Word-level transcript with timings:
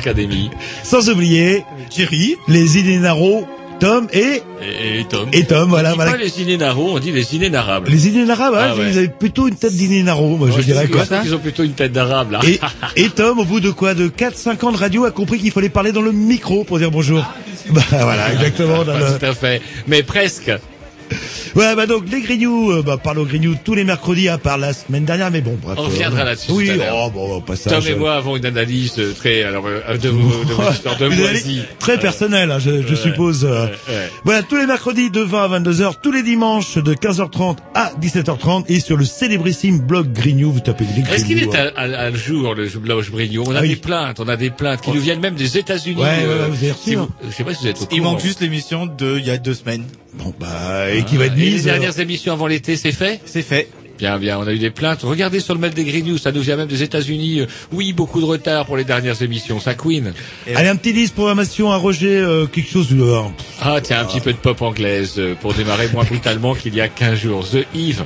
Star 0.00 0.12
Academy. 0.12 0.50
sans 0.82 1.08
oublier 1.10 1.64
Thierry, 1.90 2.36
les 2.48 2.78
Inénaros, 2.78 3.46
Tom 3.80 4.06
et 4.12 4.42
Et, 4.62 5.00
et 5.00 5.04
Tom. 5.08 5.28
et 5.32 5.44
Tom, 5.44 5.68
voilà, 5.70 5.88
on 5.88 5.92
dit 5.92 5.96
voilà. 5.96 6.12
pas 6.12 6.16
les 6.18 6.40
inénaros, 6.40 6.90
on 6.94 6.98
dit 7.00 7.10
les 7.10 7.34
inénarables. 7.34 7.90
Les 7.90 8.06
Inénarabes, 8.08 8.54
hein, 8.54 8.68
Ah 8.70 8.76
ouais. 8.76 8.90
ils 8.92 8.98
avaient 8.98 9.08
plutôt 9.08 9.48
une 9.48 9.56
tête 9.56 9.72
d'Inénaro, 9.72 10.36
moi 10.36 10.48
je 10.56 10.62
dirais 10.62 10.86
quoi. 10.86 11.02
Ils 11.24 11.34
ont 11.34 11.38
plutôt 11.40 11.64
une 11.64 11.72
tête 11.72 11.90
d'arabe, 11.92 12.30
là. 12.30 12.40
Et, 12.46 12.60
et 12.96 13.08
Tom, 13.08 13.40
au 13.40 13.44
bout 13.44 13.58
de 13.60 13.70
quoi 13.70 13.94
De 13.94 14.08
4-5 14.08 14.64
ans 14.66 14.70
de 14.72 14.76
radio, 14.76 15.04
a 15.04 15.10
compris 15.10 15.38
qu'il 15.40 15.50
fallait 15.50 15.68
parler 15.68 15.90
dans 15.90 16.00
le 16.02 16.12
micro 16.12 16.62
pour 16.62 16.78
dire 16.78 16.90
bonjour. 16.92 17.24
Bah 17.70 17.82
voilà, 17.90 18.32
exactement. 18.32 18.78
dans 18.84 18.92
Pas 18.92 18.98
le- 18.98 19.18
tout 19.18 19.24
à 19.26 19.34
fait. 19.34 19.60
Mais 19.88 20.02
presque. 20.04 20.52
Ouais, 21.54 21.76
bah 21.76 21.86
donc 21.86 22.04
les 22.10 22.22
Grignoux, 22.22 22.70
euh, 22.72 22.82
bah 22.82 22.96
parle 22.96 23.18
aux 23.18 23.26
Grignoux 23.26 23.54
tous 23.62 23.74
les 23.74 23.84
mercredis 23.84 24.28
à 24.30 24.38
part 24.38 24.56
la 24.56 24.72
semaine 24.72 25.04
dernière, 25.04 25.30
mais 25.30 25.42
bon, 25.42 25.58
bref. 25.60 25.76
On 25.78 25.82
euh, 25.82 25.86
reviendra 25.88 26.24
là-dessus 26.24 26.50
Oui, 26.52 26.66
tout 26.66 26.72
à 26.72 26.76
l'heure. 26.76 26.96
oh, 27.06 27.10
bon, 27.10 27.40
passage. 27.42 27.72
Tom 27.84 27.92
et 27.92 27.94
moi 27.94 28.14
avons 28.14 28.36
une 28.36 28.46
analyse 28.46 28.94
euh, 28.98 29.12
très, 29.12 29.42
alors, 29.42 29.66
euh, 29.66 29.98
de 29.98 30.08
vos, 30.08 30.44
de 30.44 30.52
vos 30.54 30.62
histoires 30.72 30.96
de 30.96 31.08
moisies. 31.08 31.62
Très 31.78 31.98
personnelle, 31.98 32.50
hein, 32.50 32.58
je, 32.58 32.80
je 32.86 32.94
suppose. 32.94 33.44
euh. 33.44 33.66
ouais, 33.66 33.70
ouais. 33.88 34.08
Voilà, 34.24 34.42
tous 34.42 34.56
les 34.56 34.66
mercredis 34.66 35.10
de 35.10 35.20
20 35.20 35.44
à 35.52 35.60
22h, 35.60 35.92
tous 36.02 36.12
les 36.12 36.22
dimanches 36.22 36.78
de 36.78 36.94
15h30 36.94 37.56
à 37.74 37.92
17h30 38.00 38.64
et 38.68 38.80
sur 38.80 38.96
le 38.96 39.04
célébrissime 39.04 39.78
blog 39.80 40.10
Grignoux, 40.12 40.52
vous 40.52 40.60
tapez 40.60 40.84
les 40.96 41.02
Est-ce 41.14 41.26
qu'il 41.26 41.36
Grignoux, 41.36 41.52
est 41.52 41.58
hein. 41.58 41.70
à, 41.76 41.82
à, 41.82 42.04
à 42.06 42.10
le 42.10 42.16
jour, 42.16 42.54
le 42.54 42.66
Blanche 42.78 43.10
Brignon 43.10 43.44
On 43.46 43.54
a 43.54 43.58
Ah 43.58 43.62
oui. 43.62 43.68
des 43.68 43.76
plaintes, 43.76 44.20
on 44.20 44.28
a 44.28 44.36
des 44.36 44.50
plaintes 44.50 44.80
qui 44.80 44.90
nous 44.92 45.00
viennent 45.00 45.20
même 45.20 45.34
des 45.34 45.58
États-Unis. 45.58 46.00
Ouais, 46.00 46.08
euh, 46.24 46.26
ouais, 46.38 46.40
ouais, 46.44 46.48
vous 46.48 46.56
avez 46.64 46.72
reçu, 46.72 46.82
si 46.90 46.94
hein. 46.94 47.08
vous- 47.22 47.30
Je 47.30 47.34
sais 47.36 47.44
pas 47.44 47.52
si 47.52 47.62
vous 47.64 47.68
êtes 47.68 47.80
au 47.82 47.86
Il 47.90 47.98
courant. 48.00 48.12
manque 48.12 48.20
juste 48.22 48.40
l'émission 48.40 48.86
de 48.86 49.18
il 49.18 49.26
y 49.26 49.30
a 49.30 49.36
deux 49.36 49.54
semaines. 49.54 49.84
Bon, 50.14 50.34
bah, 50.38 50.90
et 50.94 51.04
qui 51.04 51.16
va 51.16 51.26
être 51.26 51.36
les 51.36 51.50
mise. 51.52 51.66
euh, 51.66 51.70
dernières 51.72 51.98
émissions 52.00 52.32
avant 52.32 52.46
l'été, 52.46 52.76
c'est 52.76 52.92
fait? 52.92 53.20
C'est 53.24 53.42
fait. 53.42 53.68
Bien, 53.98 54.18
bien, 54.18 54.38
on 54.38 54.46
a 54.46 54.52
eu 54.52 54.58
des 54.58 54.70
plaintes. 54.70 55.00
Regardez 55.04 55.38
sur 55.38 55.54
le 55.54 55.60
mail 55.60 55.74
des 55.74 55.84
Green 55.84 56.04
News, 56.04 56.18
ça 56.18 56.32
nous 56.32 56.40
vient 56.40 56.56
même 56.56 56.66
des 56.66 56.82
États-Unis. 56.82 57.40
Euh, 57.40 57.46
Oui, 57.72 57.92
beaucoup 57.92 58.20
de 58.20 58.24
retard 58.26 58.66
pour 58.66 58.76
les 58.76 58.84
dernières 58.84 59.22
émissions, 59.22 59.60
ça 59.60 59.74
queen. 59.74 60.12
Allez, 60.54 60.68
un 60.68 60.76
petit 60.76 60.92
10 60.92 61.10
programmation 61.10 61.70
à 61.70 61.76
Roger, 61.76 62.16
euh, 62.18 62.46
quelque 62.46 62.68
chose. 62.70 62.88
euh, 62.92 63.20
Ah, 63.60 63.80
tiens, 63.80 64.00
un 64.00 64.04
petit 64.04 64.20
peu 64.20 64.32
de 64.32 64.38
pop 64.38 64.60
anglaise 64.60 65.14
euh, 65.18 65.34
pour 65.40 65.54
démarrer 65.54 65.88
moins 65.92 66.04
brutalement 66.04 66.54
qu'il 66.54 66.74
y 66.74 66.80
a 66.80 66.88
15 66.88 67.18
jours. 67.20 67.46
The 67.48 67.64
Eve. 67.76 68.02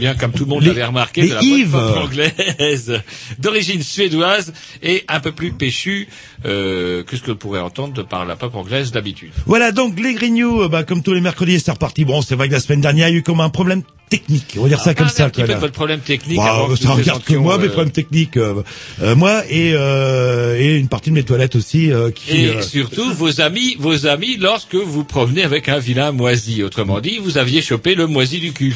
Bien 0.00 0.14
comme 0.16 0.32
tout 0.32 0.44
le 0.44 0.50
monde 0.50 0.64
l'avait 0.64 0.84
remarqué 0.84 1.28
de 1.28 1.34
la 1.34 1.40
Yves. 1.42 1.70
bonne 1.70 1.98
anglaise 1.98 3.00
d'origine 3.38 3.82
suédoise 3.82 4.52
et 4.82 5.04
un 5.06 5.20
peu 5.20 5.30
plus 5.32 5.52
péchu 5.52 6.08
euh, 6.44 7.04
que 7.04 7.16
ce 7.16 7.22
que 7.22 7.30
l'on 7.30 7.36
pourrait 7.36 7.60
entendre 7.60 7.94
de 7.94 8.02
par 8.02 8.24
la 8.24 8.34
pop 8.34 8.54
anglaise 8.56 8.90
d'habitude. 8.90 9.30
Voilà, 9.46 9.70
donc 9.72 10.00
les 10.00 10.14
Grignoux, 10.14 10.62
euh, 10.62 10.68
bah, 10.68 10.82
comme 10.82 11.02
tous 11.02 11.12
les 11.14 11.20
mercredis, 11.20 11.60
c'est 11.60 11.70
reparti. 11.70 12.04
Bon, 12.04 12.22
c'est 12.22 12.34
vrai 12.34 12.48
que 12.48 12.54
la 12.54 12.60
semaine 12.60 12.80
dernière, 12.80 13.08
il 13.08 13.12
y 13.12 13.14
a 13.14 13.18
eu 13.18 13.22
comme 13.22 13.40
un 13.40 13.50
problème 13.50 13.82
technique. 14.08 14.54
On 14.58 14.62
va 14.62 14.68
dire 14.68 14.80
ça 14.80 14.92
comme 14.94 15.06
Parlez 15.06 15.16
ça. 15.18 15.24
un 15.26 15.30
petit 15.30 15.42
peu 15.42 15.48
de 15.54 15.60
votre 15.60 15.72
problème 15.72 16.00
technique 16.00 16.38
Bah, 16.38 16.50
avant 16.64 16.74
ça 16.74 16.90
regarde 16.94 17.22
que 17.22 17.34
moi, 17.34 17.58
mes 17.58 17.66
euh, 17.66 17.70
problèmes 17.70 17.92
techniques. 17.92 18.36
euh, 18.38 18.62
euh, 19.02 19.14
moi 19.14 19.42
et, 19.48 19.70
euh, 19.74 20.58
et 20.58 20.76
une 20.78 20.88
partie 20.88 21.10
de 21.10 21.14
mes 21.14 21.22
toilettes 21.22 21.54
aussi. 21.54 21.92
euh, 21.92 22.10
qui, 22.10 22.32
Et 22.46 22.62
surtout 22.62 23.12
vos 23.14 23.40
amis, 23.40 23.76
vos 23.78 24.06
amis, 24.06 24.36
lorsque 24.36 24.74
vous 24.74 25.04
promenez 25.04 25.44
avec 25.44 25.68
un 25.68 25.78
vilain 25.78 26.10
moisi. 26.10 26.62
Autrement 26.64 27.00
dit, 27.00 27.18
vous 27.22 27.38
aviez 27.38 27.62
chopé 27.62 27.94
le 27.94 28.06
moisi 28.08 28.40
du 28.40 28.52
cul. 28.52 28.74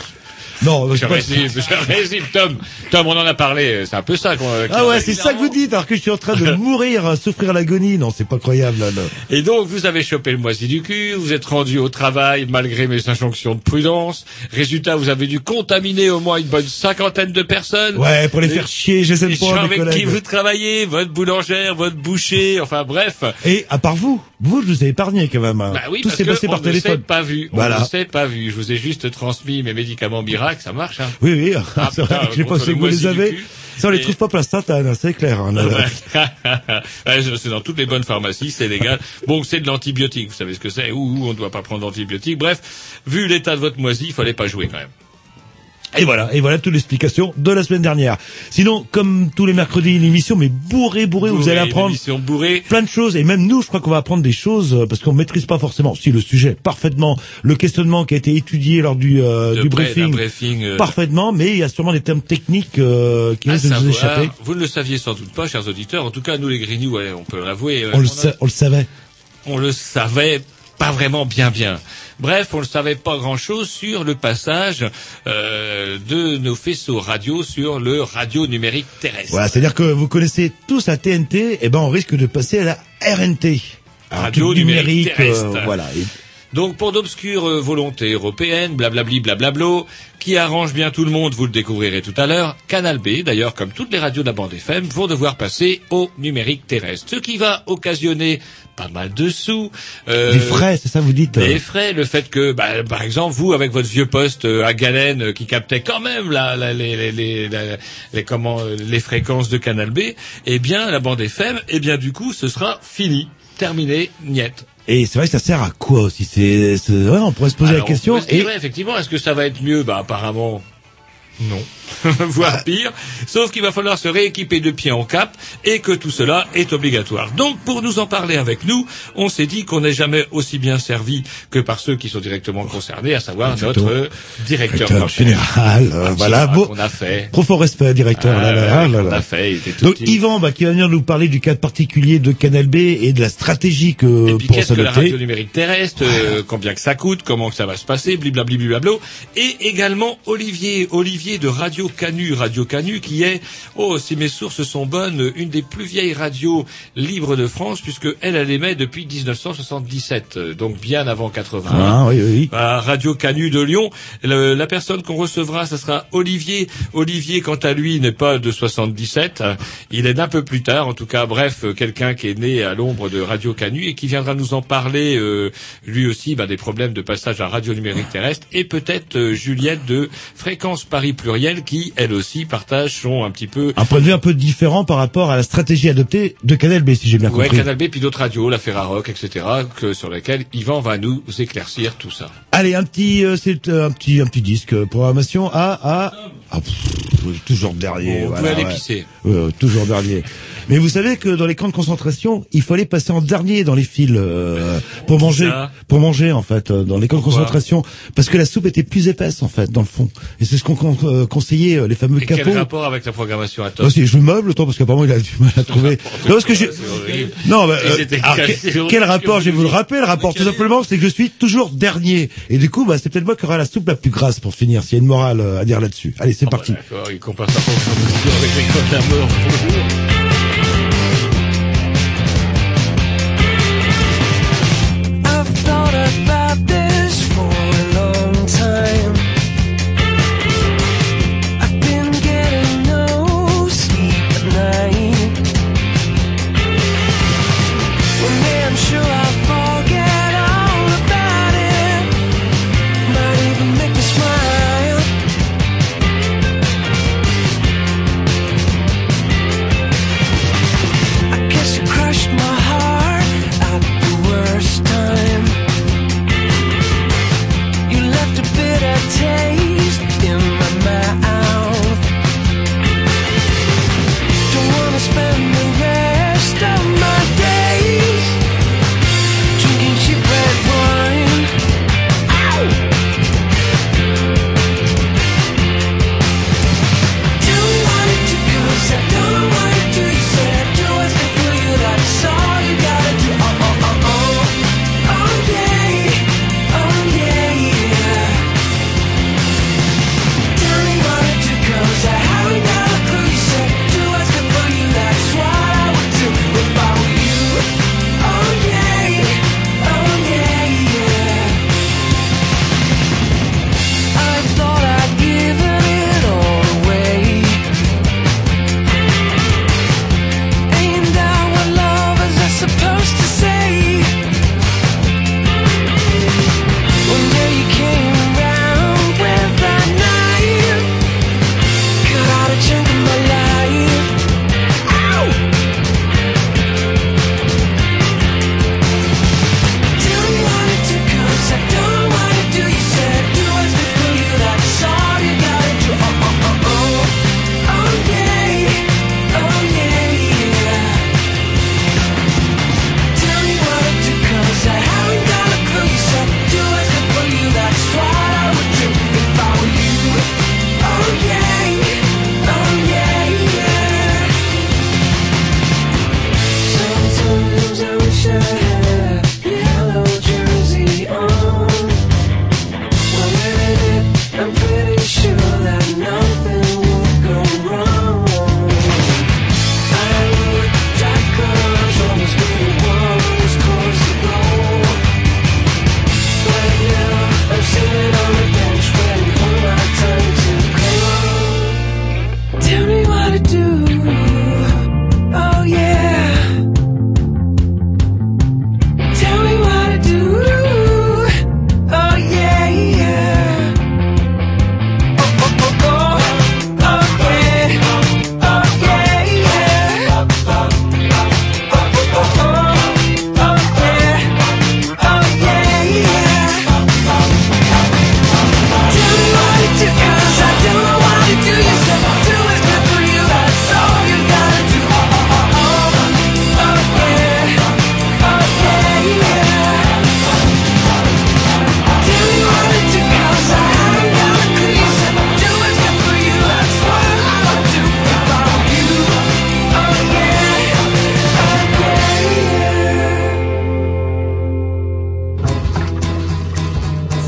Non, 0.64 0.94
Je 0.94 1.06
pas- 1.06 1.14
résume, 1.14 1.48
je 1.48 1.92
résume, 1.92 2.24
Tom. 2.32 2.56
Tom, 2.90 3.06
on 3.06 3.12
en 3.16 3.26
a 3.26 3.34
parlé. 3.34 3.84
C'est 3.86 3.96
un 3.96 4.02
peu 4.02 4.16
ça 4.16 4.36
qu'on. 4.36 4.48
Ah 4.72 4.86
ouais, 4.86 5.00
c'est 5.00 5.14
ça 5.14 5.32
que 5.34 5.38
vous 5.38 5.48
dites, 5.48 5.72
alors 5.72 5.86
que 5.86 5.94
je 5.96 6.00
suis 6.00 6.10
en 6.10 6.16
train 6.16 6.34
de 6.36 6.50
mourir, 6.56 7.06
à 7.06 7.16
souffrir 7.16 7.52
l'agonie. 7.52 7.98
Non, 7.98 8.12
c'est 8.16 8.26
pas 8.28 8.38
croyable. 8.38 8.78
Là, 8.80 8.90
là. 8.90 9.02
Et 9.30 9.42
donc, 9.42 9.66
vous 9.68 9.86
avez 9.86 10.02
chopé 10.02 10.32
le 10.32 10.38
moisi 10.38 10.66
du 10.66 10.82
cul, 10.82 11.12
vous 11.14 11.32
êtes 11.32 11.44
rendu 11.44 11.78
au 11.78 11.88
travail 11.88 12.46
malgré 12.48 12.86
mes 12.86 13.08
injonctions 13.08 13.54
de 13.54 13.60
prudence. 13.60 14.24
Résultat, 14.52 14.96
vous 14.96 15.08
avez 15.08 15.26
dû 15.26 15.40
contaminer 15.40 16.10
au 16.10 16.20
moins 16.20 16.38
une 16.38 16.46
bonne 16.46 16.66
cinquantaine 16.66 17.32
de 17.32 17.42
personnes. 17.42 17.96
Ouais, 17.98 18.28
pour 18.28 18.40
les 18.40 18.48
Et- 18.48 18.54
faire 18.54 18.66
chier, 18.66 19.04
je 19.04 19.14
sais 19.14 19.28
Les 19.28 19.34
gens 19.36 19.52
pas, 19.52 19.62
avec 19.62 19.90
qui 19.90 20.04
vous 20.04 20.20
travaillez, 20.20 20.86
votre 20.86 21.10
boulangère, 21.10 21.74
votre 21.74 21.96
boucher, 21.96 22.60
enfin 22.60 22.84
bref. 22.84 23.24
Et 23.44 23.66
à 23.70 23.78
part 23.78 23.96
vous, 23.96 24.22
vous, 24.40 24.62
je 24.62 24.66
vous 24.66 24.84
ai 24.84 24.88
épargné 24.88 25.28
quand 25.28 25.40
même. 25.40 25.60
hein. 25.60 25.70
Bah 25.74 25.82
oui, 25.90 26.00
Tout 26.02 26.10
s'est 26.10 26.24
que 26.24 26.30
passé 26.30 26.46
par 26.48 26.58
ne 26.60 26.64
téléphone. 26.64 27.00
pas 27.02 27.22
vu. 27.22 27.48
On 27.52 27.56
ne 27.68 27.84
s'est 27.84 28.04
pas 28.04 28.26
vu. 28.26 28.50
Je 28.50 28.56
vous 28.56 28.72
ai 28.72 28.76
juste 28.76 29.10
transmis 29.10 29.62
mes 29.62 29.74
médicaments 29.74 30.22
miracles, 30.22 30.60
ça 30.62 30.72
marche. 30.72 31.00
Hein. 31.00 31.08
Oui, 31.22 31.32
oui, 31.32 31.54
Ah, 31.76 31.90
c'est 31.94 32.02
vrai, 32.02 32.18
je 32.32 32.42
le 32.42 32.74
vous 32.74 32.86
les 32.86 33.06
avez. 33.06 33.38
Ça, 33.76 33.88
on 33.88 33.90
les 33.90 34.00
trouve 34.00 34.16
pas 34.16 34.28
place 34.28 34.52
hein, 34.54 34.62
c'est 34.98 35.14
clair. 35.14 35.40
hein. 35.40 35.52
Ouais, 37.06 37.22
c'est 37.36 37.48
dans 37.48 37.60
toutes 37.60 37.78
les 37.78 37.86
bonnes 37.86 38.04
pharmacies, 38.04 38.50
c'est 38.50 38.68
légal. 38.68 38.98
Bon, 39.26 39.42
c'est 39.42 39.60
de 39.60 39.66
l'antibiotique, 39.66 40.28
vous 40.28 40.34
savez 40.34 40.54
ce 40.54 40.60
que 40.60 40.68
c'est, 40.70 40.90
ou, 40.92 41.18
on 41.24 41.28
ne 41.30 41.34
doit 41.34 41.50
pas 41.50 41.62
prendre 41.62 41.80
d'antibiotique. 41.80 42.38
Bref, 42.38 43.00
vu 43.06 43.26
l'état 43.26 43.56
de 43.56 43.60
votre 43.60 43.78
moisi, 43.80 44.06
il 44.08 44.12
fallait 44.12 44.32
pas 44.32 44.46
jouer 44.46 44.68
quand 44.68 44.78
même. 44.78 44.88
Et 45.96 46.04
voilà, 46.04 46.28
et 46.34 46.40
voilà 46.40 46.58
toute 46.58 46.72
l'explication 46.72 47.32
de 47.36 47.50
la 47.52 47.62
semaine 47.62 47.82
dernière. 47.82 48.16
Sinon, 48.50 48.86
comme 48.90 49.30
tous 49.34 49.46
les 49.46 49.52
mercredis, 49.52 49.94
une 49.96 50.04
émission, 50.04 50.36
mais 50.36 50.48
bourré, 50.48 51.06
bourré, 51.06 51.30
vous 51.30 51.48
allez 51.48 51.60
apprendre 51.60 51.94
bourrée. 52.20 52.62
plein 52.68 52.82
de 52.82 52.88
choses, 52.88 53.16
et 53.16 53.24
même 53.24 53.46
nous, 53.46 53.62
je 53.62 53.68
crois 53.68 53.80
qu'on 53.80 53.90
va 53.90 53.98
apprendre 53.98 54.22
des 54.22 54.32
choses, 54.32 54.74
euh, 54.74 54.86
parce 54.86 55.00
qu'on 55.02 55.12
maîtrise 55.12 55.46
pas 55.46 55.58
forcément, 55.58 55.94
si 55.94 56.10
le 56.10 56.20
sujet, 56.20 56.56
parfaitement, 56.62 57.18
le 57.42 57.54
questionnement 57.54 58.04
qui 58.04 58.14
a 58.14 58.16
été 58.16 58.34
étudié 58.36 58.82
lors 58.82 58.96
du, 58.96 59.22
euh, 59.22 59.60
du 59.62 59.68
près, 59.68 59.84
briefing, 60.08 60.64
euh, 60.64 60.76
parfaitement, 60.76 61.32
mais 61.32 61.50
il 61.52 61.58
y 61.58 61.62
a 61.62 61.68
sûrement 61.68 61.92
des 61.92 62.00
termes 62.00 62.22
techniques 62.22 62.78
euh, 62.78 63.34
qui 63.36 63.50
risquent 63.50 63.68
de 63.68 63.74
nous 63.84 63.88
échapper. 63.90 64.30
vous 64.42 64.54
ne 64.54 64.60
le 64.60 64.66
saviez 64.66 64.98
sans 64.98 65.14
doute 65.14 65.32
pas, 65.32 65.46
chers 65.46 65.66
auditeurs. 65.68 66.04
En 66.04 66.10
tout 66.10 66.22
cas, 66.22 66.38
nous 66.38 66.48
les 66.48 66.58
Grignoux, 66.58 66.92
ouais, 66.96 67.12
on 67.16 67.24
peut 67.24 67.44
l'avouer. 67.44 67.84
euh, 67.84 67.92
a- 67.92 67.96
on 68.40 68.44
le 68.46 68.50
savait. 68.50 68.86
on 69.46 69.58
le 69.58 69.72
savait 69.72 70.42
pas 70.78 70.90
vraiment 70.92 71.26
bien 71.26 71.50
bien. 71.50 71.80
Bref, 72.20 72.48
on 72.52 72.60
ne 72.60 72.64
savait 72.64 72.94
pas 72.94 73.16
grand-chose 73.16 73.68
sur 73.68 74.04
le 74.04 74.14
passage 74.14 74.84
euh, 75.26 75.98
de 76.08 76.36
nos 76.38 76.54
faisceaux 76.54 77.00
radio 77.00 77.42
sur 77.42 77.80
le 77.80 78.02
radio 78.02 78.46
numérique 78.46 78.86
terrestre. 79.00 79.30
Voilà, 79.32 79.48
c'est-à-dire 79.48 79.74
que 79.74 79.82
vous 79.82 80.06
connaissez 80.08 80.52
tous 80.68 80.86
la 80.86 80.96
TNT, 80.96 81.58
et 81.62 81.68
ben 81.68 81.80
on 81.80 81.88
risque 81.90 82.14
de 82.14 82.26
passer 82.26 82.60
à 82.60 82.64
la 82.64 82.78
RNT. 83.02 83.60
Alors, 84.10 84.24
Radio 84.24 84.54
numérique 84.54 85.08
euh, 85.08 85.16
terrestre. 85.16 85.60
voilà. 85.64 85.84
Et- 85.96 86.04
Donc 86.54 86.76
pour 86.76 86.92
d'obscures 86.92 87.48
euh, 87.48 87.60
volontés 87.60 88.12
européennes, 88.12 88.76
blablabli, 88.76 89.20
blablablo, 89.20 89.86
qui 90.20 90.36
arrangent 90.38 90.72
bien 90.72 90.90
tout 90.90 91.04
le 91.04 91.10
monde, 91.10 91.34
vous 91.34 91.46
le 91.46 91.52
découvrirez 91.52 92.00
tout 92.00 92.14
à 92.16 92.26
l'heure, 92.26 92.56
Canal 92.68 92.98
B, 92.98 93.22
d'ailleurs 93.24 93.54
comme 93.54 93.70
toutes 93.72 93.92
les 93.92 93.98
radios 93.98 94.22
de 94.22 94.28
la 94.28 94.32
bande 94.32 94.54
FM, 94.54 94.84
vont 94.84 95.06
devoir 95.06 95.36
passer 95.36 95.82
au 95.90 96.10
numérique 96.18 96.66
terrestre. 96.66 97.06
Ce 97.10 97.16
qui 97.16 97.36
va 97.36 97.62
occasionner 97.66 98.40
pas 98.76 98.88
mal 98.88 99.12
de 99.12 99.28
sous. 99.28 99.70
euh, 100.08 100.32
des 100.32 100.38
frais, 100.38 100.78
c'est 100.80 100.88
ça 100.88 101.00
vous 101.00 101.12
dites 101.12 101.32
des 101.38 101.56
euh, 101.56 101.58
frais, 101.58 101.92
le 101.92 102.04
fait 102.04 102.30
que, 102.30 102.52
bah, 102.52 102.82
par 102.88 103.02
exemple, 103.02 103.34
vous 103.34 103.52
avec 103.52 103.70
votre 103.72 103.88
vieux 103.88 104.06
poste 104.06 104.44
euh, 104.46 104.64
à 104.64 104.74
Galène 104.74 105.32
qui 105.34 105.46
captait 105.46 105.80
quand 105.82 106.00
même 106.00 106.30
la, 106.30 106.56
la- 106.56 106.72
les, 106.72 106.96
les, 106.96 107.12
les, 107.12 107.48
la- 107.48 107.76
les, 108.12 108.24
comment, 108.24 108.60
les 108.64 109.00
fréquences 109.00 109.48
de 109.48 109.58
Canal 109.58 109.90
B, 109.90 110.00
eh 110.46 110.58
bien 110.58 110.90
la 110.90 111.00
bande 111.00 111.20
FM, 111.20 111.60
eh 111.68 111.80
bien 111.80 111.96
du 111.98 112.12
coup 112.12 112.32
ce 112.32 112.48
sera 112.48 112.78
fini, 112.82 113.28
terminé, 113.58 114.10
niet. 114.24 114.64
Et 114.86 115.06
c'est 115.06 115.18
vrai 115.18 115.26
que 115.26 115.32
ça 115.32 115.38
sert 115.38 115.62
à 115.62 115.70
quoi 115.70 116.02
aussi 116.02 116.24
C'est, 116.24 116.76
c'est- 116.76 116.92
ouais, 116.92 117.18
on 117.18 117.32
pourrait 117.32 117.50
se 117.50 117.56
poser 117.56 117.74
Alors, 117.74 117.86
la 117.86 117.92
question. 117.92 118.14
on 118.14 118.20
peut 118.20 118.26
se 118.28 118.34
Et 118.34 118.46
effectivement, 118.56 118.98
est-ce 118.98 119.08
que 119.08 119.18
ça 119.18 119.32
va 119.32 119.46
être 119.46 119.62
mieux? 119.62 119.82
Bah 119.82 119.98
apparemment. 119.98 120.62
Non. 121.40 121.62
Voire 122.28 122.64
pire. 122.64 122.92
Sauf 123.26 123.50
qu'il 123.50 123.62
va 123.62 123.72
falloir 123.72 123.98
se 123.98 124.08
rééquiper 124.08 124.60
de 124.60 124.70
pied 124.70 124.90
en 124.92 125.04
cap 125.04 125.36
et 125.64 125.80
que 125.80 125.92
tout 125.92 126.10
cela 126.10 126.46
est 126.54 126.72
obligatoire. 126.72 127.30
Donc, 127.32 127.58
pour 127.60 127.82
nous 127.82 127.98
en 127.98 128.06
parler 128.06 128.36
avec 128.36 128.64
nous, 128.64 128.86
on 129.14 129.28
s'est 129.28 129.46
dit 129.46 129.64
qu'on 129.64 129.80
n'est 129.80 129.92
jamais 129.92 130.26
aussi 130.30 130.58
bien 130.58 130.78
servi 130.78 131.22
que 131.50 131.58
par 131.58 131.80
ceux 131.80 131.96
qui 131.96 132.08
sont 132.08 132.20
directement 132.20 132.64
concernés, 132.64 133.14
à 133.14 133.20
savoir 133.20 133.56
notre 133.60 134.08
directeur 134.46 134.74
directeur 134.86 134.88
d'antenne. 135.00 135.08
général, 135.08 135.90
euh, 135.92 136.10
voilà. 136.16 136.46
Bon, 136.46 136.68
On 136.70 136.78
a 136.78 136.88
fait. 136.88 137.28
profond 137.32 137.56
respect, 137.56 137.94
directeur. 137.94 138.38
là, 138.38 138.52
là, 138.52 138.80
Ah, 138.80 138.88
là, 138.88 139.02
on 139.04 139.12
a 139.12 139.20
fait. 139.22 139.52
Il 139.52 139.56
était 139.58 139.72
tout 139.72 139.84
Donc 139.84 139.94
petit. 139.96 140.14
Yvan, 140.14 140.40
bah, 140.40 140.52
qui 140.52 140.64
va 140.64 140.70
venir 140.70 140.88
nous 140.88 141.02
parler 141.02 141.28
du 141.28 141.40
cas 141.40 141.54
particulier 141.54 142.18
de 142.18 142.32
Canal 142.32 142.66
B 142.66 142.76
et 142.76 143.12
de 143.12 143.20
la 143.20 143.28
stratégie 143.28 143.94
que 143.94 144.30
Et 144.30 144.34
puis 144.36 144.46
pour 144.48 144.56
que 144.56 144.74
la 144.74 144.90
radio 144.90 145.16
numérique 145.18 145.52
terrestre, 145.52 146.02
euh, 146.02 146.42
combien 146.46 146.74
que 146.74 146.80
ça 146.80 146.94
coûte, 146.94 147.22
comment 147.24 147.50
que 147.50 147.56
ça 147.56 147.66
va 147.66 147.76
se 147.76 147.84
passer, 147.84 148.16
bliblablo. 148.16 149.00
Et 149.36 149.56
également 149.60 150.18
Olivier, 150.26 150.88
Olivier 150.90 151.38
de 151.38 151.48
Radio 151.48 151.83
Canu, 151.88 152.32
Radio 152.32 152.64
Canu 152.64 153.00
qui 153.00 153.22
est, 153.22 153.40
oh 153.76 153.98
si 153.98 154.16
mes 154.16 154.28
sources 154.28 154.62
sont 154.62 154.86
bonnes, 154.86 155.32
une 155.36 155.48
des 155.48 155.62
plus 155.62 155.84
vieilles 155.84 156.12
radios 156.14 156.64
libres 156.96 157.36
de 157.36 157.46
France 157.46 157.80
puisque 157.80 158.08
elle, 158.20 158.36
elle 158.36 158.50
émet 158.50 158.74
depuis 158.74 159.06
1977, 159.06 160.36
euh, 160.36 160.54
donc 160.54 160.78
bien 160.80 161.06
avant 161.06 161.28
81. 161.30 161.70
Ah, 161.74 162.06
oui, 162.08 162.20
oui, 162.22 162.48
à 162.52 162.80
Radio 162.80 163.14
Canu 163.14 163.50
de 163.50 163.60
Lyon. 163.60 163.90
Le- 164.22 164.54
la 164.54 164.66
personne 164.66 165.02
qu'on 165.02 165.16
recevra, 165.16 165.66
ce 165.66 165.76
sera 165.76 166.06
Olivier. 166.12 166.68
Olivier, 166.92 167.40
quant 167.40 167.54
à 167.56 167.72
lui, 167.72 167.98
n'est 168.00 168.12
pas 168.12 168.38
de 168.38 168.50
77. 168.50 169.40
euh, 169.40 169.54
Il 169.90 170.06
est 170.06 170.14
d'un 170.14 170.28
peu 170.28 170.44
plus 170.44 170.62
tard. 170.62 170.86
En 170.88 170.94
tout 170.94 171.06
cas, 171.06 171.26
bref, 171.26 171.64
euh, 171.64 171.72
quelqu'un 171.72 172.14
qui 172.14 172.28
est 172.28 172.38
né 172.38 172.62
à 172.62 172.74
l'ombre 172.74 173.08
de 173.08 173.20
Radio 173.20 173.54
Canu 173.54 173.84
et 173.86 173.94
qui 173.94 174.06
viendra 174.06 174.34
nous 174.34 174.54
en 174.54 174.62
parler, 174.62 175.16
euh, 175.16 175.50
lui 175.86 176.06
aussi, 176.06 176.34
bah, 176.36 176.46
des 176.46 176.56
problèmes 176.56 176.92
de 176.92 177.02
passage 177.02 177.40
à 177.40 177.48
Radio 177.48 177.74
Numérique 177.74 178.08
Terrestre. 178.10 178.46
Et 178.52 178.64
peut-être 178.64 179.16
euh, 179.16 179.34
Juliette 179.34 179.84
de 179.86 180.08
Fréquence 180.34 180.84
Paris 180.84 181.12
Pluriel 181.12 181.63
qui, 181.64 181.92
elle 181.96 182.12
aussi, 182.12 182.44
partage 182.44 183.00
son 183.02 183.24
un 183.24 183.30
petit 183.30 183.46
peu... 183.46 183.72
Un 183.76 183.84
point 183.84 183.98
de 183.98 184.04
vue 184.04 184.12
un 184.12 184.18
peu 184.18 184.34
différent 184.34 184.84
par 184.84 184.98
rapport 184.98 185.30
à 185.30 185.36
la 185.36 185.42
stratégie 185.42 185.88
adoptée 185.88 186.36
de 186.44 186.54
Canal 186.54 186.82
B, 186.82 186.94
si 186.94 187.08
j'ai 187.08 187.18
bien 187.18 187.30
compris. 187.30 187.48
Canal 187.48 187.76
B, 187.76 187.88
puis 187.88 188.00
d'autres 188.00 188.18
radios, 188.18 188.48
la 188.50 188.58
Ferrarock, 188.58 189.08
etc., 189.08 189.44
que, 189.76 189.92
sur 189.92 190.10
lesquelles 190.10 190.44
Yvan 190.52 190.80
va 190.80 190.98
nous 190.98 191.22
éclaircir 191.38 191.96
tout 191.96 192.10
ça. 192.10 192.30
Allez, 192.52 192.74
un 192.74 192.84
petit, 192.84 193.24
euh, 193.24 193.36
c'est 193.36 193.68
euh, 193.68 193.86
un 193.86 193.90
petit, 193.90 194.20
un 194.20 194.26
petit 194.26 194.42
disque 194.42 194.74
euh, 194.74 194.86
programmation 194.86 195.50
à, 195.52 195.78
à, 195.82 196.12
ah, 196.50 196.60
pff, 196.60 197.44
toujours 197.44 197.72
dernier. 197.74 198.26
Bon, 198.26 198.34
voilà, 198.36 198.62
ouais. 198.62 198.74
pisser. 198.74 199.06
Euh, 199.26 199.50
toujours 199.58 199.86
dernier. 199.86 200.22
Mais 200.68 200.78
vous 200.78 200.88
savez 200.88 201.16
que 201.16 201.28
dans 201.28 201.46
les 201.46 201.54
camps 201.54 201.68
de 201.68 201.72
concentration, 201.72 202.44
il 202.52 202.62
fallait 202.62 202.86
passer 202.86 203.12
en 203.12 203.20
dernier 203.20 203.64
dans 203.64 203.74
les 203.74 203.82
files 203.82 204.16
euh, 204.16 204.78
pour 205.06 205.18
manger, 205.20 205.50
pour 205.88 206.00
manger 206.00 206.32
en 206.32 206.42
fait 206.42 206.70
euh, 206.70 206.84
dans 206.84 206.98
les 206.98 207.06
camps 207.08 207.18
de 207.18 207.22
concentration, 207.22 207.82
parce 208.14 208.28
que 208.28 208.38
la 208.38 208.44
soupe 208.46 208.66
était 208.66 208.82
plus 208.82 209.08
épaisse 209.08 209.42
en 209.42 209.48
fait 209.48 209.70
dans 209.70 209.82
le 209.82 209.86
fond. 209.86 210.08
Et 210.40 210.44
c'est 210.44 210.56
ce 210.56 210.64
qu'on 210.64 210.96
euh, 211.04 211.26
conseillait 211.26 211.76
euh, 211.78 211.86
les 211.86 211.94
fameux 211.94 212.22
Et 212.22 212.26
quel 212.26 212.38
capots. 212.38 212.52
rapport 212.54 212.84
avec 212.84 213.04
la 213.04 213.12
programmation 213.12 213.62
à 213.64 213.70
Tom 213.70 213.86
Ah, 213.86 213.90
si, 213.90 214.06
je 214.06 214.16
me 214.16 214.22
meuble 214.22 214.50
autant 214.50 214.64
parce 214.64 214.78
qu'apparemment 214.78 215.04
il 215.04 215.12
a 215.12 215.18
du 215.18 215.30
mal 215.38 215.52
à 215.56 215.64
trouver. 215.64 215.98
non, 216.26 216.32
parce 216.34 216.44
que 216.44 216.54
j'ai... 216.54 216.70
Non, 217.46 217.66
bah, 217.66 217.78
euh, 217.84 218.04
alors, 218.22 218.36
quel, 218.36 218.86
quel 218.88 219.04
rapport 219.04 219.40
Je 219.40 219.46
vais 219.46 219.50
vous 219.50 219.62
le 219.62 219.68
rappeler. 219.68 219.98
Le 220.00 220.06
rapport, 220.06 220.34
tout 220.34 220.44
simplement, 220.44 220.82
c'est 220.82 220.96
que 220.96 221.02
je 221.02 221.08
suis 221.08 221.30
toujours 221.30 221.70
dernier. 221.70 222.30
Et 222.48 222.58
du 222.58 222.70
coup, 222.70 222.84
bah, 222.86 222.96
c'est 222.98 223.10
peut-être 223.10 223.24
moi 223.26 223.36
qui 223.36 223.44
aura 223.44 223.58
la 223.58 223.66
soupe 223.66 223.88
la 223.88 223.96
plus 223.96 224.10
grasse 224.10 224.40
pour 224.40 224.54
finir. 224.54 224.82
S'il 224.82 224.98
y 224.98 225.00
a 225.00 225.02
une 225.02 225.06
morale 225.08 225.40
à 225.60 225.64
dire 225.64 225.80
là-dessus. 225.80 226.14
Allez, 226.18 226.32
c'est 226.32 226.46
Ah 226.46 226.50
bah, 226.50 226.56
parti. 226.58 226.72
D'accord, 226.72 227.10
il 227.10 227.18
compare 227.18 227.50
sa 227.50 227.60
fonction 227.60 227.92
avec 228.38 228.50
les 228.56 228.72
codes 228.72 228.88
de 228.90 228.94
la 228.94 229.16
mort. 229.16 230.13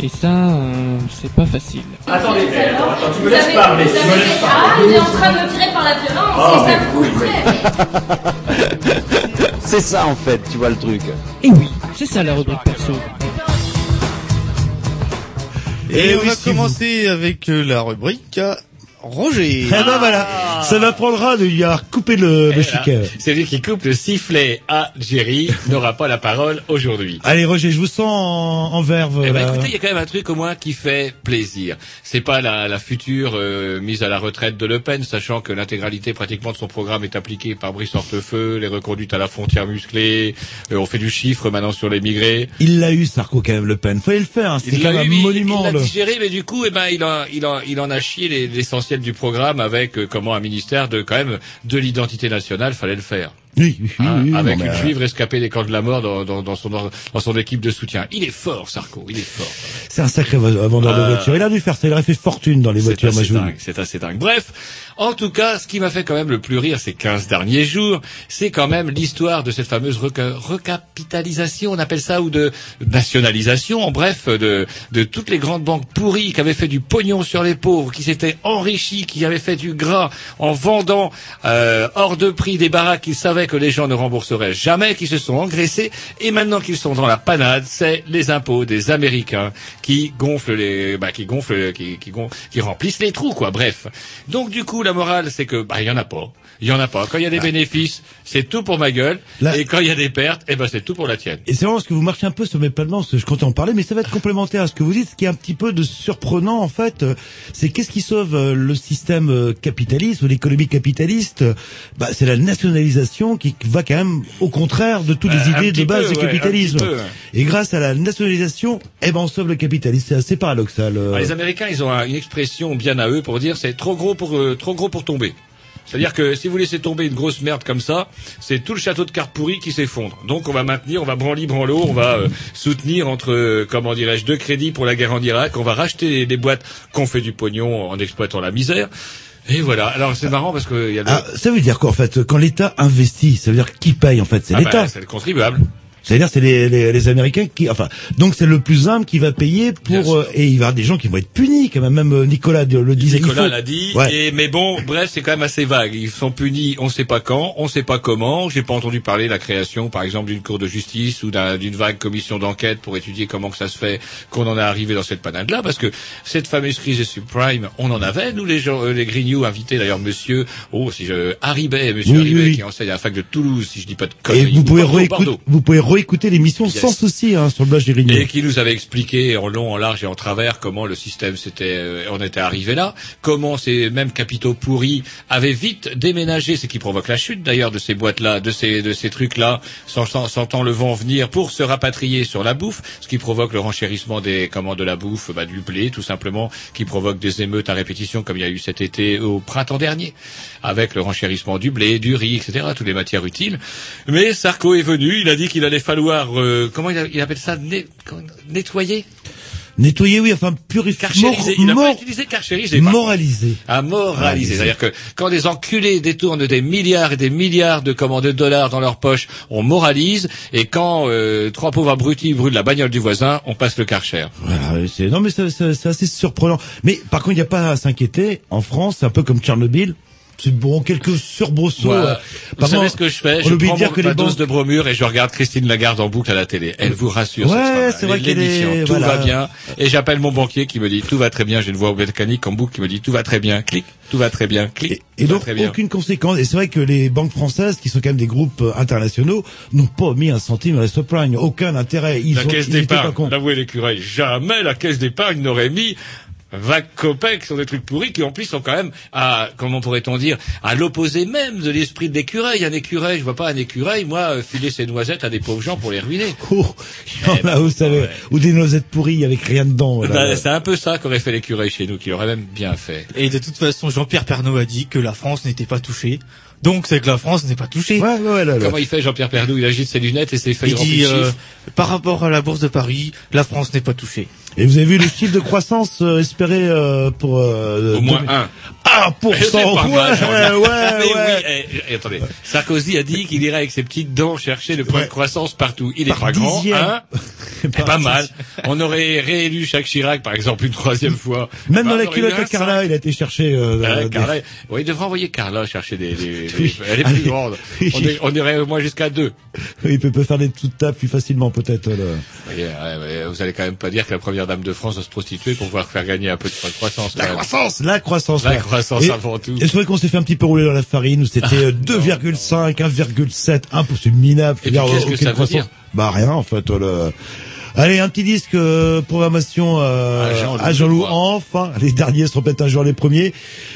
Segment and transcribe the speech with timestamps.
[0.00, 1.82] Et ça, euh, c'est pas facile.
[2.06, 4.46] Attendez, attends, attends, tu me Vous laisses avez- parler, vous tu me avez- laisses Ah,
[4.68, 4.84] parler.
[4.88, 7.08] il est en train de me tirer par la violence, Ah, et ça vous oui,
[7.10, 7.44] coûterait.
[9.60, 11.00] C'est ça en fait, tu vois le truc.
[11.42, 12.92] Et oui, c'est ça la rubrique perso.
[15.90, 18.40] Et, Et on oui, va si vous- commencer avec euh, la rubrique
[19.04, 19.64] Roger.
[19.66, 23.00] Eh ben voilà, ça m'apprendra de lui avoir coupé le, le Et là, chiquet.
[23.18, 27.20] Celui qui coupe le sifflet à Jerry n'aura pas la parole aujourd'hui.
[27.22, 29.22] Allez Roger, je vous sens en, en verve.
[29.26, 29.48] Eh ben, là.
[29.52, 31.76] écoutez, il y a quand même un truc au moins qui fait plaisir.
[32.02, 35.52] C'est pas la, la future euh, mise à la retraite de Le Pen, sachant que
[35.52, 39.66] l'intégralité pratiquement de son programme est appliquée par Brice Hortefeux, les reconduites à la frontière
[39.66, 40.34] musclée,
[40.72, 42.48] euh, on fait du chiffre maintenant sur les migrés.
[42.60, 44.00] Il l'a eu Sarko quand même Le Pen.
[44.00, 44.52] Fallait le faire.
[44.52, 44.58] hein.
[44.64, 45.60] C'est Il quand même eu, un il- monument.
[45.60, 47.90] Il l'a le- digéré, mais du coup, eh ben, il en, il en, il en
[47.90, 48.46] a chié les-
[49.02, 53.00] du programme avec euh, comment un ministère de quand même de l'identité nationale fallait le
[53.02, 53.32] faire.
[53.56, 55.82] Oui, oui, oui, Hein, oui, avec non, une euh, juive rescapée des camps de la
[55.82, 58.06] mort dans, dans, dans son, dans son équipe de soutien.
[58.12, 59.46] Il est fort, Sarko, il est fort.
[59.88, 61.36] C'est un sacré vendeur de Euh, voitures.
[61.36, 61.86] Il a dû faire ça.
[61.86, 63.12] Il aurait fait fortune dans les voitures.
[63.12, 64.18] Moi, je c'est assez dingue.
[64.18, 64.52] Bref,
[64.96, 67.64] en tout cas, ce qui m'a fait quand même le plus rire ces 15 derniers
[67.64, 72.52] jours, c'est quand même l'histoire de cette fameuse reca- recapitalisation, on appelle ça, ou de
[72.86, 77.22] nationalisation, en bref, de, de toutes les grandes banques pourries qui avaient fait du pognon
[77.22, 81.10] sur les pauvres, qui s'étaient enrichies, qui avaient fait du gras en vendant
[81.44, 85.06] euh, hors de prix des baraques qu'ils savaient que les gens ne rembourseraient jamais, qui
[85.06, 89.52] se sont engraissés, et maintenant qu'ils sont dans la panade, c'est les impôts des Américains
[89.82, 93.50] qui gonflent les, bah, qui gonflent, qui, qui remplissent les trous, quoi.
[93.50, 93.86] Bref.
[94.28, 96.72] Donc du coup, la morale, c'est que bah il y en a pas, il y
[96.72, 97.06] en a pas.
[97.06, 99.86] Quand il y a des bénéfices, c'est tout pour ma gueule, Là- et quand il
[99.86, 101.38] y a des pertes, eh ben c'est tout pour la tienne.
[101.46, 103.44] Et c'est vraiment parce que vous marchez un peu sur mes parce que je comptais
[103.44, 105.10] en parler, mais ça va être complémentaire à ce que vous dites.
[105.10, 107.14] Ce qui est un petit peu de surprenant, en fait, euh,
[107.52, 111.44] c'est qu'est-ce qui sauve euh, le système euh, capitaliste ou l'économie capitaliste
[111.98, 115.84] bah, C'est la nationalisation qui va quand même au contraire de toutes les idées de
[115.84, 116.78] base peu, du ouais, capitalisme.
[116.78, 117.02] petit peu, ouais.
[117.34, 120.06] Et grâce à la nationalisation, eh ben on sauve le capitalisme.
[120.08, 120.96] C'est assez paradoxal.
[120.96, 121.12] euh.
[121.14, 123.96] Ah, les Américains, ils ont un- une expression bien à eux pour dire c'est trop
[123.96, 125.34] gros pour euh, trop gros pour tomber.
[125.86, 128.08] C'est-à-dire que si vous laissez tomber une grosse merde comme ça,
[128.40, 130.18] c'est tout le château de cartes pourries qui s'effondre.
[130.26, 133.94] Donc on va maintenir, on va branlir branlo, on va euh, soutenir entre, euh, comment
[133.94, 137.20] dirais-je, deux crédits pour la guerre en Irak, on va racheter les boîtes qu'on fait
[137.20, 138.88] du pognon en exploitant la misère.
[139.50, 139.88] Et voilà.
[139.88, 142.22] Alors c'est marrant parce que y a le, Ah, ça veut dire quoi en fait
[142.24, 144.42] Quand l'État investit, ça veut dire qui paye en fait?
[144.46, 144.82] C'est Ah l'État.
[144.84, 145.60] ben, c'est le contribuable.
[146.04, 147.88] C'est-à-dire c'est les, les, les Américains qui, enfin,
[148.18, 150.74] donc c'est le plus humble qui va payer pour euh, et il va y avoir
[150.74, 151.94] des gens qui vont être punis quand même.
[151.94, 153.18] Même euh, Nicolas le disait.
[153.20, 153.92] Nicolas l'a dit.
[153.94, 154.14] Ouais.
[154.14, 155.94] Et, mais bon, bref, c'est quand même assez vague.
[155.94, 158.48] Ils sont punis, on sait pas quand, on sait pas comment.
[158.50, 161.56] J'ai pas entendu parler de la création, par exemple, d'une cour de justice ou d'un-
[161.56, 164.94] d'une vague commission d'enquête pour étudier comment que ça se fait qu'on en est arrivé
[164.94, 165.90] dans cette panade-là, parce que
[166.24, 169.78] cette fameuse crise des subprimes, on en avait, nous les gens, euh, les Grignoux invités
[169.78, 173.22] d'ailleurs, monsieur, oh, si je, Harry Bay, monsieur Oui, qui enseigne à la fac de
[173.22, 174.52] Toulouse, si je dis pas de Et conneries.
[174.52, 175.40] vous ou pouvez Bordeaux, Bordeaux.
[175.46, 176.80] vous pouvez réécouter l'émission Yes.
[176.80, 178.14] sans souci hein, sur le blog Gérignon.
[178.16, 181.36] Et qui nous avait expliqué en long, en large et en travers comment le système
[181.36, 186.66] s'était, euh, on était arrivé là, comment ces mêmes capitaux pourris avaient vite déménagé, ce
[186.66, 190.62] qui provoque la chute d'ailleurs de ces boîtes-là, de ces, de ces trucs-là, sentant, sentant
[190.62, 194.48] le vent venir pour se rapatrier sur la bouffe, ce qui provoque le renchérissement des
[194.48, 198.22] commandes de la bouffe, bah, du blé tout simplement, qui provoque des émeutes à répétition
[198.22, 200.14] comme il y a eu cet été au printemps dernier,
[200.62, 203.58] avec le renchérissement du blé, du riz, etc., toutes les matières utiles.
[204.08, 207.20] Mais Sarko est venu, il a dit qu'il allait falloir, euh, comment il, a- il
[207.20, 207.86] appelle ça, né-
[208.48, 209.04] nettoyer
[209.76, 211.56] Nettoyer, oui, enfin purifier, Carchériser.
[211.58, 212.80] Il n'a mor- pas utilisé carchériser.
[212.80, 213.56] moraliser.
[213.66, 214.20] À moraliser.
[214.20, 214.54] Moraliser.
[214.54, 218.70] C'est-à-dire que quand des enculés détournent des milliards et des milliards de commandes de dollars
[218.70, 220.28] dans leur poche, on moralise.
[220.52, 224.26] Et quand euh, trois pauvres abrutis brûlent la bagnole du voisin, on passe le karcher.
[224.42, 224.78] Voilà,
[225.10, 226.58] non mais c'est assez surprenant.
[226.84, 228.42] Mais par contre, il n'y a pas à s'inquiéter.
[228.50, 229.96] En France, c'est un peu comme Tchernobyl.
[230.44, 231.88] C'est bon, quelques surbrosseaux.
[231.88, 232.14] Moi, euh,
[232.50, 233.42] vous par savez ce que je fais?
[233.42, 236.00] Je prends mon- que ma les dose banques- de bromure et je regarde Christine Lagarde
[236.00, 236.74] en boucle à la télé.
[236.78, 237.48] Elle vous rassure.
[237.50, 238.84] Ouais, c'est vrai Elle qu'elle est-.
[238.84, 239.06] Tout voilà.
[239.08, 239.48] va bien.
[239.78, 241.60] Et j'appelle mon banquier qui me dit tout va très bien.
[241.62, 243.62] J'ai une voix mécanique en boucle qui me dit tout va très bien.
[243.62, 243.84] Clic.
[244.10, 244.68] Tout va très bien.
[244.68, 244.92] Clic.
[245.16, 245.68] Et, et donc très bien.
[245.70, 246.38] aucune conséquence.
[246.38, 249.44] Et c'est vrai que les banques françaises, qui sont quand même des groupes euh, internationaux,
[249.72, 251.34] n'ont pas mis un centime à la subprime.
[251.36, 252.20] Aucun intérêt.
[252.22, 255.96] Ils la ont, caisse d'épargne, l'avouez l'écureuil, jamais la caisse d'épargne n'aurait mis
[256.60, 260.16] 20 copecs sur des trucs pourris qui en plus sont quand même à, comment pourrait-on
[260.18, 262.64] dire, à l'opposé même de l'esprit de l'écureuil.
[262.64, 265.62] Un écureuil, je vois pas un écureuil, moi, euh, filer ses noisettes à des pauvres
[265.62, 266.34] gens pour les ruiner.
[266.50, 266.66] Oh,
[267.38, 268.10] Eh ben, a, vous savez, ouais.
[268.30, 269.96] ou des noisettes pourries avec rien dedans.
[269.96, 270.14] voilà.
[270.14, 273.06] Ben, c'est un peu ça qu'aurait fait l'écureuil chez nous, qu'il aurait même bien fait.
[273.16, 276.18] Et de toute façon, Jean-Pierre Pernaut a dit que la France n'était pas touchée.
[276.62, 278.00] Donc c'est que la France n'est pas touchée.
[278.00, 278.64] Ouais, ouais, là, là.
[278.64, 281.30] Comment il fait Jean-Pierre Pernou Il agite ses lunettes et ses feuilles Il dit, euh,
[281.74, 284.28] par rapport à la bourse de Paris, la France n'est pas touchée.
[284.56, 288.22] Et vous avez vu le chiffre de croissance euh, espéré euh, pour euh, Au moins
[288.28, 288.48] un.
[288.84, 289.34] 1%.
[289.40, 290.28] C'est pas ouais, mal, Jean-Jacques.
[290.30, 291.42] ouais, Mais ouais.
[291.46, 292.20] oui, eh, eh, attendez.
[292.44, 295.92] Sarkozy a dit qu'il irait avec ses petites dents chercher le point de croissance partout.
[295.96, 297.02] Il est Par pas grand, hein
[297.64, 298.28] Eh, Pas mal.
[298.66, 301.48] On aurait réélu Jacques Chirac, par exemple, une troisième fois.
[301.70, 303.54] Même Bah, dans la on aurait culotte de Carla, il a été cherché.
[303.54, 304.34] Euh, Ouais, des- Carla,
[304.70, 306.76] ouais, il devrait envoyer Carla chercher des, des, des- Oui.
[306.88, 307.56] elle est plus grande.
[307.80, 307.90] Oui.
[307.96, 309.32] On, est- on irait au moins jusqu'à deux.
[309.84, 311.88] Il peut, peut faire des toutes tapes plus facilement peut-être.
[311.88, 311.96] ouais,
[312.56, 315.08] ouais, vous allez quand même pas dire que la première dame de France doit se
[315.08, 317.16] prostituer pour pouvoir faire gagner un peu de de croissance.
[317.16, 318.44] La croissance, la croissance.
[318.44, 318.56] La ouais.
[318.58, 319.54] croissance Et- avant tout.
[319.56, 321.54] Et c'est vrai qu'on s'est fait un petit peu rouler dans la farine, où c'était
[321.56, 324.58] euh, 2,5, 1,7, 1 pour c'est minable.
[324.64, 325.50] Et qu'est-ce que ça veut croissance.
[325.50, 326.68] dire Bah rien en fait.
[326.70, 327.12] Le...
[327.76, 331.04] Allez, un petit disque euh, programmation euh, À Jean-Loup, à Jean-Loup.
[331.08, 333.32] Enfin, les derniers seront peut-être un jour les premiers.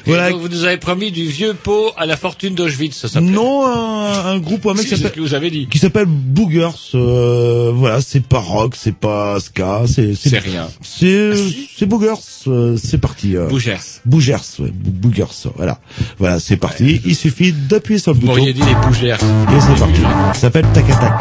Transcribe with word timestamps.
Voilà. 0.07 0.31
donc, 0.31 0.41
vous 0.41 0.49
nous 0.49 0.63
avez 0.65 0.77
promis 0.77 1.11
du 1.11 1.25
vieux 1.27 1.53
pot 1.55 1.91
à 1.97 2.07
la 2.07 2.17
fortune 2.17 2.55
d'Auschwitz, 2.55 2.97
ça 2.97 3.09
s'appelle. 3.09 3.31
Non, 3.33 3.67
un, 3.67 4.27
un 4.27 4.39
groupe 4.39 4.65
ou 4.67 4.71
un 4.71 4.75
mec 4.75 4.85
Si, 4.87 4.95
qui 4.95 5.01
s'appelle 5.03 5.21
vous 5.21 5.35
avez 5.35 5.51
dit. 5.51 5.67
qui 5.69 5.79
s'appelle 5.79 6.07
Boogers. 6.07 6.71
euh, 6.95 7.73
voilà, 7.75 8.01
c'est 8.01 8.25
pas 8.25 8.39
rock, 8.39 8.75
c'est 8.77 8.95
pas 8.95 9.41
ska, 9.41 9.83
c'est 9.87 10.15
C'est 10.15 10.39
rien. 10.39 10.69
C'est 10.81 11.33
c'est 11.77 11.87
Boogers. 11.87 12.15
euh, 12.47 12.77
c'est 12.81 12.99
parti. 12.99 13.37
euh. 13.37 13.49
Bougers. 13.49 13.79
Bougers, 14.05 14.37
ouais, 14.61 14.71
Boogers, 14.73 15.27
voilà. 15.57 15.81
Voilà, 16.19 16.39
c'est 16.39 16.57
parti. 16.57 17.01
Il 17.05 17.17
suffit 17.17 17.53
d'appuyer 17.53 17.99
sur 17.99 18.13
le 18.13 18.21
Vous 18.21 18.27
bouton. 18.27 18.37
m'auriez 18.37 18.53
dit 18.53 18.63
les 18.63 18.87
bougères. 18.87 19.19
Et 19.19 19.61
c'est 19.61 19.79
parti. 19.81 20.01
Ça 20.35 20.41
s'appelle 20.41 20.67
Tac 20.73 20.89
Attack. 20.89 21.15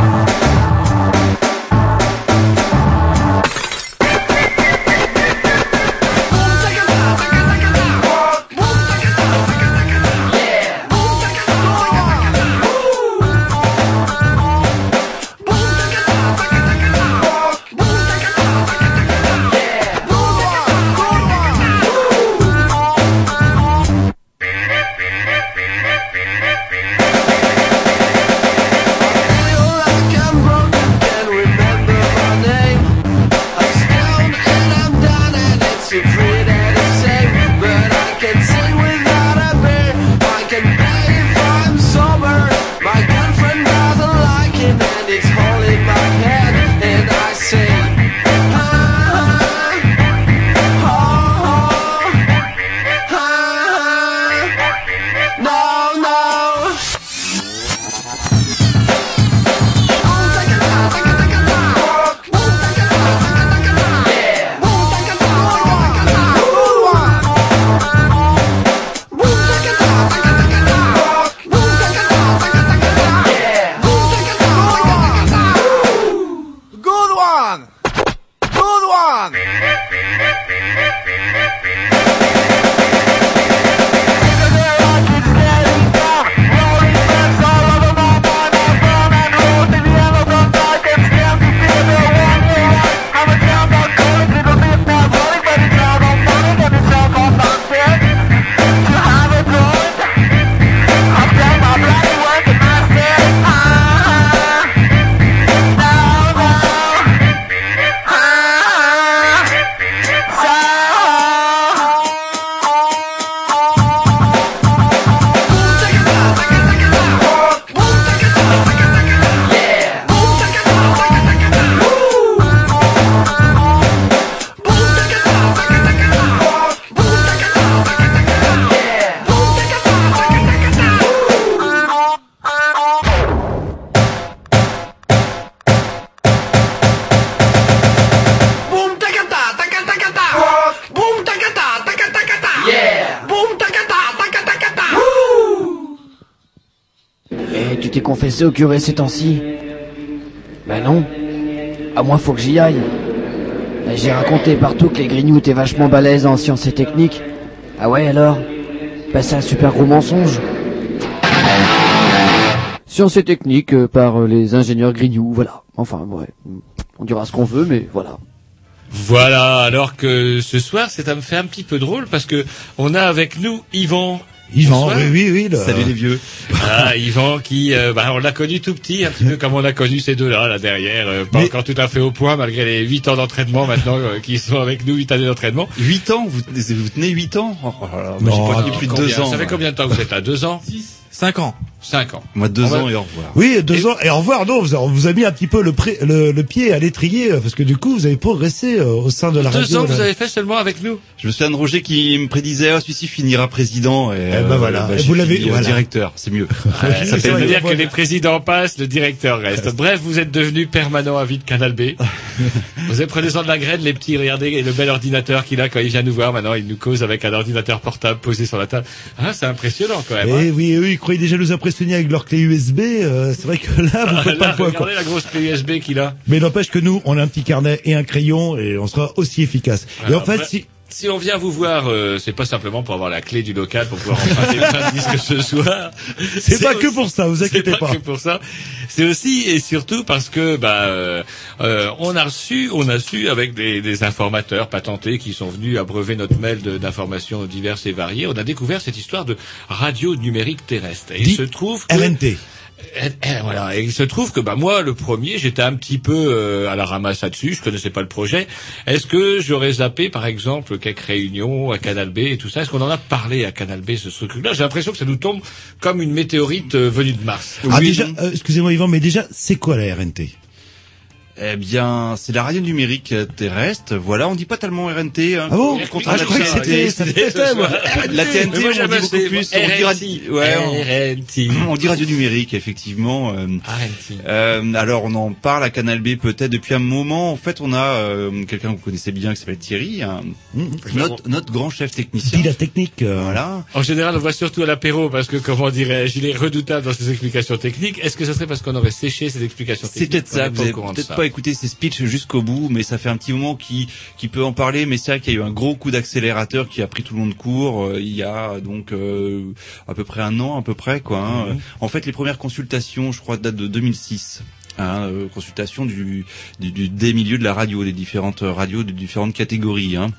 Confesser 148.38 148.46
au 148.46 148.52
curé 148.52 148.80
ces 148.80 148.94
temps-ci 148.94 149.42
Ben 150.68 150.84
non. 150.84 151.04
À 151.96 152.04
moins 152.04 152.18
faut 152.20 152.34
que 152.34 152.40
j'y 152.42 152.60
aille. 152.60 152.80
Ben, 153.86 153.98
J'ai 153.98 154.12
raconté 154.12 154.56
partout 154.56 154.90
que 154.90 154.98
les 154.98 155.08
grignoux 155.08 155.40
étaient 155.40 155.54
vachement 155.54 155.88
balèzes 155.90 156.26
en 156.28 156.38
sciences 156.38 156.68
et 156.68 156.72
techniques. 156.72 157.22
Ah 157.80 157.90
ouais 157.90 158.08
alors? 158.08 158.38
Ben 159.14 159.22
c'est 159.24 159.36
un 159.36 159.42
super 159.42 159.72
gros 159.72 159.86
mensonge. 159.86 160.40
Sciences 162.86 163.18
et 163.18 163.24
techniques 163.24 163.74
euh, 163.74 163.88
par 163.88 164.22
euh, 164.22 164.28
les 164.28 164.56
ingénieurs 164.56 164.92
grignoux, 164.94 165.32
voilà. 165.32 165.62
Enfin, 165.76 166.00
ouais. 166.10 166.28
On 167.00 167.06
dira 167.06 167.26
ce 167.26 167.32
qu'on 167.32 167.44
veut, 167.44 167.66
mais 167.66 167.88
voilà. 167.94 168.18
Voilà, 168.90 169.58
alors 169.60 169.96
que 169.96 170.42
ce 170.42 170.60
soir, 170.60 170.88
c'est 170.90 171.08
à 171.10 171.16
me 171.16 171.22
faire 171.22 171.42
un 171.42 171.46
petit 171.46 171.64
peu 171.64 171.78
drôle 171.80 172.08
parce 172.08 172.26
que 172.26 172.46
on 172.78 172.94
a 172.96 173.02
avec 173.02 173.40
nous 173.40 173.62
Yvan. 173.74 174.20
Yvan, 174.56 174.88
oui, 174.96 175.04
oui, 175.12 175.30
oui. 175.32 175.48
le- 175.52 175.58
Salut 175.58 175.84
les 175.86 175.94
vieux. 175.94 176.20
Ah, 176.70 176.96
Yvan 176.98 177.40
qui, 177.40 177.74
euh, 177.74 177.94
bah, 177.94 178.10
on 178.14 178.18
l'a 178.20 178.32
connu 178.32 178.60
tout 178.60 178.74
petit, 178.74 179.06
un 179.06 179.12
petit 179.12 179.24
peu 179.26 179.38
comme 179.38 179.54
on 179.54 179.64
a 179.64 179.72
connu 179.74 180.00
ces 180.00 180.16
deux-là, 180.16 180.48
là 180.48 180.60
derrière, 180.60 181.08
euh, 181.08 181.26
pas 181.26 181.40
Mais- 181.40 181.46
encore 181.46 181.64
tout 181.64 181.74
à 181.78 181.88
fait 181.88 182.00
au 182.00 182.12
point 182.12 182.36
malgré 182.36 182.66
les 182.66 182.80
8 182.82 183.08
ans 183.08 183.16
d'entraînement 183.16 183.66
maintenant 183.66 183.98
euh, 183.98 184.20
qui 184.22 184.38
sont 184.38 184.60
avec 184.60 184.86
nous, 184.86 184.96
8 184.96 185.12
années 185.12 185.26
d'entraînement. 185.28 185.68
8 185.80 186.12
ans, 186.12 186.26
vous, 186.28 186.42
vous 186.50 186.90
tenez 186.90 187.10
8 187.10 187.36
ans? 187.38 187.58
Oh, 187.64 187.74
là 187.96 188.18
Non, 188.22 188.48
J'ai 188.48 188.54
pas 188.72 188.78
plus 188.78 188.88
de 188.88 188.92
Combien 188.92 189.06
2 189.08 189.20
ans. 189.22 189.26
Ça 189.26 189.32
fait 189.32 189.38
moi. 189.38 189.46
combien 189.50 189.72
de 189.72 189.76
temps 189.76 189.88
que 189.88 189.94
vous 189.94 190.02
êtes 190.02 190.12
là 190.12 190.22
Deux 190.22 190.46
ans? 190.46 190.62
5 191.12 191.40
ans. 191.40 191.56
5 191.80 192.16
ans. 192.16 192.24
Moi 192.36 192.50
2 192.50 192.64
On 192.64 192.68
va- 192.68 192.78
ans 192.80 192.90
et 192.90 192.96
au 192.96 193.02
revoir. 193.04 193.32
Oui, 193.36 193.62
deux 193.64 193.86
ans. 193.86 193.96
Et 194.02 194.10
au 194.10 194.18
revoir. 194.18 194.46
Non, 194.46 194.62
vous- 194.62 194.74
on 194.76 194.88
vous 194.88 195.08
a 195.08 195.14
mis 195.14 195.24
un 195.26 195.32
petit 195.32 195.46
peu 195.48 195.62
le, 195.62 195.72
pré- 195.74 196.00
le, 196.02 196.32
le 196.32 196.44
pied 196.44 196.74
à 196.74 196.80
l'étrier 196.80 197.32
euh, 197.32 197.40
parce 197.40 197.54
que 197.56 197.64
du 197.64 197.78
coup, 197.78 197.94
vous 197.96 198.06
avez 198.08 198.18
progressé 198.18 198.80
euh, 198.80 198.86
au 198.88 199.10
sein 199.12 199.32
de 199.32 199.40
la 199.40 199.52
Deux 199.52 199.60
radio. 199.60 199.78
ans 199.78 199.84
là. 199.84 199.94
vous 199.96 200.02
avez 200.02 200.14
fait 200.16 200.28
seulement 200.28 200.58
avec 200.58 200.82
nous 200.84 201.00
Je 201.18 201.28
me 201.28 201.32
souviens 201.32 201.52
de 201.52 201.56
Roger 201.56 201.82
qui 201.84 202.18
me 202.18 202.28
prédisait, 202.28 202.72
ah, 202.72 202.82
celui-ci 202.82 203.08
finira 203.08 203.48
président. 203.48 204.12
Et, 204.12 204.18
Eh 204.40 204.44
ben 204.50 204.58
voilà. 204.58 204.90
Et 204.92 204.98
j'ai 204.98 205.08
vous 205.08 205.14
l'avez- 205.14 205.40
euh, 205.40 205.46
voilà. 205.50 205.66
directeur, 205.68 206.12
c'est 206.16 206.32
mieux. 206.32 206.48
Ouais, 206.84 206.90
c'est 207.06 207.06
ça 207.06 207.30
veut 207.30 207.34
vrai, 207.38 207.46
dire 207.48 207.60
voilà. 207.62 207.76
que 207.76 207.82
les 207.82 207.88
présidents 207.88 208.40
passent, 208.42 208.78
le 208.80 208.88
directeur 208.88 209.40
reste. 209.40 209.74
Bref, 209.76 210.00
vous 210.04 210.18
êtes 210.20 210.32
devenu 210.32 210.68
permanent 210.68 211.18
à 211.18 211.26
vie 211.26 211.38
de 211.38 211.44
Canal 211.44 211.74
B. 211.74 211.92
vous 212.90 213.02
êtes 213.02 213.10
prenez 213.10 213.28
de 213.28 213.48
la 213.48 213.58
graine, 213.58 213.82
les 213.82 213.94
petits, 213.94 214.18
regardez 214.18 214.62
le 214.62 214.72
bel 214.72 214.90
ordinateur 214.90 215.46
qu'il 215.46 215.62
a 215.62 215.70
quand 215.70 215.80
il 215.80 215.90
vient 215.90 216.02
nous 216.04 216.14
voir. 216.14 216.34
Maintenant, 216.34 216.54
il 216.56 216.66
nous 216.68 216.76
cause 216.76 217.04
avec 217.04 217.24
un 217.26 217.34
ordinateur 217.34 217.82
portable 217.82 218.20
posé 218.20 218.46
sur 218.46 218.58
la 218.58 218.68
table. 218.68 218.86
Ah, 219.20 219.32
c'est 219.34 219.46
impressionnant 219.46 220.04
quand 220.08 220.16
même. 220.16 220.30
hein. 220.32 220.40
Eh 220.44 220.52
oui, 220.52 220.74
eux, 220.74 220.90
ils 220.90 221.00
croyaient 221.00 221.20
déjà 221.20 221.38
nous 221.38 221.52
impressionner 221.68 221.96
avec 221.96 222.10
leur 222.12 222.24
clé 222.26 222.40
USB. 222.40 222.80
euh, 222.80 223.34
c'est 223.38 223.46
vrai 223.46 223.58
que 223.58 223.82
là, 223.82 224.06
vous 224.06 224.16
Ah, 224.18 224.24
faites 224.24 224.38
pas 224.40 224.50
le 224.52 224.56
poids. 224.56 224.72
quoi. 224.72 224.86
regardez 224.86 224.96
la 224.96 225.04
grosse 225.04 225.26
clé 225.26 225.42
USB 225.52 225.80
qu'il 225.80 226.00
a. 226.00 226.16
Mais 226.28 226.40
n'empêche 226.40 226.70
que 226.72 226.80
nous, 226.80 227.02
on 227.06 227.18
a 227.18 227.22
un 227.24 227.28
petit 227.28 227.44
carnet 227.44 227.82
et 227.84 227.94
un 227.94 228.04
crayon 228.04 228.58
et 228.58 228.78
on 228.78 228.88
sera 228.88 229.12
aussi 229.18 229.44
efficace. 229.44 229.86
et 230.10 230.14
en 230.14 230.22
fait, 230.22 230.44
si, 230.46 230.66
Si 230.90 231.10
on 231.10 231.18
vient 231.18 231.38
vous 231.38 231.52
voir, 231.52 231.88
euh, 231.90 232.18
c'est 232.18 232.32
pas 232.32 232.46
simplement 232.46 232.82
pour 232.82 232.94
avoir 232.94 233.10
la 233.10 233.22
clé 233.22 233.44
du 233.44 233.54
local 233.54 233.88
pour 233.88 233.98
pouvoir 233.98 234.20
emprunter 234.24 234.58
plein 234.58 234.90
de 234.90 234.94
disques 234.94 235.20
ce 235.20 235.42
soir. 235.42 235.92
c'est 236.40 236.62
pas 236.62 236.76
que 236.76 236.94
pour 236.94 237.10
ça, 237.10 237.28
vous 237.28 237.44
inquiétez 237.44 237.72
c'est 237.72 237.80
pas. 237.80 237.94
que 237.94 237.98
pour 237.98 238.20
ça. 238.20 238.40
C'est 238.88 239.06
aussi 239.06 239.44
et 239.48 239.60
surtout 239.60 240.04
parce 240.06 240.30
que 240.30 240.56
bah 240.56 240.86
euh, 240.86 241.24
euh, 241.62 241.92
on 242.00 242.16
a 242.16 242.24
reçu, 242.24 242.70
on 242.74 242.88
a 242.88 243.00
su 243.00 243.28
avec 243.28 243.54
des, 243.54 243.82
des 243.82 244.04
informateurs 244.04 244.70
patentés 244.70 245.18
qui 245.18 245.34
sont 245.34 245.50
venus 245.50 245.78
abreuver 245.78 246.16
notre 246.16 246.40
mail 246.40 246.62
d'informations 246.62 247.46
diverses 247.46 247.86
et 247.86 247.92
variées, 247.92 248.28
on 248.28 248.38
a 248.38 248.44
découvert 248.44 248.80
cette 248.82 248.98
histoire 248.98 249.26
de 249.26 249.36
radio 249.68 250.16
numérique 250.16 250.66
terrestre. 250.66 251.12
Et 251.14 251.22
il 251.22 251.36
se 251.36 251.44
trouve 251.44 251.86
que 251.86 251.96
RNT. 251.96 252.38
Et, 252.96 253.08
et 253.28 253.42
voilà. 253.42 253.76
Et 253.76 253.84
il 253.84 253.92
se 253.92 254.04
trouve 254.04 254.32
que 254.32 254.40
bah 254.40 254.56
moi, 254.56 254.82
le 254.82 254.94
premier, 254.94 255.38
j'étais 255.38 255.62
un 255.62 255.74
petit 255.76 255.98
peu 255.98 256.28
euh, 256.30 256.70
à 256.70 256.76
la 256.76 256.86
ramasse 256.86 257.22
là-dessus. 257.22 257.54
Je 257.54 257.62
connaissais 257.62 257.90
pas 257.90 258.02
le 258.02 258.08
projet. 258.08 258.48
Est-ce 258.86 259.08
que 259.08 259.40
j'aurais 259.40 259.74
zappé, 259.74 260.10
par 260.10 260.26
exemple, 260.26 260.78
quelques 260.78 261.00
réunions 261.00 261.72
à 261.72 261.78
Canal 261.78 262.10
B 262.10 262.20
et 262.20 262.38
tout 262.38 262.50
ça? 262.50 262.62
Est-ce 262.62 262.70
qu'on 262.70 262.82
en 262.82 262.90
a 262.90 262.98
parlé 262.98 263.46
à 263.46 263.52
Canal 263.52 263.82
B 263.82 263.96
ce, 263.96 264.10
truc-là? 264.26 264.54
J'ai 264.54 264.64
l'impression 264.64 264.92
que 264.92 264.98
ça 264.98 265.06
nous 265.06 265.16
tombe 265.16 265.42
comme 265.80 266.02
une 266.02 266.12
météorite 266.12 266.76
euh, 266.76 266.90
venue 266.90 267.14
de 267.14 267.24
Mars. 267.24 267.60
Ah, 267.64 267.78
Oui, 267.80 267.88
déjà, 267.88 268.06
euh, 268.20 268.32
excusez-moi 268.32 268.74
Yvan, 268.74 268.88
mais 268.88 269.00
déjà, 269.00 269.26
c'est 269.32 269.56
quoi 269.56 269.78
la 269.78 269.96
RNT 269.96 270.30
Eh 271.40 271.56
bien, 271.56 272.16
c'est 272.18 272.34
la 272.34 272.42
radio 272.42 272.62
numérique 272.62 273.14
terrestre. 273.36 273.96
Voilà, 273.96 274.28
on 274.28 274.34
dit 274.36 274.46
pas 274.46 274.58
tellement 274.58 274.88
RNT. 274.88 275.36
Hein. 275.38 275.50
Ah 275.52 275.56
bon 275.56 275.80
Ah, 276.08 276.18
je 276.18 276.24
croyais 276.24 276.44
que 276.46 276.50
c'était- 276.50 276.90
ça 276.90 277.06
pétait, 277.06 277.54
moi. 277.54 277.70
La 278.12 278.26
TNT, 278.26 278.60
moi, 278.60 278.72
on 278.72 278.88
dit 278.88 279.00
beaucoup 279.02 279.28
plus. 279.30 279.52
On 279.54 279.68
dit, 279.78 279.84
radio, 279.84 280.34
ouais, 280.36 280.56
on, 280.66 280.72
RNT. 280.72 281.50
on 281.70 281.76
dit 281.76 281.88
radio 281.88 282.06
numérique, 282.08 282.54
effectivement. 282.56 283.34
euh, 283.34 283.46
RNT. 283.46 284.18
Euh, 284.28 284.74
alors 284.74 285.04
on 285.06 285.14
en 285.14 285.32
parle 285.34 285.64
à 285.64 285.70
Canal 285.70 286.00
B 286.00 286.16
peut-être 286.16 286.52
depuis 286.52 286.74
un 286.74 286.80
moment. 286.80 287.32
En 287.32 287.38
fait, 287.38 287.62
on 287.62 287.72
a 287.72 287.84
euh, 287.84 288.44
quelqu'un 288.46 288.72
que 288.72 288.78
vous 288.78 288.84
connaissez 288.84 289.12
bien 289.12 289.34
qui 289.34 289.40
s'appelle 289.40 289.58
Thierry, 289.58 290.02
un- 290.02 290.22
notre, 290.96 291.30
notre 291.30 291.54
grand 291.54 291.70
chef 291.70 291.92
technicien. 291.92 292.40
Dis 292.40 292.46
la 292.46 292.54
technique. 292.54 293.02
euh, 293.04 293.22
Voilà. 293.24 293.64
En 293.76 293.84
général, 293.84 294.16
on 294.16 294.20
voit 294.20 294.32
surtout 294.34 294.64
à 294.64 294.66
l'apéro 294.66 295.10
parce 295.10 295.28
que, 295.28 295.38
comment 295.38 295.70
dirais-je, 295.70 296.18
il 296.18 296.26
est 296.26 296.36
redoutable 296.36 296.86
dans 296.86 296.94
ses 296.94 297.10
explications 297.12 297.58
techniques. 297.58 298.00
Est-ce 298.04 298.18
que 298.18 298.26
ce 298.26 298.34
serait 298.34 298.48
parce 298.48 298.62
qu'on 298.64 298.76
aurait 298.76 298.92
séché 298.92 299.30
ses 299.30 299.44
explications 299.44 299.88
C'est 299.92 300.08
techniques 300.08 300.12
peut-être 300.24 300.28
ça. 300.30 300.50
Peut-être 300.50 301.08
ça. 301.08 301.16
pas 301.16 301.27
écouté 301.28 301.54
ses 301.54 301.68
speeches 301.68 302.04
jusqu'au 302.04 302.42
bout, 302.42 302.70
mais 302.70 302.82
ça 302.84 302.98
fait 302.98 303.10
un 303.10 303.18
petit 303.18 303.34
moment 303.34 303.56
qu'il 303.56 303.88
qu'il 304.18 304.30
peut 304.30 304.44
en 304.44 304.54
parler. 304.54 304.86
Mais 304.86 304.98
c'est 304.98 305.12
vrai 305.12 305.20
qu'il 305.20 305.34
y 305.34 305.38
a 305.38 305.40
eu 305.40 305.44
un 305.44 305.52
gros 305.52 305.76
coup 305.76 305.92
d'accélérateur 305.92 306.68
qui 306.68 306.82
a 306.82 306.88
pris 306.88 307.04
tout 307.04 307.14
le 307.14 307.20
monde 307.20 307.30
de 307.30 307.36
court 307.36 307.86
euh, 307.86 308.00
il 308.02 308.16
y 308.16 308.24
a 308.24 308.60
donc 308.60 308.92
euh, 308.92 309.54
à 309.88 309.94
peu 309.94 310.04
près 310.04 310.22
un 310.22 310.40
an, 310.40 310.58
à 310.58 310.62
peu 310.64 310.74
près 310.74 311.02
quoi. 311.02 311.20
hein. 311.20 311.46
Mhm. 311.54 311.60
En 311.82 311.88
fait, 311.88 312.06
les 312.06 312.12
premières 312.12 312.38
consultations, 312.40 313.12
je 313.12 313.20
crois, 313.22 313.38
datent 313.38 313.56
de 313.56 313.68
2006. 313.68 314.42
Hein, 314.80 315.08
euh, 315.08 315.28
consultation 315.28 315.86
du, 315.88 316.26
du, 316.60 316.72
du- 316.72 316.88
des 316.90 317.12
milieux 317.14 317.40
de 317.40 317.44
la 317.44 317.54
radio, 317.56 317.84
des 317.84 317.94
différentes 317.94 318.42
radios 318.44 318.84
de 318.84 318.92
différentes 318.92 319.34
catégories. 319.34 319.96
Hein. 319.98 320.12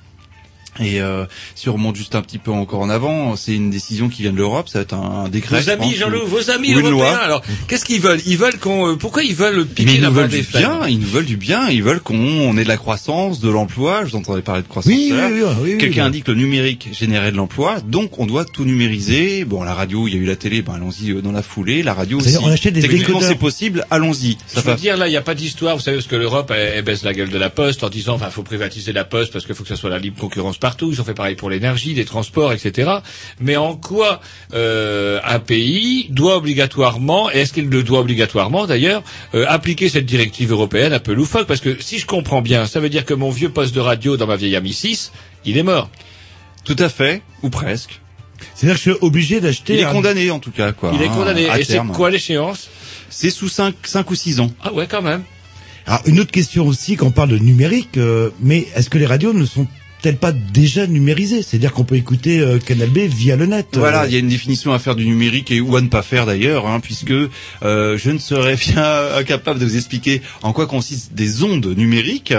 Et 0.81 1.01
euh, 1.01 1.25
si 1.55 1.69
on 1.69 1.73
remonte 1.75 1.97
juste 1.97 2.15
un 2.15 2.23
petit 2.23 2.39
peu 2.39 2.51
encore 2.51 2.81
en 2.81 2.91
avant, 2.91 3.37
c'est 3.37 3.55
une 3.55 3.71
décision 3.71 4.09
qui 4.09 4.23
vient 4.23 4.33
de 4.33 4.37
l'Europe, 4.37 4.69
ça 4.69 4.79
va 4.79 4.83
être 4.83 4.95
un, 4.95 5.25
un 5.25 5.29
décret. 5.29 5.61
Vos 5.61 5.71
amis, 5.71 5.95
Jean-Loup, 5.95 6.23
ou- 6.25 6.27
vos 6.29 6.51
amis 6.51 6.73
européens. 6.73 6.91
loi. 6.91 7.17
Alors, 7.17 7.43
qu'est-ce 7.67 7.85
qu'ils 7.85 8.01
veulent? 8.01 8.21
Ils 8.27 8.37
veulent 8.39 8.59
qu'on. 8.59 8.93
euh, 8.93 8.97
Pourquoi 8.97 9.23
ils 9.25 9.35
veulent 9.35 9.67
piquer 9.67 9.85
Mais 9.91 9.95
ils 9.97 10.01
la 10.03 10.11
veulent 10.11 10.29
des 10.29 10.43
bien, 10.43 10.87
ils 10.89 10.99
nous 10.99 11.09
veulent 11.09 11.25
du 11.25 11.37
bien, 11.37 11.69
ils 11.69 11.83
veulent 11.83 12.01
qu'on 12.01 12.17
on 12.19 12.57
ait 12.57 12.65
de 12.65 12.69
la 12.69 12.77
croissance, 12.77 13.41
de 13.41 13.49
l'emploi. 13.49 14.05
Je 14.05 14.11
vous 14.13 14.17
entendais 14.17 14.43
parler 14.43 14.63
de 14.63 14.69
croissance. 14.69 14.93
Oui, 14.93 15.13
oui, 15.13 15.43
oui, 15.63 15.79
Quelqu'un 15.79 16.03
oui. 16.03 16.07
indique 16.09 16.25
que 16.25 16.33
le 16.33 16.39
numérique 16.39 16.89
générait 16.93 17.33
de 17.33 17.37
l'emploi, 17.37 17.81
donc 17.81 18.19
on 18.19 18.27
doit 18.27 18.45
tout 18.45 18.65
numériser. 18.65 19.45
Bon, 19.45 19.63
la 19.65 19.75
radio, 19.75 20.07
il 20.09 20.15
y 20.15 20.17
a 20.17 20.21
eu 20.21 20.25
la 20.27 20.37
télé, 20.37 20.63
ben 20.63 20.75
allons-y 20.75 21.11
euh, 21.11 21.21
dans 21.23 21.33
la 21.33 21.43
foulée. 21.43 21.83
La 21.83 21.95
radio 21.95 22.19
aussi. 22.19 22.31
C'est-à-dire, 22.31 22.49
on 22.49 22.53
achète 22.53 22.75
des 22.75 22.81
Techniquement, 22.83 23.21
c'est 23.21 23.35
possible. 23.35 23.85
Allons-y. 23.91 24.39
Ça 24.47 24.61
veux 24.61 24.71
va. 24.71 24.75
dire, 24.77 24.97
là, 24.97 25.07
il 25.09 25.11
n'y 25.11 25.17
a 25.17 25.23
pas 25.23 25.35
d'histoire. 25.35 25.77
Vous 25.77 25.83
savez, 25.83 25.97
parce 25.99 26.07
que 26.09 26.17
l'Europe, 26.17 26.53
elle, 26.55 26.73
elle 26.77 26.85
baisse 26.85 27.03
la 27.05 27.13
gueule 27.13 27.29
de 27.31 27.39
la 27.39 27.51
poste 27.51 27.83
en 27.85 27.89
disant, 27.89 28.15
enfin, 28.15 28.31
faut 28.31 28.43
privatiser 28.43 28.93
la 28.93 29.05
poste 29.05 29.33
parce 29.33 29.45
qu'il 29.47 29.55
faut 29.55 29.63
que 29.63 29.69
ça 29.69 29.77
soit 29.77 29.91
la 29.91 29.99
libre 29.99 30.19
concurrence 30.19 30.59
partout. 30.69 30.91
Ils 30.93 31.01
ont 31.01 31.05
fait 31.05 31.15
pareil 31.15 31.35
pour 31.37 31.51
l'énergie, 31.51 31.95
les 31.95 32.05
transports, 32.05 32.53
etc. 32.53 32.91
Mais 33.41 33.57
en 33.57 33.75
quoi 33.75 34.21
euh, 34.55 35.19
un 35.25 35.39
pays 35.39 36.07
doit 36.11 36.37
obligatoirement, 36.37 37.31
et 37.31 37.39
est-ce 37.41 37.53
qu'il 37.55 37.69
le 37.69 37.83
doit 37.83 38.01
obligatoirement 38.01 38.67
d'ailleurs, 38.67 39.03
euh, 39.35 39.45
appliquer 39.49 39.89
cette 39.89 40.07
directive 40.07 40.51
européenne 40.53 40.93
un 40.93 40.99
peu 40.99 41.15
loufoque? 41.15 41.47
Parce 41.47 41.61
que 41.61 41.81
si 41.81 41.99
je 41.99 42.07
comprends 42.07 42.43
bien, 42.43 42.67
ça 42.67 42.81
veut 42.81 42.91
dire 42.91 43.05
que 43.05 43.15
mon 43.15 43.31
vieux 43.31 43.49
poste 43.49 43.75
de 43.75 43.81
radio 43.81 44.17
dans 44.17 44.27
ma 44.27 44.37
vieille 44.37 44.57
Ami 44.57 44.73
6, 44.73 45.13
il 45.45 45.57
est 45.57 45.63
mort. 45.63 45.89
Tout 46.65 46.77
à 46.79 46.89
fait, 46.91 47.23
ou 47.43 47.49
presque. 47.49 48.01
C'est-à-dire 48.55 48.79
que 48.79 48.85
je 48.85 48.91
suis 48.91 48.99
obligé 49.01 49.41
d'acheter. 49.41 49.75
Il 49.75 49.81
est 49.81 49.85
un- 49.85 49.93
condamné 49.93 50.31
en 50.31 50.39
tout 50.39 50.51
cas, 50.51 50.73
quoi. 50.73 50.93
il 50.95 51.01
est 51.03 51.09
hein, 51.09 51.13
condamné. 51.15 51.49
à 51.49 51.59
Et 51.59 51.65
c'est 51.65 51.81
quoi 51.95 52.11
l'échéance? 52.11 52.69
C'est 53.09 53.31
sous 53.31 53.49
5, 53.49 53.75
cinq 53.85 54.11
ou 54.11 54.15
6 54.15 54.41
ans. 54.41 54.51
Ah 54.63 54.73
ouais, 54.73 54.87
quand 54.87 55.01
même. 55.03 55.23
Alors, 55.87 56.03
une 56.05 56.21
autre 56.21 56.31
question 56.31 56.67
aussi, 56.67 56.97
quand 56.97 57.07
on 57.07 57.11
parle 57.11 57.31
de 57.31 57.39
numérique, 57.39 57.97
euh, 57.97 58.29
mais 58.41 58.67
est-ce 58.77 58.91
que 58.91 58.99
les 58.99 59.07
radios 59.07 59.33
ne 59.33 59.47
sont 59.47 59.67
elles 60.05 60.17
pas 60.17 60.33
déjà 60.33 60.87
numérisées 60.87 61.43
C'est-à-dire 61.43 61.73
qu'on 61.73 61.85
peut 61.85 61.97
écouter 61.97 62.41
euh, 62.41 62.59
Canal 62.59 62.89
B 62.89 62.99
via 62.99 63.37
le 63.37 63.47
net. 63.47 63.67
Voilà, 63.75 64.07
il 64.07 64.13
y 64.13 64.17
a 64.17 64.19
une 64.19 64.29
définition 64.29 64.73
à 64.73 64.79
faire 64.79 64.95
du 64.95 65.07
numérique 65.07 65.51
et 65.51 65.61
ou 65.61 65.77
à 65.77 65.81
ne 65.81 65.89
pas 65.89 66.03
faire 66.03 66.27
d'ailleurs, 66.27 66.67
hein, 66.67 66.81
puisque 66.81 67.11
euh, 67.11 67.99
je 67.99 68.11
ne 68.11 68.19
serais 68.19 68.57
bien 68.73 69.17
incapable 69.17 69.59
de 69.59 69.65
vous 69.65 69.77
expliquer 69.77 70.23
en 70.43 70.53
quoi 70.53 70.67
consistent 70.67 71.13
des 71.15 71.43
ondes 71.43 71.67
numériques 71.77 72.35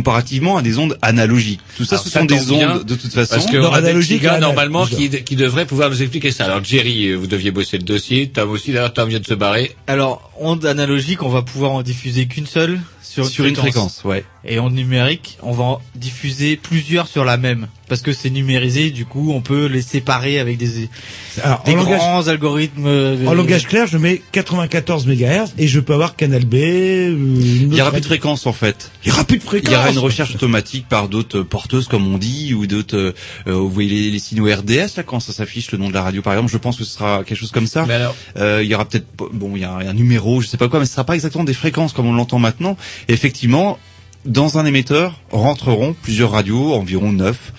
comparativement 0.00 0.58
à 0.58 0.62
des 0.62 0.76
ondes 0.76 0.98
analogiques. 1.00 1.60
Tout 1.78 1.86
ça, 1.86 1.94
Alors, 1.96 2.04
ce 2.04 2.10
ça 2.10 2.20
sont 2.20 2.26
des 2.26 2.50
ondes 2.52 2.84
de 2.84 2.94
toute 2.96 3.10
façon. 3.14 3.34
Parce 3.36 3.46
qu'on 3.46 3.62
Non, 3.62 3.72
a 3.72 3.80
des 3.80 3.86
analogique 3.88 4.18
petits 4.18 4.24
gars, 4.24 4.32
et 4.32 4.36
anal- 4.36 4.42
normalement, 4.50 4.84
qui, 4.84 5.08
qui 5.08 5.36
devraient 5.36 5.64
pouvoir 5.64 5.88
nous 5.88 6.02
expliquer 6.02 6.32
ça. 6.32 6.44
Alors, 6.44 6.62
Jerry, 6.62 7.06
euh, 7.08 7.16
vous 7.16 7.26
deviez 7.26 7.50
bosser 7.50 7.78
le 7.78 7.84
dossier. 7.84 8.28
Tom 8.28 8.50
aussi, 8.50 8.72
d'ailleurs, 8.72 8.92
Tom 8.92 9.08
vient 9.08 9.20
de 9.20 9.26
se 9.26 9.32
barrer. 9.32 9.74
Alors, 9.86 10.30
onde 10.38 10.66
analogique, 10.66 11.22
on 11.22 11.30
va 11.30 11.40
pouvoir 11.40 11.72
en 11.72 11.82
diffuser 11.82 12.26
qu'une 12.26 12.46
seule 12.46 12.78
sur, 13.02 13.26
sur 13.26 13.46
une 13.46 13.56
fréquence, 13.56 14.02
ouais. 14.04 14.22
Et 14.44 14.58
onde 14.60 14.74
numérique, 14.74 15.38
on 15.42 15.52
va 15.52 15.64
en 15.64 15.80
diffuser 15.94 16.56
plusieurs 16.56 17.08
sur 17.08 17.24
la 17.24 17.38
même. 17.38 17.66
Parce 17.88 18.02
que 18.02 18.12
c'est 18.12 18.30
numérisé, 18.30 18.90
du 18.90 19.06
coup, 19.06 19.32
on 19.32 19.40
peut 19.40 19.66
les 19.66 19.80
séparer 19.80 20.38
avec 20.40 20.58
des, 20.58 20.88
Alors, 21.42 21.62
des 21.64 21.72
langage- 21.74 21.98
grands 21.98 22.26
algorithmes. 22.28 22.84
euh, 22.86 23.26
En 23.26 23.32
langage 23.32 23.66
clair, 23.66 23.86
je 23.86 23.96
mets 23.96 24.20
94 24.32 25.06
MHz 25.06 25.54
et 25.56 25.66
je 25.68 25.80
peux 25.80 25.94
avoir 25.94 26.16
Canal 26.16 26.44
B. 26.44 26.54
euh, 26.56 27.14
Il 27.16 27.68
n'y 27.68 27.74
autre 27.74 27.82
aura 27.82 27.90
plus 27.92 28.00
de 28.02 28.06
fréquence 28.06 28.46
en 28.46 28.52
fait. 28.52 28.90
Il 29.04 29.08
y 29.08 29.12
aura 29.12 29.24
plus 29.24 29.38
de 29.38 29.42
fréquence. 29.44 29.72
Aura 29.86 29.92
une 29.92 29.98
recherche 30.04 30.34
automatique 30.34 30.88
par 30.88 31.08
d'autres 31.08 31.42
porteuses 31.42 31.88
comme 31.88 32.06
on 32.12 32.18
dit 32.18 32.54
ou 32.54 32.66
d'autres. 32.66 32.96
euh, 32.96 33.12
euh, 33.46 33.52
vous 33.54 33.70
voyez 33.70 33.88
les, 33.90 34.10
les 34.10 34.18
signaux 34.18 34.44
RDS 34.46 34.96
là 34.96 35.02
quand 35.04 35.20
ça 35.20 35.32
s'affiche 35.32 35.70
le 35.72 35.78
nom 35.78 35.88
de 35.88 35.94
la 35.94 36.02
radio 36.02 36.22
par 36.22 36.32
exemple. 36.34 36.52
Je 36.52 36.58
pense 36.58 36.76
que 36.76 36.84
ce 36.84 36.92
sera 36.92 37.24
quelque 37.24 37.38
chose 37.38 37.50
comme 37.52 37.66
ça. 37.66 37.84
Mais 37.86 37.94
alors, 37.94 38.14
Euh, 38.36 38.62
il 38.62 38.68
y 38.68 38.74
aura 38.74 38.84
peut-être 38.84 39.06
bon, 39.16 39.52
il 39.54 39.62
y 39.62 39.64
a 39.64 39.72
un 39.74 39.92
numéro, 39.94 40.40
je 40.40 40.46
sais 40.46 40.56
pas 40.56 40.68
quoi, 40.68 40.80
mais 40.80 40.86
ce 40.86 40.92
sera 40.92 41.04
pas 41.04 41.14
exactement 41.14 41.44
des 41.44 41.54
fréquences 41.54 41.92
comme 41.92 42.06
on 42.06 42.12
l'entend 42.14 42.38
maintenant. 42.38 42.76
Et 43.08 43.12
effectivement, 43.12 43.78
dans 44.24 44.58
un 44.58 44.66
émetteur 44.66 45.20
rentreront 45.30 45.94
plusieurs 46.02 46.32
radios, 46.32 46.74
environ 46.74 47.12
neuf. 47.12 47.52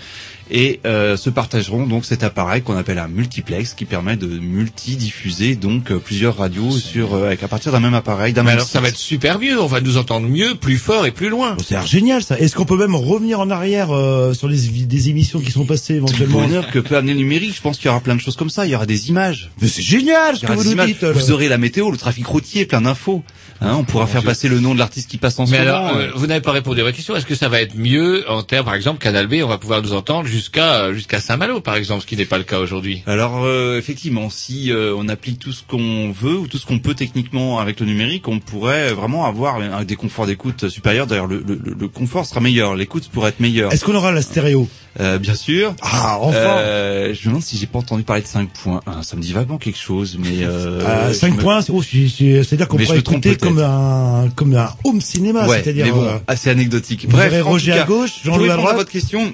Et 0.51 0.79
euh, 0.85 1.17
se 1.17 1.29
partageront 1.29 1.85
donc 1.85 2.05
cet 2.05 2.23
appareil 2.23 2.61
qu'on 2.61 2.77
appelle 2.77 2.99
un 2.99 3.07
multiplex 3.07 3.73
qui 3.73 3.85
permet 3.85 4.15
de 4.15 4.27
multi-diffuser 4.27 5.55
donc 5.55 5.91
euh, 5.91 5.99
plusieurs 5.99 6.37
radios 6.37 6.71
sur 6.71 7.15
euh, 7.15 7.27
avec 7.27 7.43
à 7.43 7.47
partir 7.47 7.71
d'un 7.71 7.79
même 7.79 7.93
appareil, 7.93 8.33
d'un 8.33 8.43
même 8.43 8.53
alors 8.53 8.67
ça 8.67 8.81
va 8.81 8.89
être 8.89 8.97
super 8.97 9.39
mieux, 9.39 9.59
on 9.61 9.67
va 9.67 9.81
nous 9.81 9.97
entendre 9.97 10.27
mieux, 10.27 10.55
plus 10.55 10.77
fort 10.77 11.05
et 11.05 11.11
plus 11.11 11.29
loin. 11.29 11.57
C'est 11.65 11.85
génial 11.85 12.23
ça. 12.23 12.39
Est-ce 12.39 12.55
qu'on 12.55 12.65
peut 12.65 12.77
même 12.77 12.95
revenir 12.95 13.39
en 13.39 13.49
arrière 13.49 13.91
euh, 13.91 14.33
sur 14.33 14.47
les 14.47 14.57
des 14.57 15.09
émissions 15.09 15.39
qui 15.39 15.51
sont 15.51 15.65
passées 15.65 15.93
le 15.93 15.99
éventuellement 15.99 16.41
bonheur 16.41 16.71
que 16.71 16.79
peut 16.79 16.97
amener 16.97 17.13
le 17.13 17.19
numérique. 17.19 17.55
Je 17.55 17.61
pense 17.61 17.77
qu'il 17.77 17.87
y 17.87 17.89
aura 17.89 17.99
plein 17.99 18.15
de 18.15 18.21
choses 18.21 18.35
comme 18.35 18.49
ça. 18.49 18.65
Il 18.65 18.71
y 18.71 18.75
aura 18.75 18.85
des 18.85 19.09
images. 19.09 19.51
Mais 19.61 19.67
c'est 19.67 19.81
génial 19.81 20.37
ce 20.37 20.45
que 20.45 20.51
vous 20.51 20.75
nous 20.75 20.85
dites. 20.85 21.03
Vous 21.03 21.31
aurez 21.31 21.47
la 21.47 21.57
météo, 21.57 21.91
le 21.91 21.97
trafic 21.97 22.25
routier, 22.25 22.65
plein 22.65 22.81
d'infos. 22.81 23.23
Hein, 23.61 23.75
on 23.79 23.83
pourra 23.83 24.05
faire 24.07 24.23
passer 24.23 24.47
le 24.49 24.59
nom 24.59 24.73
de 24.73 24.79
l'artiste 24.79 25.09
qui 25.09 25.17
passe 25.17 25.39
en 25.39 25.45
ce 25.45 25.51
Mais 25.51 25.59
moment. 25.65 25.87
alors, 25.87 25.97
euh, 25.97 26.07
vous 26.15 26.27
n'avez 26.27 26.41
pas 26.41 26.51
répondu 26.51 26.81
à 26.81 26.83
ma 26.83 26.91
question. 26.91 27.15
Est-ce 27.15 27.25
que 27.25 27.35
ça 27.35 27.49
va 27.49 27.61
être 27.61 27.75
mieux 27.75 28.23
en 28.29 28.43
termes, 28.43 28.65
par 28.65 28.75
exemple, 28.75 28.99
Canal 28.99 29.27
B, 29.27 29.35
on 29.43 29.47
va 29.47 29.57
pouvoir 29.57 29.81
nous 29.81 29.93
entendre 29.93 30.27
jusqu'à 30.27 30.93
jusqu'à 30.93 31.19
Saint-Malo, 31.19 31.61
par 31.61 31.75
exemple, 31.75 32.01
ce 32.01 32.07
qui 32.07 32.15
n'est 32.17 32.25
pas 32.25 32.37
le 32.37 32.43
cas 32.43 32.59
aujourd'hui? 32.59 33.03
Alors 33.07 33.41
euh, 33.43 33.77
effectivement, 33.77 34.29
si 34.29 34.71
euh, 34.71 34.93
on 34.97 35.07
applique 35.09 35.39
tout 35.39 35.51
ce 35.51 35.63
qu'on 35.67 36.11
veut 36.11 36.35
ou 36.37 36.47
tout 36.47 36.57
ce 36.57 36.65
qu'on 36.65 36.79
peut 36.79 36.93
techniquement 36.93 37.59
avec 37.59 37.79
le 37.79 37.85
numérique, 37.85 38.27
on 38.27 38.39
pourrait 38.39 38.93
vraiment 38.93 39.25
avoir 39.25 39.55
un- 39.57 39.83
des 39.83 39.95
conforts 39.95 40.27
d'écoute 40.27 40.69
supérieurs. 40.69 41.07
D'ailleurs, 41.07 41.27
le, 41.27 41.43
le- 41.47 41.59
le 41.79 41.87
confort 41.87 42.25
sera 42.25 42.39
meilleur, 42.41 42.75
l'écoute 42.75 43.09
pourrait 43.09 43.29
être 43.29 43.39
meilleure. 43.39 43.71
Est-ce 43.73 43.83
qu'on 43.85 43.95
aura 43.95 44.11
la 44.11 44.21
stéréo? 44.21 44.67
Euh, 44.99 45.19
bien 45.19 45.35
sûr. 45.35 45.75
Ah, 45.81 46.17
enfin 46.21 46.37
Euh, 46.57 47.13
je 47.13 47.19
me 47.21 47.25
demande 47.25 47.43
si 47.43 47.55
j'ai 47.57 47.67
pas 47.67 47.77
entendu 47.79 48.01
parler 48.03 48.23
de 48.23 48.27
5.1. 48.27 49.03
Ça 49.03 49.15
me 49.15 49.21
dit 49.21 49.31
vaguement 49.31 49.57
quelque 49.59 49.77
chose, 49.77 50.17
mais 50.19 50.43
euh, 50.43 50.81
Euh, 50.81 51.09
je 51.09 51.13
5 51.13 51.35
me- 51.35 51.41
points, 51.41 51.61
c'est- 51.61 51.71
oh, 51.71 51.83
c'est- 51.83 52.07
c'est- 52.07 52.43
c'est-à-dire 52.43 52.67
qu'on 52.67 52.77
pourrait 52.85 52.97
écouter. 53.13 53.29
Comme 53.47 53.59
un 53.59 54.29
comme 54.35 54.55
un 54.55 54.69
home 54.83 55.01
cinéma, 55.01 55.47
Ouais, 55.47 55.61
c'est-à-dire 55.63 55.93
bon, 55.93 56.03
euh, 56.03 56.17
assez 56.27 56.49
anecdotique. 56.49 57.07
Bref, 57.09 57.33
Roger 57.43 57.71
tout 57.71 57.77
à 57.77 57.81
cas, 57.81 57.85
gauche, 57.87 58.11
Jean-Louis 58.23 58.49
à 58.49 58.51
répondre 58.53 58.53
à 58.53 58.57
droite. 58.73 58.75
votre 58.77 58.91
question, 58.91 59.33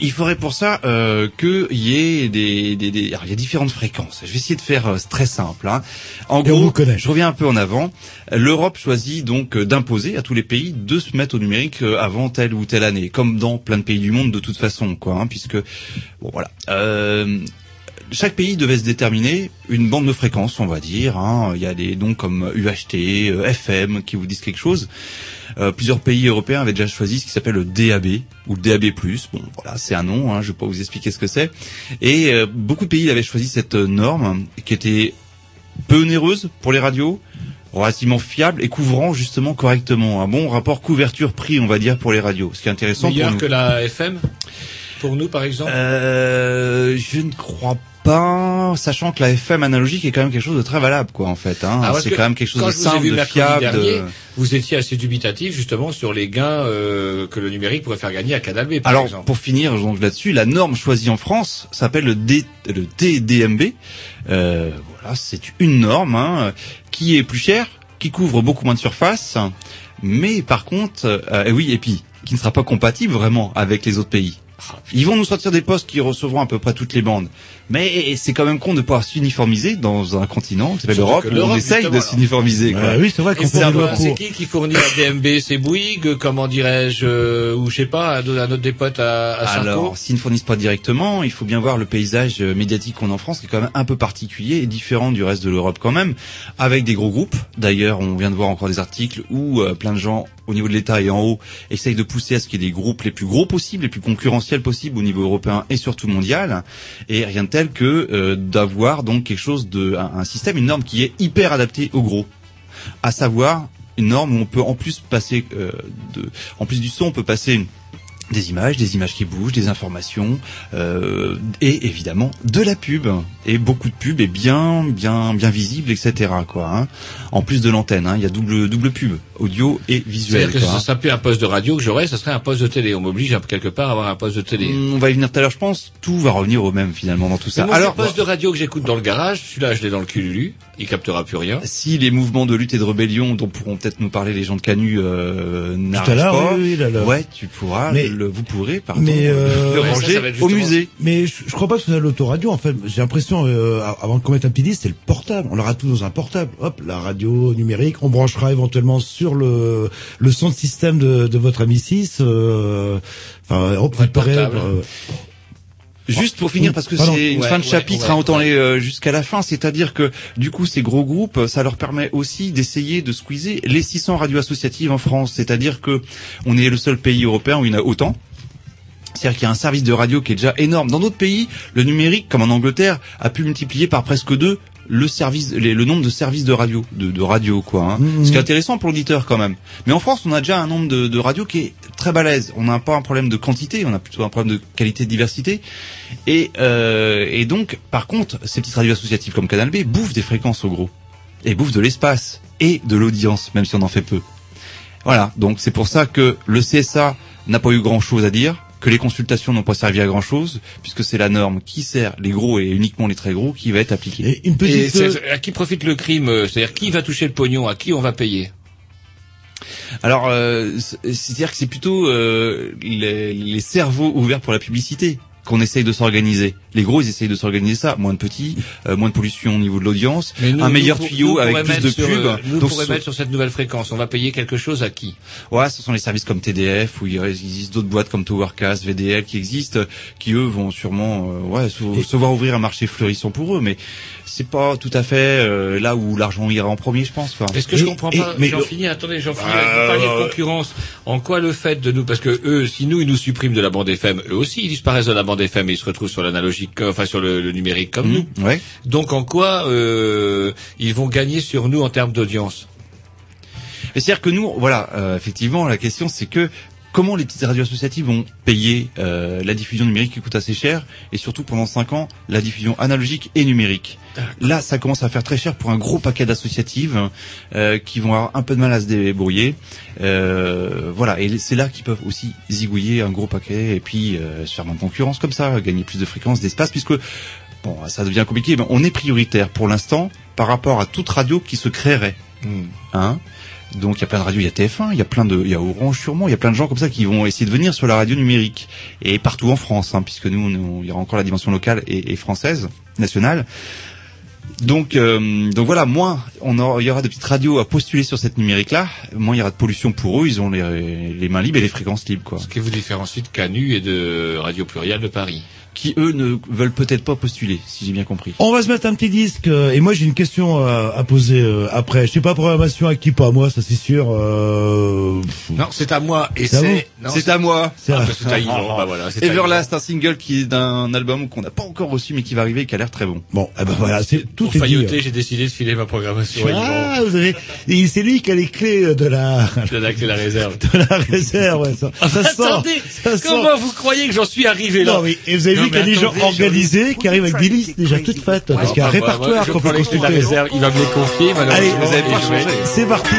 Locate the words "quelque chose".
24.40-24.88, 50.32-50.56, 52.34-52.64, 109.24-109.68, 234.32-234.82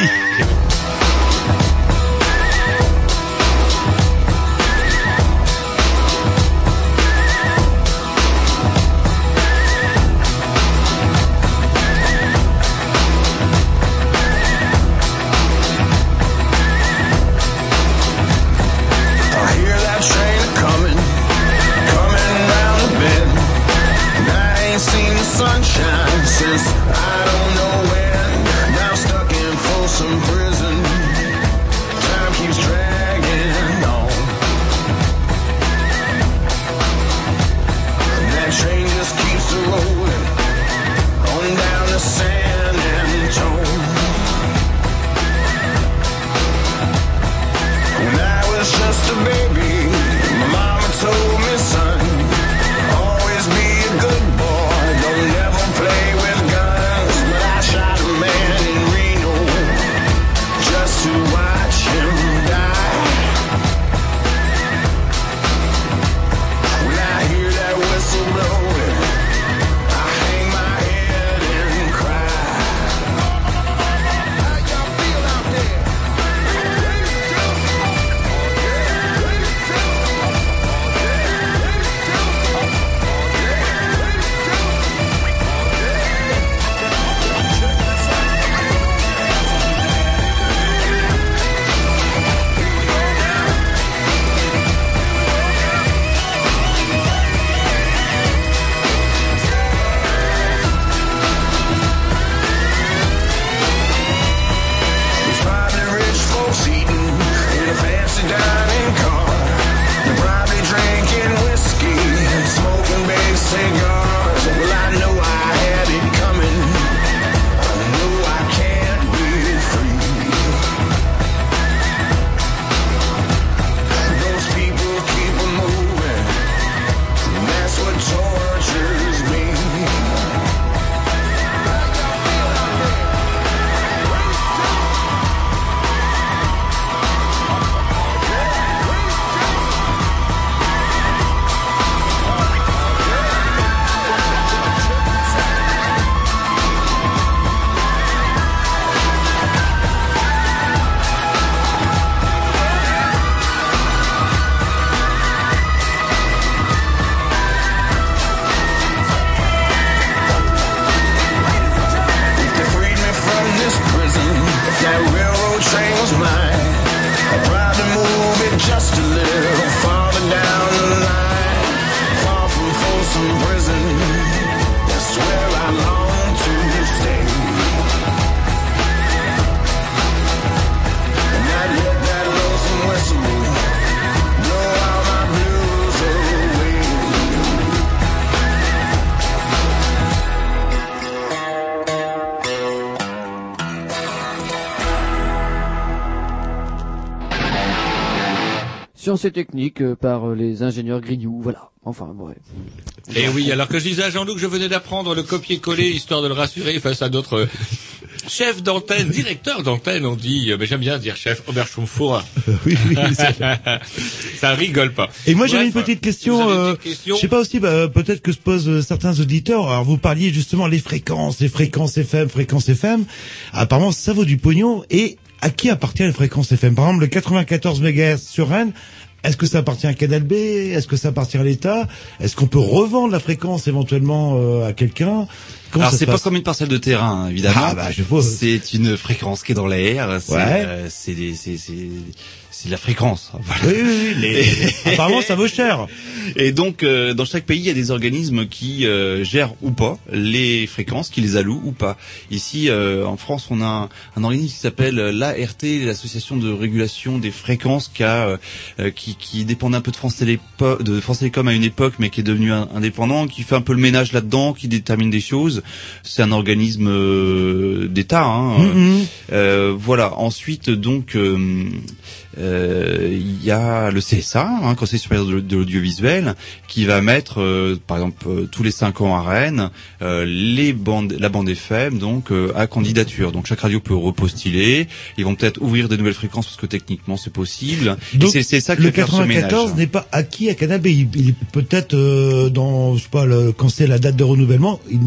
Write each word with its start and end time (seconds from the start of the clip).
Et 199.25 199.31
techniques 199.31 199.81
euh, 199.81 199.95
par 199.95 200.29
euh, 200.29 200.35
les 200.35 200.63
ingénieurs 200.63 201.01
Grignoux, 201.01 201.39
voilà. 201.41 201.69
Enfin, 201.85 202.09
bref. 202.13 202.37
Et 203.15 203.27
oui, 203.29 203.51
alors 203.51 203.67
que 203.67 203.77
je 203.77 203.83
disais 203.83 204.03
à 204.03 204.09
Jean-Luc, 204.09 204.37
je 204.37 204.47
venais 204.47 204.69
d'apprendre 204.69 205.15
le 205.15 205.23
copier-coller 205.23 205.89
histoire 205.89 206.21
de 206.21 206.27
le 206.27 206.33
rassurer 206.33 206.79
face 206.79 207.01
à 207.01 207.09
d'autres 207.09 207.39
euh, 207.39 207.49
chefs 208.27 208.63
d'antenne, 208.63 209.09
directeurs 209.09 209.63
d'antenne, 209.63 210.05
on 210.05 210.15
dit, 210.15 210.51
mais 210.57 210.65
j'aime 210.65 210.79
bien 210.79 210.97
dire 210.97 211.15
chef, 211.15 211.43
Oberschumpfourer. 211.47 212.23
oui, 212.65 212.77
oui, 212.87 212.95
Ça 214.37 214.51
rigole 214.51 214.93
pas. 214.93 215.09
Et 215.27 215.35
moi 215.35 215.47
j'avais 215.47 215.65
une 215.65 215.73
petite 215.73 216.01
question, 216.01 216.49
euh, 216.49 216.75
question 216.75 217.15
je 217.15 217.21
sais 217.21 217.27
pas 217.27 217.39
aussi, 217.39 217.59
bah, 217.59 217.87
peut-être 217.89 218.21
que 218.21 218.31
se 218.31 218.37
posent 218.37 218.85
certains 218.85 219.19
auditeurs. 219.19 219.69
Alors 219.69 219.83
vous 219.83 219.97
parliez 219.97 220.31
justement 220.31 220.67
les 220.67 220.79
fréquences, 220.79 221.39
les 221.39 221.49
fréquences 221.49 221.97
FM, 221.97 222.29
fréquences 222.29 222.69
FM. 222.69 223.05
Apparemment 223.51 223.91
ça 223.91 224.13
vaut 224.13 224.25
du 224.25 224.37
pognon. 224.37 224.83
Et 224.89 225.17
à 225.41 225.49
qui 225.49 225.69
appartient 225.69 226.03
les 226.03 226.13
fréquences 226.13 226.51
FM 226.53 226.73
Par 226.73 226.85
exemple 226.85 227.01
le 227.01 227.07
94 227.07 227.81
MHz 227.81 228.17
sur 228.17 228.47
Rennes. 228.47 228.71
Est-ce 229.23 229.37
que 229.37 229.45
ça 229.45 229.59
appartient 229.59 229.87
à 229.87 229.93
Canal 229.93 230.23
B? 230.23 230.33
Est-ce 230.33 230.87
que 230.87 230.97
ça 230.97 231.09
appartient 231.09 231.37
à 231.37 231.43
l'État? 231.43 231.87
Est-ce 232.19 232.35
qu'on 232.35 232.47
peut 232.47 232.59
revendre 232.59 233.11
la 233.13 233.19
fréquence 233.19 233.67
éventuellement 233.67 234.35
euh, 234.37 234.67
à 234.67 234.73
quelqu'un? 234.73 235.27
Comment 235.71 235.85
Alors 235.85 235.97
c'est 235.97 236.05
pas 236.05 236.19
comme 236.19 236.35
une 236.35 236.43
parcelle 236.43 236.67
de 236.67 236.77
terrain, 236.77 237.23
hein, 237.25 237.29
évidemment. 237.29 237.55
Ah, 237.63 237.73
bah, 237.73 237.91
je 237.91 238.03
vois. 238.03 238.21
C'est 238.21 238.73
une 238.73 238.97
fréquence 238.97 239.41
qui 239.43 239.53
est 239.53 239.55
dans 239.55 239.65
l'air. 239.67 240.19
C'est 240.21 240.33
Ouais. 240.35 240.63
euh, 240.65 240.89
c'est 242.63 242.69
de 242.69 242.71
la 242.71 242.77
fréquence. 242.77 243.31
Voilà. 243.41 243.61
Oui, 243.67 243.73
oui, 243.83 243.97
oui. 244.15 244.21
les- 244.21 244.93
Apparemment 244.93 245.21
ça 245.21 245.35
vaut 245.35 245.47
cher. 245.47 245.87
Et 246.37 246.51
donc, 246.53 246.81
euh, 246.83 247.13
dans 247.13 247.25
chaque 247.25 247.45
pays, 247.45 247.59
il 247.59 247.65
y 247.65 247.69
a 247.69 247.73
des 247.73 247.91
organismes 247.91 248.47
qui 248.47 248.85
euh, 248.85 249.23
gèrent 249.25 249.53
ou 249.61 249.71
pas 249.71 249.97
les 250.11 250.65
fréquences, 250.67 251.09
qui 251.09 251.19
les 251.21 251.35
allouent 251.35 251.61
ou 251.65 251.71
pas. 251.73 251.97
Ici, 252.31 252.69
euh, 252.69 253.05
en 253.05 253.17
France, 253.17 253.47
on 253.51 253.61
a 253.61 253.65
un, 253.65 253.89
un 254.15 254.23
organisme 254.23 254.53
qui 254.53 254.59
s'appelle 254.59 254.95
l'ART, 254.95 255.35
l'Association 255.61 256.37
de 256.37 256.51
régulation 256.51 257.17
des 257.17 257.31
fréquences, 257.31 257.89
qui, 257.93 258.03
a, 258.03 258.27
euh, 258.29 258.37
euh, 258.79 258.89
qui, 258.91 259.15
qui 259.15 259.43
dépendait 259.43 259.75
un 259.77 259.81
peu 259.81 259.91
de 259.91 259.95
France, 259.97 260.15
Télépo- 260.15 260.81
de 260.81 260.99
France 261.01 261.19
Télécom 261.19 261.47
à 261.49 261.53
une 261.53 261.63
époque, 261.65 261.95
mais 261.99 262.09
qui 262.09 262.21
est 262.21 262.23
devenu 262.23 262.51
un- 262.53 262.69
indépendant, 262.73 263.27
qui 263.27 263.43
fait 263.43 263.55
un 263.55 263.61
peu 263.61 263.73
le 263.73 263.79
ménage 263.81 264.13
là-dedans, 264.13 264.53
qui 264.53 264.67
détermine 264.69 265.09
des 265.09 265.21
choses. 265.21 265.61
C'est 266.03 266.21
un 266.23 266.31
organisme 266.31 266.87
euh, 266.89 267.87
d'État. 267.89 268.23
Hein, 268.23 268.53
euh, 268.61 268.73
Mhm. 268.73 269.05
euh, 269.33 269.73
voilà. 269.77 270.13
Ensuite, 270.17 270.69
donc, 270.69 271.15
euh, 271.15 271.37
euh, 271.37 271.65
il 272.37 273.43
y 273.43 273.51
a 273.51 273.91
le 273.91 273.99
CSA, 273.99 274.47
hein, 274.63 274.75
Conseil 274.75 274.99
supérieur 274.99 275.25
de, 275.25 275.39
de 275.39 275.57
l'audiovisuel, 275.57 276.35
qui 276.67 276.85
va 276.85 277.01
mettre, 277.01 277.41
euh, 277.41 277.79
par 277.87 277.97
exemple, 277.97 278.25
euh, 278.27 278.47
tous 278.51 278.63
les 278.63 278.71
cinq 278.71 279.01
ans 279.01 279.15
à 279.15 279.21
Rennes, 279.21 279.69
euh, 280.01 280.25
les 280.25 280.73
bandes, 280.73 281.15
la 281.19 281.29
bande 281.29 281.49
FM, 281.49 281.99
donc 281.99 282.31
euh, 282.31 282.51
à 282.55 282.67
candidature. 282.67 283.31
Donc 283.31 283.45
chaque 283.45 283.61
radio 283.61 283.79
peut 283.79 283.95
repostuler. 283.95 284.87
Ils 285.17 285.25
vont 285.25 285.35
peut-être 285.35 285.61
ouvrir 285.61 285.89
des 285.89 285.97
nouvelles 285.97 286.13
fréquences 286.13 286.47
parce 286.47 286.57
que 286.57 286.65
techniquement 286.65 287.17
c'est 287.17 287.33
possible. 287.33 287.97
Donc, 288.13 288.31
c'est 288.31 288.43
c'est 288.43 288.59
ça 288.59 288.75
qui 288.75 288.83
le 288.83 288.89
va 288.89 288.93
faire 288.93 289.07
ce 289.07 289.21
ménage. 289.21 289.43
94 289.43 289.75
n'est 289.75 289.87
pas 289.87 290.07
acquis 290.11 290.49
à 290.49 290.55
Canal 290.55 290.81
B. 290.81 290.87
Il, 290.87 291.09
il 291.15 291.29
est 291.29 291.35
peut-être 291.51 291.93
euh, 291.93 292.49
dans, 292.49 292.95
je 292.95 293.03
sais 293.03 293.09
pas, 293.09 293.25
le, 293.25 293.51
quand 293.51 293.69
c'est 293.69 293.87
la 293.87 293.99
date 293.99 294.15
de 294.15 294.23
renouvellement, 294.23 294.79
il 294.89 294.99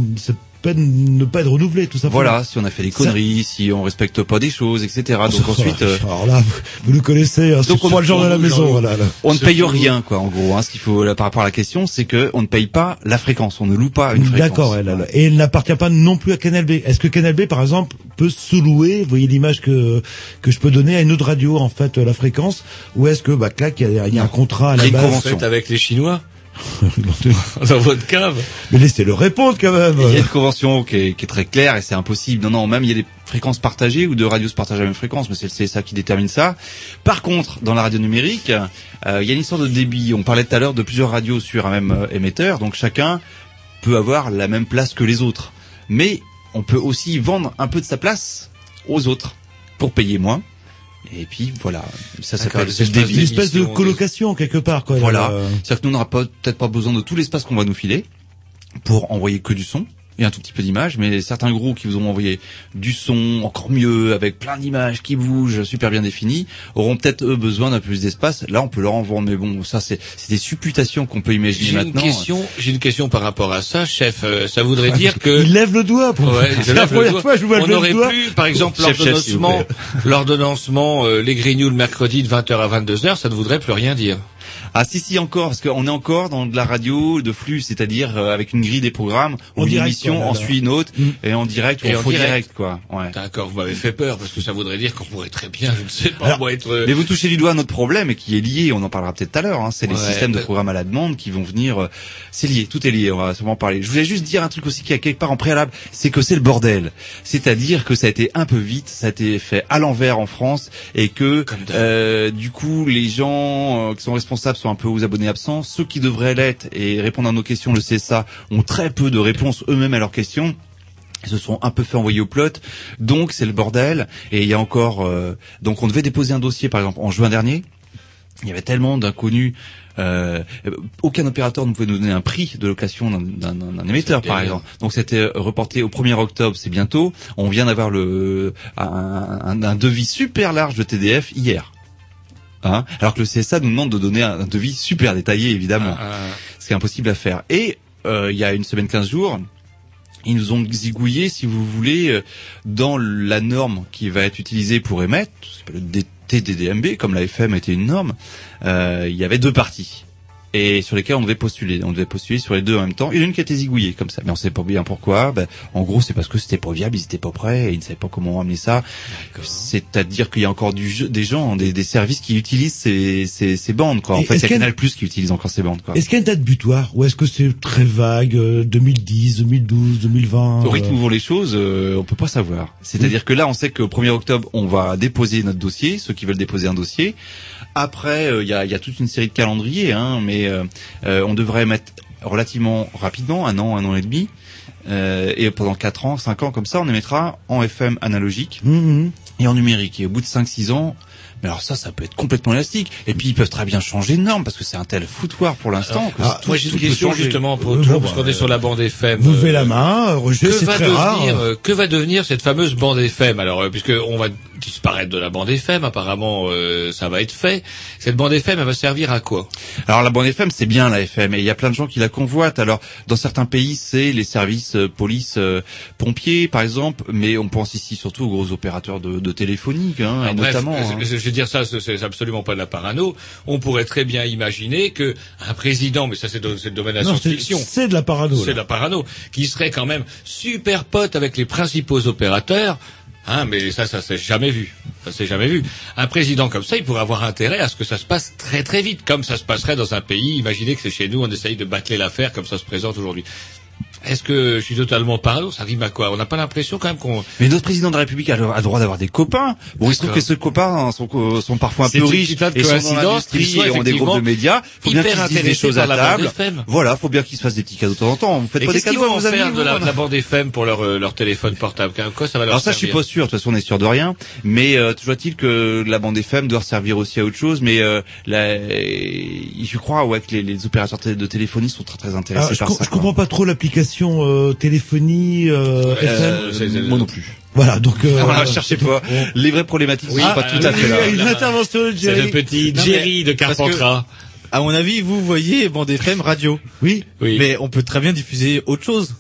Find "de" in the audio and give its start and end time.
8.23-8.29, 39.61-39.69, 40.75-40.83, 47.81-47.85, 53.53-53.65, 56.93-57.01, 82.23-82.29, 86.45-86.55, 87.23-87.33, 100.33-100.39, 119.11-119.19, 132.61-132.69, 140.75-140.83, 143.91-143.99, 189.29-189.33, 200.23-200.27, 204.17-204.23, 215.11-215.19, 221.71-221.75, 229.01-229.19, 229.21-229.33, 232.55-232.59, 236.95-236.99, 237.89-237.95, 238.53-238.57, 251.57-251.65, 257.89-257.95, 264.17-264.21, 267.95-267.99, 269.53-269.63, 273.27-273.31, 273.79-273.85, 281.05-281.27, 291.91-291.95, 293.25-293.33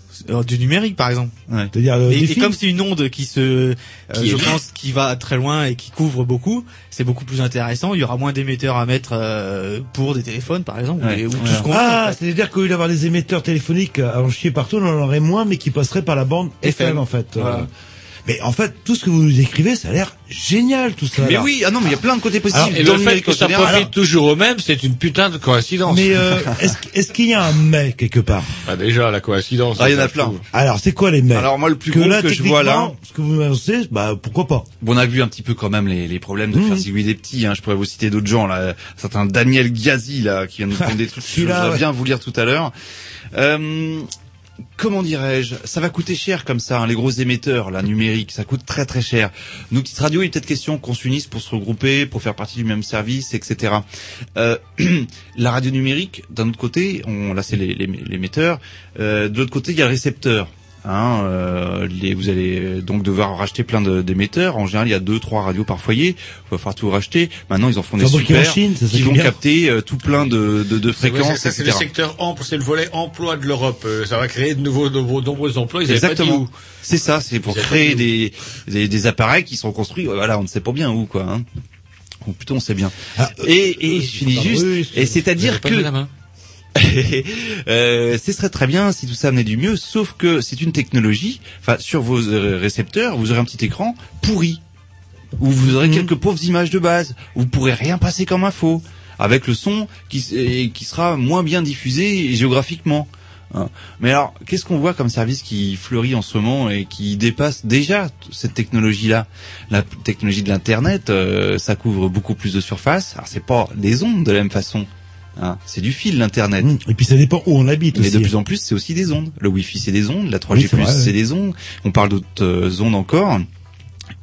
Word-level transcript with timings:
du 0.46 0.58
numérique 0.58 0.96
par 0.96 1.08
exemple. 1.10 1.30
c'est-à-dire 1.50 1.94
euh, 1.94 2.10
Et, 2.10 2.20
des 2.20 2.32
et 2.32 2.34
comme 2.36 2.52
c'est 2.52 2.66
une 2.68 2.80
onde 2.80 3.08
qui 3.10 3.24
se, 3.24 3.40
euh, 3.40 3.74
Qui 4.14 4.28
je 4.28 4.36
pense, 4.36 4.70
qui 4.74 4.92
va 4.92 5.14
très 5.16 5.36
loin 5.36 5.64
et 5.66 5.74
qui 5.74 5.90
couvre 5.90 6.24
beaucoup, 6.24 6.64
c'est 6.90 7.04
beaucoup 7.04 7.24
plus 7.24 7.40
intéressant. 7.40 7.94
Il 7.94 8.00
y 8.00 8.04
aura 8.04 8.16
moins 8.16 8.32
d'émetteurs 8.32 8.76
à 8.76 8.86
mettre 8.86 9.10
euh, 9.12 9.80
pour 9.92 10.14
des 10.14 10.22
téléphones, 10.22 10.64
par 10.64 10.78
exemple, 10.78 11.04
Ouais. 11.04 11.24
ou, 11.24 11.28
ou 11.28 11.30
tout 11.32 11.38
Ouais. 11.44 11.50
ce 11.56 11.62
qu'on. 11.62 11.72
Ah, 11.74 12.10
c'est-à-dire 12.18 12.50
qu'au 12.50 12.62
lieu 12.62 12.68
d'avoir 12.68 12.88
des 12.88 13.06
émetteurs 13.06 13.42
téléphoniques 13.42 13.98
à 13.98 14.20
en 14.22 14.30
chier 14.30 14.50
partout, 14.50 14.76
on 14.76 14.86
en 14.86 15.02
aurait 15.02 15.20
moins, 15.20 15.44
mais 15.44 15.56
qui 15.56 15.70
passeraient 15.70 16.02
par 16.02 16.16
la 16.16 16.24
bande 16.24 16.50
FM, 16.62 16.86
FM. 16.88 16.98
en 16.98 17.06
fait. 17.06 17.26
Voilà. 17.34 17.66
Mais 18.28 18.40
en 18.40 18.52
fait, 18.52 18.74
tout 18.84 18.94
ce 18.96 19.04
que 19.04 19.10
vous 19.10 19.22
nous 19.22 19.40
écrivez, 19.40 19.76
ça 19.76 19.88
a 19.88 19.92
l'air 19.92 20.16
génial, 20.28 20.94
tout 20.94 21.06
ça. 21.06 21.22
Mais 21.26 21.34
là. 21.34 21.42
oui, 21.42 21.62
ah 21.64 21.70
non, 21.70 21.80
mais 21.80 21.86
il 21.86 21.92
y 21.92 21.94
a 21.94 21.98
plein 21.98 22.16
de 22.16 22.20
côtés 22.20 22.40
positifs. 22.40 22.76
Et 22.76 22.82
dans 22.82 22.94
le 22.96 22.98
fait 22.98 23.20
que 23.20 23.32
ça 23.32 23.46
général. 23.46 23.66
profite 23.72 23.90
toujours 23.92 24.26
au 24.26 24.36
même, 24.36 24.58
c'est 24.58 24.82
une 24.82 24.96
putain 24.96 25.30
de 25.30 25.38
coïncidence. 25.38 25.94
Mais 25.96 26.10
euh, 26.14 26.38
est-ce 26.94 27.12
qu'il 27.12 27.26
y 27.28 27.34
a 27.34 27.44
un 27.44 27.52
mais 27.52 27.92
quelque 27.92 28.18
part? 28.20 28.42
Ah, 28.66 28.76
déjà, 28.76 29.10
la 29.10 29.20
coïncidence. 29.20 29.76
Ah, 29.80 29.88
il 29.88 29.94
y 29.94 29.96
en 29.96 30.00
a 30.02 30.08
plein. 30.08 30.32
Alors, 30.52 30.80
c'est 30.82 30.92
quoi 30.92 31.10
les 31.12 31.22
mais 31.22 31.36
Alors 31.36 31.58
moi, 31.58 31.68
le 31.68 31.76
plus 31.76 31.92
Que 31.92 32.00
gros 32.00 32.08
là, 32.08 32.22
que 32.22 32.28
je 32.28 32.42
vois 32.42 32.62
là, 32.64 32.90
ce 33.02 33.12
que 33.12 33.20
vous 33.20 33.40
annoncez, 33.40 33.86
bah 33.90 34.14
pourquoi 34.20 34.46
pas 34.48 34.64
Bon, 34.82 34.94
on 34.94 34.96
a 34.96 35.06
vu 35.06 35.22
un 35.22 35.28
petit 35.28 35.42
peu 35.42 35.54
quand 35.54 35.70
même 35.70 35.86
les, 35.86 36.08
les 36.08 36.18
problèmes 36.18 36.50
de 36.52 36.58
Mhm. 36.58 36.68
faire 36.68 36.76
zigouiller 36.76 37.04
des 37.04 37.14
petits. 37.14 37.46
Hein. 37.46 37.54
Je 37.54 37.62
pourrais 37.62 37.76
vous 37.76 37.84
citer 37.84 38.10
d'autres 38.10 38.26
gens 38.26 38.46
là, 38.48 38.70
un 38.70 38.74
certain 39.00 39.26
Daniel 39.26 39.72
Ghazi 39.72 40.22
là 40.22 40.46
qui 40.48 40.58
vient 40.58 40.66
nous 40.66 40.74
prendre 40.76 40.96
des 40.96 41.06
trucs. 41.06 41.22
que 41.24 41.30
Je 41.36 41.42
voudrais 41.42 41.76
bien 41.78 41.92
vous 41.92 42.04
lire 42.04 42.18
tout 42.18 42.32
à 42.34 42.44
l'heure. 42.44 42.72
Euh, 43.36 44.00
comment 44.76 45.02
dirais-je 45.02 45.54
Ça 45.64 45.80
va 45.80 45.88
coûter 45.90 46.14
cher 46.14 46.44
comme 46.44 46.60
ça. 46.60 46.80
hein, 46.80 46.86
les 46.86 46.94
gros 46.94 47.10
émetteurs 47.10 47.70
là 47.70 47.82
numériques, 47.82 48.32
ça 48.32 48.44
coûte 48.44 48.64
très 48.66 48.86
très 48.86 49.02
cher. 49.02 49.30
Nous, 49.70 49.82
petite 49.82 49.98
radio, 49.98 50.22
il 50.22 50.26
est 50.26 50.30
peut-être 50.30 50.46
question 50.46 50.78
qu'on 50.78 50.94
s'unisse 50.94 51.26
pour 51.26 51.40
se 51.40 51.50
regrouper, 51.54 52.06
pour 52.06 52.22
faire 52.22 52.34
partie 52.34 52.56
du 52.56 52.64
même 52.64 52.82
service, 52.82 53.34
etc. 53.34 53.74
Euh, 54.36 54.56
la 55.36 55.50
radio 55.50 55.70
numérique, 55.70 56.22
d'un 56.30 56.48
autre 56.48 56.58
côté, 56.58 57.02
on, 57.06 57.34
là 57.34 57.42
c'est 57.42 57.56
les- 57.56 57.74
les- 57.74 57.86
l'émetteur. 57.86 58.60
Euh, 59.00 59.28
de 59.28 59.38
l'autre 59.38 59.52
côté, 59.52 59.72
il 59.72 59.78
y 59.78 59.82
a 59.82 59.86
le 59.86 59.90
récepteur. 59.90 60.48
Hein, 60.88 61.22
euh, 61.24 61.88
les, 61.90 62.14
vous 62.14 62.28
allez 62.28 62.60
euh, 62.60 62.80
donc 62.80 63.02
devoir 63.02 63.36
racheter 63.36 63.64
plein 63.64 63.80
de- 63.80 64.02
d'émetteurs. 64.02 64.56
En 64.56 64.66
général, 64.66 64.86
il 64.86 64.92
y 64.92 64.94
a 64.94 65.00
deux, 65.00 65.18
trois 65.18 65.42
radios 65.42 65.64
par 65.64 65.80
foyer. 65.80 66.10
Il 66.10 66.50
va 66.52 66.58
falloir 66.58 66.74
tout 66.76 66.88
racheter. 66.90 67.28
Maintenant, 67.50 67.68
ils 67.68 67.78
en 67.78 67.82
font 67.82 67.96
des 67.96 68.06
super 68.06 68.44
Chine, 68.52 68.74
c'est 68.78 68.86
ça 68.86 68.96
qui 68.96 69.02
vont 69.02 69.12
bien. 69.12 69.24
capter 69.24 69.68
euh, 69.68 69.80
tout 69.80 69.96
plein 69.96 70.26
de, 70.26 70.64
de, 70.68 70.78
de 70.78 70.92
fréquences, 70.92 71.38
ça, 71.38 71.50
c'est 71.50 71.64
le 71.64 71.72
secteur 71.72 72.14
emploi, 72.18 72.46
c'est 72.48 72.56
le 72.56 72.62
volet 72.62 72.88
emploi 72.92 73.36
de 73.36 73.46
l'Europe. 73.46 73.82
Euh, 73.84 74.04
Ça 74.04 74.16
va 74.18 74.28
créer 74.28 74.54
de 74.54 74.60
nouveaux, 74.60 74.88
de 74.88 74.94
nouveaux- 75.00 75.20
nombreux 75.22 75.58
emplois. 75.58 75.82
Ils 75.82 75.90
Exactement. 75.90 76.46
C'est 76.82 76.98
ça, 76.98 77.20
c'est 77.20 77.40
pour 77.40 77.56
créer 77.56 77.96
des, 77.96 78.32
des, 78.68 78.86
des 78.86 79.06
appareils 79.08 79.42
qui 79.42 79.56
sont 79.56 79.72
construits. 79.72 80.04
Voilà, 80.04 80.38
on 80.38 80.42
ne 80.42 80.48
sait 80.48 80.60
pas 80.60 80.70
bien 80.72 80.90
où, 80.92 81.06
quoi. 81.06 81.24
Hein. 81.28 81.42
Ou 82.28 82.32
plutôt, 82.32 82.54
on 82.54 82.60
sait 82.60 82.74
bien. 82.74 82.92
Ah, 83.18 83.30
euh, 83.40 83.44
Et, 83.48 83.96
et 83.96 84.00
je 84.00 84.06
finis 84.06 84.40
juste. 84.40 84.92
et 84.96 85.06
c'est-à-dire 85.06 85.60
que 85.60 85.74
la 85.74 85.90
main 85.90 86.08
euh, 87.68 88.18
ce 88.18 88.32
serait 88.32 88.48
très 88.48 88.66
bien 88.66 88.92
si 88.92 89.06
tout 89.06 89.14
ça 89.14 89.30
venait 89.30 89.44
du 89.44 89.56
mieux, 89.56 89.76
sauf 89.76 90.14
que 90.16 90.40
c'est 90.40 90.60
une 90.60 90.72
technologie. 90.72 91.40
Enfin, 91.60 91.76
sur 91.78 92.02
vos 92.02 92.20
euh, 92.28 92.58
récepteurs, 92.60 93.16
vous 93.16 93.30
aurez 93.30 93.40
un 93.40 93.44
petit 93.44 93.64
écran 93.64 93.94
pourri, 94.22 94.60
où 95.40 95.50
vous 95.50 95.74
aurez 95.76 95.88
Mhm. 95.88 95.94
quelques 95.94 96.14
pauvres 96.14 96.42
images 96.44 96.70
de 96.70 96.78
base, 96.78 97.14
où 97.34 97.40
vous 97.40 97.46
pourrez 97.46 97.74
rien 97.74 97.98
passer 97.98 98.26
comme 98.26 98.44
info, 98.44 98.82
avec 99.18 99.46
le 99.46 99.54
son 99.54 99.88
qui, 100.08 100.20
sera 100.20 101.16
moins 101.16 101.42
bien 101.42 101.62
diffusé 101.62 102.34
géographiquement. 102.34 103.08
hein. 103.54 103.68
Mais 104.00 104.10
alors, 104.10 104.34
qu'est-ce 104.46 104.64
qu'on 104.64 104.78
voit 104.78 104.92
comme 104.92 105.08
service 105.08 105.42
qui 105.42 105.76
fleurit 105.76 106.14
en 106.14 106.22
ce 106.22 106.36
moment 106.36 106.68
et 106.68 106.84
qui 106.84 107.16
dépasse 107.16 107.64
déjà 107.64 108.08
cette 108.30 108.54
technologie-là? 108.54 109.26
La 109.70 109.82
technologie 109.82 110.42
de 110.42 110.48
l'internet, 110.50 111.08
euh, 111.10 111.56
ça 111.58 111.76
couvre 111.76 112.08
beaucoup 112.08 112.34
plus 112.34 112.52
de 112.52 112.60
surface. 112.60 113.14
Alors, 113.14 113.26
c'est 113.28 113.44
pas 113.44 113.68
des 113.74 114.02
ondes 114.02 114.24
de 114.24 114.32
la 114.32 114.40
même 114.40 114.50
façon. 114.50 114.84
Hein. 115.40 115.58
C'est 115.66 115.80
du 115.80 115.92
fil 115.92 116.18
l'internet. 116.18 116.64
hum, 116.64 116.78
Et 116.88 116.94
puis 116.94 117.06
ça 117.06 117.16
dépend 117.16 117.42
où 117.46 117.56
on 117.58 117.68
habite 117.68 117.98
Mais 117.98 118.06
aussi. 118.08 118.16
de 118.16 118.22
plus 118.22 118.34
en 118.36 118.42
plus, 118.44 118.60
c'est 118.60 118.74
aussi 118.74 118.94
des 118.94 119.12
ondes. 119.12 119.30
Le 119.40 119.48
Wi-Fi, 119.48 119.78
c'est 119.78 119.92
des 119.92 120.08
ondes. 120.10 120.30
La 120.30 120.38
3G+, 120.38 120.68
Oui, 120.74 120.84
c'est 120.86 121.12
des 121.12 121.32
ondes. 121.32 121.54
On 121.84 121.92
parle 121.92 122.08
d'autres 122.10 122.26
euh, 122.42 122.70
ondes 122.80 122.94
encore. 122.94 123.38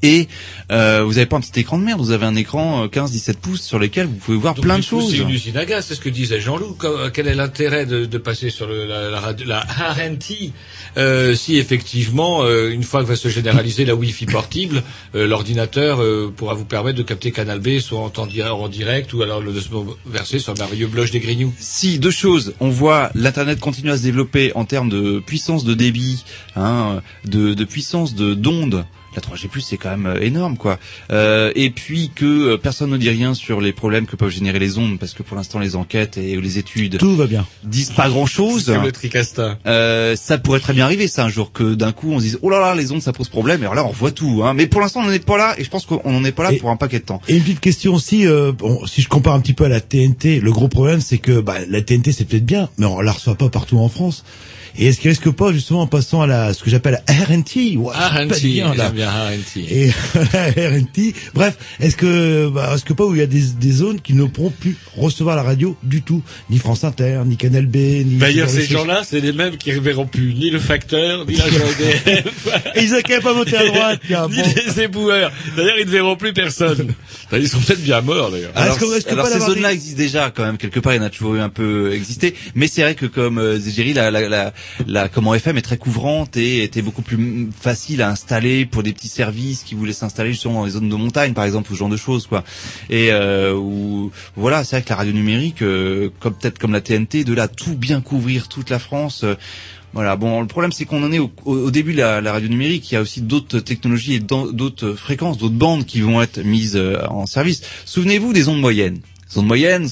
Et 0.03 0.27
euh, 0.71 1.03
vous 1.03 1.17
avez 1.17 1.25
pas 1.25 1.37
un 1.37 1.41
petit 1.41 1.61
écran 1.61 1.79
de 1.79 1.83
merde, 1.83 1.99
vous 1.99 2.11
avez 2.11 2.25
un 2.25 2.35
écran 2.35 2.83
euh, 2.83 2.87
15-17 2.87 3.35
pouces 3.35 3.61
sur 3.61 3.79
lequel 3.79 4.07
vous 4.07 4.15
pouvez 4.15 4.37
voir 4.37 4.53
Donc, 4.53 4.63
plein 4.63 4.77
de 4.77 4.83
coup, 4.83 4.99
choses. 4.99 5.11
C'est 5.11 5.17
une 5.17 5.29
usine 5.29 5.57
à 5.57 5.65
gaz, 5.65 5.85
c'est 5.87 5.95
ce 5.95 6.01
que 6.01 6.09
disait 6.09 6.41
Jean-Loup. 6.41 6.77
Euh, 6.83 7.09
Quel 7.11 7.27
est 7.27 7.35
l'intérêt 7.35 7.85
de, 7.85 8.05
de 8.05 8.17
passer 8.17 8.49
sur 8.49 8.67
le, 8.67 8.85
la, 8.85 9.09
la, 9.09 9.33
la 9.45 9.59
RNT 9.93 10.51
euh, 10.97 11.33
si 11.33 11.57
effectivement, 11.57 12.43
euh, 12.43 12.69
une 12.69 12.83
fois 12.83 13.01
que 13.01 13.07
va 13.07 13.15
se 13.15 13.27
généraliser 13.29 13.85
la 13.85 13.95
Wi-Fi 13.95 14.25
portable, 14.25 14.83
euh, 15.15 15.25
l'ordinateur 15.25 16.01
euh, 16.01 16.31
pourra 16.35 16.53
vous 16.53 16.65
permettre 16.65 16.97
de 16.97 17.03
capter 17.03 17.31
Canal 17.31 17.59
B 17.59 17.79
soit 17.79 17.99
en, 17.99 18.09
temps 18.09 18.27
en 18.27 18.67
direct 18.67 19.13
ou 19.13 19.21
alors 19.23 19.41
le, 19.41 19.53
de 19.53 19.59
se 19.59 19.69
verser 20.05 20.39
sur 20.39 20.53
le 20.53 20.59
merveilleux 20.59 20.87
bloche 20.87 21.11
des 21.11 21.19
Grignoux. 21.19 21.53
Si 21.57 21.97
deux 21.97 22.11
choses, 22.11 22.53
on 22.59 22.69
voit 22.69 23.09
l'internet 23.15 23.59
continuer 23.59 23.91
à 23.91 23.97
se 23.97 24.03
développer 24.03 24.51
en 24.55 24.65
termes 24.65 24.89
de 24.89 25.19
puissance 25.19 25.63
de 25.63 25.73
débit, 25.73 26.23
hein, 26.55 27.01
de, 27.25 27.53
de 27.53 27.63
puissance 27.63 28.15
de 28.15 28.33
d'ondes. 28.33 28.85
La 29.15 29.21
3G+ 29.21 29.47
c'est 29.61 29.77
quand 29.77 29.89
même 29.91 30.05
euh, 30.05 30.19
énorme 30.21 30.57
quoi. 30.57 30.79
Euh, 31.11 31.51
et 31.55 31.69
puis 31.69 32.11
que 32.15 32.25
euh, 32.53 32.57
personne 32.57 32.89
ne 32.89 32.97
dit 32.97 33.09
rien 33.09 33.33
sur 33.33 33.61
les 33.61 33.73
problèmes 33.73 34.05
que 34.05 34.15
peuvent 34.15 34.29
générer 34.29 34.59
les 34.59 34.77
ondes 34.77 34.97
parce 34.99 35.13
que 35.13 35.23
pour 35.23 35.37
l'instant 35.37 35.59
les 35.59 35.75
enquêtes 35.75 36.17
et 36.17 36.39
les 36.39 36.57
études 36.57 36.97
Tout 36.97 37.15
va 37.15 37.27
bien. 37.27 37.45
disent 37.63 37.91
pas 37.91 38.09
grand 38.09 38.25
chose. 38.25 38.65
C'est 38.65 38.79
le 38.79 38.91
tricasta. 38.91 39.57
Euh, 39.65 40.15
ça 40.15 40.37
pourrait 40.37 40.59
très 40.59 40.73
bien 40.73 40.85
arriver, 40.85 41.07
ça, 41.07 41.25
un 41.25 41.29
jour 41.29 41.51
que 41.51 41.73
d'un 41.75 41.91
coup 41.91 42.11
on 42.11 42.17
se 42.19 42.23
dise 42.23 42.39
oh 42.41 42.49
là 42.49 42.59
là 42.59 42.75
les 42.75 42.91
ondes 42.91 43.01
ça 43.01 43.13
pose 43.13 43.29
problème. 43.29 43.61
Et 43.61 43.63
alors 43.65 43.75
là 43.75 43.85
on 43.85 43.91
voit 43.91 44.11
tout. 44.11 44.41
Hein. 44.43 44.53
Mais 44.53 44.67
pour 44.67 44.81
l'instant 44.81 45.01
on 45.01 45.05
n'en 45.05 45.11
est 45.11 45.25
pas 45.25 45.37
là 45.37 45.55
et 45.57 45.63
je 45.63 45.69
pense 45.69 45.85
qu'on 45.85 46.11
n'en 46.11 46.23
est 46.23 46.31
pas 46.31 46.43
là 46.43 46.53
Et- 46.53 46.57
pour 46.57 46.69
un 46.69 46.75
paquet 46.77 46.99
de 46.99 47.05
temps. 47.05 47.21
Et 47.27 47.35
une 47.35 47.43
petite 47.43 47.59
question 47.59 47.93
aussi, 47.93 48.25
euh, 48.25 48.51
bon, 48.51 48.85
si 48.85 49.01
je 49.01 49.09
compare 49.09 49.33
un 49.35 49.39
petit 49.41 49.53
peu 49.53 49.65
à 49.65 49.69
la 49.69 49.81
TNT, 49.81 50.39
le 50.39 50.51
gros 50.51 50.67
problème 50.67 51.01
c'est 51.01 51.17
que 51.19 51.39
bah, 51.39 51.57
la 51.67 51.81
TNT 51.81 52.11
c'est 52.11 52.25
peut-être 52.25 52.45
bien, 52.45 52.69
mais 52.77 52.85
on 52.85 52.99
la 53.01 53.11
reçoit 53.11 53.35
pas 53.35 53.49
partout 53.49 53.77
en 53.77 53.89
France. 53.89 54.23
Et 54.77 54.87
est-ce 54.87 54.99
qu'il 54.99 55.09
risque 55.09 55.29
pas 55.31 55.51
justement 55.51 55.81
en 55.81 55.87
passant 55.87 56.21
à 56.21 56.27
la 56.27 56.53
ce 56.53 56.63
que 56.63 56.69
j'appelle 56.69 57.01
la 57.07 57.13
RNT 57.25 57.77
pas 57.85 58.09
RNT, 58.09 58.39
bien, 58.43 58.73
là. 58.73 58.85
j'aime 58.85 58.93
bien 58.93 59.09
RNT. 59.09 59.57
Et 59.71 59.87
la 60.33 60.69
RNT. 60.69 61.13
Bref, 61.33 61.57
est-ce 61.79 61.95
que 61.95 62.49
bah, 62.49 62.71
est-ce 62.75 62.83
que 62.83 62.93
pas 62.93 63.05
où 63.05 63.13
il 63.13 63.19
y 63.19 63.23
a 63.23 63.27
des, 63.27 63.41
des 63.59 63.71
zones 63.71 64.01
qui 64.01 64.13
ne 64.13 64.25
pourront 64.25 64.49
plus 64.51 64.75
recevoir 64.97 65.35
la 65.35 65.43
radio 65.43 65.77
du 65.83 66.01
tout, 66.01 66.21
ni 66.49 66.57
France 66.57 66.83
Inter, 66.83 67.21
ni 67.25 67.37
Canal 67.37 67.65
B, 67.67 67.75
ni. 67.75 68.17
D'ailleurs, 68.17 68.49
ce 68.49 68.55
genre 68.59 68.65
ces 68.65 68.73
gens-là, 68.73 69.01
c'est 69.03 69.19
les 69.19 69.31
mêmes 69.33 69.57
qui 69.57 69.71
ne 69.71 69.79
verront 69.79 70.07
plus 70.07 70.33
ni 70.33 70.49
le 70.49 70.59
facteur, 70.59 71.25
ni 71.25 71.35
EDF, 71.35 72.27
Et 72.75 72.81
ils 72.83 72.93
ont 72.95 73.01
qu'à 73.01 73.21
pas 73.21 73.33
voter 73.33 73.57
à 73.57 73.65
droite. 73.65 74.01
tiens, 74.07 74.27
ni 74.29 74.37
bon. 74.37 74.43
les 74.65 74.81
éboueurs. 74.81 75.31
D'ailleurs, 75.55 75.75
ils 75.79 75.85
ne 75.85 75.91
verront 75.91 76.15
plus 76.15 76.33
personne. 76.33 76.93
Ils 77.31 77.47
sont 77.49 77.59
peut-être 77.59 77.83
bien 77.83 78.01
morts, 78.01 78.31
d'ailleurs. 78.31 78.51
Ah, 78.55 78.63
Alors, 78.63 78.77
alors 79.07 79.25
pas 79.25 79.31
ces 79.31 79.39
zones-là 79.45 79.73
existent 79.73 79.97
déjà 79.97 80.31
quand 80.31 80.43
même 80.43 80.57
quelque 80.57 80.79
part. 80.79 80.93
Il 80.93 80.97
y 80.97 80.99
en 80.99 81.03
a 81.03 81.09
toujours 81.09 81.35
eu 81.35 81.39
un 81.39 81.49
peu 81.49 81.93
existé, 81.93 82.35
mais 82.55 82.67
c'est 82.67 82.81
vrai 82.81 82.95
que 82.95 83.05
comme 83.05 83.37
euh, 83.37 83.57
Zégéry, 83.59 83.93
la, 83.93 84.11
la, 84.11 84.27
la, 84.29 84.53
la 84.87 85.09
comment 85.09 85.33
FM 85.33 85.57
est 85.57 85.61
très 85.61 85.77
couvrante 85.77 86.37
et 86.37 86.63
était 86.63 86.81
beaucoup 86.81 87.01
plus 87.01 87.49
facile 87.59 88.01
à 88.01 88.09
installer 88.09 88.65
pour 88.65 88.83
des 88.83 88.93
petits 88.93 89.07
services 89.07 89.63
qui 89.63 89.75
voulaient 89.75 89.93
s'installer 89.93 90.31
justement 90.31 90.59
dans 90.59 90.65
les 90.65 90.71
zones 90.71 90.89
de 90.89 90.95
montagne, 90.95 91.33
par 91.33 91.45
exemple, 91.45 91.71
ou 91.71 91.75
ce 91.75 91.79
genre 91.79 91.89
de 91.89 91.97
choses, 91.97 92.27
quoi. 92.27 92.43
Et 92.89 93.09
euh, 93.11 93.53
voilà, 94.35 94.63
c'est 94.63 94.77
vrai 94.77 94.83
que 94.83 94.89
la 94.89 94.95
radio 94.95 95.13
numérique, 95.13 95.61
euh, 95.61 96.09
comme 96.19 96.33
peut-être 96.33 96.59
comme 96.59 96.73
la 96.73 96.81
TNT, 96.81 97.23
de 97.23 97.33
là 97.33 97.47
tout 97.47 97.75
bien 97.75 98.01
couvrir 98.01 98.47
toute 98.47 98.69
la 98.69 98.79
France. 98.79 99.23
euh, 99.23 99.35
voilà. 99.93 100.15
Bon, 100.15 100.41
le 100.41 100.47
problème 100.47 100.71
c'est 100.71 100.85
qu'on 100.85 101.03
en 101.03 101.11
est 101.11 101.19
au, 101.19 101.31
au- 101.45 101.69
début 101.69 101.93
de 101.93 101.99
la, 101.99 102.19
la 102.19 102.31
radio 102.31 102.49
numérique. 102.49 102.91
Il 102.91 102.95
y 102.95 102.97
a 102.97 103.01
aussi 103.01 103.21
d'autres 103.21 103.59
technologies 103.59 104.15
et 104.15 104.19
d'autres 104.19 104.93
fréquences, 104.93 105.37
d'autres 105.37 105.53
bandes 105.53 105.85
qui 105.85 106.01
vont 106.01 106.19
être 106.21 106.39
mises 106.43 106.75
euh, 106.75 106.97
en 107.09 107.27
service. 107.27 107.61
Souvenez-vous 107.85 108.33
des 108.33 108.47
ondes 108.47 108.59
moyennes. 108.59 108.99
Ondes 109.37 109.47
moyennes. 109.47 109.89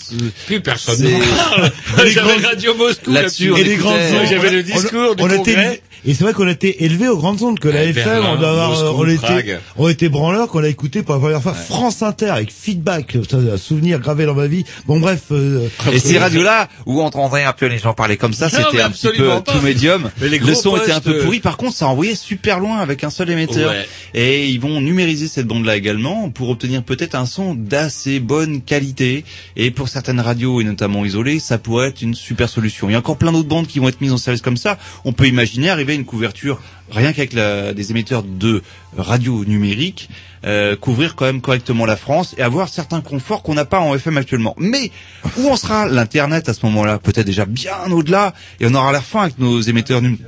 Plus 0.48 0.62
personne 0.62 0.98
J'avais 1.98 2.14
grandes- 2.14 2.46
Radio 2.46 2.76
Moscou 2.76 3.12
Là-dessus, 3.12 3.54
et 3.58 3.64
les 3.64 3.76
grandes 3.76 3.94
ondes. 4.00 4.28
J'avais 4.30 4.52
le 4.52 4.64
discours 4.64 5.16
du 5.16 5.24
congrès. 5.24 5.82
et 6.06 6.14
c'est 6.14 6.24
vrai 6.24 6.34
qu'on 6.34 6.48
a 6.48 6.52
été 6.52 6.84
élevé 6.84 7.08
aux 7.08 7.18
grandes 7.18 7.42
ondes 7.42 7.60
que 7.60 7.68
la 7.68 7.82
Ouais, 7.82 7.89
FM, 7.89 8.24
on 8.26 8.36
doit 8.38 8.50
avoir, 8.50 8.72
euh, 8.72 8.92
Moscou, 8.92 9.04
on 9.04 9.08
était, 9.10 9.60
on 9.78 9.89
était 9.89 10.10
branleurs 10.10 10.48
qu'on 10.48 10.64
a 10.64 10.68
écouté 10.68 11.04
pour 11.04 11.16
la 11.16 11.20
première 11.22 11.42
fois 11.42 11.54
France 11.54 12.02
Inter 12.02 12.30
avec 12.30 12.52
feedback, 12.52 13.18
ça, 13.30 13.38
un 13.38 13.58
souvenir 13.58 14.00
gravé 14.00 14.26
dans 14.26 14.34
ma 14.36 14.48
vie. 14.48 14.64
Bon 14.88 15.00
bref, 15.00 15.22
euh, 15.32 15.68
Et 15.92 16.00
ces 16.00 16.18
radios-là, 16.18 16.70
où 16.86 17.02
on 17.02 17.06
entendait 17.06 17.44
un 17.44 17.54
peu 17.54 17.68
les 17.68 17.78
gens 17.78 17.94
parler 17.94 18.18
comme 18.18 18.34
ça, 18.34 18.50
c'était 18.50 18.82
un 18.82 18.89
petit 18.89 19.08
peu 19.16 19.30
tout 19.46 19.62
médium. 19.62 20.10
Le 20.22 20.54
son 20.56 20.78
était 20.78 20.92
un 20.92 21.02
peu 21.02 21.20
pourri. 21.20 21.39
Par 21.39 21.58
contre, 21.58 21.76
ça 21.76 21.88
envoyait 21.88 22.16
super 22.16 22.60
loin 22.60 22.80
avec 22.80 23.04
un 23.04 23.10
seul 23.10 23.30
émetteur. 23.30 23.70
Ouais. 23.72 23.86
Et 24.14 24.48
ils 24.48 24.60
vont 24.60 24.82
numériser 24.82 25.28
cette 25.28 25.48
bande-là 25.48 25.76
également 25.76 26.30
pour 26.30 26.50
obtenir 26.50 26.84
peut-être 26.84 27.16
un 27.16 27.26
son 27.26 27.54
d'assez 27.54 28.20
bonne 28.20 28.62
qualité. 28.62 29.24
Et 29.55 29.71
pour 29.71 29.89
certaines 29.89 30.19
radios, 30.19 30.61
et 30.61 30.63
notamment 30.63 31.03
isolées, 31.05 31.39
ça 31.39 31.57
pourrait 31.57 31.89
être 31.89 32.01
une 32.01 32.13
super 32.15 32.49
solution. 32.49 32.89
Il 32.89 32.93
y 32.93 32.95
a 32.95 32.99
encore 32.99 33.17
plein 33.17 33.32
d'autres 33.32 33.47
bandes 33.47 33.67
qui 33.67 33.79
vont 33.79 33.88
être 33.89 34.01
mises 34.01 34.13
en 34.13 34.17
service 34.17 34.41
comme 34.41 34.57
ça. 34.57 34.77
On 35.05 35.13
peut 35.13 35.27
imaginer 35.27 35.69
arriver 35.69 35.93
à 35.93 35.95
une 35.95 36.05
couverture, 36.05 36.61
rien 36.91 37.13
qu'avec 37.13 37.34
la- 37.34 37.73
des 37.73 37.91
émetteurs 37.91 38.23
de 38.23 38.61
radio 38.97 39.43
numérique, 39.45 40.09
euh, 40.45 40.75
couvrir 40.75 41.15
quand 41.15 41.25
même 41.25 41.41
correctement 41.41 41.86
la 41.86 41.95
France 41.95 42.34
et 42.38 42.41
avoir 42.41 42.67
certains 42.69 43.01
conforts 43.01 43.43
qu'on 43.43 43.53
n'a 43.53 43.65
pas 43.65 43.79
en 43.79 43.93
FM 43.95 44.17
actuellement. 44.17 44.55
Mais 44.57 44.91
où 45.38 45.49
en 45.49 45.55
sera 45.55 45.88
l'Internet 45.88 46.49
à 46.49 46.53
ce 46.53 46.65
moment-là? 46.65 46.97
Peut-être 46.99 47.25
déjà 47.27 47.45
bien 47.45 47.75
au-delà. 47.91 48.34
Et 48.59 48.65
on 48.67 48.73
aura 48.73 48.91
l'air 48.91 49.03
fin 49.03 49.23
avec 49.23 49.38
nos 49.38 49.61
émetteurs 49.61 50.01
numériques 50.01 50.25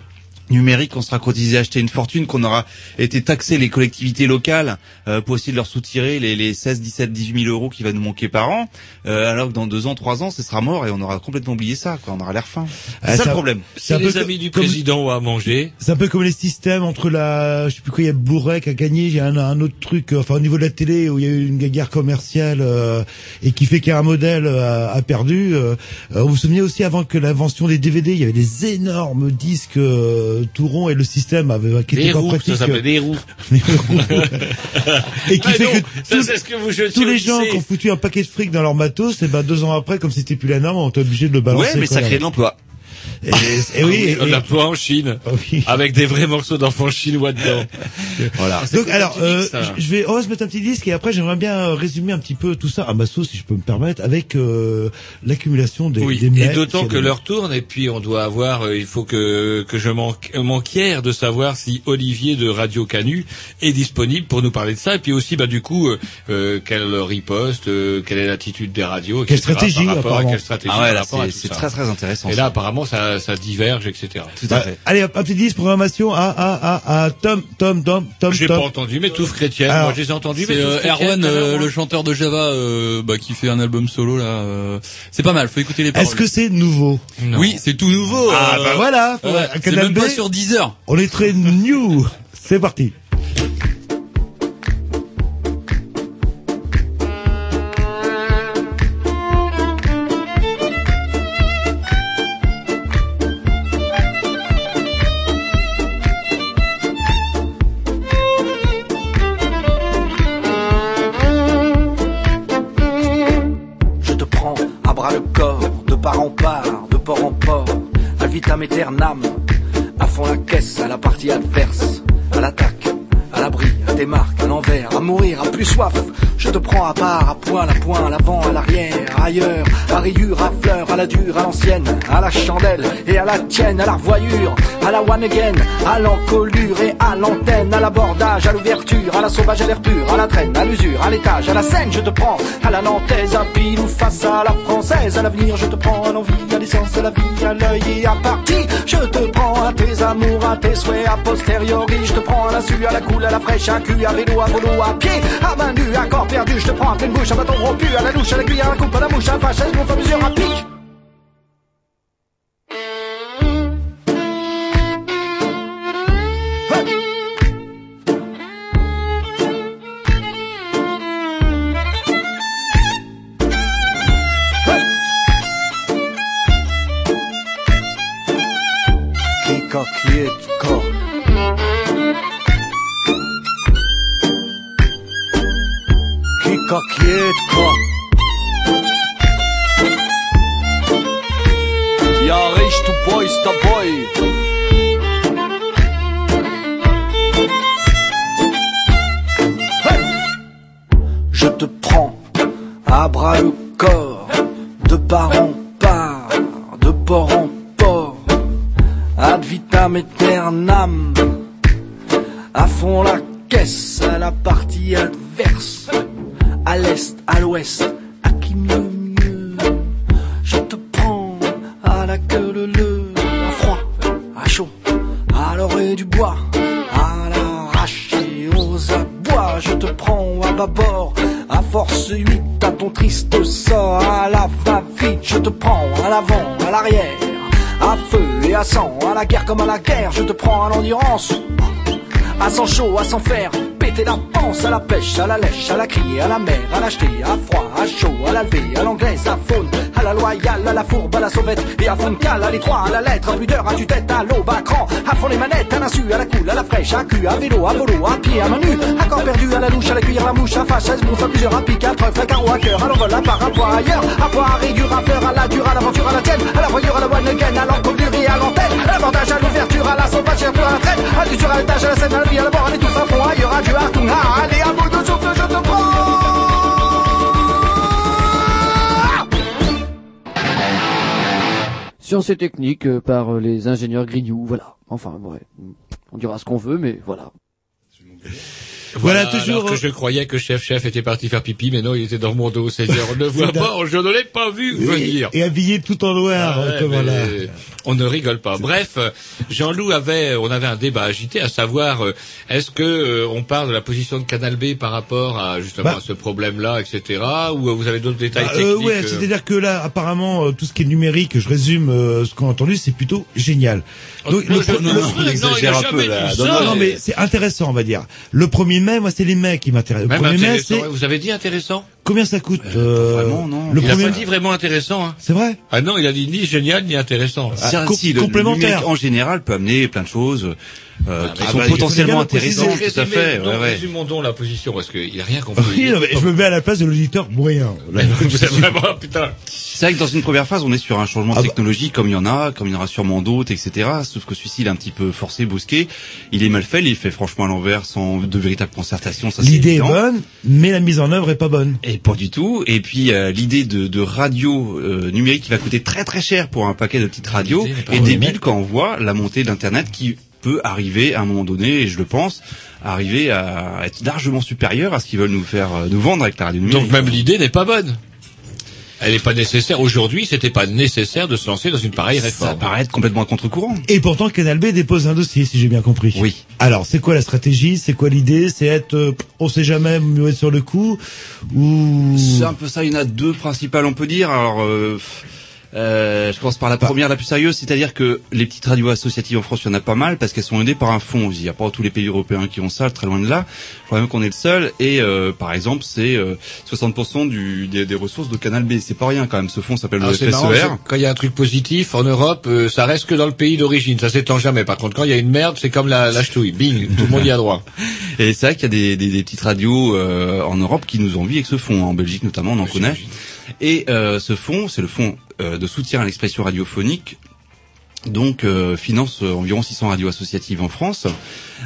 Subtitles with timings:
[0.49, 2.65] numérique, on sera cotisé à acheter une fortune, qu'on aura
[2.99, 4.77] été taxé les collectivités locales
[5.07, 7.91] euh, pour essayer de leur soutirer les, les 16, 17, 18 000 euros qui va
[7.93, 8.69] nous manquer par an,
[9.05, 11.53] euh, alors que dans deux ans, trois ans, ce sera mort et on aura complètement
[11.53, 11.97] oublié ça.
[12.01, 12.13] Quoi.
[12.17, 12.65] On aura l'air fin.
[12.69, 13.59] C'est Ah, ça le problème.
[13.77, 16.31] C'est un peu les amis du comme- président à manger, c'est un peu comme les
[16.31, 19.19] systèmes entre la, je sais plus quoi, il y a Bourrec à gagner, il y
[19.19, 21.27] a un, un autre truc, euh, enfin au niveau de la télé où il y
[21.27, 23.03] a eu une guerre commerciale euh,
[23.41, 25.53] et qui fait qu'un modèle euh, a, a perdu.
[25.55, 25.75] euh,
[26.15, 29.31] euh, vous vous souvenez aussi avant que l'invention des DVD, il y avait des énormes
[29.31, 32.53] disques euh, tout ronds et le système avait qui des était pas roues, pratique.
[32.55, 33.15] ça s'appelait des roues.
[35.29, 37.11] et qui Ah fait non, que ça tous- c'est ce que vous jetiez tous au
[37.11, 39.63] les gens qui ont foutu un paquet de fric dans leur matos, et ben deux
[39.63, 41.73] ans après, comme c'était plus la norme, on était obligé de le balancer.
[41.73, 42.57] Ouais, mais quoi, ça crée de l'emploi.
[43.25, 45.63] Et, et oui, on et- l'emploie en Chine, Ah oui.
[45.67, 47.65] avec des vrais morceaux d'enfants chinois dedans.
[48.35, 48.61] Voilà.
[48.73, 49.45] Donc alors, euh,
[49.77, 52.19] je vais, on va se mettre un petit disque et après j'aimerais bien résumer un
[52.19, 54.89] petit peu tout ça à ma sauce, si je peux me permettre, avec euh,
[55.25, 58.63] l'accumulation des, Oui, des et d'autant que des- l'heure tourne et puis on doit avoir,
[58.63, 63.25] euh, il faut que que je manque m'enquière de savoir si Olivier de Radio Canu
[63.61, 65.99] est disponible pour nous parler de ça et puis aussi bah du coup euh,
[66.29, 70.29] euh, quelle riposte, euh, quelle est l'attitude des radios, Quelle stratégie, par rapport à apparemment.
[70.31, 70.81] quelle stratégie Ah
[71.17, 72.29] ouais, c'est très très intéressant.
[72.29, 72.37] Et ça.
[72.37, 74.25] là apparemment ça ça diverge etc.
[74.39, 74.77] Tout à Bah, fait.
[74.85, 76.53] allez, hop, un petit disque programmation à à
[76.85, 78.59] à à Tom Tom Tom Tom J'ai Tom.
[78.59, 81.23] pas entendu mais tout chrétienne, Alors, moi je les ai entendus mais C'est euh, Erwan,
[81.25, 84.23] euh, le chanteur de Java, euh, bah, qui fait un album solo là.
[84.25, 84.79] euh,
[85.11, 85.47] c'est pas mal.
[85.49, 86.07] Faut écouter les paroles.
[86.07, 87.37] Est-ce que c'est nouveau Non.
[87.39, 88.29] Oui, c'est tout nouveau.
[88.31, 90.75] Ah euh, bah voilà, ouais, c'est même pas sur Deezer.
[90.87, 92.05] on est très new.
[92.33, 92.91] C'est parti.
[126.85, 130.91] À part, à poil, à point, à l'avant, à l'arrière, ailleurs, à rayure, à fleur,
[130.91, 134.53] à la dure, à l'ancienne, à la chandelle et à la tienne, à la revoyure,
[134.85, 135.53] à la one again,
[135.87, 140.13] à l'encolure et à l'antenne, à l'abordage, à l'ouverture, à la sauvage, à l'air pur,
[140.13, 142.81] à la traîne, à l'usure, à l'étage, à la scène, je te prends, à la
[142.81, 146.33] nantaise, à pile ou face à la française, à l'avenir, je te prends, à l'envie,
[146.71, 150.55] à la vie, à l'œil et à partie, je te prends, à tes amours, à
[150.55, 153.39] tes souhaits, à posteriori, je te prends, à la su, à la coule, à la
[153.39, 156.59] fraîche, à cul, à vélo, à volo, à pied, à main nue, à corps perdu,
[156.59, 158.67] je te prends, à pleine bouche, à bâton rompu, à la louche, à la cuillère,
[158.67, 160.72] à la coupe, à la mouche, à la vache, à mesure, à pic.
[256.83, 259.23] Coule, à à cul, à vélo, à volo, à pied, à main nue, à corps
[259.23, 261.27] perdu, à la louche, à la cuillère, à la mouche, à fâche, à bouffe, à
[261.27, 263.75] plusieurs, à pique, à trèfle, à carreau, à cœur, à l'envol, à part, à poids,
[263.75, 266.41] ailleurs, à poire, à rigueur, à fleur, à la dure, à l'aventure, à la tienne,
[266.55, 269.39] à la voyure, à la one again, à l'encolure et à l'antenne, à l'abordage, à
[269.39, 272.19] l'ouverture, à la sauvage, à la traite, à l'usure, à l'étage, à la scène, à
[272.19, 274.61] la vie, à la mort, à l'étouffe, à fond, ailleurs, à du hartung, à allez,
[274.61, 275.83] à bout de souffle, je te prends.
[281.99, 284.75] Sciences et techniques euh, par euh, les ingénieurs Grignoux, voilà.
[284.89, 285.39] Enfin, ouais.
[286.13, 287.31] On dira ce qu'on veut, mais voilà.
[289.03, 289.61] Voilà, Voilà, toujours.
[289.61, 292.17] toujours, que je croyais que chef chef était parti faire pipi, mais non, il était
[292.17, 292.69] dans mon dos.
[292.69, 295.29] C'est-à-dire, on ne le voit pas, je ne l'ai pas vu venir.
[295.33, 297.13] Et, et habillé tout en noir, Ah ouais, voilà.
[297.85, 298.57] On ne rigole pas.
[298.57, 299.09] Bref, euh,
[299.49, 302.13] Jean-Loup avait, on avait un débat agité, à savoir, euh,
[302.49, 305.83] est-ce que euh, on parle de la position de Canal B par rapport à justement
[305.91, 305.95] Bah.
[305.97, 307.21] à ce problème-là, etc.,
[307.53, 310.45] ou euh, vous avez d'autres détails Bah, euh, techniques ouais, euh, c'est-à-dire que là, apparemment,
[310.47, 313.25] euh, tout ce qui est numérique, je résume euh, ce qu'on a entendu, c'est plutôt
[313.35, 313.83] génial.
[314.31, 316.31] Donc, Oh, le- je- le- non, le- non, il exagère un peu, là.
[316.37, 318.05] Non, Non, non, non, mais mais- c'est intéressant, on va dire.
[318.31, 320.09] Le 1er mai, moi, c'est les mai qui m'intéressent.
[320.09, 320.75] Le Même 1er mai, intéressant.
[320.81, 323.23] c'est Vous avez dit intéressant combien ça coûte euh,
[323.73, 325.05] Le il a premier pas dit vraiment intéressant.
[325.05, 325.15] Hein.
[325.17, 327.51] C'est vrai Ah non, il a dit ni génial ni intéressant.
[327.55, 330.55] Si, le- le numérique en général peut amener plein de choses
[331.09, 333.37] euh, qui Ah, sont bah, il faut potentiellement intéressantes, tout à fait.
[333.37, 333.69] Résumez- ouais, donc, ouais.
[333.71, 335.63] Résumons donc la position, parce qu'il a rien compris.
[335.75, 337.73] Oui, non, mais je me mets à la place de l'auditeur moyen.
[338.29, 339.31] C'est vraiment, putain.
[339.45, 341.47] C'est vrai que dans une première phase, on est sur un changement Ah bah.
[341.47, 343.89] technologique comme il y en a, comme il y en aura sûrement d'autres, etc.
[344.03, 345.87] Sauf que celui-ci, il est un petit peu forcé, brusqué.
[346.31, 349.31] Il est mal fait, il est fait franchement à l'envers, sans de véritable concertation.
[349.31, 351.77] ça, c'est L'idée est bonne, mais la mise en œuvre est pas bonne.
[351.83, 352.63] Et pas du tout.
[352.67, 356.49] Et puis euh, l'idée de, de radio euh, numérique qui va coûter très très cher
[356.49, 360.17] pour un paquet de petites radios est débile quand on voit la montée d'Internet qui
[360.41, 362.43] peut arriver à un moment donné, et je le pense,
[362.83, 366.37] arriver à être largement supérieur à ce qu'ils veulent nous faire euh, nous vendre avec
[366.37, 366.83] la radio numérique.
[366.83, 367.95] Donc même l'idée n'est pas bonne.
[369.03, 369.81] Elle n'est pas nécessaire.
[369.81, 372.57] Aujourd'hui, c'était pas nécessaire de se lancer dans une pareille Ça réforme.
[372.57, 373.75] paraît être complètement à contre-courant.
[373.89, 376.15] Et pourtant, Canal B dépose un dossier, si j'ai bien compris.
[376.19, 376.45] Oui.
[376.59, 377.77] Alors, c'est quoi la stratégie?
[377.77, 378.49] C'est quoi l'idée?
[378.49, 380.97] C'est être, euh, on sait jamais, mieux être sur le coup
[381.53, 384.29] ou C'est un peu ça, il y en a deux principales, on peut dire.
[384.29, 384.97] Alors, euh,
[385.75, 389.37] euh, je commence par la première, la plus sérieuse, c'est-à-dire que les petites radios associatives
[389.37, 391.31] en France, il y en a pas mal parce qu'elles sont aidées par un fonds.
[391.31, 393.45] Il n'y a pas tous les pays européens qui ont ça, très loin de là.
[393.81, 394.71] Je crois même qu'on est le seul.
[394.79, 396.35] Et euh, par exemple, c'est euh,
[396.71, 398.73] 60% du, des, des ressources de Canal B.
[398.79, 399.49] C'est pas rien quand même.
[399.49, 400.67] Ce fonds s'appelle le Ah, marrant, FSER.
[400.87, 403.31] quand il y a un truc positif en Europe, euh, ça reste que dans le
[403.31, 404.63] pays d'origine, ça s'étend jamais.
[404.65, 407.03] Par contre, quand il y a une merde, c'est comme la, la ch'touille, bing, tout
[407.05, 407.63] le monde y a droit.
[408.19, 410.99] Et c'est vrai qu'il y a des, des, des petites radios euh, en Europe qui
[410.99, 411.83] nous envient avec ce fonds.
[411.83, 412.95] En Belgique notamment, on en connaît.
[413.61, 417.17] Et euh, ce fonds, c'est le fonds euh, de soutien à l'expression radiophonique.
[418.05, 421.07] Donc euh, finance environ 600 radios associatives en France.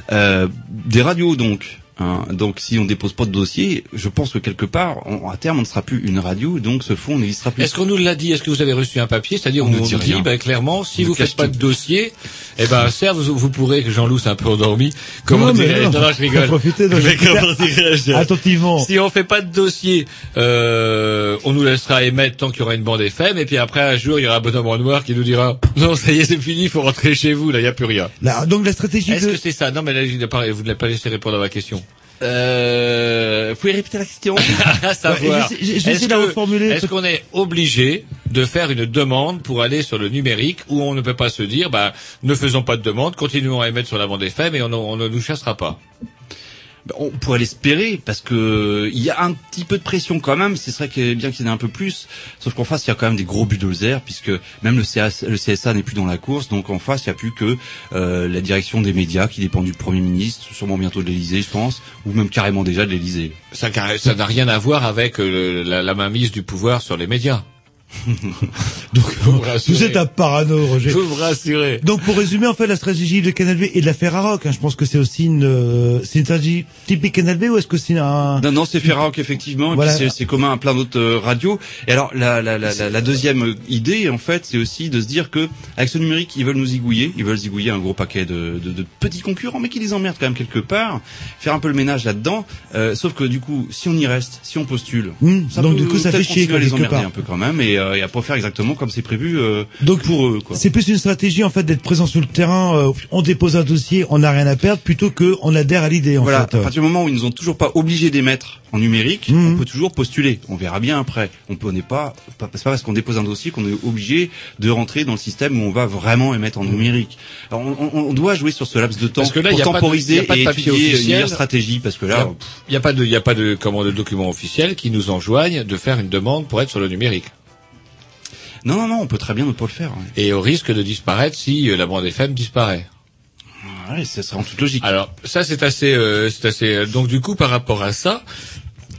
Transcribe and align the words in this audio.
Des 0.10 1.02
radios 1.02 1.36
donc. 1.36 1.80
Hein. 2.00 2.24
donc 2.32 2.60
si 2.60 2.78
on 2.80 2.86
dépose 2.86 3.14
pas 3.14 3.26
de 3.26 3.32
dossier, 3.32 3.84
je 3.94 4.10
pense 4.10 4.32
que 4.34 4.40
quelque 4.40 4.66
part, 4.66 4.98
on- 5.06 5.30
à 5.30 5.38
terme, 5.38 5.58
on 5.58 5.62
ne 5.62 5.66
sera 5.66 5.82
plus 5.82 6.02
une 6.06 6.20
radio, 6.20 6.60
donc 6.60 6.84
ce 6.84 6.96
fonds 6.96 7.18
n'existera 7.20 7.52
plus. 7.52 7.64
Est-ce 7.64 7.76
qu'on 7.76 7.86
nous 7.86 7.98
l'a 7.98 8.16
dit? 8.16 8.32
Est-ce 8.32 8.44
que 8.44 8.50
vous 8.50 8.62
avez 8.62 8.74
reçu 8.74 9.00
un 9.00 9.08
papier? 9.08 9.38
C'est-à-dire, 9.38 9.66
on, 9.66 9.70
nous 9.70 9.82
dit 9.82 9.96
dit, 9.96 10.22
ben, 10.22 10.38
clairement, 10.38 10.84
si 10.84 11.04
On 11.04 11.08
vous 11.08 11.14
faites 11.16 11.36
pas 11.36 11.48
tout. 11.48 11.54
de 11.54 11.58
dossier, 11.58 12.14
eh 12.58 12.68
ben, 12.68 12.90
certes, 12.90 13.18
vous, 13.18 13.38
vous 13.38 13.50
pourrez, 13.50 13.84
que 13.84 13.92
Jean-Loup 13.92 14.20
s'est 14.20 14.30
un 14.30 14.36
peu 14.36 14.48
endormi. 14.50 14.92
Comment 15.26 15.52
dirais-je 15.52 15.84
non, 15.90 15.92
Non, 16.02 16.12
je 16.16 16.22
rigole. 16.22 16.48
profiter, 16.48 16.88
Mais 16.88 17.02
je- 17.02 18.14
Attentivement. 18.14 18.80
Si 18.80 19.00
on 19.00 19.10
fait 19.10 19.24
pas 19.24 19.42
de 19.42 19.52
dossier, 19.52 20.06
euh, 20.38 21.38
on 21.44 21.54
nous 21.54 21.64
laissera 21.64 22.04
émettre 22.04 22.38
tant 22.38 22.50
qu'il 22.52 22.60
y 22.60 22.64
aura 22.64 22.76
une 22.76 22.84
bande 22.84 23.02
FM, 23.02 23.38
et 23.38 23.46
puis 23.46 23.58
après, 23.58 23.82
un 23.82 23.98
jour, 23.98 24.20
il 24.20 24.24
y 24.24 24.28
aura 24.28 24.38
un 24.38 24.42
bonhomme 24.42 24.68
en 24.68 24.78
noir 24.78 25.04
qui 25.04 25.14
nous 25.14 25.24
dira, 25.24 25.60
non, 25.76 25.96
ça 25.96 26.12
y 26.12 26.20
est, 26.20 26.26
c'est 26.26 26.38
fini, 26.38 26.64
il 26.64 26.70
faut 26.70 26.82
rentrer 26.82 27.16
chez 27.16 27.34
vous, 27.34 27.52
là, 27.52 27.60
il 27.60 27.64
n'y 27.64 27.68
a 27.68 27.74
plus 27.74 27.86
rien. 27.86 28.10
Là, 28.22 28.46
donc 28.46 28.66
la 28.66 28.72
stratégie 28.72 29.12
Est-ce 29.12 29.26
de... 29.28 29.32
que 29.32 29.38
c'est 29.38 29.52
ça? 29.52 29.72
Non, 29.72 29.82
mais 29.82 29.94
là, 29.94 30.06
je 30.06 30.16
n'ai 30.16 30.28
pas- 30.28 30.50
vous 30.52 30.62
ne 30.64 30.68
l'avez 30.68 30.78
pas 30.78 30.88
laissé 30.88 31.10
répondre 31.10 31.36
à 31.38 31.40
ma 31.40 31.50
question. 31.50 31.84
Euh, 32.22 33.50
vous 33.54 33.60
pouvez 33.60 33.74
répéter 33.74 33.98
la 33.98 34.06
question? 34.06 34.36
À 34.84 34.94
savoir, 34.94 35.50
Ouais, 35.52 35.58
je 35.62 35.90
est-ce 35.90 36.08
que-. 36.08 36.72
Est-ce 36.72 36.86
qu'on 36.88 37.04
est 37.04 37.24
obligé 37.34 38.06
de 38.32 38.46
faire 38.46 38.72
une 38.72 38.86
demande 38.86 39.42
pour 39.44 39.62
aller 39.62 39.82
sur 39.84 39.98
le 39.98 40.10
numérique 40.10 40.60
où 40.70 40.82
on 40.82 40.94
ne 40.94 41.02
peut 41.02 41.14
pas 41.16 41.30
se 41.30 41.44
dire, 41.44 41.70
bah, 41.70 41.94
ne 42.24 42.34
faisons 42.36 42.64
pas 42.64 42.78
de 42.78 42.82
demande, 42.82 43.16
continuons 43.16 43.62
à 43.62 43.70
émettre 43.70 43.88
sur 43.88 43.98
la 43.98 44.08
bande 44.08 44.24
FM 44.24 44.56
et 44.56 44.62
on, 44.62 44.74
on 44.74 44.98
ne 44.98 45.08
nous 45.08 45.22
chassera 45.22 45.56
pas? 45.56 45.80
Ben, 46.88 46.96
on 47.00 47.10
pourrait 47.10 47.40
l'espérer 47.40 48.00
parce 48.04 48.22
que 48.22 48.90
il 48.94 49.04
y 49.04 49.10
a 49.10 49.22
un 49.24 49.34
petit 49.34 49.66
peu 49.66 49.78
de 49.78 49.84
pression 49.84 50.20
quand 50.20 50.38
même. 50.38 50.56
Ce 50.56 50.72
serait 50.72 50.88
bien 51.16 51.32
qu'il 51.32 51.46
y 51.46 51.50
en 51.50 51.52
ait 51.52 51.54
un 51.54 51.58
peu 51.58 51.68
plus. 51.68 52.08
Sauf 52.40 52.54
qu'en 52.54 52.64
face, 52.64 52.86
il 52.86 52.90
y 52.90 52.92
a 52.92 52.96
quand 52.96 53.08
même 53.08 53.16
des 53.18 53.26
gros 53.26 53.46
bulldozers 53.46 54.02
puisque 54.02 54.32
même 54.64 54.78
le, 54.78 54.84
CSA 54.84 55.74
n'est 55.74 55.84
plus 55.84 55.96
dans 55.96 56.06
la 56.06 56.18
course. 56.18 56.50
Donc 56.50 56.70
en 56.70 56.80
face, 56.80 57.06
il 57.06 57.10
n'y 57.10 57.12
a 57.12 57.16
plus 57.16 57.34
que 57.34 57.58
euh, 57.94 58.28
la 58.28 58.42
direction 58.42 58.82
des 58.82 58.94
médias 58.94 59.28
qui 59.28 59.42
dépend 59.42 59.62
du 59.62 59.74
Premier 59.74 60.02
ministre, 60.02 60.46
sûrement 60.54 60.78
bientôt 60.78 61.02
de 61.02 61.08
l'Élysée, 61.08 61.42
je 61.42 61.50
pense, 61.50 61.82
ou 62.06 62.14
même 62.14 62.30
carrément 62.30 62.64
déjà 62.64 62.86
de 62.86 62.92
carré- 63.70 63.98
ça 63.98 64.16
n'a 64.16 64.26
rien 64.26 64.48
à 64.48 64.58
voir 64.58 64.86
avec 64.86 65.20
euh, 65.20 65.64
la, 65.66 65.84
la 65.84 65.94
mainmise 65.94 66.32
du 66.32 66.44
pouvoir 66.44 66.82
sur 66.82 66.96
les 66.98 67.08
médias. 67.08 67.44
Donc, 68.94 69.06
vous 69.68 69.84
êtes 69.84 69.98
un 69.98 70.06
parano, 70.06 70.66
Roger. 70.68 70.90
Faut 70.90 71.04
vous 71.04 71.16
rassurer. 71.16 71.80
Donc 71.84 72.02
pour 72.02 72.18
résumer 72.18 72.48
en 72.48 72.54
fait 72.54 72.68
la 72.68 72.76
stratégie 72.76 73.22
de 73.22 73.32
Canal 73.32 73.58
B 73.58 73.64
et 73.74 73.82
de 73.82 73.86
la 73.86 73.94
Ferrarock, 73.94 74.46
hein, 74.46 74.52
je 74.52 74.60
pense 74.60 74.76
que 74.76 74.86
c'est 74.86 74.98
aussi 74.98 75.26
une, 75.26 75.44
euh, 75.44 76.00
c'est 76.04 76.20
une 76.20 76.26
stratégie 76.26 76.66
typique 76.86 77.14
Canal 77.16 77.38
B 77.38 77.44
ou 77.52 77.58
est-ce 77.58 77.68
que 77.68 77.78
c'est 77.78 77.98
un 77.98 78.42
Non, 78.42 78.52
non, 78.52 78.66
c'est 78.66 78.80
Ferrarock 78.80 79.18
effectivement, 79.20 79.74
et 79.74 79.76
Voilà. 79.76 79.96
puis 79.96 80.10
c'est- 80.12 80.26
commun 80.26 80.52
à 80.52 80.58
plein 80.58 80.74
d'autres 80.76 81.00
euh, 81.00 81.20
radios. 81.20 81.60
Et 81.88 81.92
alors 81.94 82.12
la, 82.14 82.42
la, 82.42 82.58
la, 82.58 82.74
la, 82.74 82.90
la 82.90 83.02
deuxième 83.02 83.56
idée, 83.70 84.10
en 84.10 84.18
fait, 84.18 84.46
c'est 84.46 84.58
aussi 84.58 84.90
de 84.90 85.00
se 85.00 85.08
dire 85.08 85.30
que 85.30 85.48
avec 85.78 85.90
ce 85.90 85.98
numérique, 85.98 86.36
ils 86.36 86.46
veulent 86.46 86.58
nous 86.58 86.66
zigouiller, 86.66 87.14
ils 87.18 87.24
veulent 87.24 87.38
zigouiller 87.38 87.72
un 87.72 87.80
gros 87.80 87.94
paquet 87.94 88.26
de, 88.26 88.60
de, 88.64 88.72
de 88.72 88.86
petits 89.00 89.22
concurrents, 89.22 89.60
mais 89.60 89.70
qui 89.70 89.80
les 89.80 89.94
emmerdent 89.94 90.18
quand 90.20 90.26
même 90.26 90.34
quelque 90.34 90.60
part, 90.60 91.00
faire 91.40 91.54
un 91.54 91.60
peu 91.60 91.70
le 91.70 91.74
ménage 91.74 92.04
là-dedans. 92.04 92.46
Euh, 92.76 92.96
sauf 92.96 93.14
que 93.14 93.24
du 93.24 93.40
coup, 93.40 93.68
si 93.72 93.88
on 93.88 93.94
y 93.94 94.08
reste, 94.08 94.40
si 94.44 94.58
on 94.58 94.66
postule, 94.66 95.12
ça 95.50 95.62
donc 95.62 95.76
peut 95.76 95.82
du 95.84 95.88
coup 95.88 95.98
ça 95.98 96.12
fait 96.12 96.24
chier 96.24 96.48
quelque 96.48 96.74
emmerder 96.74 96.88
part. 96.90 97.06
un 97.06 97.10
peu 97.10 97.22
quand 97.22 97.38
même, 97.38 97.62
et, 97.62 97.77
euh, 97.78 97.96
et 97.96 98.02
après 98.02 98.22
faire 98.22 98.36
exactement 98.36 98.74
comme 98.76 98.90
c'est 98.90 99.02
prévu 99.02 99.40
euh, 99.40 99.64
Donc 99.82 100.02
pour 100.04 100.28
eux. 100.28 100.40
Quoi. 100.44 100.56
C'est 100.56 100.70
plus 100.70 100.88
une 100.88 100.98
stratégie 100.98 101.44
en 101.44 101.50
fait 101.50 101.64
d'être 101.64 101.82
présent 101.82 102.06
sur 102.08 102.20
le 102.20 102.26
terrain. 102.28 102.76
euh, 102.78 102.92
on 103.12 103.22
dépose 103.22 103.56
un 103.56 103.64
dossier, 103.64 104.06
on 104.10 104.20
n'a 104.20 104.32
rien 104.32 104.48
à 104.48 104.56
perdre, 104.56 104.82
plutôt 104.82 105.12
que 105.12 105.36
on 105.42 105.56
adhère 105.56 105.84
à 105.84 105.90
l'idée 105.90 106.18
en 106.18 106.24
Voilà, 106.24 106.48
fait. 106.48 106.58
à 106.58 106.62
partir 106.62 106.82
du 106.82 106.88
moment 106.88 107.04
où 107.04 107.10
ils 107.10 107.14
nous 107.16 107.26
ont 107.26 107.32
toujours 107.32 107.58
pas 107.58 107.72
obligés 107.76 108.10
d'émettre 108.10 108.62
en 108.74 108.80
numérique, 108.80 109.30
Mhm. 109.30 109.54
on 109.54 109.58
peut 109.58 109.66
toujours 109.66 109.92
postuler. 109.94 110.40
On 110.50 110.56
verra 110.56 110.80
bien 110.80 111.00
après. 111.00 111.30
On 111.50 111.56
peut, 111.56 111.68
on 111.68 111.72
n'est 111.72 111.82
pas, 111.82 112.14
pas- 112.38 112.50
c'est 112.54 112.64
pas 112.64 112.72
parce 112.72 112.82
qu'on 112.84 112.92
dépose 112.94 113.18
un 113.18 113.24
dossier 113.24 113.52
qu'on 113.52 113.66
est 113.66 113.78
obligé 113.86 114.30
de 114.60 114.70
rentrer 114.70 115.06
dans 115.06 115.14
le 115.14 115.18
système 115.18 115.58
où 115.62 115.64
on 115.66 115.72
va 115.72 115.86
vraiment 115.86 116.36
émettre 116.36 116.58
en 116.60 116.66
numérique. 116.66 117.18
Alors, 117.50 117.64
on, 117.66 117.90
on- 117.94 118.02
on 118.10 118.14
doit 118.14 118.36
jouer 118.36 118.52
sur 118.52 118.68
ce 118.68 118.78
laps 118.80 119.00
de 119.02 119.08
temps 119.08 119.22
Parce 119.22 119.32
que 119.32 119.40
là, 119.40 119.50
pour 119.52 119.60
y 119.60 119.62
a 119.62 119.66
pas 119.66 119.72
de- 119.72 119.76
temporiser 119.76 120.16
y 120.16 120.20
a 120.20 120.24
pas 120.24 120.36
de 120.36 120.40
et 120.40 120.44
étudier 120.44 121.00
une 121.02 121.08
meilleure 121.08 121.30
stratégie 121.30 121.80
parce 121.80 121.98
que 121.98 122.06
là, 122.06 122.30
Il 122.68 122.72
n'y 122.72 122.78
a 122.78 122.82
pas 122.82 122.92
de, 122.94 123.04
il 123.06 123.10
y 123.10 123.16
a 123.16 123.22
pas 123.22 123.34
de, 123.36 123.56
comment, 123.60 123.84
de 123.86 123.92
document 123.92 124.28
officiel 124.30 124.76
qui 124.76 124.92
nous 124.92 125.10
enjoigne 125.10 125.64
de 125.64 125.78
faire 125.78 126.00
une 126.00 126.10
demande 126.10 126.48
pour 126.48 126.62
être 126.62 126.70
sur 126.70 126.80
le 126.82 126.88
numérique. 126.90 127.26
Non, 128.66 128.76
non, 128.76 128.88
non, 128.88 129.02
on 129.02 129.08
peut 129.08 129.18
très 129.18 129.34
bien 129.34 129.46
ne 129.46 129.52
pas 129.52 129.66
le 129.66 129.72
faire. 129.72 129.92
ouais. 129.92 130.24
Et 130.24 130.34
au 130.34 130.42
risque 130.42 130.72
de 130.74 130.82
disparaître 130.84 131.36
si 131.38 131.70
euh, 131.70 131.78
la 131.78 131.86
bande 131.86 132.06
FM 132.06 132.34
disparaît. 132.34 132.88
Ouais, 133.90 134.04
ça 134.06 134.22
serait 134.22 134.38
en 134.38 134.44
toute 134.44 134.60
logique. 134.60 134.84
Alors 134.84 135.14
ça 135.24 135.44
c'est 135.44 135.64
assez, 135.64 135.94
euh, 135.94 136.30
c'est 136.30 136.46
assez. 136.48 136.76
euh, 136.76 136.86
Donc 136.86 137.08
du 137.08 137.22
coup 137.22 137.36
par 137.36 137.50
rapport 137.50 137.84
à 137.84 137.94
ça, 137.94 138.24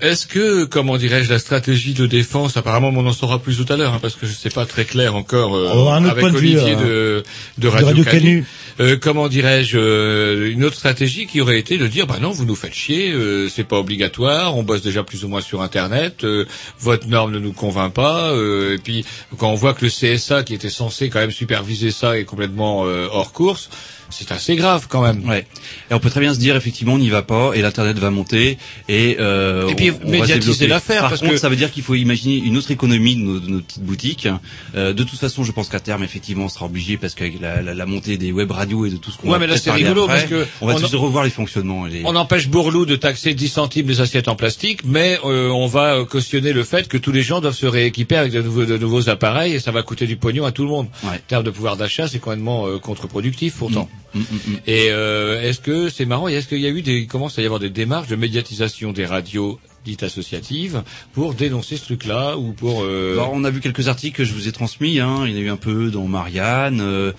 est-ce 0.00 0.26
que 0.26 0.64
comment 0.64 0.96
dirais-je 0.96 1.30
la 1.30 1.38
stratégie 1.38 1.94
de 1.94 2.06
défense 2.06 2.56
Apparemment 2.56 2.92
on 2.94 3.06
en 3.06 3.12
saura 3.12 3.38
plus 3.38 3.56
tout 3.56 3.72
à 3.72 3.76
l'heure 3.76 3.94
hein, 3.94 3.98
parce 4.00 4.14
que 4.14 4.26
je 4.26 4.32
sais 4.32 4.50
pas 4.50 4.66
très 4.66 4.84
clair 4.84 5.14
encore 5.14 5.56
euh, 5.56 5.90
un 5.90 6.04
autre 6.04 6.12
avec 6.12 6.20
point 6.20 6.32
de 6.32 6.38
vue, 6.38 6.58
Olivier 6.58 6.76
de, 6.76 7.22
de 7.58 7.68
Radio, 7.68 7.88
Radio 7.88 8.04
Canu. 8.04 8.20
Canu. 8.20 8.46
Euh, 8.80 8.96
comment 9.00 9.28
dirais-je 9.28 9.78
euh, 9.78 10.52
une 10.52 10.64
autre 10.64 10.76
stratégie 10.76 11.26
qui 11.26 11.40
aurait 11.40 11.58
été 11.58 11.78
de 11.78 11.86
dire 11.86 12.06
bah 12.06 12.18
non 12.20 12.30
vous 12.30 12.44
nous 12.44 12.54
faites 12.54 12.74
chier, 12.74 13.10
euh, 13.10 13.48
c'est 13.48 13.64
pas 13.64 13.78
obligatoire, 13.78 14.56
on 14.56 14.62
bosse 14.62 14.82
déjà 14.82 15.02
plus 15.02 15.24
ou 15.24 15.28
moins 15.28 15.40
sur 15.40 15.62
internet, 15.62 16.24
euh, 16.24 16.44
votre 16.78 17.08
norme 17.08 17.32
ne 17.32 17.38
nous 17.38 17.52
convainc 17.52 17.92
pas, 17.92 18.30
euh, 18.30 18.74
et 18.74 18.78
puis 18.78 19.04
quand 19.36 19.50
on 19.50 19.54
voit 19.54 19.74
que 19.74 19.84
le 19.84 19.90
CSA 19.90 20.44
qui 20.44 20.54
était 20.54 20.70
censé 20.70 21.08
quand 21.08 21.20
même 21.20 21.30
superviser 21.30 21.90
ça 21.90 22.18
est 22.18 22.24
complètement 22.24 22.86
euh, 22.86 23.08
hors 23.10 23.32
course, 23.32 23.68
c'est 24.10 24.32
assez 24.32 24.56
grave 24.56 24.86
quand 24.88 25.02
même. 25.02 25.28
Ouais. 25.28 25.46
Et 25.90 25.94
on 25.94 25.98
peut 26.00 26.10
très 26.10 26.20
bien 26.20 26.32
se 26.34 26.38
dire 26.38 26.56
effectivement 26.56 26.94
on 26.94 26.98
n'y 26.98 27.08
va 27.10 27.22
pas 27.22 27.52
et 27.54 27.62
l'internet 27.62 27.98
va 27.98 28.10
monter 28.10 28.58
et 28.88 29.16
euh, 29.20 29.68
Et 29.68 29.74
puis, 29.74 29.90
on- 30.04 30.08
médiatiser 30.08 30.66
l'affaire, 30.66 31.00
Par 31.02 31.10
parce 31.10 31.20
contre, 31.20 31.32
que- 31.34 31.38
ça 31.38 31.48
veut 31.48 31.56
dire 31.56 31.70
qu'il 31.70 31.82
faut 31.82 31.94
imaginer 31.94 32.36
une 32.36 32.56
autre 32.56 32.70
économie 32.70 33.16
de 33.16 33.20
nos, 33.20 33.40
de 33.40 33.48
nos 33.48 33.60
petites 33.60 33.82
boutiques. 33.82 34.28
Euh, 34.74 34.92
de 34.92 35.02
toute 35.02 35.18
façon, 35.18 35.44
je 35.44 35.52
pense 35.52 35.68
qu'à 35.68 35.80
terme 35.80 36.02
effectivement 36.02 36.44
on 36.46 36.48
sera 36.48 36.66
obligé 36.66 36.96
parce 36.96 37.14
qu'avec 37.14 37.40
la, 37.40 37.62
la, 37.62 37.74
la 37.74 37.86
montée 37.86 38.16
des 38.16 38.32
web 38.32 38.50
radios 38.50 38.86
et 38.86 38.90
de 38.90 38.96
tout 38.96 39.10
ce 39.10 39.18
qu'on 39.18 39.28
Ouais, 39.28 39.32
va 39.34 39.38
mais 39.40 39.46
là, 39.46 39.56
c'est 39.56 39.70
rigolo, 39.70 40.04
après, 40.04 40.16
parce 40.18 40.28
que 40.30 40.46
on 40.60 40.66
va 40.66 40.74
on 40.74 40.80
tous 40.80 40.94
en- 40.94 41.00
revoir 41.00 41.24
les 41.24 41.30
fonctionnements. 41.30 41.84
les- 41.86 42.02
On 42.04 42.16
empêche 42.16 42.48
Bourlou 42.48 42.86
de 42.86 42.96
taxer 42.96 43.34
10 43.34 43.48
centimes 43.48 43.88
les 43.88 44.00
assiettes 44.00 44.28
en 44.28 44.36
plastique, 44.36 44.80
mais 44.84 45.18
euh, 45.24 45.48
on 45.50 45.66
va 45.66 45.94
euh, 45.96 46.04
cautionner 46.04 46.52
le 46.52 46.64
fait 46.64 46.88
que 46.88 46.96
tous 46.96 47.12
les 47.12 47.22
gens 47.22 47.40
doivent 47.40 47.54
se 47.54 47.66
rééquiper 47.66 48.16
avec 48.16 48.32
de 48.32 48.42
nouveaux, 48.42 48.64
de 48.64 48.78
nouveaux 48.78 49.08
appareils 49.08 49.54
et 49.54 49.60
ça 49.60 49.70
va 49.70 49.82
coûter 49.82 50.06
du 50.06 50.16
pognon 50.16 50.44
à 50.46 50.52
tout 50.52 50.62
le 50.64 50.70
monde. 50.70 50.86
Ouais. 51.04 51.10
En 51.16 51.18
termes 51.28 51.44
de 51.44 51.50
pouvoir 51.50 51.76
d'achat, 51.76 52.08
c'est 52.08 52.18
complètement 52.18 52.66
euh, 52.66 52.78
contre-productif 52.78 53.54
pourtant. 53.58 53.88
Mm, 54.14 54.20
mm. 54.20 54.56
Et 54.66 54.88
euh, 54.90 55.42
est-ce 55.42 55.60
que 55.60 55.88
c'est 55.88 56.04
marrant 56.04 56.28
Est-ce 56.28 56.48
qu'il 56.48 56.60
y 56.60 56.66
a 56.66 56.70
eu 56.70 56.82
des 56.82 56.98
il 56.98 57.06
commence 57.06 57.38
à 57.38 57.42
y 57.42 57.44
avoir 57.44 57.60
des 57.60 57.70
démarches 57.70 58.08
de 58.08 58.16
médiatisation 58.16 58.92
des 58.92 59.06
radios 59.06 59.58
dites 59.84 60.02
associatives 60.02 60.82
pour 61.12 61.34
dénoncer 61.34 61.76
ce 61.76 61.84
truc-là 61.84 62.36
ou 62.36 62.52
pour 62.52 62.82
euh, 62.82 63.12
Alors, 63.14 63.30
on 63.32 63.44
a 63.44 63.50
vu 63.50 63.60
quelques 63.60 63.88
articles 63.88 64.16
que 64.16 64.24
je 64.24 64.34
vous 64.34 64.48
ai 64.48 64.52
transmis. 64.52 65.00
Hein. 65.00 65.24
Il 65.26 65.32
y 65.32 65.34
en 65.34 65.38
a 65.38 65.40
eu 65.40 65.50
un 65.50 65.56
peu 65.56 65.90
dans 65.90 66.06
Marianne. 66.06 66.80
euh, 66.80 67.12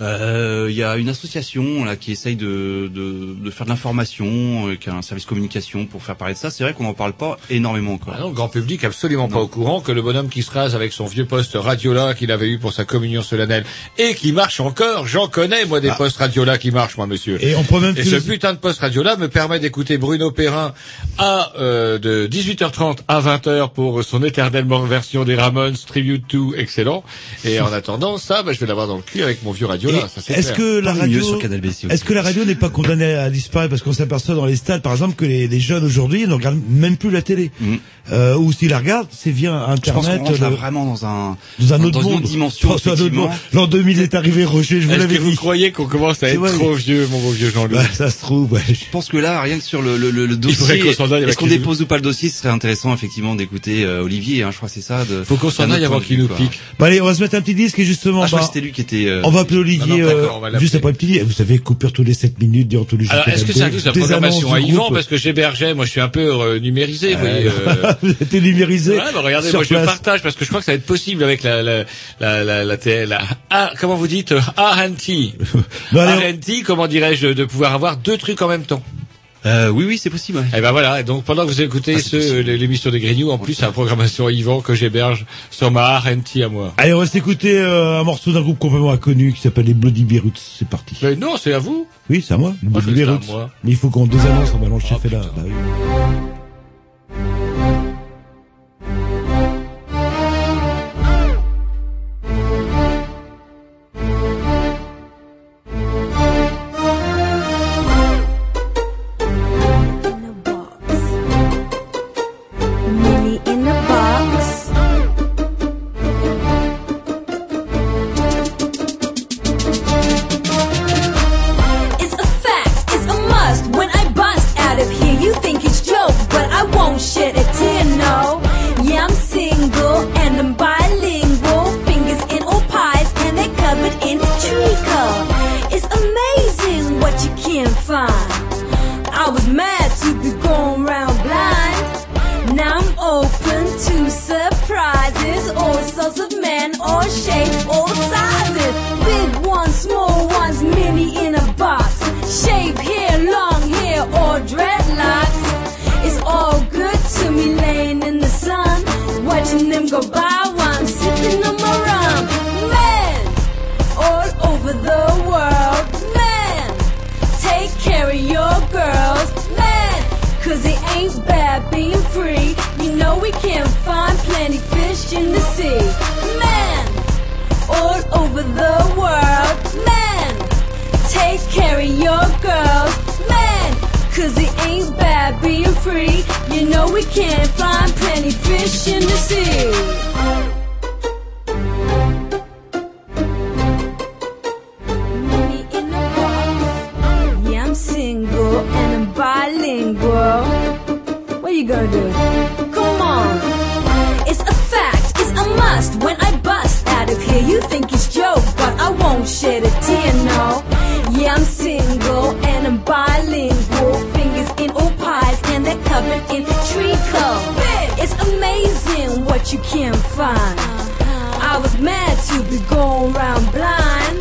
euh, 0.00 0.66
Il 0.70 0.76
y 0.76 0.82
a 0.82 0.96
une 0.96 1.08
association 1.08 1.84
là 1.84 1.96
qui 1.96 2.12
essaye 2.12 2.36
de, 2.36 2.90
de, 2.92 3.34
de 3.42 3.50
faire 3.50 3.64
de 3.66 3.70
l'information, 3.70 4.68
euh, 4.68 4.74
qui 4.76 4.88
a 4.90 4.94
un 4.94 5.02
service 5.02 5.24
communication 5.26 5.86
pour 5.86 6.02
faire 6.02 6.16
parler 6.16 6.34
de 6.34 6.38
ça. 6.38 6.50
C'est 6.50 6.64
vrai 6.64 6.72
qu'on 6.74 6.84
n'en 6.84 6.94
parle 6.94 7.12
pas 7.12 7.38
énormément 7.50 7.94
encore. 7.94 8.14
Ah 8.16 8.20
non, 8.20 8.28
le 8.28 8.34
grand 8.34 8.48
public 8.48 8.84
absolument 8.84 9.28
pas 9.28 9.38
au 9.40 9.46
courant 9.46 9.80
que 9.80 9.92
le 9.92 10.02
bonhomme 10.02 10.28
qui 10.28 10.42
se 10.42 10.50
rase 10.50 10.74
avec 10.74 10.92
son 10.92 11.06
vieux 11.06 11.24
poste 11.26 11.52
Radiola 11.54 12.14
qu'il 12.14 12.30
avait 12.32 12.48
eu 12.48 12.58
pour 12.58 12.72
sa 12.72 12.84
communion 12.84 13.22
solennelle 13.22 13.64
et 13.98 14.14
qui 14.14 14.32
marche 14.32 14.60
encore, 14.60 15.06
j'en 15.06 15.28
connais 15.28 15.64
moi 15.66 15.80
des 15.80 15.90
Ah. 15.90 15.94
postes 15.96 16.16
Radiola 16.18 16.58
qui 16.58 16.70
marchent 16.70 16.96
moi 16.96 17.06
monsieur. 17.06 17.42
Et 17.44 17.54
on 17.56 17.62
peut 17.64 17.80
même 17.80 17.94
Et 17.96 18.04
ce 18.04 18.16
putain 18.16 18.52
de 18.52 18.58
poste 18.58 18.80
Radiola 18.80 19.16
me 19.16 19.28
permet 19.28 19.60
d'écouter 19.60 19.98
Bruno 19.98 20.30
Perrin 20.30 20.74
à 21.18 21.52
euh, 21.60 21.98
de 21.98 22.26
18h30 22.26 22.98
à 23.08 23.20
20h 23.20 23.70
pour 23.72 24.02
son 24.02 24.22
éternelle 24.22 24.66
version 24.88 25.24
des 25.24 25.34
Ramones 25.36 25.76
Tribute 25.86 26.24
2 26.30 26.56
excellent. 26.58 27.04
Et 27.44 27.60
en 27.60 27.72
attendant 27.72 28.18
ça, 28.18 28.42
bah, 28.42 28.52
je 28.52 28.60
vais 28.60 28.66
l'avoir 28.66 28.86
dans 28.86 28.96
le 28.96 29.02
cul 29.02 29.22
avec 29.22 29.42
mon 29.42 29.52
vieux 29.52 29.66
Radiola. 29.66 29.83
Est-ce 30.28 30.52
que 30.52 30.78
la 30.80 30.92
radio, 30.92 31.22
sur 31.22 31.38
Canal 31.38 31.60
B, 31.60 31.66
si 31.70 31.86
vous 31.86 31.92
est-ce 31.92 32.04
que 32.04 32.12
la 32.14 32.22
radio 32.22 32.44
n'est 32.44 32.54
pas 32.54 32.68
condamnée 32.68 33.14
à 33.14 33.30
disparaître 33.30 33.70
parce 33.70 33.82
qu'on 33.82 33.92
s'aperçoit 33.92 34.34
dans 34.34 34.46
les 34.46 34.56
stades, 34.56 34.82
par 34.82 34.92
exemple, 34.92 35.14
que 35.16 35.24
les, 35.24 35.46
les 35.48 35.60
jeunes 35.60 35.84
aujourd'hui 35.84 36.26
ne 36.26 36.32
regardent 36.34 36.60
même 36.68 36.96
plus 36.96 37.10
la 37.10 37.22
télé, 37.22 37.50
Mhm. 37.60 37.78
euh, 38.12 38.36
ou 38.36 38.52
s'ils 38.52 38.70
la 38.70 38.78
regardent, 38.78 39.08
c'est 39.10 39.30
via 39.30 39.52
Je 39.84 39.90
pense 39.90 40.04
Internet, 40.06 40.18
qu'on 40.20 40.26
rentre 40.28 40.40
là 40.40 40.50
le- 40.50 40.56
vraiment 40.56 40.84
dans 40.86 41.06
un 41.06 41.36
dans 41.58 41.74
un 41.74 41.80
autre 41.82 41.90
dans 41.90 42.00
une 42.02 42.06
monde, 42.08 42.18
autre 42.20 42.28
dimension. 42.30 42.68
Dans 42.68 42.74
un 42.74 42.76
autre 42.76 42.92
effectivement. 42.92 43.22
monde. 43.28 43.32
L'an 43.52 43.66
2000 43.66 44.00
est 44.00 44.14
arrivé, 44.14 44.44
Roger, 44.44 44.80
je 44.80 44.86
vous 44.86 44.92
Est-ce 44.92 45.00
l'avais 45.00 45.16
que 45.16 45.22
vous 45.22 45.30
dit. 45.30 45.36
croyez 45.36 45.72
qu'on 45.72 45.86
commence 45.86 46.22
à 46.22 46.28
être 46.28 46.46
trop 46.54 46.74
vieux, 46.74 47.06
mon 47.10 47.18
beau 47.20 47.30
vieux 47.30 47.50
Jean-Louis 47.50 47.74
Bah, 47.76 47.84
ça 47.92 48.10
se 48.10 48.20
trouve, 48.20 48.52
ouais. 48.52 48.62
Je 48.68 48.74
pense 48.90 49.08
que 49.08 49.16
là, 49.16 49.40
rien 49.40 49.58
que 49.58 49.64
sur 49.64 49.82
le, 49.82 49.96
le, 49.96 50.10
le, 50.10 50.36
dossier, 50.36 50.80
est-ce 50.88 51.36
qu'on 51.36 51.46
dépose 51.46 51.82
ou 51.82 51.86
pas 51.86 51.96
le 51.96 52.02
dossier, 52.02 52.28
ce 52.28 52.38
serait 52.38 52.48
intéressant 52.50 52.92
effectivement 52.94 53.34
d'écouter 53.34 53.84
euh, 53.84 54.02
Olivier. 54.02 54.42
Hein, 54.42 54.50
je 54.50 54.56
crois 54.56 54.68
que 54.68 54.74
c'est 54.74 54.80
ça. 54.80 55.04
De, 55.04 55.22
Faut 55.24 55.36
qu'on 55.36 55.50
s'en 55.50 55.70
aille 55.70 55.84
avant 55.84 56.00
qu'il 56.00 56.18
nous 56.18 56.28
pique. 56.28 56.58
Bon, 56.78 56.86
allez, 56.86 57.00
on 57.00 57.04
va 57.06 57.14
se 57.14 57.20
mettre 57.22 57.34
un 57.36 57.40
petit 57.40 57.54
disque 57.54 57.78
et 57.78 57.84
justement, 57.84 58.22
Ah, 58.22 58.26
je 58.26 58.30
crois 58.30 58.40
bah, 58.40 58.46
que 58.46 58.52
c'était 58.54 58.64
lui 58.64 58.72
qui 58.72 58.80
était. 58.80 59.06
euh, 59.06 59.20
on 59.24 59.30
va 59.30 59.40
appeler 59.40 59.58
Olivier, 59.58 59.73
Euh, 59.82 60.58
juste 60.58 60.74
après 60.74 60.92
le. 60.92 61.22
Vous 61.22 61.32
savez, 61.32 61.58
coupure 61.58 61.92
tous 61.92 62.04
les 62.04 62.14
7 62.14 62.38
minutes 62.40 62.68
durant 62.68 62.84
tous 62.84 62.96
les 62.96 63.10
Alors, 63.10 63.24
jours 63.24 63.34
est-ce 63.34 63.44
que 63.44 63.52
c'est 63.52 63.62
un 63.62 63.68
disque 63.68 63.86
de 63.86 63.92
Des 63.92 64.00
programmation 64.00 64.52
à 64.52 64.60
Yvan. 64.60 64.90
Parce 64.90 65.06
que 65.06 65.16
j'hébergeais, 65.16 65.74
moi 65.74 65.84
je 65.84 65.90
suis 65.90 66.00
un 66.00 66.08
peu 66.08 66.20
euh, 66.40 66.58
numérisé, 66.60 67.14
vous 67.14 67.20
voyez. 67.20 67.46
euh. 67.46 67.92
Vous 68.02 68.10
êtes 68.10 68.32
numérisé. 68.34 68.92
Ouais, 68.92 69.12
bah 69.14 69.20
regardez, 69.22 69.50
moi 69.52 69.62
je 69.62 69.68
place. 69.68 69.86
partage 69.86 70.22
parce 70.22 70.34
que 70.36 70.44
je 70.44 70.50
crois 70.50 70.60
que 70.60 70.66
ça 70.66 70.72
va 70.72 70.76
être 70.76 70.86
possible 70.86 71.22
avec 71.24 71.42
la 71.42 71.62
la 71.62 71.84
la 72.20 72.44
la, 72.44 72.64
la, 72.64 73.06
la- 73.06 73.22
ah, 73.50 73.72
comment 73.80 73.94
vous 73.96 74.08
dites 74.08 74.32
euh. 74.32 74.40
Bon, 75.92 76.00
allez, 76.00 76.32
R&T, 76.32 76.62
comment 76.62 76.86
dirais-je, 76.86 77.28
de 77.28 77.44
pouvoir 77.44 77.74
avoir 77.74 77.96
deux 77.96 78.16
trucs 78.16 78.40
en 78.42 78.48
même 78.48 78.64
temps. 78.64 78.82
Euh, 79.46 79.68
oui, 79.68 79.84
oui, 79.86 79.98
c'est 79.98 80.10
possible. 80.10 80.38
ouais. 80.38 80.58
Et 80.58 80.60
ben 80.60 80.72
voilà, 80.72 81.02
donc 81.02 81.24
pendant 81.24 81.42
que 81.44 81.48
vous 81.48 81.60
écoutez 81.60 81.96
Ah, 81.96 82.42
l'émission 82.42 82.90
des 82.90 83.00
Grignoux, 83.00 83.30
en 83.30 83.38
plus 83.38 83.54
c'est 83.54 83.66
la 83.66 83.72
programmation 83.72 84.28
Yvan 84.28 84.60
que 84.60 84.74
j'héberge 84.74 85.26
sur 85.50 85.70
ma 85.70 85.98
R&T 85.98 86.42
à 86.42 86.48
moi. 86.48 86.72
Allez, 86.76 86.94
on 86.94 86.98
va 87.00 87.06
s'écouter 87.06 87.58
euh, 87.58 88.00
un 88.00 88.04
morceau 88.04 88.32
d'un 88.32 88.40
groupe 88.40 88.58
complètement 88.58 88.90
inconnu 88.90 89.32
qui 89.32 89.40
s'appelle 89.40 89.66
les 89.66 89.74
Bloody 89.74 90.04
Beirut. 90.04 90.32
C'est 90.36 90.68
parti. 90.68 90.96
Mais 91.02 91.16
non, 91.16 91.36
c'est 91.36 91.52
à 91.52 91.58
vous. 91.58 91.86
Oui, 92.08 92.24
c'est 92.26 92.34
à 92.34 92.38
moi, 92.38 92.54
les 92.62 92.68
Bloody 92.68 92.92
Beirut. 92.92 93.22
ça 93.22 93.32
à 93.32 93.36
moi. 93.36 93.50
Mais 93.62 93.70
il 93.72 93.76
faut 93.76 93.90
qu'on 93.90 94.04
on 94.04 94.06
va 94.06 94.68
dans 94.68 94.74
le 94.74 94.80
chef 94.80 95.04
est 95.04 95.10
là. 95.10 95.22
Go 159.94 160.08
while 160.08 160.60
I'm 160.60 160.86
sipping 160.86 161.44
on 161.44 161.56
my 161.56 161.74
rum. 161.86 162.24
Men 162.74 163.20
all 164.06 164.28
over 164.50 164.72
the 164.90 165.04
world, 165.30 165.86
men 166.18 166.66
take 167.48 167.70
care 167.78 168.08
of 168.10 168.20
your 168.34 168.56
girls, 168.74 169.30
men, 169.56 169.96
cause 170.42 170.64
it 170.64 170.80
ain't 170.96 171.14
bad 171.26 171.70
being 171.70 172.02
free. 172.16 172.56
You 172.82 172.96
know 172.96 173.18
we 173.18 173.30
can 173.46 173.66
find 173.86 174.16
plenty 174.30 174.58
fish 174.58 175.12
in 175.12 175.30
the 175.30 175.44
sea. 175.54 175.84
Men 176.44 176.84
all 177.78 178.02
over 178.20 178.42
the 178.42 178.76
world, 178.98 179.56
men 179.90 180.30
take 181.18 181.42
care 181.58 181.78
of 181.78 181.92
your 182.06 182.26
girls, 182.50 182.94
men, 183.34 183.68
cause 184.16 184.34
it 184.44 184.52
ain't 184.66 184.90
bad 184.98 185.40
being 185.40 185.74
free. 185.86 186.24
Know 186.70 186.90
we 186.92 187.04
can't 187.04 187.46
find 187.50 187.92
plenty 187.96 188.30
fish 188.30 188.88
in 188.88 189.00
the 189.00 189.16
sea. 189.16 190.03
You 219.52 219.58
can't 219.58 219.96
find. 219.96 220.58
I 221.40 221.58
was 221.60 221.78
mad 221.78 222.16
to 222.28 222.42
be 222.48 222.58
going 222.66 223.12
round 223.12 223.44
blind. 223.52 224.20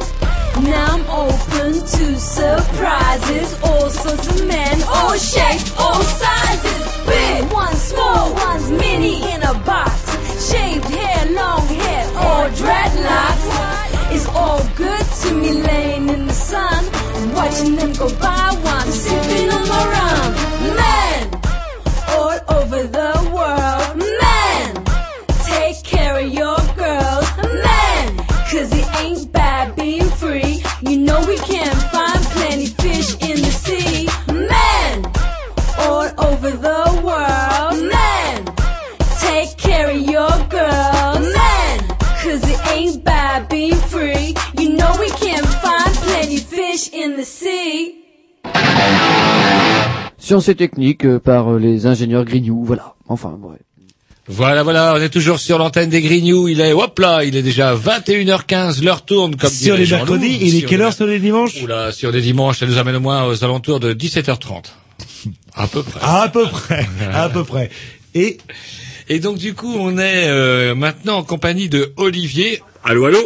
Now 0.68 0.96
I'm 0.96 1.06
open 1.08 1.74
to 1.74 2.20
surprises. 2.20 3.58
All 3.64 3.90
sorts 3.90 4.28
of 4.28 4.48
men, 4.48 4.84
all 4.84 5.16
shapes, 5.16 5.72
all 5.80 6.02
sizes. 6.04 7.06
Big 7.08 7.52
ones, 7.54 7.82
small 7.82 8.34
ones, 8.34 8.70
mini 8.72 9.24
in 9.32 9.44
a 9.44 9.54
box. 9.66 9.94
Shaved 10.52 10.86
hair, 10.86 11.32
long 11.32 11.68
hair, 11.68 12.06
or 12.28 12.50
dreadlocks. 12.60 13.46
It's 14.12 14.28
all 14.28 14.62
good 14.76 15.06
to 15.22 15.36
me 15.36 15.54
laying 15.54 16.10
in 16.10 16.28
the 16.28 16.34
sun. 16.34 16.84
Watching 17.34 17.76
them 17.78 17.94
go 17.94 18.10
by 18.20 18.50
while 18.62 18.92
Science 50.34 50.50
et 50.50 50.56
technique 50.56 51.06
euh, 51.06 51.20
par 51.20 51.54
euh, 51.54 51.60
les 51.60 51.86
ingénieurs 51.86 52.26
Grignoux, 52.26 52.64
voilà. 52.66 52.96
Enfin, 53.08 53.38
ouais. 53.44 53.58
Voilà, 54.28 54.64
voilà, 54.64 54.96
on 54.98 55.02
est 55.02 55.10
toujours 55.10 55.38
sur 55.40 55.60
l'antenne 55.60 55.92
des 55.92 56.02
Grignoux. 56.02 56.48
Il 56.48 56.60
est, 56.60 56.74
hop 56.74 56.98
là, 56.98 57.24
il 57.24 57.36
est 57.36 57.44
déjà 57.44 57.76
21h15, 57.76 58.84
l'heure 58.84 59.06
tourne 59.06 59.36
comme 59.36 59.52
Sur 59.52 59.78
les 59.78 59.86
mercredis, 59.86 60.40
il 60.42 60.56
est 60.56 60.62
quelle 60.64 60.80
les- 60.80 60.86
heure 60.86 60.94
sur 60.94 61.06
les 61.06 61.20
dimanches? 61.20 61.62
Oula, 61.62 61.92
sur 61.92 62.12
des 62.12 62.22
dimanches, 62.22 62.58
ça 62.62 62.66
nous 62.66 62.80
amène 62.80 62.96
au 62.96 63.00
moins 63.00 63.26
aux 63.28 63.44
alentours 63.44 63.80
de 63.80 63.94
17h30. 63.94 64.64
À 65.56 65.68
peu 65.68 65.84
près. 65.84 66.00
À 66.02 66.28
peu 66.30 66.46
près, 66.48 66.88
à 67.14 67.30
peu 67.30 67.44
près. 67.44 67.70
Et 68.16 68.40
Et 69.10 69.20
donc 69.20 69.38
du 69.38 69.54
coup, 69.54 69.76
on 69.78 70.00
est 70.00 70.28
euh, 70.28 70.74
maintenant 70.74 71.18
en 71.18 71.24
compagnie 71.24 71.70
de 71.70 71.94
Olivier. 71.98 72.64
Allô, 72.84 73.06
allô? 73.06 73.20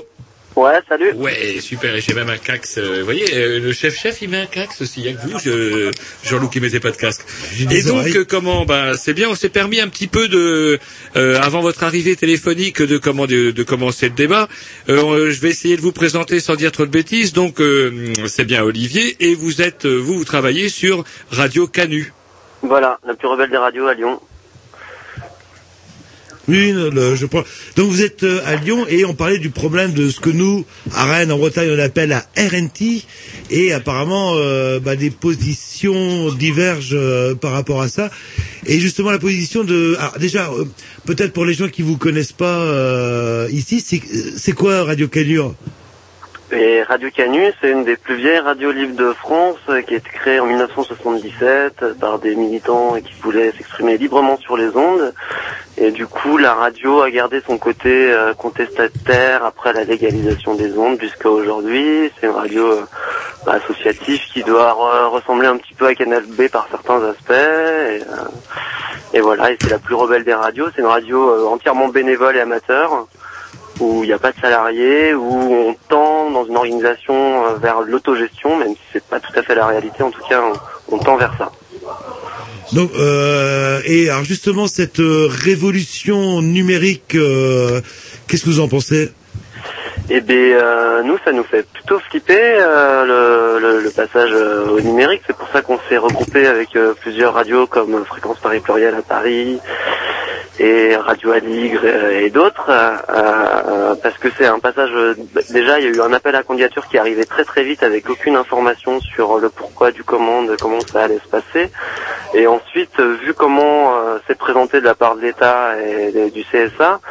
Ouais, 0.57 0.79
salut. 0.89 1.11
Ouais, 1.13 1.59
super. 1.61 1.95
Et 1.95 2.01
j'ai 2.01 2.15
même 2.15 2.29
un 2.29 2.37
cax. 2.37 2.79
euh, 2.79 2.99
vous 2.99 3.05
voyez, 3.05 3.25
euh, 3.35 3.59
le 3.59 3.71
chef-chef, 3.73 4.23
il 4.23 4.29
met 4.29 4.37
un 4.41 4.47
cax 4.47 4.81
aussi. 4.81 5.01
Il 5.01 5.05
y 5.05 5.09
a 5.09 5.13
que 5.13 5.21
vous, 5.27 5.37
je- 5.37 5.91
Jean-Loup, 6.27 6.47
qui 6.49 6.59
mettait 6.59 6.79
pas 6.79 6.89
de 6.89 6.97
casque. 6.97 7.21
Et 7.69 7.83
donc, 7.83 8.07
euh, 8.15 8.25
comment 8.27 8.65
Bah, 8.65 8.97
c'est 8.97 9.13
bien. 9.13 9.29
On 9.29 9.35
s'est 9.35 9.49
permis 9.49 9.79
un 9.79 9.87
petit 9.87 10.07
peu 10.07 10.27
de, 10.27 10.79
euh, 11.15 11.39
avant 11.41 11.61
votre 11.61 11.83
arrivée 11.83 12.15
téléphonique, 12.15 12.81
de 12.81 12.97
comment 12.97 13.27
de, 13.27 13.51
de 13.51 13.63
commencer 13.63 14.09
le 14.09 14.15
débat. 14.15 14.47
Euh, 14.89 14.99
on- 15.03 15.29
je 15.29 15.39
vais 15.41 15.49
essayer 15.49 15.77
de 15.77 15.81
vous 15.81 15.91
présenter 15.91 16.39
sans 16.39 16.55
dire 16.55 16.71
trop 16.71 16.87
de 16.87 16.91
bêtises. 16.91 17.33
Donc, 17.33 17.61
euh, 17.61 18.11
c'est 18.25 18.45
bien 18.45 18.63
Olivier. 18.63 19.15
Et 19.19 19.35
vous 19.35 19.61
êtes, 19.61 19.85
vous, 19.85 20.17
vous 20.17 20.25
travaillez 20.25 20.69
sur 20.69 21.03
Radio 21.29 21.67
Canu. 21.67 22.11
Voilà, 22.63 22.97
la 23.05 23.13
plus 23.13 23.27
rebelle 23.27 23.51
des 23.51 23.57
radios 23.57 23.85
à 23.85 23.93
Lyon. 23.93 24.19
Oui, 26.47 26.71
le- 26.73 27.15
je 27.15 27.25
prends. 27.25 27.43
Donc 27.75 27.89
vous 27.91 28.01
êtes 28.01 28.23
euh, 28.23 28.39
à 28.45 28.55
Lyon 28.55 28.85
et 28.87 29.03
on 29.03 29.13
parlait 29.13 29.37
du 29.37 29.49
problème 29.49 29.91
de 29.91 30.09
ce 30.09 30.19
que 30.21 30.29
nous, 30.29 30.65
à 30.93 31.05
Rennes, 31.05 31.31
en 31.31 31.37
Bretagne, 31.37 31.69
on 31.75 31.79
appelle 31.79 32.09
la 32.09 32.25
RNT 32.37 33.03
et 33.51 33.73
apparemment 33.73 34.33
euh, 34.37 34.79
bah, 34.79 34.95
des 34.95 35.09
positions 35.09 36.31
divergent 36.33 36.91
euh, 36.93 37.35
par 37.35 37.51
rapport 37.51 37.81
à 37.81 37.89
ça. 37.89 38.09
Et 38.65 38.79
justement 38.79 39.11
la 39.11 39.19
position 39.19 39.63
de, 39.65 39.95
alors 39.99 40.17
déjà 40.19 40.49
euh, 40.51 40.63
peut-être 41.05 41.33
pour 41.33 41.43
les 41.45 41.53
gens 41.53 41.67
qui 41.67 41.81
vous 41.81 41.97
connaissent 41.97 42.31
pas 42.31 43.45
ici, 43.51 43.83
c'est 43.85 44.01
c'est 44.37 44.53
quoi 44.53 44.83
Radio 44.85 45.07
Canure 45.09 45.53
Et 46.49 46.81
Radio 46.83 47.09
Canu, 47.13 47.51
c'est 47.59 47.71
une 47.71 47.83
des 47.83 47.97
plus 47.97 48.15
vieilles 48.15 48.39
radios 48.39 48.71
libres 48.71 48.95
de 48.95 49.11
France 49.11 49.57
euh, 49.67 49.81
qui 49.81 49.95
a 49.95 49.97
été 49.97 50.09
créée 50.09 50.39
en 50.39 50.45
1977 50.45 51.83
euh, 51.83 51.93
par 51.93 52.19
des 52.19 52.35
militants 52.35 52.95
qui 53.03 53.13
voulaient 53.21 53.51
s'exprimer 53.51 53.97
librement 53.97 54.37
sur 54.37 54.55
les 54.55 54.73
ondes. 54.77 55.13
Et 55.77 55.91
du 55.91 56.07
coup, 56.07 56.37
la 56.37 56.53
radio 56.53 57.01
a 57.01 57.11
gardé 57.11 57.41
son 57.45 57.57
côté 57.57 57.89
euh, 58.13 58.33
contestataire 58.33 59.43
après 59.43 59.73
la 59.73 59.83
légalisation 59.83 60.55
des 60.55 60.77
ondes 60.77 61.01
jusqu'à 61.01 61.29
aujourd'hui. 61.29 62.09
C'est 62.21 62.27
une 62.27 62.33
radio 62.33 62.65
euh, 62.71 62.81
bah, 63.45 63.55
associative 63.61 64.21
qui 64.31 64.41
doit 64.43 64.71
re- 64.71 65.09
ressembler 65.09 65.47
un 65.47 65.57
petit 65.57 65.73
peu 65.73 65.87
à 65.87 65.95
Canal 65.95 66.23
B 66.27 66.47
par 66.47 66.69
certains 66.71 67.03
aspects. 67.03 67.29
Et, 67.31 67.33
euh, 68.03 68.03
et 69.13 69.19
voilà, 69.19 69.51
et 69.51 69.57
c'est 69.61 69.69
la 69.69 69.79
plus 69.79 69.95
rebelle 69.95 70.23
des 70.23 70.33
radios. 70.33 70.67
C'est 70.73 70.81
une 70.81 70.87
radio 70.87 71.29
euh, 71.29 71.45
entièrement 71.47 71.89
bénévole 71.89 72.37
et 72.37 72.41
amateur 72.41 73.05
où 73.79 74.03
il 74.03 74.07
n'y 74.07 74.13
a 74.13 74.19
pas 74.19 74.31
de 74.31 74.39
salariés, 74.39 75.13
où 75.13 75.53
on 75.53 75.75
tend 75.89 76.31
dans 76.31 76.45
une 76.45 76.57
organisation 76.57 77.45
euh, 77.45 77.55
vers 77.55 77.81
l'autogestion, 77.81 78.57
même 78.57 78.73
si 78.73 78.81
c'est 78.93 79.03
pas 79.03 79.19
tout 79.19 79.31
à 79.35 79.41
fait 79.43 79.55
la 79.55 79.67
réalité, 79.67 80.03
en 80.03 80.11
tout 80.11 80.21
cas 80.27 80.41
on, 80.89 80.97
tend 80.97 81.17
vers 81.17 81.33
ça. 81.37 81.51
Donc, 82.73 82.91
euh, 82.95 83.81
et 83.85 84.09
alors 84.09 84.23
justement 84.23 84.67
cette 84.67 84.99
euh, 84.99 85.27
révolution 85.29 86.41
numérique, 86.41 87.15
euh, 87.15 87.81
qu'est-ce 88.27 88.43
que 88.43 88.49
vous 88.49 88.59
en 88.59 88.67
pensez? 88.67 89.11
Et 90.09 90.21
bien 90.21 90.37
euh, 90.37 91.03
nous 91.03 91.17
ça 91.25 91.33
nous 91.33 91.43
fait 91.43 91.63
plutôt 91.63 91.99
flipper 91.99 92.39
euh, 92.39 93.03
le, 93.05 93.59
le- 93.59 93.79
le 93.81 93.91
passage 93.91 94.29
euh, 94.33 94.69
au 94.69 94.79
numérique, 94.81 95.21
c'est 95.27 95.35
pour 95.35 95.49
ça 95.49 95.61
qu'on 95.61 95.79
s'est 95.89 95.97
regroupé 95.97 96.47
avec 96.47 96.75
euh, 96.77 96.93
plusieurs 97.01 97.33
radios 97.33 97.67
comme 97.67 97.93
euh, 97.95 98.03
Fréquence 98.05 98.39
Paris 98.39 98.61
Pluriel 98.61 98.95
à 98.95 99.01
Paris 99.01 99.59
et 100.59 100.95
Radio 100.95 101.33
Aligre 101.33 101.85
et 101.85 102.31
d'autres, 102.31 102.65
parce 104.01 104.17
que 104.17 104.27
c'est 104.39 104.47
un 104.47 104.57
passage, 104.57 104.89
déjà 105.49 105.77
il 105.79 105.85
y 105.85 105.87
a 105.87 105.91
eu 105.91 106.01
un 106.01 106.11
appel 106.13 106.33
à 106.35 106.41
candidature 106.41 106.87
qui 106.87 106.97
arrivé 106.97 107.27
très 107.27 107.45
très 107.45 107.63
vite 107.63 107.83
avec 107.83 108.09
aucune 108.09 108.35
information 108.35 108.99
sur 108.99 109.37
le 109.37 109.49
pourquoi 109.49 109.91
du 109.91 110.03
comment, 110.03 110.41
de 110.41 110.55
comment 110.55 110.83
ça 110.91 111.03
allait 111.03 111.19
se 111.19 111.27
passer. 111.29 111.71
Et 112.33 112.47
ensuite, 112.47 112.99
vu 112.99 113.35
comment 113.35 113.93
c'est 114.27 114.37
présenté 114.37 114.79
de 114.79 114.85
la 114.85 114.95
part 114.95 115.15
de 115.15 115.21
l'État 115.21 115.79
et 115.79 116.11
de- 116.11 116.29
du 116.29 116.43
CSA, 116.45 117.01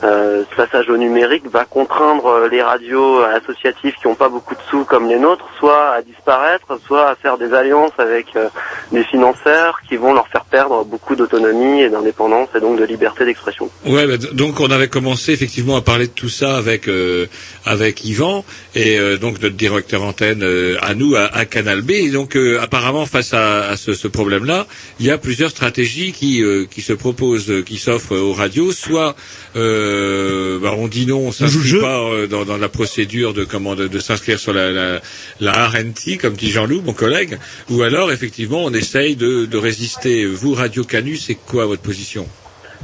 ce 0.00 0.56
passage 0.56 0.88
au 0.88 0.96
numérique 0.96 1.46
va 1.50 1.66
contraindre 1.66 2.43
les 2.50 2.62
radios 2.62 3.20
associatives 3.20 3.94
qui 4.00 4.08
n'ont 4.08 4.14
pas 4.14 4.28
beaucoup 4.28 4.54
de 4.54 4.60
sous 4.70 4.84
comme 4.84 5.08
les 5.08 5.18
nôtres, 5.18 5.46
soit 5.58 5.90
à 5.90 6.02
disparaître, 6.02 6.78
soit 6.86 7.08
à 7.10 7.14
faire 7.14 7.38
des 7.38 7.52
alliances 7.52 7.92
avec 7.98 8.26
euh, 8.36 8.48
des 8.92 9.04
financeurs 9.04 9.78
qui 9.88 9.96
vont 9.96 10.12
leur 10.14 10.28
faire 10.28 10.44
perdre 10.44 10.84
beaucoup 10.84 11.16
d'autonomie 11.16 11.80
et 11.82 11.88
d'indépendance 11.88 12.48
et 12.56 12.60
donc 12.60 12.78
de 12.78 12.84
liberté 12.84 13.24
d'expression. 13.24 13.70
Ouais, 13.86 14.06
bah, 14.06 14.16
donc 14.32 14.60
on 14.60 14.70
avait 14.70 14.88
commencé 14.88 15.32
effectivement 15.32 15.76
à 15.76 15.80
parler 15.82 16.06
de 16.06 16.12
tout 16.12 16.28
ça 16.28 16.56
avec 16.56 16.88
euh, 16.88 17.26
avec 17.64 18.04
Yvan 18.04 18.44
et 18.74 18.98
euh, 18.98 19.16
donc 19.16 19.40
notre 19.42 19.56
directeur 19.56 20.02
antenne 20.02 20.42
euh, 20.42 20.76
à 20.82 20.94
nous 20.94 21.14
à, 21.16 21.24
à 21.34 21.44
Canal 21.44 21.82
B. 21.82 21.90
Et 21.92 22.10
donc 22.10 22.36
euh, 22.36 22.60
apparemment 22.60 23.06
face 23.06 23.34
à, 23.34 23.68
à 23.68 23.76
ce, 23.76 23.94
ce 23.94 24.08
problème-là, 24.08 24.66
il 25.00 25.06
y 25.06 25.10
a 25.10 25.18
plusieurs 25.18 25.50
stratégies 25.50 26.12
qui 26.12 26.42
euh, 26.42 26.66
qui 26.70 26.82
se 26.82 26.92
proposent, 26.92 27.50
euh, 27.50 27.62
qui 27.62 27.78
s'offrent 27.78 28.16
aux 28.16 28.32
radios. 28.32 28.72
Soit 28.72 29.14
euh, 29.56 30.58
bah, 30.60 30.74
on 30.76 30.88
dit 30.88 31.06
non, 31.06 31.18
on 31.18 31.32
s'inscrit 31.32 31.80
pas 31.80 31.98
euh, 32.00 32.26
dans, 32.44 32.56
la 32.56 32.68
procédure 32.68 33.32
de 33.32 33.44
comment 33.44 33.74
de, 33.74 33.98
s'inscrire 33.98 34.38
sur 34.38 34.52
la, 34.52 34.70
la, 34.70 35.00
la 35.40 35.52
RNT, 35.68 36.18
comme 36.20 36.34
dit 36.34 36.50
Jean-Loup, 36.50 36.82
mon 36.84 36.92
collègue, 36.92 37.38
ou 37.70 37.82
alors 37.82 38.10
effectivement 38.10 38.64
on 38.64 38.72
essaye 38.72 39.16
de, 39.16 39.56
résister. 39.56 40.26
Vous, 40.26 40.54
Radio 40.54 40.84
Canu, 40.84 41.16
c'est 41.16 41.34
quoi 41.36 41.66
votre 41.66 41.82
position? 41.82 42.26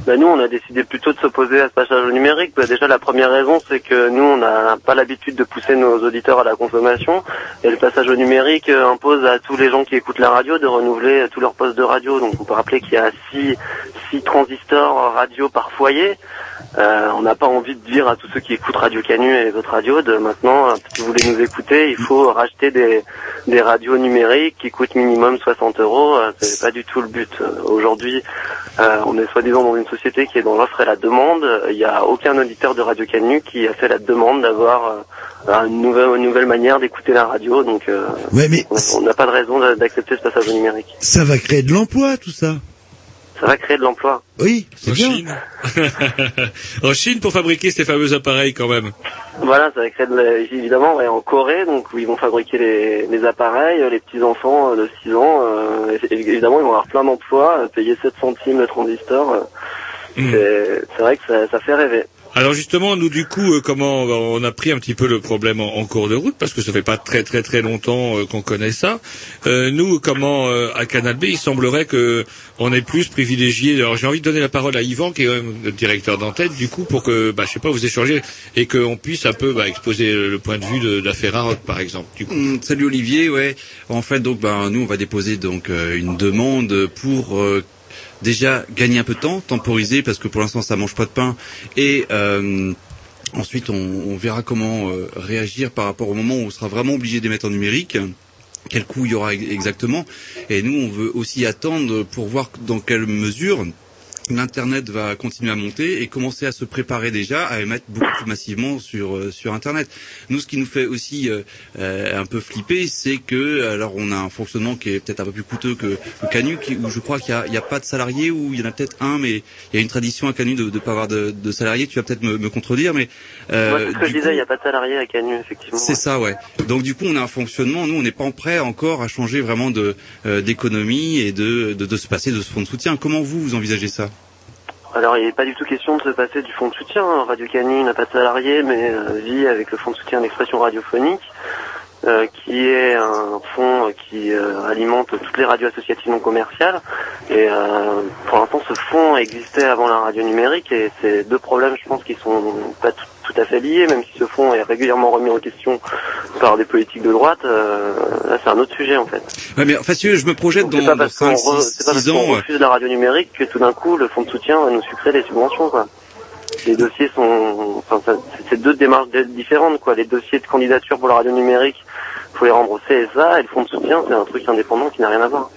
Bah, 0.06 0.16
nous, 0.16 0.26
on 0.26 0.38
a 0.38 0.48
décidé 0.48 0.82
plutôt 0.84 1.12
de 1.12 1.18
s'opposer 1.18 1.60
à 1.60 1.68
ce 1.68 1.74
passage 1.74 2.06
au 2.06 2.12
numérique. 2.12 2.54
Bah, 2.56 2.64
déjà, 2.66 2.86
la 2.86 2.98
première 2.98 3.30
raison, 3.30 3.60
c'est 3.68 3.80
que 3.80 4.08
nous, 4.08 4.22
on 4.22 4.36
n'a 4.38 4.78
pas 4.84 4.94
l'habitude 4.94 5.34
de 5.34 5.44
pousser 5.44 5.76
nos 5.76 5.98
auditeurs 5.98 6.38
à 6.38 6.44
la 6.44 6.54
consommation. 6.54 7.22
Et 7.64 7.70
le 7.70 7.76
passage 7.76 8.08
au 8.08 8.16
numérique 8.16 8.70
euh, 8.70 8.90
impose 8.90 9.24
à 9.26 9.38
tous 9.38 9.56
les 9.56 9.68
gens 9.68 9.84
qui 9.84 9.96
écoutent 9.96 10.18
la 10.18 10.30
radio 10.30 10.58
de 10.58 10.66
renouveler 10.66 11.20
euh, 11.20 11.28
tous 11.28 11.40
leurs 11.40 11.54
postes 11.54 11.76
de 11.76 11.82
radio. 11.82 12.18
Donc, 12.18 12.34
on 12.40 12.44
peut 12.44 12.54
rappeler 12.54 12.80
qu'il 12.80 12.94
y 12.94 12.96
a 12.96 13.10
six, 13.30 13.56
six 14.10 14.22
transistors 14.22 15.14
radio 15.14 15.50
par 15.50 15.70
foyer. 15.72 16.16
Euh, 16.78 17.08
on 17.16 17.22
n'a 17.22 17.34
pas 17.34 17.46
envie 17.48 17.74
de 17.74 17.80
dire 17.90 18.06
à 18.06 18.14
tous 18.14 18.28
ceux 18.32 18.38
qui 18.38 18.54
écoutent 18.54 18.76
Radio 18.76 19.02
Canu 19.02 19.28
et 19.34 19.44
les 19.46 19.52
autres 19.56 19.70
radios 19.70 20.02
de 20.02 20.16
maintenant, 20.18 20.68
euh, 20.68 20.74
si 20.94 21.00
vous 21.00 21.08
voulez 21.08 21.24
nous 21.32 21.40
écouter, 21.40 21.90
il 21.90 21.96
faut 21.96 22.32
racheter 22.32 22.70
des, 22.70 23.02
des 23.48 23.60
radios 23.60 23.98
numériques 23.98 24.54
qui 24.60 24.70
coûtent 24.70 24.94
minimum 24.94 25.36
60 25.38 25.80
euros. 25.80 26.14
Euh, 26.16 26.30
C'est 26.40 26.60
pas 26.60 26.70
du 26.70 26.84
tout 26.84 27.00
le 27.02 27.08
but. 27.08 27.28
Euh, 27.40 27.60
Aujourd'hui, 27.64 28.22
euh, 28.78 29.00
on 29.06 29.18
est 29.18 29.26
soi-disant 29.32 29.64
dans 29.64 29.74
une 29.76 29.86
société 29.86 30.28
qui 30.28 30.38
est 30.38 30.42
dans 30.42 30.54
l'offre 30.56 30.80
et 30.80 30.84
la 30.84 30.94
demande. 30.94 31.44
Il 31.70 31.76
n'y 31.76 31.84
a 31.84 32.04
aucun 32.04 32.38
auditeur 32.38 32.76
de 32.76 32.82
Radio 32.82 33.04
Canu 33.04 33.42
qui 33.42 33.66
a 33.66 33.74
fait 33.74 33.88
la 33.88 33.98
demande 33.98 34.42
d'avoir 34.42 35.04
euh, 35.48 35.66
une, 35.66 35.82
nouvelle, 35.82 36.10
une 36.16 36.22
nouvelle 36.22 36.46
manière 36.46 36.78
d'écouter 36.78 37.12
la 37.12 37.24
radio. 37.26 37.64
Donc, 37.64 37.82
Ouais, 38.32 38.48
mais 38.48 38.64
on- 38.70 39.00
n'a 39.00 39.14
pas 39.14 39.26
de 39.26 39.32
raison 39.32 39.58
d'a- 39.58 39.74
d'accepter 39.74 40.16
ce 40.16 40.22
passage 40.22 40.48
au 40.48 40.52
numérique. 40.52 40.86
ça 41.00 41.24
va 41.24 41.36
créer 41.36 41.62
de 41.64 41.72
l'emploi, 41.72 42.16
tout 42.16 42.30
ça. 42.30 42.54
Ça 43.40 43.46
va 43.46 43.56
créer 43.56 43.78
de 43.78 43.82
l'emploi. 43.82 44.22
Oui, 44.38 44.66
c'est 44.76 44.92
bien. 44.92 45.10
Chine. 45.10 45.36
en 46.82 46.92
Chine 46.92 47.20
pour 47.20 47.32
fabriquer 47.32 47.70
ces 47.70 47.86
fameux 47.86 48.12
appareils 48.12 48.52
quand 48.52 48.68
même. 48.68 48.92
Voilà, 49.38 49.70
ça 49.74 49.80
va 49.80 49.88
créer 49.88 50.06
de 50.06 50.54
évidemment 50.54 50.96
ouais, 50.96 51.08
en 51.08 51.22
Corée, 51.22 51.64
donc 51.64 51.92
où 51.94 51.98
ils 51.98 52.06
vont 52.06 52.18
fabriquer 52.18 52.58
les, 52.58 53.06
les 53.06 53.24
appareils, 53.24 53.82
les 53.90 54.00
petits 54.00 54.22
enfants 54.22 54.76
de 54.76 54.90
6 55.02 55.14
ans, 55.14 55.40
euh, 55.42 55.98
évidemment 56.10 56.60
ils 56.60 56.64
vont 56.64 56.68
avoir 56.68 56.86
plein 56.86 57.04
d'emplois, 57.04 57.60
euh, 57.60 57.66
payer 57.68 57.96
7 58.02 58.12
centimes 58.20 58.60
le 58.60 58.66
transistor, 58.66 59.32
euh, 59.32 59.40
c'est 60.16 60.84
c'est 60.94 61.02
vrai 61.02 61.16
que 61.16 61.22
ça, 61.26 61.48
ça 61.48 61.60
fait 61.60 61.74
rêver. 61.74 62.04
Alors 62.34 62.54
justement, 62.54 62.96
nous 62.96 63.08
du 63.08 63.26
coup, 63.26 63.54
euh, 63.54 63.60
comment 63.60 64.04
on 64.04 64.42
a 64.44 64.52
pris 64.52 64.70
un 64.70 64.78
petit 64.78 64.94
peu 64.94 65.06
le 65.06 65.20
problème 65.20 65.60
en, 65.60 65.84
cours 65.84 66.08
de 66.08 66.14
route 66.14 66.36
parce 66.38 66.52
que 66.52 66.62
ça 66.62 66.72
fait 66.72 66.82
pas 66.82 66.96
très 66.96 67.22
très 67.22 67.42
très 67.42 67.60
longtemps 67.60 68.18
euh, 68.18 68.24
qu'on 68.24 68.42
connaît 68.42 68.72
ça. 68.72 69.00
Euh, 69.46 69.70
nous, 69.70 69.98
comment 69.98 70.48
euh, 70.48 70.70
à 70.74 70.86
Canal 70.86 71.16
B, 71.16 71.24
il 71.24 71.38
semblerait 71.38 71.86
que 71.86 72.24
on 72.58 72.72
est 72.72 72.82
plus 72.82 73.08
privilégié. 73.08 73.74
Alors 73.76 73.96
j'ai 73.96 74.06
envie 74.06 74.20
de 74.20 74.24
donner 74.24 74.40
la 74.40 74.48
parole 74.48 74.76
à 74.76 74.82
Yvan, 74.82 75.12
qui 75.12 75.24
est 75.24 75.42
notre 75.42 75.76
directeur 75.76 76.18
d'antenne, 76.18 76.52
du 76.56 76.68
coup, 76.68 76.84
pour 76.84 77.02
que, 77.02 77.30
bah, 77.32 77.44
je 77.46 77.52
sais 77.52 77.60
pas, 77.60 77.70
vous 77.70 77.84
échangez 77.84 78.22
et 78.54 78.66
qu'on 78.66 78.96
puisse 78.96 79.26
un 79.26 79.32
peu 79.32 79.52
bah, 79.52 79.68
exposer 79.68 80.12
le 80.12 80.38
point 80.38 80.58
de 80.58 80.64
vue 80.64 80.80
de, 80.80 81.02
la 81.02 81.12
par 81.66 81.80
exemple. 81.80 82.08
Hum, 82.30 82.60
Salut 82.62 82.86
Olivier, 82.86 83.28
ouais. 83.28 83.56
En 83.88 84.02
fait, 84.02 84.20
donc, 84.20 84.40
ben, 84.40 84.70
nous, 84.70 84.82
on 84.82 84.86
va 84.86 84.96
déposer 84.96 85.36
donc 85.36 85.70
euh, 85.70 85.96
une 85.96 86.16
demande 86.16 86.86
pour 86.86 87.38
euh, 87.38 87.64
déjà 88.22 88.64
gagner 88.74 88.98
un 88.98 89.04
peu 89.04 89.14
de 89.14 89.20
temps, 89.20 89.40
temporiser, 89.40 90.02
parce 90.02 90.18
que 90.18 90.28
pour 90.28 90.40
l'instant, 90.40 90.62
ça 90.62 90.76
mange 90.76 90.94
pas 90.94 91.04
de 91.04 91.10
pain, 91.10 91.36
et 91.76 92.06
euh, 92.10 92.72
ensuite, 93.34 93.70
on, 93.70 94.16
verra 94.16 94.42
comment 94.42 94.90
euh, 94.90 95.08
réagir 95.16 95.70
par 95.70 95.86
rapport 95.86 96.08
au 96.08 96.14
moment 96.14 96.34
où 96.36 96.46
on 96.46 96.50
sera 96.50 96.68
vraiment 96.68 96.94
obligé 96.94 97.20
d'émettre 97.20 97.46
en 97.46 97.50
numérique. 97.50 97.98
Quel 98.68 98.84
coût 98.84 99.06
il 99.06 99.12
y 99.12 99.14
aura 99.14 99.34
ex- 99.34 99.50
exactement 99.50 100.04
Et 100.50 100.62
nous, 100.62 100.74
on 100.74 100.88
veut 100.88 101.10
aussi 101.14 101.46
attendre 101.46 102.02
pour 102.02 102.28
voir 102.28 102.50
dans 102.66 102.78
quelle 102.78 103.06
mesure 103.06 103.66
l'internet 104.36 104.88
va 104.90 105.14
continuer 105.16 105.50
à 105.50 105.56
monter 105.56 106.02
et 106.02 106.06
commencer 106.06 106.46
à 106.46 106.52
se 106.52 106.64
préparer 106.64 107.10
déjà 107.10 107.46
à 107.46 107.60
émettre 107.60 107.84
beaucoup 107.88 108.10
plus 108.18 108.26
massivement 108.26 108.78
sur 108.78 109.16
euh, 109.16 109.30
sur 109.30 109.52
internet. 109.54 109.88
Nous, 110.28 110.40
ce 110.40 110.46
qui 110.46 110.56
nous 110.56 110.66
fait 110.66 110.86
aussi 110.86 111.28
euh, 111.28 111.42
euh, 111.78 112.18
un 112.20 112.26
peu 112.26 112.40
flipper, 112.40 112.86
c'est 112.86 113.18
que 113.18 113.66
alors 113.68 113.92
on 113.96 114.10
a 114.12 114.16
un 114.16 114.30
fonctionnement 114.30 114.76
qui 114.76 114.90
est 114.90 115.00
peut-être 115.00 115.20
un 115.20 115.24
peu 115.24 115.32
plus 115.32 115.42
coûteux 115.42 115.74
que, 115.74 115.96
que 116.20 116.26
Canu, 116.32 116.58
qui, 116.58 116.76
où 116.76 116.88
je 116.90 117.00
crois 117.00 117.18
qu'il 117.18 117.30
y 117.34 117.56
a, 117.56 117.58
a 117.58 117.60
pas 117.62 117.78
de 117.80 117.84
salariés, 117.84 118.30
ou 118.30 118.52
il 118.54 118.60
y 118.60 118.62
en 118.62 118.66
a 118.66 118.72
peut-être 118.72 118.96
un, 119.00 119.18
mais 119.18 119.42
il 119.72 119.74
y 119.74 119.78
a 119.78 119.80
une 119.80 119.88
tradition 119.88 120.28
à 120.28 120.32
Canu 120.32 120.54
de 120.54 120.64
ne 120.70 120.78
pas 120.78 120.92
avoir 120.92 121.08
de, 121.08 121.30
de 121.30 121.52
salariés. 121.52 121.86
Tu 121.86 121.96
vas 121.96 122.02
peut-être 122.02 122.22
me, 122.22 122.38
me 122.38 122.48
contredire, 122.50 122.94
mais 122.94 123.08
euh, 123.52 123.70
Moi, 123.70 123.92
ce 123.92 123.98
que 123.98 124.06
je 124.08 124.12
disais, 124.18 124.30
il 124.32 124.36
n'y 124.36 124.40
a 124.40 124.46
pas 124.46 124.56
de 124.56 124.62
salariés 124.62 124.96
à 124.96 125.06
Canu, 125.06 125.34
effectivement. 125.38 125.78
c'est 125.78 125.94
ça, 125.94 126.18
ouais. 126.20 126.34
Donc 126.68 126.82
du 126.82 126.94
coup, 126.94 127.04
on 127.06 127.16
a 127.16 127.20
un 127.20 127.26
fonctionnement. 127.26 127.86
Nous, 127.86 127.94
on 127.94 128.02
n'est 128.02 128.12
pas 128.12 128.30
prêt 128.32 128.58
encore 128.58 129.02
à 129.02 129.08
changer 129.08 129.40
vraiment 129.40 129.70
de 129.70 129.96
euh, 130.26 130.40
d'économie 130.40 131.18
et 131.18 131.32
de, 131.32 131.72
de 131.74 131.86
de 131.86 131.96
se 131.96 132.06
passer 132.08 132.30
de 132.30 132.40
ce 132.40 132.50
fonds 132.50 132.60
de 132.62 132.66
soutien. 132.66 132.96
Comment 132.96 133.20
vous 133.20 133.40
vous 133.40 133.54
envisagez 133.54 133.88
ça? 133.88 134.10
Alors, 134.92 135.16
il 135.16 135.24
n'est 135.24 135.32
pas 135.32 135.44
du 135.44 135.54
tout 135.54 135.64
question 135.64 135.96
de 135.98 136.02
se 136.02 136.08
passer 136.08 136.42
du 136.42 136.52
fonds 136.52 136.68
de 136.68 136.74
soutien. 136.74 137.04
hein. 137.04 137.24
Radio 137.28 137.46
Canu 137.46 137.84
n'a 137.84 137.94
pas 137.94 138.06
de 138.06 138.10
salariés, 138.10 138.62
mais 138.64 138.90
euh, 138.90 139.20
vit 139.22 139.46
avec 139.46 139.70
le 139.70 139.78
fonds 139.78 139.92
de 139.92 139.96
soutien 139.96 140.18
à 140.18 140.22
l'expression 140.22 140.58
radiophonique, 140.58 141.20
euh, 142.06 142.26
qui 142.26 142.68
est 142.68 142.94
un 142.96 143.40
fonds 143.54 143.92
qui 144.08 144.32
euh, 144.32 144.66
alimente 144.68 145.08
toutes 145.08 145.38
les 145.38 145.44
radios 145.44 145.68
associatives 145.68 146.10
non 146.10 146.18
commerciales. 146.18 146.80
Et 147.30 147.46
pour 148.26 148.38
l'instant, 148.38 148.60
ce 148.68 148.74
fonds 148.74 149.16
existait 149.16 149.64
avant 149.64 149.86
la 149.86 149.98
radio 149.98 150.24
numérique, 150.24 150.72
et 150.72 150.90
c'est 151.00 151.22
deux 151.22 151.38
problèmes, 151.38 151.76
je 151.80 151.88
pense, 151.88 152.02
qui 152.02 152.14
sont 152.14 152.52
pas 152.82 152.90
tout, 152.90 153.04
tout 153.22 153.34
à 153.40 153.44
fait 153.44 153.60
liés, 153.60 153.86
même 153.86 154.02
si 154.04 154.18
ce 154.18 154.24
fonds 154.24 154.52
est 154.54 154.62
régulièrement 154.62 155.10
remis 155.10 155.30
en 155.30 155.38
question 155.38 155.80
par 156.40 156.56
des 156.56 156.64
politiques 156.64 157.02
de 157.02 157.12
droite. 157.12 157.38
euh, 157.44 157.92
là, 158.28 158.38
c'est 158.42 158.50
un 158.50 158.58
autre 158.58 158.74
sujet, 158.74 158.96
en 158.96 159.06
fait. 159.06 159.22
Ouais, 159.56 159.64
mais 159.64 159.76
enfin, 159.78 159.92
si 159.94 160.00
tu 160.00 160.08
veux, 160.10 160.16
je 160.16 160.26
me 160.26 160.34
projette 160.34 160.68
Donc, 160.68 160.80
dans, 160.80 160.86
pas 160.86 160.92
dans 160.92 160.98
parce 160.98 161.18
qu'on 161.18 161.36
5, 161.36 161.52
re- 161.52 161.60
6, 161.60 161.74
c'est 161.78 161.84
pas 161.86 161.92
parce 161.92 162.04
qu'on 162.08 162.16
ans. 162.18 162.32
euh, 162.32 162.36
refuse 162.36 162.58
la 162.60 162.68
radio 162.68 162.88
numérique 162.88 163.32
que 163.32 163.44
tout 163.44 163.58
d'un 163.58 163.72
coup 163.72 163.96
le 163.96 164.08
fonds 164.08 164.22
de 164.22 164.30
soutien 164.30 164.60
va 164.64 164.70
nous 164.70 164.82
sucrer 164.82 165.12
les 165.12 165.22
subventions 165.22 165.68
quoi. 165.70 165.86
Les 166.66 166.76
dossiers 166.76 167.10
sont, 167.14 167.82
enfin, 167.90 168.16
c'est 168.50 168.60
deux 168.60 168.74
démarches 168.74 169.08
différentes 169.28 169.80
quoi. 169.80 169.94
Les 169.94 170.04
dossiers 170.04 170.38
de 170.40 170.46
candidature 170.46 170.98
pour 170.98 171.08
la 171.08 171.14
radio 171.14 171.30
numérique, 171.32 171.76
faut 172.34 172.44
les 172.44 172.50
rendre 172.50 172.70
au 172.72 172.78
CSA 172.78 173.38
et 173.38 173.42
le 173.42 173.48
fonds 173.48 173.62
de 173.62 173.68
soutien 173.68 174.02
c'est 174.08 174.14
un 174.14 174.24
truc 174.24 174.48
indépendant 174.48 174.90
qui 174.90 175.00
n'a 175.00 175.08
rien 175.08 175.20
à 175.22 175.28
voir. 175.28 175.50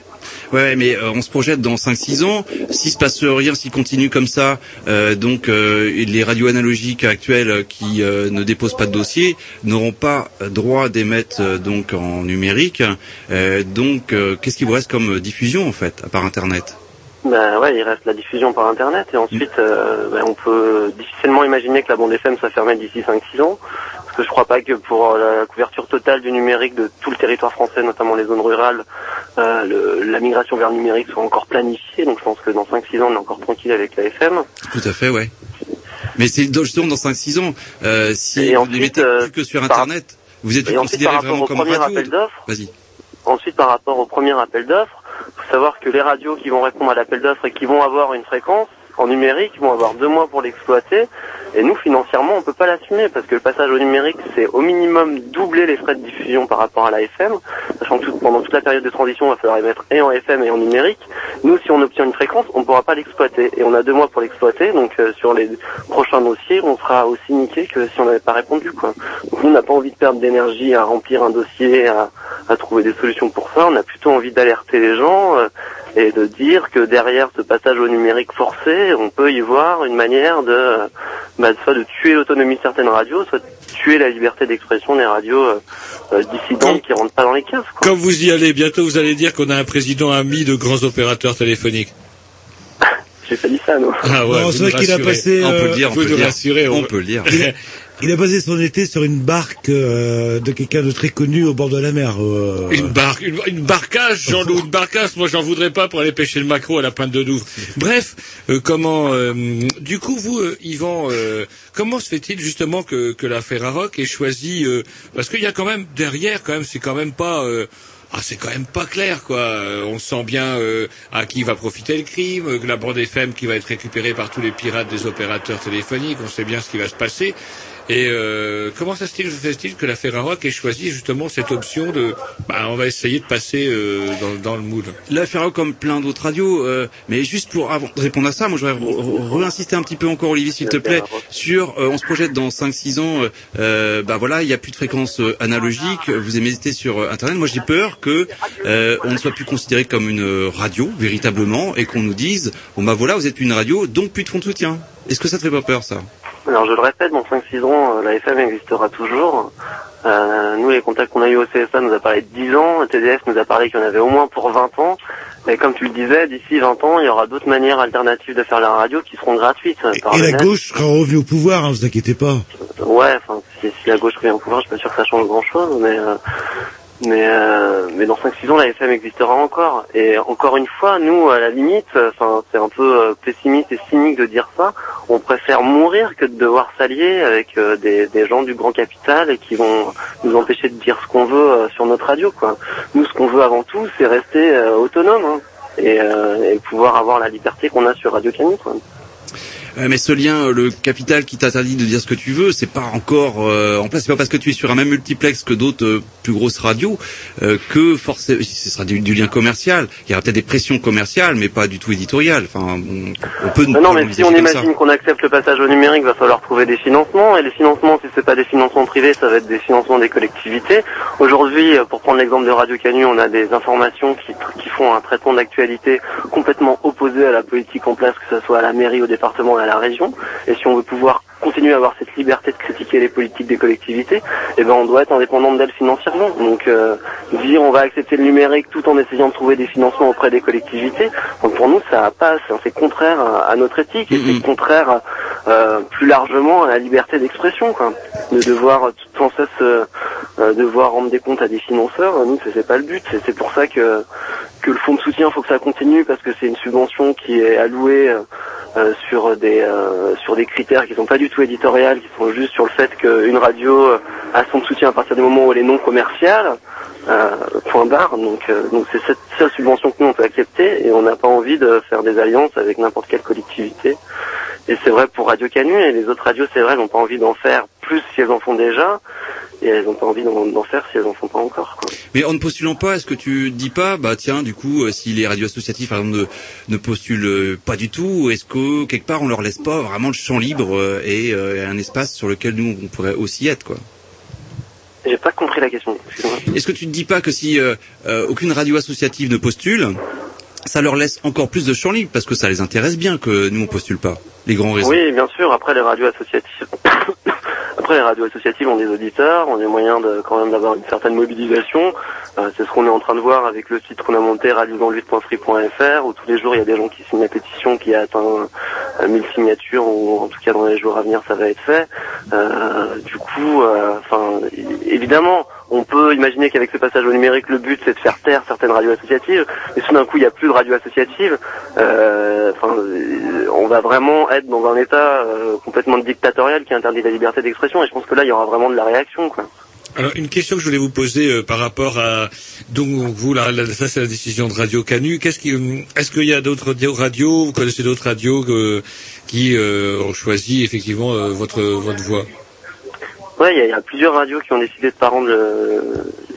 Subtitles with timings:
[0.53, 2.45] Ouais, mais euh, on se projette dans 5-6 ans.
[2.69, 7.65] S'il se passe rien, s'il continue comme ça, euh, donc euh, les radios analogiques actuelles
[7.67, 12.83] qui ne déposent pas de dossier n'auront pas droit d'émettre donc en numérique.
[13.65, 16.75] Donc, qu'est-ce qui vous reste comme diffusion en fait, à part Internet?
[17.25, 21.81] Ben ouais, il reste la diffusion par internet et ensuite ben, on peut difficilement imaginer
[21.81, 23.57] que la bande FM soit fermée d'ici 5-6 ans.
[24.15, 27.09] Parce que je crois pas que pour euh, la couverture totale du numérique de tout
[27.09, 28.83] le territoire français, notamment les zones rurales,
[29.39, 32.05] euh, le- la migration vers le numérique soit encore planifiée.
[32.05, 34.43] Donc je pense que dans 5-6 ans on est encore tranquille avec la FM.
[34.71, 35.31] Tout à fait, ouais.
[36.19, 39.63] Mais c'est justement dans 5-6 ans, euh, si vous ne mettez euh, plus que sur
[39.63, 41.97] Internet, vous êtes Et ensuite, considéré par rapport vraiment au comme premier radio.
[41.97, 42.69] appel d'offres, Vas-y.
[43.25, 45.01] Ensuite, par rapport au premier appel d'offres,
[45.37, 48.13] faut savoir que les radios qui vont répondre à l'appel d'offres et qui vont avoir
[48.13, 48.67] une fréquence
[48.97, 51.07] en numérique vont avoir deux mois pour l'exploiter.
[51.55, 54.61] Et nous, financièrement, on peut pas l'assumer parce que le passage au numérique, c'est au
[54.61, 57.33] minimum doubler les frais de diffusion par rapport à la FM.
[57.79, 60.43] Sachant que pendant toute la période de transition, il va falloir émettre et en FM
[60.43, 60.99] et en numérique.
[61.43, 63.51] Nous, si on obtient une fréquence, on pourra pas l'exploiter.
[63.55, 64.71] Et on a deux mois pour l'exploiter.
[64.71, 65.49] Donc, euh, sur les
[65.89, 68.71] prochains dossiers, on sera aussi niqué que si on n'avait pas répondu.
[68.71, 68.93] Quoi.
[69.31, 72.09] Donc, on n'a pas envie de perdre d'énergie à remplir un dossier, à,
[72.57, 73.67] trouver des solutions pour ça.
[73.67, 75.49] On a plutôt envie d'alerter les gens euh,
[75.95, 79.95] et de dire que derrière ce passage au numérique forcé, on peut y voir une
[79.95, 80.77] manière de,
[81.43, 83.43] bah, soit de tuer l'autonomie de certaines radios, soit de
[83.73, 85.59] tuer la liberté d'expression des radios euh,
[86.13, 87.65] euh, dissidentes qui rentrent pas dans les cases.
[87.75, 87.89] Quoi.
[87.89, 90.83] Quand vous y allez, bientôt vous allez dire qu'on a un président ami de grands
[90.83, 91.93] opérateurs téléphoniques.
[93.29, 93.91] J'ai pas dit ça, non.
[94.03, 96.15] Ah ouais, c'est vrai qu'il a passé, On peut euh, le dire, on peut le
[96.15, 96.25] dire.
[96.27, 97.23] rassurez, On peut le dire.
[98.01, 101.53] Il a, passé son été sur une barque euh, de quelqu'un de très connu au
[101.53, 102.15] bord de la mer.
[102.21, 102.69] euh.
[102.71, 105.15] Une barque, une, une barcasse, Jean-Loup, une barcasse.
[105.15, 107.45] Moi, j'en voudrais pas pour aller pêcher le maquereau à la pointe de Douvres.
[107.77, 108.15] Bref,
[108.49, 109.33] euh, comment, euh,
[109.79, 114.05] du coup, vous, euh, Yvan, euh, comment se fait-il justement que, que la Ferrarock ait
[114.05, 114.65] choisi,
[115.15, 117.45] parce qu'il y a quand même derrière, quand même, c'est quand même pas.
[118.11, 119.39] ah, c'est quand même pas clair, quoi.
[119.39, 123.33] Euh, On sent bien euh, à qui va profiter le crime, euh, la bande FM
[123.33, 126.17] qui va être récupérée par tous les pirates des opérateurs téléphoniques.
[126.23, 127.33] On sait bien ce qui va se passer.
[127.89, 132.15] Et euh, comment ça se fait-il que la Ferrarock ait choisi justement cette option de,
[132.47, 134.07] bah, on va essayer de passer euh,
[134.41, 134.85] dans, le mood.
[135.09, 138.65] La Ferro comme plein d'autres radios, euh, mais juste pour répondre à ça, moi je
[138.67, 142.31] voudrais réinsister un petit peu encore Olivier s'il te plaît sur euh, on se projette
[142.31, 143.21] dans 5 6 ans
[143.55, 147.37] bah voilà, il n'y a plus de fréquences analogiques, vous émettez sur internet.
[147.37, 148.27] Moi j'ai peur que
[148.65, 152.93] on ne soit plus considéré comme une radio véritablement et qu'on nous dise bon bah
[152.93, 154.79] voilà, vous êtes une radio donc plus de fonds de soutien.
[155.09, 156.01] Est-ce que ça te fait pas peur ça?
[156.47, 159.51] Alors je le répète, dans 5-6 ans, euh, la FM existera toujours.
[160.05, 162.81] Euh, nous, les contacts qu'on a eu au CSA nous a parlé de 10 ans,
[162.81, 164.97] le TDF nous a parlé qu'il y en avait au moins pour 20 ans.
[165.47, 168.43] Et comme tu le disais, d'ici 20 ans, il y aura d'autres manières alternatives de
[168.43, 169.77] faire la radio qui seront gratuites.
[169.85, 172.35] euh, par Et la gauche sera revenue au pouvoir, hein, vous inquiétez pas.
[172.85, 175.05] Ouais, enfin, si, si la gauche revient au pouvoir, je suis pas sûr que ça
[175.05, 176.15] change grand-chose, mais euh,
[177.01, 179.85] mais euh, mais dans 5-6 ans, la FM existera encore.
[179.93, 183.79] Et encore une fois, nous, à la limite, enfin, c'est un peu euh, pessimiste et
[183.89, 184.73] cynique de dire ça.
[185.09, 189.29] On préfère mourir que de devoir s'allier avec euh, des, des gens du grand capital
[189.31, 189.93] et qui vont
[190.23, 192.57] nous empêcher de dire ce qu'on veut euh, sur notre radio, quoi.
[192.93, 195.39] Nous, ce qu'on veut avant tout, c'est rester autonome hein,
[195.77, 198.73] et, et pouvoir avoir la liberté qu'on a sur Radio Canu, quoi.
[199.77, 202.51] Euh, mais ce lien, euh, le capital qui t'interdit de dire ce que tu veux,
[202.51, 204.03] c'est pas encore euh, en place.
[204.03, 206.59] C'est pas parce que tu es sur un même multiplex que d'autres euh, plus grosses
[206.59, 206.99] radios
[207.41, 209.87] euh, que forcément, ce sera du, du lien commercial.
[210.07, 212.45] Il y aura peut-être des pressions commerciales, mais pas du tout éditoriales.
[212.45, 213.13] Enfin, on,
[213.45, 213.65] on peut.
[213.67, 216.65] Mais non, mais si on imagine qu'on accepte le passage au numérique, va falloir trouver
[216.65, 217.35] des financements.
[217.37, 220.09] Et les financements, si c'est pas des financements privés, ça va être des financements des
[220.09, 220.81] collectivités.
[221.19, 225.01] Aujourd'hui, pour prendre l'exemple de Radio Canu, on a des informations qui, qui font un
[225.01, 225.99] traitement d'actualité
[226.31, 229.55] complètement opposé à la politique en place, que ce soit à la mairie, au département
[229.63, 230.13] à la région.
[230.47, 233.57] Et si on veut pouvoir continuer à avoir cette liberté de critiquer les politiques des
[233.57, 234.21] collectivités,
[234.57, 236.29] eh ben on doit être indépendant d'elles financièrement.
[236.31, 236.95] Donc euh,
[237.43, 240.41] dire on va accepter le numérique tout en essayant de trouver des financements auprès des
[240.41, 241.09] collectivités,
[241.43, 245.01] donc pour nous ça passe, c'est contraire à, à notre éthique et c'est contraire
[245.47, 247.93] euh, plus largement à la liberté d'expression, quoi.
[248.31, 249.85] De devoir tout sans cesse euh,
[250.39, 253.03] euh, devoir rendre des comptes à des financeurs, nous c'est pas le but.
[253.11, 254.03] C'est- pour ça que
[254.61, 257.39] que le fonds de soutien faut que ça continue parce que c'est une subvention qui
[257.39, 258.21] est allouée euh,
[258.77, 262.31] euh, sur des euh, sur des critères qui sont pas du tout éditoriales, qui sont
[262.31, 264.01] juste sur le fait qu'une radio euh,
[264.33, 266.57] a son soutien à partir du moment où elle est non commerciale.
[267.09, 267.31] Euh,
[267.69, 268.17] point barre.
[268.17, 271.17] Donc euh, donc c'est cette seule subvention que nous on peut accepter et on n'a
[271.17, 273.97] pas envie de faire des alliances avec n'importe quelle collectivité.
[274.67, 276.99] Et c'est vrai pour Radio Canu et les autres radios, c'est vrai, elles n'ont pas
[276.99, 279.01] envie d'en faire plus si elles en font déjà
[279.61, 281.77] et elles n'ont pas envie d'en faire si elles en font pas encore.
[281.79, 281.89] Quoi.
[282.13, 284.91] Mais en ne postulant pas, est-ce que tu dis pas, bah tiens, du coup, euh,
[284.91, 286.25] si les radios associatives, par exemple, ne,
[286.69, 290.07] ne postulent euh, pas du tout, est-ce que quelque part on leur laisse pas vraiment
[290.09, 293.63] le champ libre euh, et euh, un espace sur lequel nous on pourrait aussi être,
[293.63, 293.77] quoi?
[295.05, 295.97] J'ai pas compris la question.
[296.07, 296.55] excuse-moi.
[296.55, 297.75] Est-ce que tu ne dis pas que si euh,
[298.05, 299.89] euh, aucune radio associative ne postule,
[300.65, 303.49] ça leur laisse encore plus de champ libre parce que ça les intéresse bien que
[303.49, 304.15] nous on postule pas
[304.47, 304.89] les grands réseaux.
[304.89, 305.51] Oui, bien sûr.
[305.51, 306.67] Après, les radios associatives,
[307.77, 310.83] après les radios associatives ont des auditeurs, ont des moyens de quand même d'avoir une
[310.89, 311.93] certaine mobilisation.
[312.37, 314.51] Euh, c'est ce qu'on est en train de voir avec le site qu'on a monté
[314.51, 317.93] radiodanlutte.free.fr où tous les jours il y a des gens qui signent la pétition qui
[317.93, 318.49] a atteint
[319.01, 321.61] euh, 1000 signatures ou en tout cas dans les jours à venir ça va être
[321.61, 321.87] fait.
[322.33, 324.39] Euh, du coup, euh, enfin
[324.85, 325.47] évidemment.
[325.69, 328.71] On peut imaginer qu'avec ce passage au numérique, le but c'est de faire taire certaines
[328.71, 329.45] radios associatives,
[329.75, 331.37] mais tout d'un coup il n'y a plus de radios associatives.
[331.77, 337.09] Euh, euh, on va vraiment être dans un état euh, complètement dictatorial qui interdit la
[337.11, 339.29] liberté d'expression, et je pense que là il y aura vraiment de la réaction.
[339.29, 339.49] Quoi.
[339.95, 342.29] Alors une question que je voulais vous poser par rapport à
[342.69, 345.19] donc vous là, ça c'est la décision de Radio Canu.
[345.19, 345.39] Qu'est-ce
[345.95, 348.43] est-ce qu'il y a d'autres radio- radios vous connaissez d'autres radios
[349.27, 352.25] qui ont choisi effectivement votre votre voix
[353.39, 355.27] Ouais, il y, a- il y a plusieurs radios qui ont décidé de pas rendre
[355.27, 355.81] le,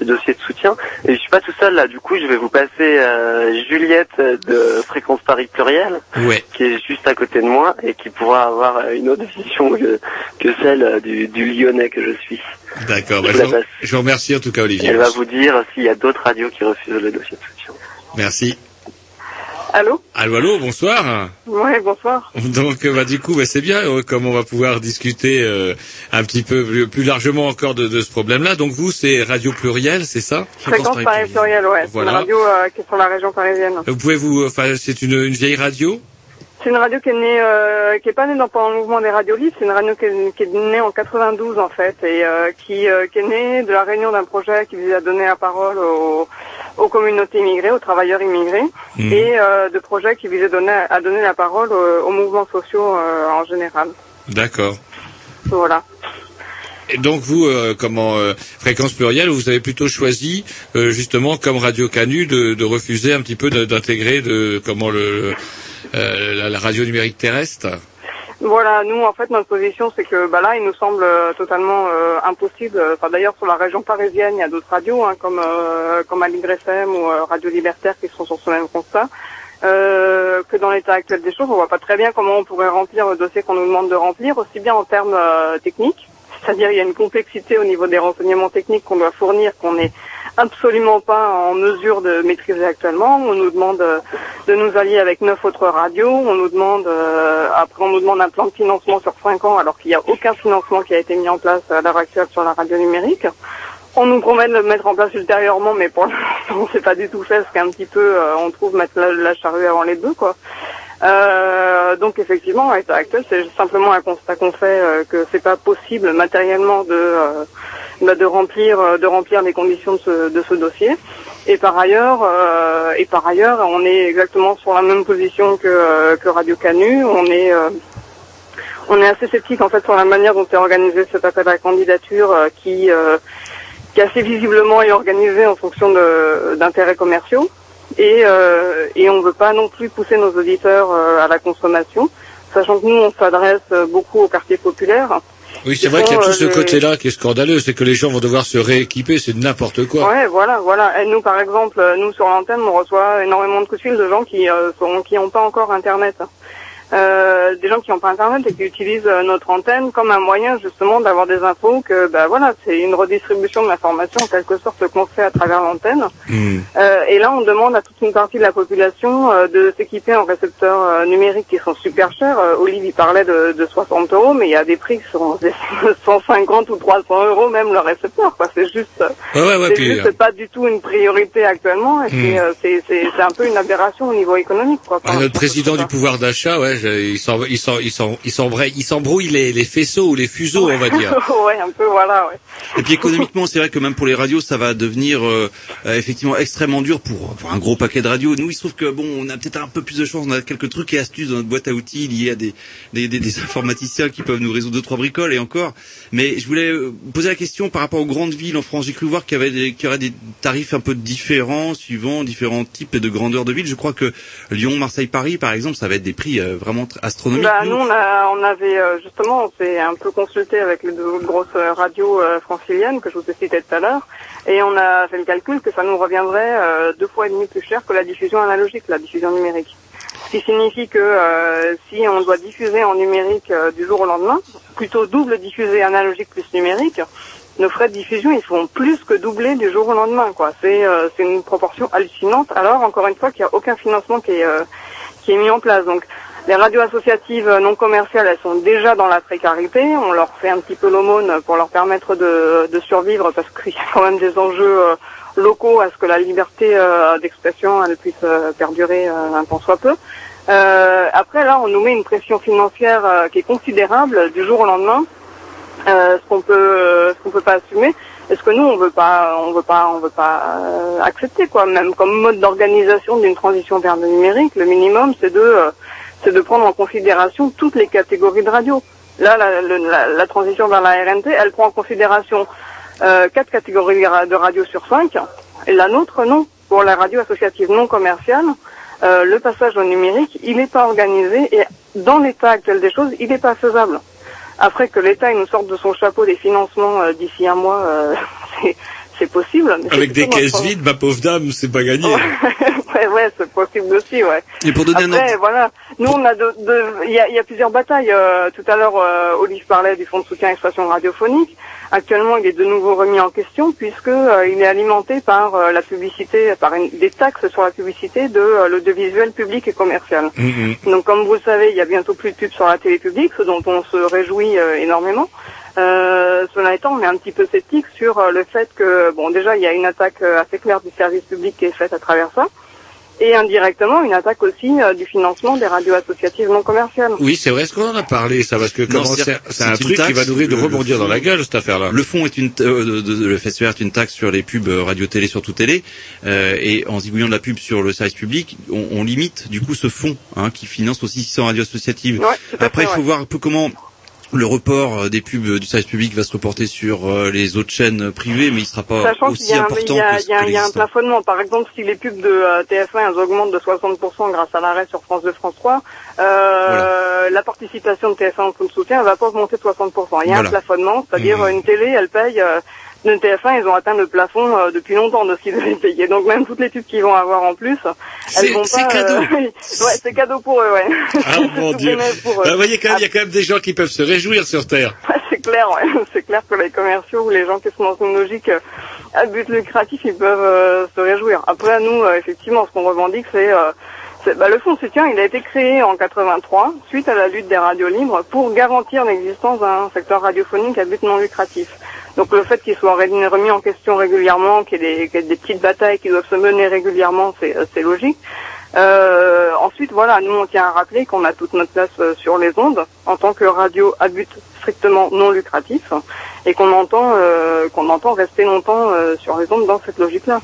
[0.00, 0.76] le dossier de soutien.
[1.06, 1.86] Et je suis pas tout seul là.
[1.86, 6.42] Du coup, je vais vous passer euh, Juliette de Fréquence Paris Pluriel, Ouais.
[6.54, 10.00] qui est juste à côté de moi et qui pourra avoir une autre vision que,
[10.40, 12.40] que celle du, du Lyonnais que je suis.
[12.88, 13.24] D'accord.
[13.26, 13.52] Je bah, vous
[13.82, 14.88] je, je vous remercie en tout cas Olivier.
[14.90, 17.74] Elle va vous dire s'il y a d'autres radios qui refusent le dossier de soutien.
[18.16, 18.56] Merci.
[19.72, 21.28] Allô Allô allô bonsoir.
[21.46, 22.32] Ouais, bonsoir.
[22.36, 25.74] Donc euh, bah, du coup bah, c'est bien euh, comme on va pouvoir discuter euh,
[26.12, 28.54] un petit peu plus, plus largement encore de, de ce problème-là.
[28.56, 31.82] Donc vous c'est Radio Pluriel c'est ça Fréquence Paris Pluriel, ouais.
[31.84, 32.10] C'est Voilà.
[32.12, 33.74] une radio euh, qui est sur la région parisienne.
[33.86, 36.00] Vous pouvez vous enfin c'est une, une vieille radio
[36.66, 39.00] C'est une radio qui est née, euh, qui est pas née dans pendant le mouvement
[39.00, 39.54] des radios libres.
[39.56, 42.88] C'est une radio qui est, qui est née en 92 en fait et euh, qui,
[42.88, 45.78] euh, qui est née de la réunion d'un projet qui visait à donner la parole
[45.78, 46.26] aux,
[46.76, 48.64] aux communautés immigrées, aux travailleurs immigrés,
[48.96, 49.12] Mhm.
[49.12, 49.36] et
[49.72, 52.96] de projets qui visaient donner, à donner la parole aux, aux mouvements sociaux
[53.30, 53.90] en général.
[54.26, 54.74] D'accord.
[55.44, 55.84] Voilà.
[56.88, 60.44] Et donc vous, euh, comment euh, fréquence plurielle, vous avez plutôt choisi
[60.76, 65.34] euh, justement comme Radio Canu de, de refuser un petit peu d'intégrer de comment le
[65.96, 67.68] euh, la, la radio numérique terrestre.
[68.40, 71.86] Voilà, nous en fait notre position c'est que bah là il nous semble euh, totalement
[71.88, 72.80] euh, impossible.
[72.92, 76.22] Enfin d'ailleurs sur la région parisienne il y a d'autres radios hein, comme euh, comme
[76.22, 79.08] Aligre FM ou euh, Radio Libertaire qui sont sur ce même constat.
[79.64, 82.68] Euh, que dans l'état actuel des choses, on voit pas très bien comment on pourrait
[82.68, 86.08] remplir le dossier qu'on nous demande de remplir, aussi bien en termes euh, techniques,
[86.44, 89.72] c'est-à-dire il y a une complexité au niveau des renseignements techniques qu'on doit fournir qu'on
[89.72, 89.92] n'est
[90.36, 93.16] absolument pas en mesure de maîtriser actuellement.
[93.16, 94.00] On nous demande euh,
[94.46, 96.08] de nous allier avec neuf autres radios.
[96.10, 99.58] On nous demande euh, après on nous demande un plan de financement sur cinq ans
[99.58, 102.28] alors qu'il n'y a aucun financement qui a été mis en place à l'heure actuelle
[102.30, 103.26] sur la radio numérique.
[103.98, 106.06] On nous promet de le mettre en place ultérieurement, mais pour
[106.48, 109.34] l'instant c'est pas du tout fait, parce qu'un petit peu euh, on trouve mettre la,
[109.34, 110.36] charrue avant les bœufs quoi.
[111.02, 115.42] Euh, donc effectivement, à l'état actuel, c'est simplement un constat qu'on fait euh, que c'est
[115.42, 117.44] pas possible matériellement de euh,
[118.00, 120.96] de remplir euh, de remplir les conditions de ce, de ce dossier.
[121.46, 125.68] Et par ailleurs, euh, et par ailleurs, on est exactement sur la même position que
[125.68, 127.04] euh, que Radio Canu.
[127.04, 127.70] On est euh,
[128.88, 131.52] on est assez sceptique en fait sur la manière dont est organisé cet appel à
[131.52, 133.18] la candidature euh, qui euh,
[133.94, 135.90] qui assez visiblement est organisé en fonction
[136.58, 137.48] d'intérêts commerciaux
[137.96, 138.24] et
[138.94, 142.10] et on veut pas non plus pousser nos auditeurs à la consommation,
[142.52, 145.22] sachant que nous on s'adresse beaucoup aux quartiers populaires.
[145.66, 147.74] Oui, c'est vrai qu'il y a tout ce euh, les- côté-là qui est scandaleux, c'est
[147.74, 150.08] que les gens vont devoir se rééquiper, c'est n'importe quoi.
[150.08, 151.02] Ouais, voilà, voilà.
[151.02, 153.96] Et nous, par exemple, euh, nous sur l'antenne, on reçoit énormément de coups de fil
[153.96, 156.16] de gens qui euh, sont, qui n'ont pas encore Internet.
[156.92, 160.20] Euh, des gens qui n'ont pas Internet et qui utilisent euh, notre antenne comme un
[160.20, 164.56] moyen justement d'avoir des infos que, bah voilà, c'est une redistribution de l'information en quelque
[164.58, 166.04] sorte qu'on fait à travers l'antenne.
[166.76, 170.14] Euh, et là, on demande à toute une partie de la population euh, de s'équiper
[170.14, 172.38] en récepteurs euh, numériques qui sont super chers.
[172.38, 175.10] Euh, Olive, il parlait de, de 60 euros, mais il y a des prix qui
[175.10, 175.50] sont de
[176.04, 178.36] 150 ou 300 euros même le récepteur.
[178.36, 178.86] Quoi, c'est juste,
[179.34, 182.04] Ouais, ouais, ouais, c'est juste pas du tout une priorité actuellement.
[182.04, 182.38] Et Hmm.
[182.62, 184.80] c'est, c'est, c'est, c'est un peu une aberration au niveau économique.
[184.86, 188.18] Quoi, Ah, notre président du pouvoir d'achat, ouais, je- il s'en- il s'en- il s'en-
[188.24, 191.12] il s'embrouille il s'embrouille les, les faisceaux ou les fuseaux, on va dire.
[191.46, 192.28] ouais, un peu, voilà.
[192.28, 192.38] Ouais.
[192.78, 195.50] Et puis économiquement, c'est vrai que même pour les radios, ça va devenir euh,
[195.86, 198.34] euh, effectivement extrêmement dur pour, pour un gros paquet de radios.
[198.36, 200.30] Nous, il se trouve que bon, on a peut-être un peu plus de chance, on
[200.32, 202.54] a quelques trucs et astuces dans notre boîte à outils liés à des,
[202.92, 205.74] des, des, des informaticiens qui peuvent nous résoudre deux trois bricoles et encore.
[206.12, 208.86] Mais je voulais euh, poser la question par rapport aux grandes villes en France.
[208.86, 211.74] J'ai cru voir qu'il y avait des, qu'il y aurait des tarifs un peu différents
[211.74, 213.66] suivant différents types et de grandeur de villes.
[213.66, 214.12] Je crois que
[214.50, 217.44] Lyon, Marseille, Paris, par exemple, ça va être des prix euh, vraiment tr- astronomiques.
[217.44, 220.92] Bah, Nous, on, a, on avait euh, justement, on s'est un peu consulté avec les
[220.92, 224.06] deux autres grosses euh, radios euh, franciliennes que je vous ai citées tout à l'heure,
[224.46, 226.54] et on a fait le calcul que ça nous reviendrait
[226.98, 229.74] deux fois et demi plus cher que la diffusion analogique, la diffusion numérique.
[230.26, 234.06] Ce qui signifie que euh, si on doit diffuser en numérique euh, du jour au
[234.06, 234.40] lendemain,
[234.74, 237.00] plutôt double diffuser analogique plus numérique,
[237.58, 240.32] nos frais de diffusion ils font plus que doubler du jour au lendemain.
[240.32, 240.52] quoi.
[240.60, 242.50] C'est euh, une proportion hallucinante.
[242.56, 244.44] Alors encore une fois qu'il n'y a aucun financement qui est
[245.22, 245.84] qui est mis en place.
[245.84, 246.02] Donc
[246.48, 249.82] les radios associatives non commerciales, elles sont déjà dans la précarité.
[249.82, 253.72] On leur fait un petit peu l'aumône pour leur permettre de, de survivre parce qu'il
[253.72, 254.96] y a quand même des enjeux euh,
[255.36, 259.76] locaux à ce que la liberté euh, d'expression elle puisse euh, perdurer un temps soit
[259.76, 259.94] peu.
[260.48, 263.02] Euh, après là, on nous met une pression financière
[263.32, 265.04] qui est considérable du jour au lendemain,
[265.88, 267.92] euh, ce qu'on peut, ce qu'on peut pas assumer.
[268.30, 270.42] Est-ce que nous on veut pas, on veut pas, on veut pas
[271.02, 275.72] accepter quoi, même comme mode d'organisation d'une transition vers le numérique, le minimum c'est de,
[276.26, 278.82] c'est de prendre en considération toutes les catégories de radio.
[279.20, 282.48] Là, la, transition vers la RNT, elle prend en considération
[283.00, 285.16] euh, quatre catégories de ra- de radio sur cinq.
[285.68, 286.44] Et la nôtre, non.
[286.68, 288.44] Pour la radio associative non commerciale,
[289.04, 291.62] euh, le passage au numérique, il n'est pas organisé et
[291.94, 294.00] dans l'état actuel des choses, il n'est pas faisable.
[294.58, 298.14] Après que l'État nous sorte de son chapeau des financements euh, d'ici un mois, euh,
[299.18, 299.76] c'est- possible.
[299.82, 302.06] mais Avec des caisses vides, ma pauvre dame, c'est pas gagné.
[302.94, 304.42] ouais, ouais, c'est possible aussi, ouais.
[304.64, 307.28] Et pour donner un Après, ordre- voilà, nous on a de, de- il y a,
[307.28, 308.10] il y a plusieurs batailles.
[308.10, 311.56] Euh, tout à l'heure, euh, Olive parlait du fonds de soutien à l'expression radiophonique.
[311.92, 315.70] Actuellement, il est de nouveau remis en question puisque euh, il est alimenté par euh,
[315.72, 320.30] la publicité, par une- des taxes sur la publicité de euh, l'audiovisuel public et commercial.
[320.84, 322.98] Donc, comme vous le savez, il y a bientôt plus de pubs sur la télé
[322.98, 325.28] publique, ce dont on se réjouit euh, énormément.
[325.78, 329.30] Euh, cela étant, on est un petit peu sceptique sur euh, le fait que, bon,
[329.30, 331.92] déjà, il y a une attaque euh, assez claire du service public qui est faite
[331.92, 332.46] à travers ça,
[333.20, 337.12] et indirectement une attaque aussi euh, du financement des radios associatives non commerciales.
[337.20, 339.64] Oui, c'est vrai, est-ce qu'on en a parlé, ça, parce que Non, comment c'est- c'est
[339.64, 341.90] un truc qui va nourrir de rebondir dans la fond- gueule, cette affaire-là.
[341.92, 344.68] Le fonds est une euh, de- de- le FSER est une taxe sur les pubs
[344.68, 345.82] radio-télé sur tout télé
[346.26, 349.60] euh, et en zigouillant de la pub sur le service public, on, on limite du
[349.60, 352.20] coup ce fonds hein, qui finance aussi 600 radios associatives.
[352.20, 352.26] Ouais,
[352.60, 353.02] Après, il faut ouais.
[353.02, 353.70] voir un peu comment
[354.32, 357.56] le report euh, des pubs euh, du service public va se reporter sur euh, les
[357.56, 359.96] autres chaînes privées, mais il sera pas Sachant qu'il aussi y a, un- important il
[359.96, 361.22] y a, que, il y a- que il y a un plafonnement.
[361.22, 364.86] Par exemple, si les pubs de euh, TF1 elles augmentent de 60% grâce à l'arrêt
[364.88, 365.82] sur France 2, France 3,
[366.18, 370.20] euh, la participation de TF1 en fonds de soutien elle va pas augmenter de 60%.
[370.24, 370.48] Il y a Voilà.
[370.48, 371.48] un plafonnement, c'est-à-dire Mmh.
[371.50, 372.42] une télé, elle paye...
[373.06, 376.08] De TF1, ils ont atteint le plafond euh, depuis longtemps de ce qu'ils devaient payer.
[376.08, 377.78] Donc même toutes les pubs qu'ils vont avoir en plus,
[378.26, 378.88] C'est- elles vont c'est pas...
[378.88, 379.14] cadeau.
[379.14, 379.50] euh, ouais,
[380.02, 380.86] c'est cadeau pour eux, ouais.
[381.24, 381.96] Ah mon Dieu.
[382.24, 382.44] pour eux.
[382.46, 384.02] Ah, vous voyez quand même, il y a quand même des gens qui peuvent se
[384.02, 384.94] réjouir sur Terre.
[385.30, 385.88] c'est clair, ouais.
[386.12, 388.58] c'est clair que les commerciaux ou les gens qui sont dans une logique euh,
[389.14, 391.42] à but lucratif, ils peuvent euh, se réjouir.
[391.46, 393.70] Après, nous, euh, effectivement, ce qu'on revendique, c'est euh,
[394.24, 395.06] c'est- bah, le fonds de soutien.
[395.06, 399.04] Il a été créé en 83 suite à la lutte des radios libres pour garantir
[399.04, 401.68] l'existence d'un secteur radiophonique à but non lucratif.
[402.16, 405.60] Donc le fait qu'il soit ré- remis en question régulièrement, qu'il y, ait des- petites
[405.60, 408.18] batailles qui doivent se mener régulièrement, c'est euh, c'est logique.
[408.76, 412.38] Euh, ensuite, voilà, nous on tient à rappeler qu'on a toute notre place euh, sur
[412.38, 414.28] les ondes en tant que radio à but
[414.58, 415.92] strictement non lucratif
[416.44, 420.40] et qu'on entend euh, qu'on entend rester longtemps euh, sur les ondes dans cette logique-là.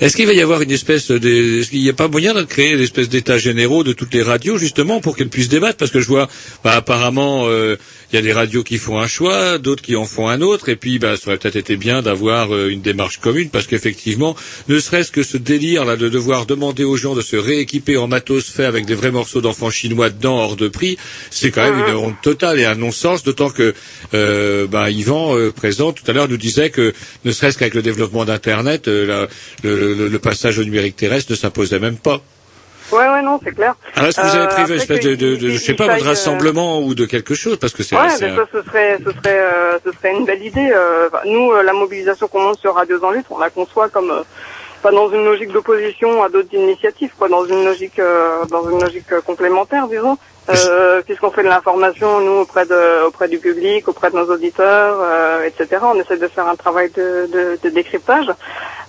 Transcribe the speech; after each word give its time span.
Est-ce 0.00 0.16
qu'il 0.16 0.26
va 0.26 0.32
y 0.32 0.40
avoir 0.40 0.62
une 0.62 0.70
espèce 0.70 1.10
de, 1.10 1.60
est-ce 1.60 1.70
qu'il 1.70 1.82
n'y 1.82 1.90
a 1.90 1.94
pas 1.94 2.08
moyen 2.08 2.34
de 2.34 2.42
créer 2.42 2.72
une 2.72 2.80
espèce 2.80 3.08
d'état 3.08 3.38
généraux 3.38 3.84
de 3.84 3.92
toutes 3.92 4.12
les 4.14 4.22
radios 4.22 4.56
justement 4.56 5.00
pour 5.00 5.16
qu'elles 5.16 5.28
puissent 5.28 5.50
débattre? 5.50 5.76
Parce 5.76 5.90
que 5.90 6.00
je 6.00 6.08
vois, 6.08 6.28
bah, 6.64 6.72
apparemment, 6.72 7.44
euh, 7.46 7.76
il 8.10 8.16
y 8.16 8.18
a 8.18 8.22
des 8.22 8.32
radios 8.32 8.64
qui 8.64 8.78
font 8.78 8.98
un 8.98 9.06
choix, 9.06 9.58
d'autres 9.58 9.82
qui 9.82 9.94
en 9.94 10.06
font 10.06 10.28
un 10.28 10.40
autre 10.40 10.70
et 10.70 10.76
puis, 10.76 10.98
bah, 10.98 11.16
ça 11.16 11.28
aurait 11.28 11.38
peut-être 11.38 11.56
été 11.56 11.76
bien 11.76 12.02
d'avoir 12.02 12.54
une 12.66 12.80
démarche 12.80 13.18
commune 13.20 13.50
parce 13.50 13.66
qu'effectivement, 13.66 14.34
ne 14.68 14.78
serait-ce 14.80 15.12
que 15.12 15.22
ce 15.22 15.36
délire 15.36 15.84
là 15.84 15.96
de 15.96 16.08
devoir 16.08 16.46
demander 16.46 16.84
aux 16.84 16.96
gens 16.96 17.14
de 17.14 17.22
se 17.22 17.36
rééquiper 17.36 17.96
en 17.96 18.08
matos 18.08 18.50
fait 18.50 18.64
avec 18.64 18.86
des 18.86 18.94
vrais 18.94 19.10
morceaux 19.10 19.40
d'enfants 19.40 19.70
chinois 19.70 20.10
dedans 20.10 20.38
hors 20.38 20.56
de 20.56 20.68
prix, 20.68 20.96
c'est 21.30 21.50
quand 21.50 21.62
même 21.62 21.78
une 21.78 21.94
honte 22.02 22.20
totale 22.22 22.58
et 22.60 22.64
un 22.64 22.74
non-sens, 22.74 23.22
d'autant 23.22 23.50
que 23.50 23.74
euh, 24.14 24.66
bah, 24.66 24.90
Yvan 24.90 25.36
euh, 25.36 25.52
présent 25.52 25.92
tout 25.92 26.04
à 26.08 26.12
l'heure 26.12 26.28
nous 26.28 26.36
disait 26.36 26.70
que 26.70 26.92
ne 27.24 27.32
serait-ce 27.32 27.58
qu'avec 27.58 27.74
le 27.74 27.82
développement 27.82 28.24
d'Internet, 28.24 28.88
euh, 28.88 29.26
le, 29.62 29.94
le- 29.94 30.08
le 30.08 30.18
passage 30.18 30.58
au 30.58 30.64
numérique 30.64 30.96
terrestre 30.96 31.30
ne 31.32 31.36
s'imposait 31.36 31.78
même 31.78 31.96
pas. 31.96 32.20
Ouais, 32.90 32.98
ouais, 33.08 33.22
non, 33.22 33.40
c'est 33.42 33.52
clair. 33.54 33.74
Alors 33.94 34.08
est-ce 34.10 34.20
que 34.20 34.26
vous 34.26 34.34
avez 34.36 34.44
Euh, 34.44 34.48
prévu 34.48 34.74
une 34.74 34.80
après 34.80 34.94
espèce 34.96 35.04
de, 35.06 35.14
de, 35.14 35.36
de- 35.36 35.48
je 35.48 35.56
sais 35.56 35.72
pas, 35.74 35.86
de 35.96 36.02
euh, 36.02 36.04
rassemblement 36.04 36.80
ou 36.82 36.94
de 36.94 37.06
quelque 37.06 37.34
chose 37.34 37.56
parce 37.56 37.72
que 37.72 37.82
c'est 37.82 37.96
Ouais, 37.96 38.02
un- 38.02 38.10
ça, 38.18 38.46
ce 38.52 38.62
serait, 38.62 38.98
ce 39.02 39.10
serait, 39.12 39.38
euh, 39.40 39.78
ce 39.84 39.92
serait 39.92 40.12
une 40.14 40.26
belle 40.26 40.42
idée. 40.44 40.70
euh, 40.74 41.08
nous, 41.24 41.52
euh, 41.52 41.62
la 41.62 41.72
mobilisation 41.72 42.28
qu'on 42.28 42.42
monte 42.42 42.58
sur 42.60 42.74
Radio 42.74 42.98
en 43.02 43.10
lutte, 43.12 43.24
on 43.30 43.38
la 43.38 43.48
conçoit 43.48 43.88
comme 43.88 44.10
euh, 44.10 44.22
pas 44.82 44.90
dans 44.90 45.10
une 45.10 45.24
logique 45.24 45.52
d'opposition 45.52 46.22
à 46.22 46.28
d'autres 46.28 46.52
initiatives, 46.52 47.12
quoi, 47.16 47.28
dans 47.30 47.46
une 47.46 47.64
logique, 47.64 47.98
euh, 47.98 48.44
dans 48.50 48.68
une 48.68 48.80
logique 48.80 49.10
euh, 49.12 49.20
complémentaire, 49.22 49.86
disons. 49.88 50.18
Euh, 50.48 51.02
puisqu'on 51.02 51.30
fait 51.30 51.44
de 51.44 51.48
l'information, 51.48 52.20
nous, 52.20 52.40
auprès 52.40 52.66
de, 52.66 53.06
auprès 53.06 53.28
du 53.28 53.38
public, 53.38 53.86
auprès 53.86 54.10
de 54.10 54.16
nos 54.16 54.26
auditeurs, 54.28 54.98
euh, 55.00 55.44
etc. 55.44 55.80
On 55.82 55.94
essaie 56.00 56.16
de 56.16 56.26
faire 56.26 56.48
un 56.48 56.56
travail 56.56 56.90
de, 56.90 57.28
de, 57.32 57.58
de 57.62 57.68
décryptage. 57.70 58.26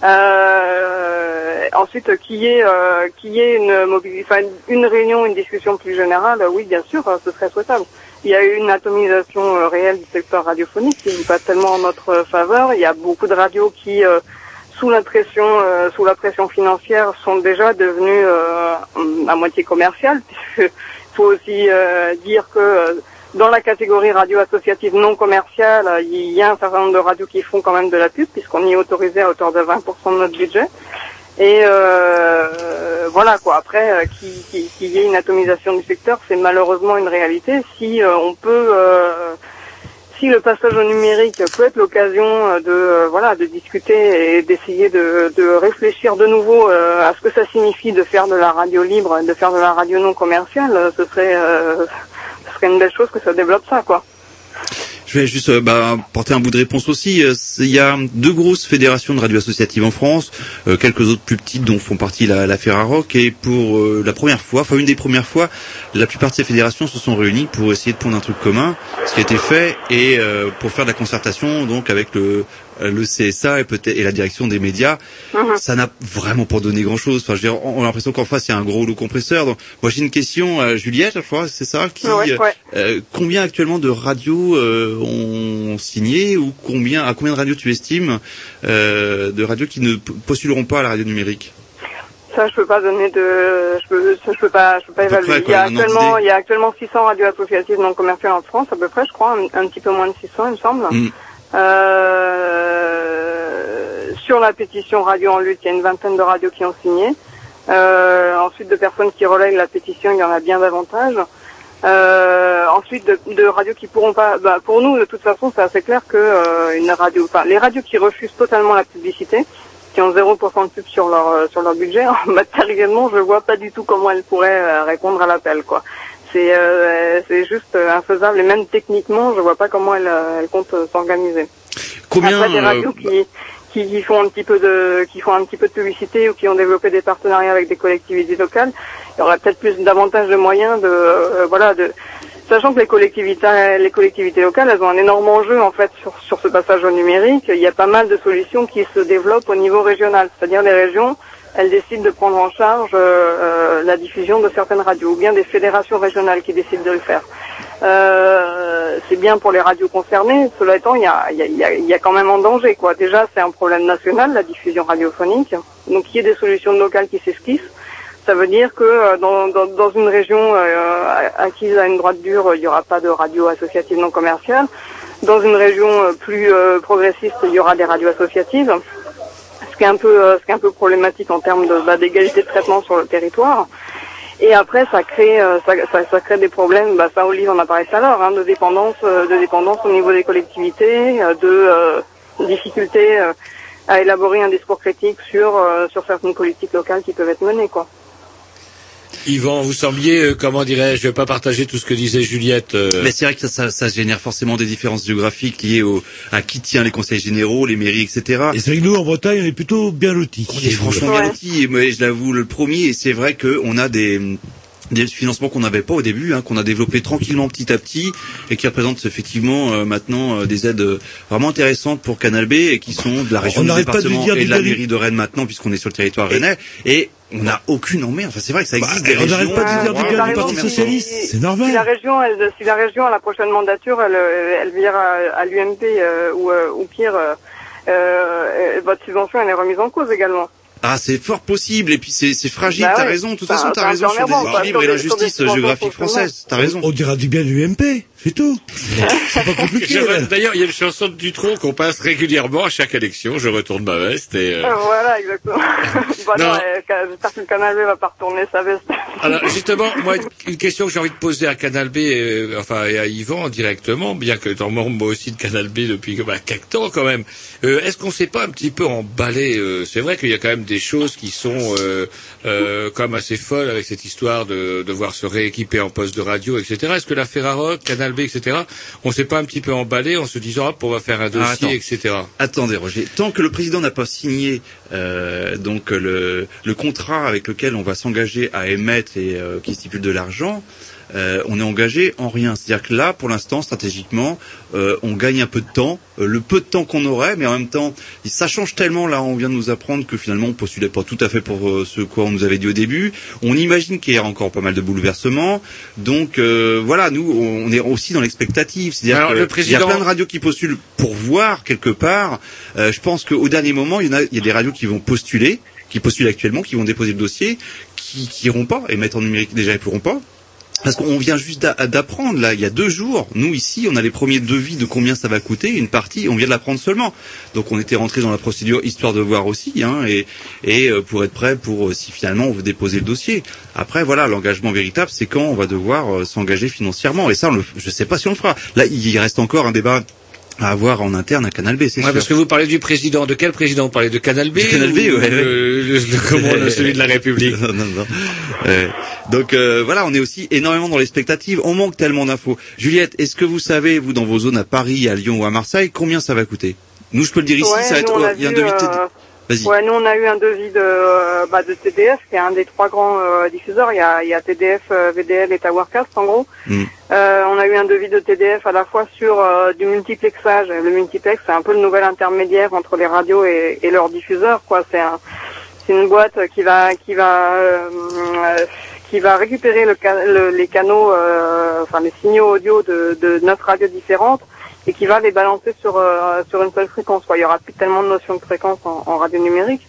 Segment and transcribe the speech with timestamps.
[0.04, 5.78] Euh, ensuite, y ait, euh, qu'il y ait une, mobili- enfin, une réunion, une discussion
[5.78, 7.86] plus générale, oui, bien sûr, euh, ce serait souhaitable.
[8.24, 11.74] Il y a eu une atomisation euh, réelle du secteur radiophonique qui n'est pas tellement
[11.76, 12.74] en notre faveur.
[12.74, 14.20] Il y a beaucoup de radios qui, euh,
[14.80, 18.76] sous la pression, euh, sous la pression financière, sont déjà devenues euh,
[19.28, 20.22] à moitié commerciales.
[20.58, 20.72] puisque
[21.14, 22.94] faut aussi euh, dire que euh,
[23.34, 27.00] dans la catégorie radio associative non commerciale, euh, il y a un certain nombre de
[27.00, 29.60] radios qui font quand même de la pub, puisqu'on y est autorisé à hauteur de
[29.60, 30.68] 20% de notre budget.
[31.40, 33.56] Et euh, voilà quoi.
[33.56, 37.62] Après, euh, qu'il y ait une atomisation du secteur, c'est malheureusement une réalité.
[37.78, 38.72] Si euh, on peut,
[40.24, 44.38] euh, si le passage au numérique peut être l'occasion euh, de euh, voilà de discuter
[44.38, 48.28] et d'essayer de, de réfléchir de nouveau euh, à ce que ça signifie de faire
[48.28, 51.36] de la radio libre, de faire de la radio non commerciale, ce serait
[52.46, 54.04] ce serait une belle chose que ça développe ça quoi.
[55.14, 57.24] Je vais juste euh, bah, porter un bout de réponse aussi.
[57.24, 60.32] Euh, Il y a deux grosses fédérations de radio associatives en France,
[60.68, 62.58] euh, quelques autres plus petites dont font partie la, la.
[63.14, 65.50] Et pour la première fois, enfin une des premières fois,
[65.94, 68.76] la plupart de ces fédérations se sont réunies pour essayer de prendre un truc commun,
[69.06, 70.18] ce qui a été fait, et
[70.60, 72.46] pour faire de la concertation donc avec le,
[72.82, 74.98] le CSA et peut-être et la direction des médias.
[75.58, 77.22] Ça n'a vraiment pas donné grand-chose.
[77.24, 78.96] Enfin, je veux dire, on a l'impression qu'en face il y a un gros rouleau
[78.96, 79.46] compresseur.
[79.46, 82.54] Donc, moi j'ai une question à Juliette, je crois, c'est ça, qui Ouais, euh, ouais.
[82.76, 87.72] euh, combien actuellement de radios euh, ont signé ou combien à combien de radios tu
[87.72, 88.20] estimes
[88.64, 91.54] euh, de radios qui ne postuleront pas à la radio numérique?
[92.36, 95.04] Ça, je peux pas donner de, je peux, ça, je peux pas, je peux pas
[95.04, 95.42] évaluer.
[95.42, 98.42] près, il y a actuellement, il y a actuellement 600 radios associatives non commerciales en
[98.42, 100.58] France, à peu près, je crois, un, un petit peu moins de 600, il me
[100.58, 100.86] semble.
[100.90, 101.12] Mm.
[101.54, 103.04] Euh,
[104.26, 106.74] sur la pétition Radio en lutte, il y a une vingtaine de radios qui ont
[106.82, 107.10] signé.
[107.70, 111.16] Euh, ensuite, de personnes qui relayent la pétition, il y en a bien davantage.
[111.84, 114.38] Euh, ensuite, de, de radios qui pourront pas.
[114.38, 117.82] Bah, pour nous, de toute façon, c'est assez clair que euh, une radio, les radios
[117.82, 119.46] qui refusent totalement la publicité,
[119.94, 123.58] qui ont 0% de pub sur leur euh, sur leur budget, matériellement, je vois pas
[123.58, 125.84] du tout comment elles pourraient répondre à l'appel, quoi.
[126.34, 130.50] C'est euh, c'est juste infaisable et même techniquement, je vois pas comment elles euh, elles
[130.50, 131.48] comptent euh, s'organiser.
[132.10, 133.28] Combien Après, des euh, radios qui,
[133.72, 136.34] qui, qui font un petit peu de qui font un petit peu de publicité ou
[136.34, 138.72] qui ont développé des partenariats avec des collectivités locales,
[139.16, 141.92] il y aurait peut-être plus davantage de moyens de euh, voilà de
[142.50, 146.14] sachant que les collectivités les collectivités locales elles ont un énorme enjeu en fait sur
[146.20, 147.46] sur ce passage au numérique.
[147.48, 150.74] Il y a pas mal de solutions qui se développent au niveau régional, c'est-à-dire les
[150.74, 151.16] régions
[151.56, 155.34] elles décident de prendre en charge euh, euh, la diffusion de certaines radios, ou bien
[155.34, 157.22] des fédérations régionales qui décident de le faire.
[157.84, 160.50] Euh, c'est bien pour les radios concernées.
[160.58, 162.76] Cela étant, il y a, quand même un danger.
[162.76, 162.96] Quoi.
[162.96, 165.56] Déjà, c'est un problème national, la diffusion radiophonique.
[165.88, 167.62] Donc, il y a des solutions locales qui s'esquissent.
[168.26, 172.68] Ça veut dire que dans, une région euh, acquise à une droite dure, il n'y
[172.68, 174.66] aura pas de radio associative non commerciale.
[175.24, 175.88] Dans une région
[176.20, 176.52] plus
[176.82, 178.74] progressiste, il y aura des radios associatives.
[179.84, 181.82] Ce qui est un peu, euh, ce qui est un peu problématique en termes de
[181.82, 183.68] bah, d'égalité de traitement sur le territoire.
[184.40, 186.96] Et après, ça crée, euh, ça, ça, ça crée des problèmes.
[186.96, 189.80] Bah, ça, Olive en a parlé tout à l'heure, hein, de dépendance, euh, de dépendance
[189.84, 191.70] au niveau des collectivités, de
[192.48, 193.20] difficultés
[193.90, 195.52] à élaborer un discours critique sur
[195.92, 197.86] sur certaines politiques locales qui peuvent être menées, quoi.
[199.26, 202.76] Yvan, vous sembliez, euh, comment dirais-je, je vais pas partager tout ce que disait Juliette.
[202.76, 206.04] euh, Mais c'est vrai que ça, ça, ça génère forcément des différences géographiques liées au,
[206.32, 208.44] à qui tient les conseils généraux, les mairies, etc.
[208.54, 210.48] Et c'est vrai que nous, en Bretagne, on est plutôt bien lotis.
[210.54, 211.68] On est franchement bien lotis.
[211.70, 214.20] Moi, je l'avoue, le premier, et c'est vrai qu'on a des
[214.92, 218.12] des financements qu'on n'avait pas au début, hein, qu'on a développé tranquillement petit à petit
[218.50, 222.54] et qui représentent effectivement euh, maintenant euh, des aides euh, vraiment intéressantes pour Canal B
[222.54, 224.50] et qui sont de la région On du n'arrête pas de département dire et de
[224.50, 228.04] la mairie de Rennes maintenant puisqu'on est sur le territoire rennais et on n'a aucune
[228.04, 228.30] emmerde.
[228.30, 230.34] Enfin, c'est vrai que ça existe des on n'arrête pas de dire du bien du
[230.34, 231.10] Parti Socialiste.
[231.10, 231.68] si- C'est normal.
[231.68, 234.16] Si la région, elle, si la région à la prochaine mandature, elle,
[234.62, 237.34] elle vire à, à l'UMP euh, ou, euh, ou pire, euh,
[237.88, 240.50] euh, votre subvention elle est remise en cause également.
[240.86, 241.94] Ah, c'est fort possible.
[241.94, 242.84] Et puis c'est c'est fragile.
[242.84, 243.10] Bah t'as ouais.
[243.10, 243.32] raison.
[243.32, 246.46] De toute façon, t'as raison sur des équilibres et des subventions géographique française.
[246.48, 246.82] T'as raison.
[246.84, 248.60] On dira du bien du MP, c'est tout.
[248.74, 249.86] C'est pas compliqué.
[249.88, 250.26] J'aimerais- là.
[250.28, 253.38] D'ailleurs, il y a une chanson de Dutronc qu'on passe régulièrement à chaque élection.
[253.38, 254.54] Je retourne ma veste et.
[254.56, 255.58] euh, Euh, voilà, exactement.
[256.28, 256.54] bah non, Non.
[256.54, 256.60] euh,
[257.10, 258.84] j'espère que le canal B va pas retourner sa veste.
[259.22, 260.16] Alors justement, moi,
[260.48, 263.50] une question que j'ai envie de poser à Canal B, euh, enfin et à Yvan
[263.50, 267.04] directement, bien que étant membre moi aussi de Canal B depuis bah, quelques temps quand
[267.04, 267.24] même.
[267.64, 270.38] Euh, Est-ce qu'on s'est pas un petit peu emballé euh, C'est vrai qu'il y a
[270.38, 272.06] quand même des choses qui sont euh,
[272.46, 276.22] euh, quand même assez folles avec cette histoire de devoir se rééquiper en poste de
[276.22, 276.94] radio, etc.
[276.96, 278.56] Est-ce que la Ferrarock, Canal Etc.
[279.04, 281.26] On s'est pas un petit peu emballé en se disant hop, on va faire un
[281.26, 282.16] Ah, dossier, etc.
[282.40, 283.08] Attendez, Roger.
[283.16, 284.62] Tant que le président n'a pas signé
[284.92, 289.74] euh, donc le, le contrat avec lequel on va s'engager à émettre et euh, qui
[289.74, 290.64] stipule de l'argent,
[291.16, 292.56] euh, on est engagé en rien.
[292.56, 294.40] C'est-à-dire que là, pour l'instant, stratégiquement,
[294.74, 297.46] euh, on gagne un peu de temps, euh, le peu de temps qu'on aurait, mais
[297.46, 297.94] en même temps,
[298.26, 299.08] ça change tellement.
[299.08, 301.86] Là, on vient de nous apprendre que finalement, on postulait pas tout à fait pour
[301.86, 303.12] ce quoi on nous avait dit au début.
[303.42, 305.62] On imagine qu'il y a encore pas mal de bouleversements.
[305.98, 308.94] Donc euh, voilà, nous, on est aussi dans l'expectative.
[308.94, 311.64] C'est-à-dire Alors, que le il y a président- plein de radios qui postulent pour voir
[311.64, 312.40] quelque part.
[312.78, 314.72] Euh, je pense qu'au dernier moment, il y en a, il y a des radios
[314.72, 315.60] qui vont postuler,
[315.90, 317.58] qui postulent actuellement, qui vont déposer le dossier,
[317.96, 320.20] qui qui iront pas et mettre en numérique déjà ils pourront pas.
[320.84, 323.96] Parce qu'on vient juste d'a- d'apprendre là, il y a deux jours, nous ici, on
[323.96, 326.80] a les premiers devis de combien ça va coûter, une partie, on vient de l'apprendre
[326.80, 327.14] seulement.
[327.56, 330.26] Donc on était rentré dans la procédure histoire de voir aussi, hein, et,
[330.90, 333.44] euh, pour être prêt pour euh, si finalement on veut déposer le dossier.
[333.76, 337.90] Après voilà, l'engagement véritable, c'est quand on va devoir euh, s'engager financièrement, et ça, je
[337.90, 338.56] sais pas si on le fera.
[338.76, 340.04] Là, il reste encore un débat
[340.60, 342.14] à avoir en interne à Canal B, c'est Ouais, sûr.
[342.14, 343.26] parce que vous parlez du président.
[343.26, 345.30] De quel président Vous parlez de Canal B Du Canal B, ou ouais, de- ouais.
[345.30, 348.06] de- de- comment, de celui de la République non, non, non.
[348.68, 348.88] Euh,
[349.32, 351.60] donc euh, voilà, on est aussi énormément dans l'expectative.
[351.64, 352.58] On manque tellement d'infos.
[352.78, 355.50] Juliette, est-ce que vous savez, vous, dans vos zones à Paris, à Lyon ou à
[355.52, 356.76] Marseille, combien ça va coûter?
[357.14, 358.36] Nous, je peux le dire ici, Ouais, ça va être...
[358.38, 358.54] il y a un
[359.68, 362.52] Ouais, nous on a eu un devis de, euh, bah, de TDF, qui est un
[362.52, 363.92] des trois grands euh, diffuseurs.
[363.92, 366.48] Il y a, il y a TDF, euh, VDL et Towercast en gros.
[366.68, 366.84] Mm.
[367.12, 370.68] Euh, on a eu un devis de TDF à la fois sur euh, du multiplexage.
[370.70, 374.62] Le multiplex, c'est un peu le nouvel intermédiaire entre les radios et, et leurs diffuseurs.
[374.66, 375.20] Quoi, c'est un,
[375.86, 377.52] c'est une boîte qui va, qui va,
[379.10, 379.96] qui va récupérer le,
[380.26, 384.42] le- les canaux, euh, enfin les signaux audio de, de neuf radios différentes
[384.88, 387.26] et qui va les balancer sur euh, sur une seule fréquence.
[387.26, 387.38] Quoi.
[387.38, 389.88] Il y aura plus tellement de notions de fréquence en, en radio numérique.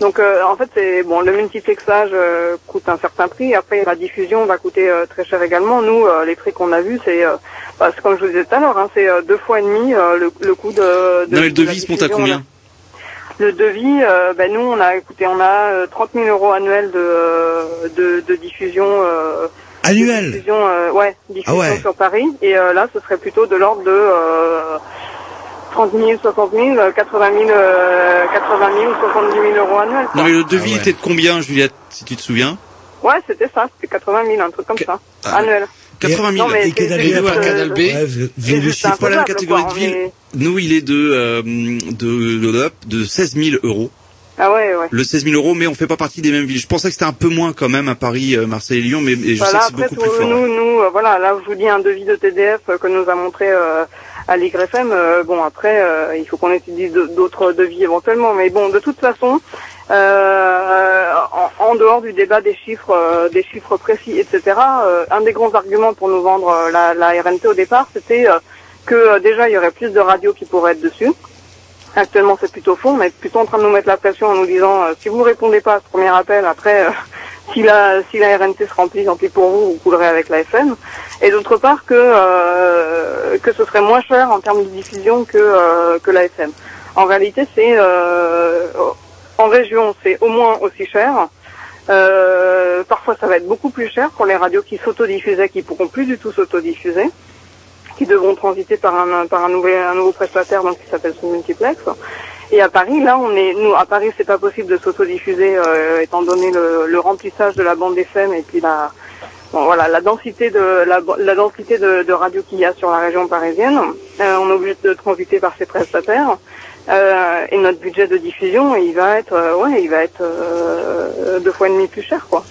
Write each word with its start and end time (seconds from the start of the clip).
Donc 0.00 0.18
euh, 0.18 0.42
en 0.42 0.56
fait 0.56 0.68
c'est 0.74 1.02
bon 1.02 1.20
le 1.22 1.32
multiplexage 1.32 2.10
euh, 2.12 2.56
coûte 2.66 2.88
un 2.88 2.98
certain 2.98 3.28
prix. 3.28 3.54
Après 3.54 3.82
la 3.84 3.94
diffusion 3.94 4.44
va 4.44 4.58
coûter 4.58 4.88
euh, 4.88 5.06
très 5.06 5.24
cher 5.24 5.42
également. 5.42 5.80
Nous 5.82 6.06
euh, 6.06 6.24
les 6.24 6.36
prix 6.36 6.52
qu'on 6.52 6.72
a 6.72 6.80
vus 6.80 7.00
c'est 7.04 7.24
euh, 7.24 7.36
bah, 7.80 7.90
comme 8.02 8.16
je 8.16 8.20
vous 8.22 8.26
disais 8.28 8.44
tout 8.44 8.54
à 8.54 8.60
l'heure, 8.60 8.76
hein, 8.78 8.90
c'est 8.94 9.08
euh, 9.08 9.22
deux 9.22 9.38
fois 9.38 9.58
et 9.60 9.62
demi 9.62 9.94
euh, 9.94 10.16
le, 10.18 10.30
le 10.40 10.54
coût 10.54 10.72
de, 10.72 11.26
de 11.26 11.34
Non, 11.34 11.40
mais 11.40 11.48
le 11.48 11.52
de 11.52 11.62
devis 11.62 11.80
se 11.80 11.90
monte 11.90 12.02
à 12.02 12.08
combien. 12.08 12.42
Le 13.38 13.52
devis, 13.52 14.02
euh, 14.02 14.32
ben 14.34 14.50
nous 14.52 14.60
on 14.60 14.80
a 14.80 14.96
écoutez 14.96 15.26
on 15.26 15.40
a 15.40 15.72
euh, 15.72 15.86
30 15.86 16.10
000 16.14 16.26
euros 16.26 16.52
annuels 16.52 16.90
de 16.90 17.88
de, 17.96 18.20
de 18.20 18.34
diffusion. 18.36 18.86
Euh, 18.86 19.48
Annuel 19.86 20.32
diffusion, 20.32 20.54
euh, 20.68 20.90
ouais, 20.92 21.16
diffusion 21.28 21.52
Ah 21.54 21.58
ouais. 21.58 21.80
sur 21.80 21.94
Paris. 21.94 22.24
Et 22.42 22.56
euh, 22.56 22.72
là, 22.72 22.88
ce 22.94 23.00
serait 23.00 23.16
plutôt 23.16 23.46
de 23.46 23.56
l'ordre 23.56 23.82
de 23.84 23.90
euh, 23.90 24.76
30 25.72 25.92
000, 25.92 26.12
60 26.20 26.52
000, 26.52 26.66
euh, 26.78 26.90
80 26.92 27.30
000, 27.38 27.50
euh, 27.50 28.24
80 28.32 28.68
000 28.80 28.90
ou 28.90 28.94
70 29.12 29.32
000 29.54 29.66
euros 29.66 29.78
annuels. 29.78 30.06
Non, 30.14 30.24
mais 30.24 30.32
le 30.32 30.44
devis 30.44 30.70
Ah 30.70 30.74
ouais. 30.74 30.80
était 30.80 30.92
de 30.92 30.98
combien, 31.02 31.40
Juliette, 31.40 31.72
si 31.90 32.04
tu 32.04 32.16
te 32.16 32.22
souviens? 32.22 32.56
Ouais, 33.02 33.14
c'était 33.26 33.48
ça, 33.54 33.66
c'était 33.76 33.92
80 33.92 34.24
000, 34.26 34.40
un 34.42 34.50
truc 34.50 34.66
comme 34.66 34.78
ça, 34.78 34.98
Ah. 35.24 35.36
annuel. 35.36 35.66
80 36.00 36.32
000. 36.32 36.46
Non, 36.46 36.52
mais 36.52 36.68
Et 36.68 36.72
Canal 36.72 36.98
B, 36.98 37.02
juste, 37.04 37.26
à 37.28 37.36
Canal 37.40 37.70
euh, 37.70 37.74
B. 37.74 39.00
Pas 39.00 39.08
la 39.10 39.24
catégorie 39.24 39.62
quoi, 39.62 39.72
de 39.72 39.78
ville. 39.78 40.10
Nous, 40.34 40.58
il 40.58 40.72
est 40.74 40.82
de, 40.82 41.10
euh, 41.12 41.42
de, 41.42 42.38
de, 42.38 42.70
de 42.86 43.04
16 43.04 43.34
000 43.36 43.56
euros. 43.62 43.90
Ah 44.38 44.52
ouais, 44.52 44.74
ouais. 44.76 44.86
Le 44.90 45.02
16 45.02 45.24
000 45.24 45.34
euros, 45.34 45.54
mais 45.54 45.66
on 45.66 45.74
fait 45.74 45.86
pas 45.86 45.96
partie 45.96 46.20
des 46.20 46.30
mêmes 46.30 46.44
villes. 46.44 46.58
Je 46.60 46.66
pensais 46.66 46.88
que 46.88 46.92
c'était 46.92 47.06
un 47.06 47.12
peu 47.12 47.28
moins 47.28 47.52
quand 47.54 47.70
même 47.70 47.88
à 47.88 47.94
Paris, 47.94 48.36
euh, 48.36 48.46
Marseille 48.46 48.78
et 48.78 48.82
Lyon, 48.82 49.00
mais, 49.02 49.14
mais 49.16 49.34
je 49.34 49.38
Voilà, 49.38 49.60
sais 49.62 49.72
que 49.72 49.78
c'est 49.88 49.94
beaucoup 49.94 49.94
plus 50.10 50.10
fort. 50.18 50.26
nous, 50.28 50.46
nous, 50.48 50.80
euh, 50.80 50.88
voilà, 50.90 51.18
là, 51.18 51.34
je 51.40 51.46
vous 51.48 51.54
dis 51.54 51.66
un 51.68 51.78
devis 51.78 52.04
de 52.04 52.16
TDF 52.16 52.60
euh, 52.68 52.76
que 52.76 52.86
nous 52.86 53.08
a 53.08 53.14
montré 53.14 53.46
euh, 53.50 53.84
à 54.28 54.36
l'YFM. 54.36 54.90
Euh, 54.92 55.22
bon, 55.22 55.42
après, 55.42 55.80
euh, 55.80 56.16
il 56.18 56.26
faut 56.26 56.36
qu'on 56.36 56.52
étudie 56.52 56.90
d'autres 56.90 57.52
devis 57.52 57.82
éventuellement, 57.84 58.34
mais 58.34 58.50
bon, 58.50 58.68
de 58.68 58.78
toute 58.78 59.00
façon, 59.00 59.40
euh, 59.90 61.12
en, 61.32 61.64
en 61.64 61.74
dehors 61.76 62.02
du 62.02 62.12
débat 62.12 62.42
des 62.42 62.54
chiffres, 62.54 62.90
euh, 62.90 63.28
des 63.30 63.42
chiffres 63.42 63.78
précis, 63.78 64.18
etc. 64.18 64.42
euh, 64.84 65.04
un 65.10 65.22
des 65.22 65.32
grands 65.32 65.54
arguments 65.54 65.94
pour 65.94 66.08
nous 66.08 66.22
vendre 66.22 66.54
la, 66.72 66.92
la 66.92 67.08
RNT 67.22 67.46
au 67.46 67.54
départ, 67.54 67.88
c'était 67.94 68.28
euh, 68.28 68.38
que 68.84 69.18
déjà 69.20 69.48
il 69.48 69.52
y 69.52 69.58
aurait 69.58 69.70
plus 69.70 69.90
de 69.92 70.00
radios 70.00 70.32
qui 70.34 70.44
pourraient 70.44 70.72
être 70.72 70.80
dessus. 70.82 71.10
Actuellement, 71.96 72.36
c'est 72.38 72.52
plutôt. 72.52 72.78
On 72.84 73.00
est 73.00 73.10
plutôt 73.10 73.38
en 73.38 73.46
train 73.46 73.56
de 73.56 73.62
nous 73.62 73.70
mettre 73.70 73.88
la 73.88 73.96
pression 73.96 74.26
en 74.26 74.34
nous 74.34 74.44
disant 74.44 74.82
euh, 74.82 74.92
si 75.00 75.08
vous 75.08 75.22
répondez 75.22 75.62
pas 75.62 75.76
à 75.76 75.80
ce 75.80 75.84
premier 75.84 76.08
appel, 76.08 76.44
après, 76.44 76.84
euh, 76.84 76.90
si 77.54 77.62
la 77.62 78.02
si 78.10 78.18
la 78.18 78.36
RNT 78.36 78.66
se 78.68 78.74
remplit, 78.74 79.06
tant 79.06 79.16
pis 79.16 79.30
pour 79.30 79.48
vous, 79.48 79.72
vous 79.72 79.78
coulerez 79.82 80.06
avec 80.06 80.28
la 80.28 80.40
FM. 80.40 80.76
Et 81.22 81.30
d'autre 81.30 81.56
part 81.56 81.86
que 81.86 81.94
euh, 81.94 83.38
que 83.38 83.50
ce 83.50 83.64
serait 83.64 83.80
moins 83.80 84.02
cher 84.02 84.30
en 84.30 84.40
termes 84.40 84.62
de 84.62 84.68
diffusion 84.68 85.24
que 85.24 85.38
euh, 85.38 85.98
que 85.98 86.10
la 86.10 86.24
FM. 86.24 86.52
En 86.96 87.06
réalité, 87.06 87.46
c'est 87.54 87.78
en 89.38 89.48
région, 89.48 89.94
c'est 90.02 90.18
au 90.20 90.28
moins 90.28 90.58
aussi 90.60 90.86
cher. 90.86 91.28
Parfois, 92.88 93.16
ça 93.18 93.26
va 93.26 93.36
être 93.38 93.48
beaucoup 93.48 93.70
plus 93.70 93.88
cher 93.88 94.10
pour 94.10 94.26
les 94.26 94.36
radios 94.36 94.62
qui 94.62 94.78
s'autodiffusaient, 94.78 95.48
qui 95.48 95.62
pourront 95.62 95.88
plus 95.88 96.04
du 96.06 96.18
tout 96.18 96.32
s'autodiffuser, 96.32 97.10
qui 97.96 98.06
devront 98.06 98.34
transiter 98.34 98.76
par 98.76 98.94
un 98.94 99.26
par 99.26 99.44
un 99.44 99.48
nouvel 99.48 99.82
un 99.82 99.94
nouveau 99.94 100.12
prestataire 100.12 100.62
donc 100.62 100.78
qui 100.78 100.88
s'appelle 100.90 101.14
son 101.20 101.30
multiplex. 101.30 101.78
Et 102.52 102.60
à 102.60 102.68
Paris, 102.68 103.02
là, 103.02 103.18
on 103.18 103.34
est 103.34 103.54
nous 103.54 103.74
à 103.74 103.84
Paris, 103.86 104.10
c'est 104.16 104.26
pas 104.26 104.38
possible 104.38 104.68
de 104.70 104.76
s'autodiffuser 104.76 105.56
euh, 105.56 106.00
étant 106.00 106.22
donné 106.22 106.52
le, 106.52 106.86
le 106.86 107.00
remplissage 107.00 107.56
de 107.56 107.62
la 107.62 107.74
bande 107.74 107.98
FM 107.98 108.34
et 108.34 108.42
puis 108.42 108.60
la 108.60 108.92
bon, 109.52 109.64
voilà 109.64 109.88
la 109.88 110.00
densité 110.00 110.50
de 110.50 110.84
la, 110.86 111.00
la 111.18 111.34
densité 111.34 111.78
de, 111.78 112.04
de 112.04 112.12
radio 112.12 112.42
qu'il 112.48 112.58
y 112.58 112.64
a 112.64 112.72
sur 112.74 112.90
la 112.90 112.98
région 112.98 113.26
parisienne. 113.26 113.80
Euh, 114.20 114.36
on 114.40 114.48
est 114.50 114.52
obligé 114.52 114.76
de 114.82 114.94
transiter 114.94 115.40
par 115.40 115.54
ces 115.58 115.66
prestataires. 115.66 116.36
Euh, 116.88 117.46
et 117.50 117.58
notre 117.58 117.80
budget 117.80 118.06
de 118.06 118.16
diffusion, 118.16 118.76
il 118.76 118.92
va 118.94 119.18
être, 119.18 119.32
euh, 119.32 119.56
ouais, 119.56 119.82
il 119.82 119.90
va 119.90 120.04
être 120.04 120.20
euh, 120.22 121.40
deux 121.40 121.52
fois 121.52 121.68
et 121.68 121.72
demi 121.72 121.88
plus 121.88 122.02
cher, 122.02 122.26
quoi. 122.30 122.44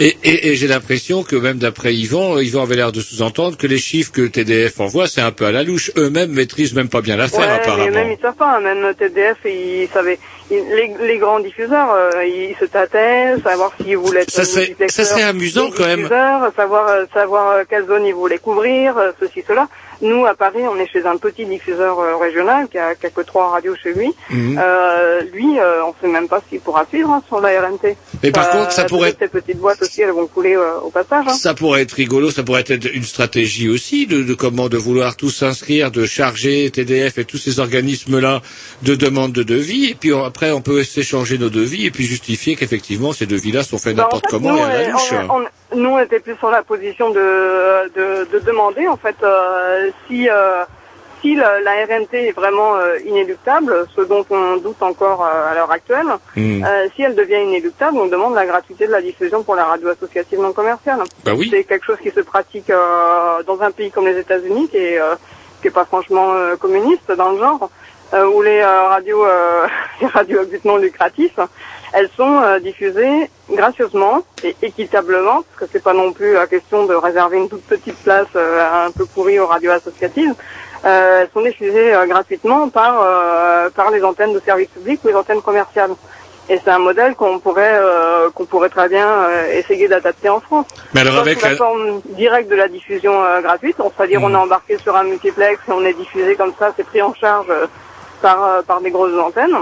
Et, 0.00 0.16
et, 0.24 0.48
et 0.48 0.54
j'ai 0.54 0.66
l'impression 0.68 1.22
que 1.22 1.36
même 1.36 1.58
d'après 1.58 1.94
Yvan, 1.94 2.38
Yvan 2.38 2.62
avait 2.62 2.76
l'air 2.76 2.92
de 2.92 3.00
sous-entendre 3.00 3.56
que 3.58 3.66
les 3.66 3.78
chiffres 3.78 4.10
que 4.12 4.26
TDF 4.26 4.80
envoie, 4.80 5.06
c'est 5.06 5.20
un 5.20 5.32
peu 5.32 5.44
à 5.44 5.52
la 5.52 5.62
louche. 5.62 5.90
Eux-mêmes 5.96 6.30
maîtrisent 6.32 6.74
même 6.74 6.88
pas 6.88 7.02
bien 7.02 7.16
l'affaire, 7.16 7.40
Ouais, 7.40 7.46
mais 7.46 7.52
apparemment. 7.62 7.90
même 7.90 8.10
ils 8.12 8.22
savent 8.22 8.34
pas, 8.34 8.58
même 8.60 8.94
TDF, 8.94 9.36
ils 9.44 9.88
savaient, 9.92 10.18
ils- 10.50 10.56
les, 10.74 11.06
les 11.06 11.18
grands 11.18 11.40
diffuseurs, 11.40 11.92
euh, 11.92 12.24
ils 12.24 12.56
se 12.58 12.64
tâtaient, 12.64 13.34
savoir 13.44 13.72
s'ils 13.82 13.96
voulaient 13.98 14.22
être 14.22 14.30
Ça 14.30 14.44
serait- 14.44 14.74
ça 14.88 15.04
serait 15.04 15.22
amusant, 15.22 15.70
quand 15.76 15.84
même. 15.86 15.96
diffuseurs, 16.00 16.50
savoir, 16.56 16.88
euh, 16.88 17.04
savoir 17.12 17.50
euh, 17.50 17.62
quelle 17.68 17.86
zone 17.86 18.06
ils 18.06 18.14
voulaient 18.14 18.38
couvrir, 18.38 18.96
euh, 18.96 19.10
ceci, 19.20 19.42
cela. 19.46 19.68
Nous, 20.04 20.26
à 20.26 20.34
Paris, 20.34 20.60
on 20.70 20.76
est 20.78 20.86
chez 20.86 21.04
un 21.06 21.16
petit 21.16 21.46
diffuseur 21.46 21.98
euh, 21.98 22.16
régional 22.18 22.68
qui 22.68 22.78
a 22.78 22.94
quelques 22.94 23.24
trois 23.26 23.48
radios 23.48 23.74
chez 23.82 23.92
lui. 23.94 24.12
Mhm. 24.30 24.60
Euh, 24.62 25.22
lui, 25.32 25.58
euh, 25.58 25.82
on 25.84 25.94
sait 26.00 26.08
même 26.12 26.28
pas 26.28 26.40
s'il 26.48 26.60
pourra 26.60 26.84
suivre 26.88 27.10
hein, 27.10 27.22
sur 27.26 27.40
la 27.40 27.60
RNT. 27.60 27.96
Mais 28.22 28.30
par 28.30 28.50
contre, 28.50 28.70
ça 28.70 28.84
pourrait- 28.84 29.14
Ces 29.18 29.28
petites 29.28 29.58
boîtes 29.58 29.80
aussi, 29.82 30.02
elles 30.02 30.10
vont 30.12 30.26
couler 30.26 30.54
euh, 30.56 30.78
au 30.84 30.90
passage. 30.90 31.24
Hein. 31.26 31.32
Ça 31.34 31.54
pourrait 31.54 31.82
être 31.82 31.92
rigolo, 31.92 32.30
ça 32.30 32.42
pourrait 32.42 32.60
être 32.68 32.86
une 32.94 33.02
stratégie 33.02 33.68
aussi 33.68 34.06
de, 34.06 34.22
de 34.22 34.34
comment 34.34 34.68
de 34.68 34.76
vouloir 34.76 35.16
tous 35.16 35.30
s'inscrire, 35.30 35.90
de 35.90 36.04
charger 36.04 36.70
TDF 36.70 37.18
et 37.18 37.24
tous 37.24 37.38
ces 37.38 37.58
organismes-là 37.58 38.42
de 38.82 38.94
demande 38.94 39.32
de 39.32 39.42
devis, 39.42 39.86
et 39.90 39.94
puis 39.94 40.12
on- 40.12 40.22
après 40.24 40.50
on 40.50 40.60
peut 40.60 40.84
s'échanger 40.84 41.38
nos 41.38 41.48
devis 41.50 41.86
et 41.86 41.90
puis 41.90 42.04
justifier 42.04 42.56
qu'effectivement 42.56 43.12
ces 43.14 43.24
devis-là 43.26 43.62
sont 43.62 43.78
faits 43.78 43.96
Bah, 43.96 44.02
en 44.02 44.06
n'importe 44.06 44.26
fait, 44.26 44.30
comment 44.30 44.52
nous, 44.52 44.58
et 44.58 44.62
à 44.62 44.68
la 44.68 44.74
euh, 44.88 44.92
louche. 44.92 45.12
on- 45.30 45.34
on- 45.40 45.46
nous, 45.74 45.90
on 45.90 45.98
était 45.98 46.20
plus 46.20 46.36
sur 46.36 46.50
la 46.50 46.62
position 46.62 47.10
de, 47.10 47.88
de, 47.94 48.24
de 48.32 48.38
demander, 48.40 48.86
en 48.88 48.96
fait, 48.96 49.16
euh, 49.22 49.90
si, 50.06 50.28
euh, 50.28 50.64
si 51.20 51.34
la, 51.34 51.60
la 51.60 51.72
RNT 51.84 52.14
est 52.28 52.32
vraiment 52.32 52.76
euh, 52.76 52.98
inéluctable, 53.04 53.86
ce 53.94 54.02
dont 54.02 54.24
on 54.30 54.56
doute 54.58 54.82
encore 54.82 55.24
euh, 55.24 55.50
à 55.50 55.54
l'heure 55.54 55.70
actuelle, 55.70 56.06
Mm. 56.36 56.64
euh, 56.64 56.88
si 56.94 57.02
elle 57.02 57.14
devient 57.14 57.42
inéluctable, 57.42 57.96
on 57.98 58.06
demande 58.06 58.34
la 58.34 58.44
gratuité 58.46 58.86
de 58.86 58.92
la 58.92 59.00
diffusion 59.00 59.42
pour 59.44 59.54
la 59.54 59.64
radio 59.64 59.88
associative 59.90 60.40
non 60.40 60.52
commerciale. 60.52 61.00
Bah 61.24 61.32
oui. 61.36 61.48
C'est 61.50 61.64
quelque 61.64 61.86
chose 61.86 61.98
qui 62.02 62.10
se 62.10 62.20
pratique 62.20 62.70
euh, 62.70 63.42
dans 63.46 63.60
un 63.62 63.70
pays 63.70 63.90
comme 63.90 64.06
les 64.06 64.18
États-Unis, 64.18 64.68
qui 64.68 64.78
est, 64.78 65.00
euh, 65.00 65.14
qui 65.62 65.68
est 65.68 65.70
pas 65.70 65.84
franchement 65.84 66.32
euh, 66.34 66.56
communiste 66.56 67.10
dans 67.16 67.30
le 67.32 67.38
genre, 67.38 67.70
euh, 68.12 68.26
où 68.26 68.42
les 68.42 68.60
euh, 68.60 68.82
radios, 68.88 69.24
euh, 69.24 69.66
les 70.00 70.06
radios 70.08 70.40
à 70.40 70.44
but 70.44 70.64
non 70.64 70.76
lucratif, 70.76 71.32
elles 71.94 72.10
sont 72.16 72.40
euh, 72.42 72.58
diffusées 72.58 73.30
gracieusement 73.50 74.22
et 74.42 74.56
équitablement, 74.62 75.42
parce 75.42 75.60
que 75.60 75.64
c'est 75.72 75.82
pas 75.82 75.92
non 75.94 76.12
plus 76.12 76.32
la 76.34 76.46
question 76.46 76.86
de 76.86 76.94
réserver 76.94 77.38
une 77.38 77.48
toute 77.48 77.62
petite 77.64 77.96
place 78.02 78.26
euh, 78.36 78.86
un 78.86 78.90
peu 78.90 79.06
pourrie 79.06 79.38
aux 79.38 79.46
radios 79.46 79.70
associatives. 79.70 80.34
Euh, 80.84 81.22
elles 81.22 81.30
sont 81.32 81.40
diffusées 81.42 81.94
euh, 81.94 82.06
gratuitement 82.06 82.68
par 82.68 83.00
euh, 83.00 83.70
par 83.70 83.90
les 83.90 84.02
antennes 84.04 84.34
de 84.34 84.40
service 84.44 84.68
public 84.68 85.00
ou 85.04 85.08
les 85.08 85.14
antennes 85.14 85.40
commerciales. 85.40 85.92
Et 86.50 86.60
c'est 86.62 86.70
un 86.70 86.78
modèle 86.78 87.14
qu'on 87.14 87.38
pourrait 87.38 87.78
euh, 87.80 88.28
qu'on 88.34 88.44
pourrait 88.44 88.68
très 88.68 88.88
bien 88.90 89.08
euh, 89.08 89.52
essayer 89.60 89.88
d'adapter 89.88 90.28
en 90.28 90.40
France. 90.40 90.66
Mais 90.94 91.00
alors 91.00 91.20
avec 91.20 91.38
sous 91.38 91.44
la 91.46 91.52
la- 91.52 91.56
forme 91.56 92.00
directe 92.10 92.50
de 92.50 92.56
la 92.56 92.68
diffusion 92.68 93.14
euh, 93.24 93.40
gratuite, 93.40 93.76
on 93.78 93.90
c'est-à-dire 93.96 94.20
on 94.22 94.30
est 94.30 94.36
embarqué 94.36 94.76
sur 94.78 94.94
un 94.94 95.04
multiplex 95.04 95.58
et 95.68 95.72
on 95.72 95.82
est 95.84 95.94
diffusé 95.94 96.34
comme 96.34 96.52
ça, 96.58 96.72
c'est 96.76 96.84
pris 96.84 97.00
en 97.00 97.14
charge 97.14 97.46
euh, 97.48 97.66
par 98.20 98.44
euh, 98.44 98.60
par 98.62 98.80
des 98.82 98.90
grosses 98.90 99.18
antennes. 99.18 99.56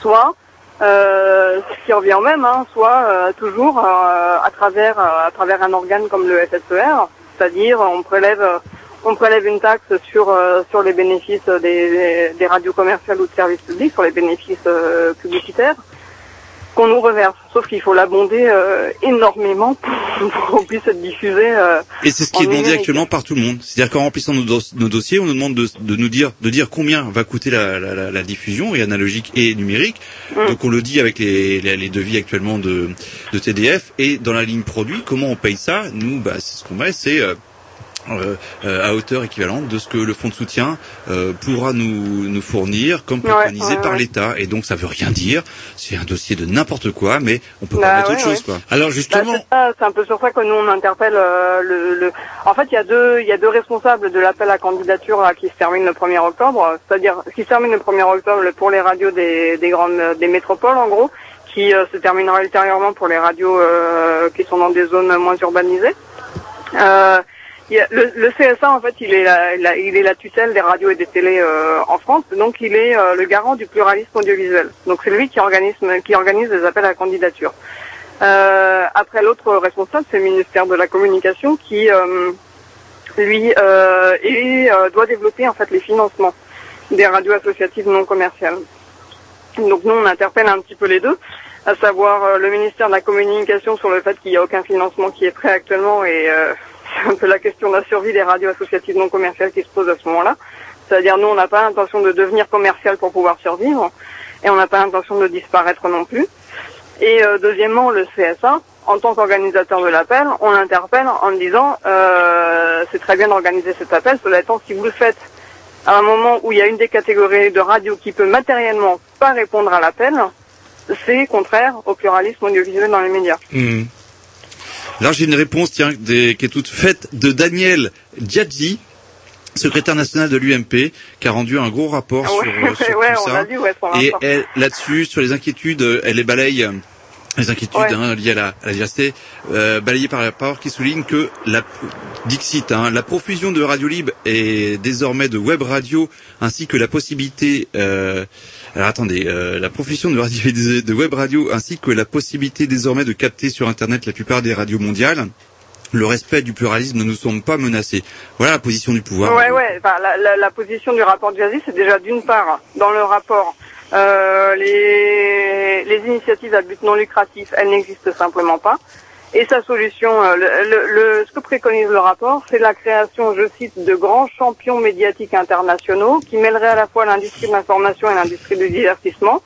Soit 0.00 0.34
euh, 0.82 1.60
ce 1.70 1.86
qui 1.86 1.92
revient 1.92 2.14
au 2.14 2.20
même, 2.20 2.44
hein, 2.44 2.66
soit 2.72 3.02
euh, 3.04 3.32
toujours 3.32 3.78
euh, 3.78 4.38
à 4.42 4.50
travers 4.50 4.98
euh, 4.98 5.26
à 5.26 5.30
travers 5.30 5.62
un 5.62 5.72
organe 5.72 6.08
comme 6.08 6.26
le 6.26 6.38
FSER, 6.46 7.06
c'est-à-dire 7.36 7.80
on 7.80 8.02
prélève 8.02 8.40
euh, 8.40 8.58
on 9.04 9.14
prélève 9.14 9.46
une 9.46 9.60
taxe 9.60 9.92
sur 10.10 10.36
sur 10.70 10.82
les 10.82 10.92
bénéfices 10.92 11.48
des, 11.62 12.34
des, 12.38 12.46
radios 12.46 12.74
commerciales 12.74 13.20
ou 13.20 13.26
de 13.26 13.32
services 13.32 13.62
publics, 13.62 13.92
sur 13.92 14.02
les 14.02 14.10
bénéfices 14.10 14.68
publicitaires 15.22 15.76
qu'on 16.74 16.86
nous 16.88 17.00
reverse. 17.00 17.34
Sauf 17.52 17.66
qu'il 17.66 17.80
faut 17.80 17.94
l'abonder 17.94 18.46
euh, 18.48 18.90
énormément 19.02 19.74
pour, 19.74 20.30
pour 20.30 20.46
qu'on 20.46 20.64
puisse 20.64 20.86
être 20.86 21.00
diffusé. 21.00 21.42
euh, 21.50 21.80
Et 22.04 22.10
c'est 22.10 22.24
ce 22.24 22.32
qui 22.32 22.42
est 22.44 22.46
demandé 22.46 22.72
actuellement 22.72 23.06
par 23.06 23.24
tout 23.24 23.34
le 23.34 23.40
monde. 23.40 23.58
C'est-à-dire 23.62 23.92
qu'en 23.92 24.00
remplissant 24.04 24.32
nos, 24.34 24.42
dos- 24.42 24.60
nos 24.76 24.88
dossiers, 24.88 25.18
on 25.18 25.24
nous 25.26 25.34
demande 25.34 25.54
de, 25.54 25.68
de 25.80 25.96
nous 25.96 26.08
dire 26.08 26.32
de 26.40 26.50
dire 26.50 26.70
combien 26.70 27.08
va 27.10 27.24
coûter 27.24 27.50
la, 27.50 27.78
la- 27.80 27.94
la- 27.94 28.10
la 28.10 28.22
diffusion 28.22 28.74
et 28.74 28.82
analogique 28.82 29.32
et 29.34 29.54
numérique. 29.54 29.96
Mm. 30.36 30.46
Donc 30.46 30.64
on 30.64 30.68
le 30.68 30.82
dit 30.82 31.00
avec 31.00 31.18
les, 31.18 31.60
les, 31.60 31.76
les 31.76 31.88
devis 31.88 32.16
actuellement 32.18 32.58
de, 32.58 32.90
de 33.32 33.38
TDF 33.38 33.92
et 33.98 34.18
dans 34.18 34.32
la 34.32 34.44
ligne 34.44 34.62
produit, 34.62 35.02
comment 35.04 35.28
on 35.28 35.36
paye 35.36 35.56
ça? 35.56 35.84
Nous, 35.92 36.20
bah, 36.20 36.34
c'est 36.38 36.58
ce 36.58 36.64
qu'on 36.64 36.74
met, 36.74 36.92
c'est 36.92 37.20
euh, 37.20 37.34
euh, 38.10 38.36
euh, 38.64 38.88
à 38.88 38.94
hauteur 38.94 39.24
équivalente 39.24 39.68
de 39.68 39.78
ce 39.78 39.88
que 39.88 39.98
le 39.98 40.14
fonds 40.14 40.28
de 40.28 40.34
soutien 40.34 40.78
euh, 41.10 41.32
pourra 41.32 41.72
nous, 41.72 42.28
nous 42.28 42.42
fournir 42.42 43.04
comme 43.04 43.22
préconisé 43.22 43.74
ouais, 43.74 43.80
par 43.80 43.92
ouais. 43.92 43.98
l'État. 43.98 44.34
Et 44.38 44.46
donc 44.46 44.64
ça 44.64 44.74
veut 44.74 44.86
rien 44.86 45.10
dire. 45.10 45.42
C'est 45.76 45.96
un 45.96 46.04
dossier 46.04 46.36
de 46.36 46.46
n'importe 46.46 46.90
quoi, 46.90 47.20
mais 47.20 47.40
on 47.62 47.66
peut 47.66 47.76
Bah 47.76 47.88
pas 47.88 47.96
mettre 47.98 48.10
autre 48.12 48.20
chose. 48.20 48.42
Quoi. 48.42 48.58
Alors 48.70 48.88
Bah, 48.88 48.94
justement, 48.94 49.34
c'est 49.50 49.84
un 49.84 49.92
peu 49.92 50.04
sur 50.04 50.20
ça 50.20 50.30
que 50.30 50.40
nous 50.40 50.54
on 50.54 50.68
interpelle 50.68 51.14
euh, 51.14 51.62
le, 51.62 51.94
le. 51.94 52.12
En 52.44 52.54
fait, 52.54 52.68
il 52.70 52.74
y 52.74 52.78
a 52.78 52.84
deux, 52.84 53.20
il 53.20 53.26
y 53.26 53.32
a 53.32 53.38
deux 53.38 53.48
responsables 53.48 54.10
de 54.10 54.18
l'appel 54.18 54.50
à 54.50 54.58
candidature 54.58 55.20
là, 55.20 55.34
qui 55.34 55.48
se 55.48 55.54
termine 55.58 55.84
le 55.84 55.92
1er 55.92 56.18
octobre, 56.18 56.78
c'est-à-dire 56.88 57.16
qui 57.34 57.42
se 57.42 57.48
termine 57.48 57.72
le 57.72 57.78
1er 57.78 58.02
octobre 58.02 58.42
pour 58.56 58.70
les 58.70 58.80
radios 58.80 59.10
des, 59.10 59.56
des 59.58 59.70
grandes, 59.70 60.00
des 60.18 60.28
métropoles 60.28 60.76
en 60.76 60.88
gros, 60.88 61.10
qui 61.52 61.74
euh, 61.74 61.84
se 61.92 61.98
terminera 61.98 62.42
ultérieurement 62.42 62.92
pour 62.92 63.08
les 63.08 63.18
radios 63.18 63.58
euh, 63.58 64.28
qui 64.34 64.44
sont 64.44 64.58
dans 64.58 64.70
des 64.70 64.86
zones 64.86 65.14
moins 65.16 65.36
urbanisées. 65.36 65.94
Euh, 66.74 67.20
le, 67.90 68.10
le 68.16 68.30
CSA 68.32 68.70
en 68.70 68.80
fait, 68.80 68.94
il 69.00 69.14
est 69.14 69.22
la, 69.24 69.56
la- 69.56 69.76
il 69.76 69.96
est 69.96 70.02
la 70.02 70.14
tutelle 70.14 70.52
des 70.52 70.60
radios 70.60 70.90
et 70.90 70.96
des 70.96 71.06
télés 71.06 71.38
euh, 71.40 71.80
en 71.86 71.98
France, 71.98 72.24
donc 72.36 72.56
il 72.60 72.74
est 72.74 72.96
euh, 72.96 73.14
le 73.14 73.24
garant 73.24 73.54
du 73.54 73.66
pluralisme 73.66 74.10
audiovisuel. 74.16 74.70
Donc 74.86 75.00
c'est 75.04 75.10
lui 75.10 75.28
qui 75.28 75.38
organise, 75.40 75.74
qui 76.04 76.14
organise 76.14 76.50
les 76.50 76.64
appels 76.64 76.84
à 76.84 76.94
candidature. 76.94 77.54
Euh, 78.22 78.84
après, 78.94 79.22
l'autre 79.22 79.54
responsable, 79.56 80.04
c'est 80.10 80.18
le 80.18 80.24
ministère 80.24 80.66
de 80.66 80.74
la 80.74 80.86
Communication 80.88 81.56
qui, 81.56 81.90
euh, 81.90 82.32
lui, 83.16 83.52
euh, 83.58 84.16
et, 84.22 84.70
euh, 84.70 84.90
doit 84.90 85.06
développer 85.06 85.48
en 85.48 85.54
fait 85.54 85.70
les 85.70 85.80
financements 85.80 86.34
des 86.90 87.06
radios 87.06 87.32
associatives 87.34 87.88
non 87.88 88.04
commerciales. 88.04 88.58
Donc 89.56 89.84
nous, 89.84 89.94
on 89.94 90.06
interpelle 90.06 90.48
un 90.48 90.60
petit 90.60 90.74
peu 90.74 90.86
les 90.86 91.00
deux, 91.00 91.16
à 91.66 91.74
savoir 91.76 92.38
le 92.38 92.50
ministère 92.50 92.88
de 92.88 92.92
la 92.92 93.00
Communication 93.00 93.76
sur 93.76 93.90
le 93.90 94.00
fait 94.00 94.18
qu'il 94.20 94.32
n'y 94.32 94.36
a 94.36 94.42
aucun 94.42 94.62
financement 94.62 95.10
qui 95.10 95.24
est 95.26 95.30
prêt 95.30 95.52
actuellement 95.52 96.04
et 96.04 96.28
c'est 96.94 97.10
un 97.10 97.14
peu 97.14 97.26
la 97.26 97.38
question 97.38 97.70
de 97.70 97.76
la 97.76 97.84
survie 97.84 98.12
des 98.12 98.22
radios 98.22 98.50
associatives 98.50 98.96
non 98.96 99.08
commerciales 99.08 99.52
qui 99.52 99.62
se 99.62 99.68
pose 99.68 99.88
à 99.88 99.96
ce 99.96 100.08
moment-là. 100.08 100.36
C'est-à-dire 100.88 101.16
nous, 101.18 101.28
on 101.28 101.34
n'a 101.34 101.48
pas 101.48 101.62
l'intention 101.62 102.00
de 102.02 102.12
devenir 102.12 102.48
commercial 102.48 102.96
pour 102.96 103.12
pouvoir 103.12 103.38
survivre 103.40 103.90
et 104.42 104.50
on 104.50 104.56
n'a 104.56 104.66
pas 104.66 104.78
l'intention 104.78 105.18
de 105.18 105.28
disparaître 105.28 105.88
non 105.88 106.04
plus. 106.04 106.26
Et 107.00 107.22
euh, 107.22 107.38
deuxièmement, 107.38 107.90
le 107.90 108.06
CSA, 108.16 108.60
en 108.86 108.98
tant 108.98 109.14
qu'organisateur 109.14 109.80
de 109.80 109.88
l'appel, 109.88 110.26
on 110.40 110.50
l'interpelle 110.50 111.06
en 111.22 111.32
disant 111.32 111.76
euh, 111.86 112.84
c'est 112.90 112.98
très 112.98 113.16
bien 113.16 113.28
d'organiser 113.28 113.74
cet 113.78 113.92
appel, 113.92 114.18
cela 114.22 114.40
étant, 114.40 114.60
si 114.66 114.74
vous 114.74 114.84
le 114.84 114.90
faites 114.90 115.18
à 115.86 115.96
un 115.96 116.02
moment 116.02 116.40
où 116.42 116.52
il 116.52 116.58
y 116.58 116.62
a 116.62 116.66
une 116.66 116.76
des 116.76 116.88
catégories 116.88 117.50
de 117.50 117.60
radio 117.60 117.96
qui 117.96 118.12
peut 118.12 118.26
matériellement 118.26 119.00
pas 119.18 119.32
répondre 119.32 119.72
à 119.72 119.80
l'appel, 119.80 120.14
c'est 121.06 121.26
contraire 121.26 121.74
au 121.86 121.94
pluralisme 121.94 122.44
audiovisuel 122.44 122.90
dans 122.90 123.00
les 123.00 123.08
médias. 123.08 123.38
Hmm. 123.52 123.84
Là, 125.00 125.12
j'ai 125.12 125.24
une 125.24 125.34
réponse 125.34 125.70
tiens, 125.72 125.92
des- 125.98 126.34
qui 126.36 126.44
est 126.44 126.48
toute 126.48 126.68
faite 126.68 127.08
de 127.12 127.32
Daniel 127.32 127.90
Diadji, 128.18 128.78
secrétaire 129.54 129.94
national 129.94 130.28
de 130.28 130.36
l'UMP, 130.36 130.92
qui 131.20 131.28
a 131.28 131.30
rendu 131.32 131.58
un 131.58 131.68
gros 131.70 131.88
rapport 131.88 132.24
Ah 132.26 132.28
sur, 132.28 132.38
ouais, 132.40 132.70
euh, 132.70 132.74
sur 132.74 132.98
ouais, 132.98 133.14
tout 133.14 133.24
ça. 133.24 133.42
ouais, 133.42 134.04
Et 134.04 134.12
elle, 134.20 134.44
là-dessus, 134.56 135.06
sur 135.06 135.20
les 135.22 135.32
inquiétudes, 135.32 135.82
euh, 135.82 136.00
elle 136.04 136.16
les 136.16 136.24
balaye, 136.24 136.64
euh, 136.64 136.72
les 137.38 137.50
inquiétudes 137.50 137.80
hein, 137.92 138.14
liées 138.14 138.32
à 138.32 138.34
la, 138.34 138.46
à 138.62 138.66
la 138.66 138.72
diversité, 138.72 139.14
euh, 139.52 139.80
balayées 139.80 140.08
par 140.08 140.20
la 140.20 140.32
part 140.32 140.60
qui 140.60 140.68
souligne 140.70 141.04
que 141.04 141.28
la 141.46 141.62
Dixit, 142.26 142.70
hein, 142.70 142.90
la 142.90 143.02
profusion 143.02 143.50
de 143.50 143.62
radio 143.62 143.88
libre 143.88 144.12
et 144.26 144.76
désormais 144.78 145.28
de 145.30 145.38
web 145.38 145.62
radio, 145.62 146.10
ainsi 146.42 146.66
que 146.66 146.76
la 146.76 146.86
possibilité 146.88 147.66
euh, 147.76 148.26
Alors 148.76 148.88
attendez, 148.88 149.24
euh, 149.26 149.58
la 149.58 149.68
profession 149.68 150.10
de, 150.12 150.94
web 150.94 151.14
radio 151.14 151.50
ainsi 151.52 151.78
que 151.78 151.90
la 151.90 152.04
possibilité 152.04 152.66
désormais 152.66 153.04
de 153.04 153.12
capter 153.12 153.50
sur 153.50 153.68
Internet 153.68 154.06
la 154.06 154.12
plupart 154.12 154.42
des 154.42 154.54
radios 154.54 154.78
mondiales, 154.78 155.26
le 155.92 156.06
respect 156.06 156.42
du 156.42 156.52
pluralisme 156.52 156.98
ne 156.98 157.04
nous 157.04 157.14
semble 157.14 157.42
pas 157.42 157.56
menacé. 157.56 158.04
Voilà 158.38 158.52
la 158.52 158.58
position 158.60 158.92
du 158.92 159.02
pouvoir. 159.02 159.34
Ouais, 159.34 159.50
ouais. 159.50 159.80
Enfin, 159.82 159.96
la, 160.38 160.50
position 160.50 160.92
du 160.92 161.02
rapport 161.02 161.34
Jazzy, 161.36 161.60
c'est 161.66 161.74
déjà 161.74 161.98
d'une 161.98 162.22
part, 162.22 162.60
dans 162.76 162.90
le 162.90 163.02
rapport, 163.02 163.56
euh, 163.92 164.54
les, 164.54 165.84
les 165.84 166.06
initiatives 166.06 166.54
à 166.54 166.62
but 166.62 166.80
non 166.82 166.94
lucratif, 166.94 167.52
elles 167.56 167.70
n'existent 167.70 168.12
simplement 168.12 168.58
pas. 168.58 168.78
Et 169.32 169.46
sa 169.48 169.62
solution, 169.62 170.10
euh, 170.24 170.34
le, 170.36 170.70
le- 170.70 170.86
le- 170.88 171.24
ce 171.26 171.32
que 171.32 171.40
préconise 171.40 171.86
le 171.88 171.98
rapport, 172.00 172.42
c'est 172.50 172.58
la 172.58 172.74
création, 172.74 173.34
je 173.36 173.48
cite, 173.58 173.72
de 173.78 173.94
grands 173.94 174.26
champions 174.26 174.78
médiatiques 174.80 175.34
internationaux 175.34 176.20
qui 176.22 176.36
mêleraient 176.36 176.68
à 176.68 176.74
la 176.74 176.88
fois 176.88 177.04
l'industrie 177.06 177.46
de 177.46 177.52
l'information 177.52 178.10
et 178.10 178.14
l'industrie 178.14 178.56
du 178.56 178.70
divertissement. 178.70 179.40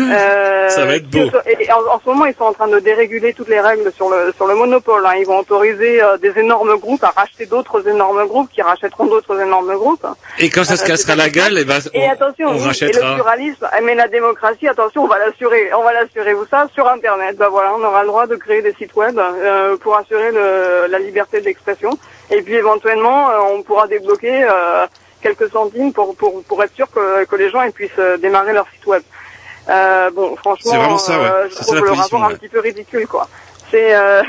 Euh, 0.00 0.68
Ça 0.68 0.84
va 0.84 0.96
être 0.96 1.08
beau. 1.08 1.18
et 1.46 1.72
en, 1.72 1.94
en 1.94 2.00
ce 2.00 2.08
moment, 2.08 2.26
ils 2.26 2.34
sont 2.34 2.44
en 2.44 2.52
train 2.52 2.68
de 2.68 2.78
déréguler 2.78 3.32
toutes 3.32 3.48
les 3.48 3.60
règles 3.60 3.92
sur 3.92 4.08
le 4.10 4.32
sur 4.36 4.46
le 4.46 4.54
monopole. 4.54 5.04
hein. 5.06 5.14
Ils 5.18 5.26
vont 5.26 5.38
autoriser 5.38 6.02
euh, 6.02 6.16
des 6.18 6.36
énormes 6.38 6.76
groupes 6.78 7.02
à 7.04 7.10
racheter 7.10 7.46
d'autres 7.46 7.86
énormes 7.88 8.26
groupes 8.26 8.50
qui 8.50 8.62
rachèteront 8.62 9.06
d'autres 9.06 9.40
énormes 9.40 9.74
groupes. 9.74 10.06
Et 10.38 10.50
quand 10.50 10.64
ça 10.64 10.76
se 10.76 10.84
Euh, 10.84 10.86
cassera 10.88 11.14
la 11.16 11.28
gueule, 11.30 11.56
eh 11.58 11.64
ben, 11.64 11.78
Et 11.94 12.00
on, 12.06 12.10
attention, 12.10 12.48
on 12.48 12.52
oui, 12.52 12.58
et 12.58 12.60
le 12.62 12.66
rachètera. 12.68 13.14
pluralisme, 13.14 13.68
eh, 13.78 13.82
mais 13.82 13.94
la 13.94 14.08
démocratie, 14.08 14.68
attention, 14.68 15.04
on 15.04 15.08
va 15.08 15.18
l'assurer, 15.18 15.70
on 15.74 15.82
va 15.82 15.92
l'assurer 15.92 16.34
où 16.34 16.44
ça 16.50 16.66
Sur 16.74 16.88
Internet. 16.88 17.36
Bah 17.36 17.48
voilà, 17.50 17.72
on 17.74 17.82
aura 17.84 18.02
le 18.02 18.08
droit 18.08 18.26
de 18.26 18.36
créer 18.36 18.62
des 18.62 18.72
sites 18.74 18.94
web 18.96 19.18
euh, 19.18 19.76
pour 19.76 19.96
assurer 19.96 20.30
le, 20.32 20.86
la 20.88 20.98
liberté 20.98 21.40
d'expression. 21.40 21.90
Et 22.30 22.42
puis 22.42 22.54
éventuellement, 22.54 23.30
euh, 23.30 23.54
on 23.54 23.62
pourra 23.62 23.86
débloquer 23.86 24.44
euh, 24.44 24.86
quelques 25.22 25.50
centimes 25.50 25.92
pour, 25.92 26.16
pour 26.16 26.42
pour 26.44 26.62
être 26.64 26.74
sûr 26.74 26.90
que, 26.90 27.24
que 27.24 27.36
les 27.36 27.48
gens 27.50 27.62
ils 27.62 27.72
puissent 27.72 28.04
démarrer 28.20 28.52
leur 28.52 28.66
site 28.74 28.86
web. 28.86 29.02
Euh, 29.68 30.10
bon, 30.10 30.34
franchement, 30.36 30.74
vraiment 30.74 30.98
ça, 30.98 31.18
ouais. 31.18 31.24
euh, 31.24 31.48
je 31.48 31.54
trouve 31.54 31.66
ça 31.66 31.74
le 31.74 31.80
position, 31.82 32.02
rapport 32.02 32.20
ouais. 32.28 32.34
un 32.34 32.36
petit 32.36 32.48
peu 32.48 32.60
ridicule, 32.60 33.06
quoi. 33.06 33.28
C'est 33.70 33.94
euh, 33.94 34.22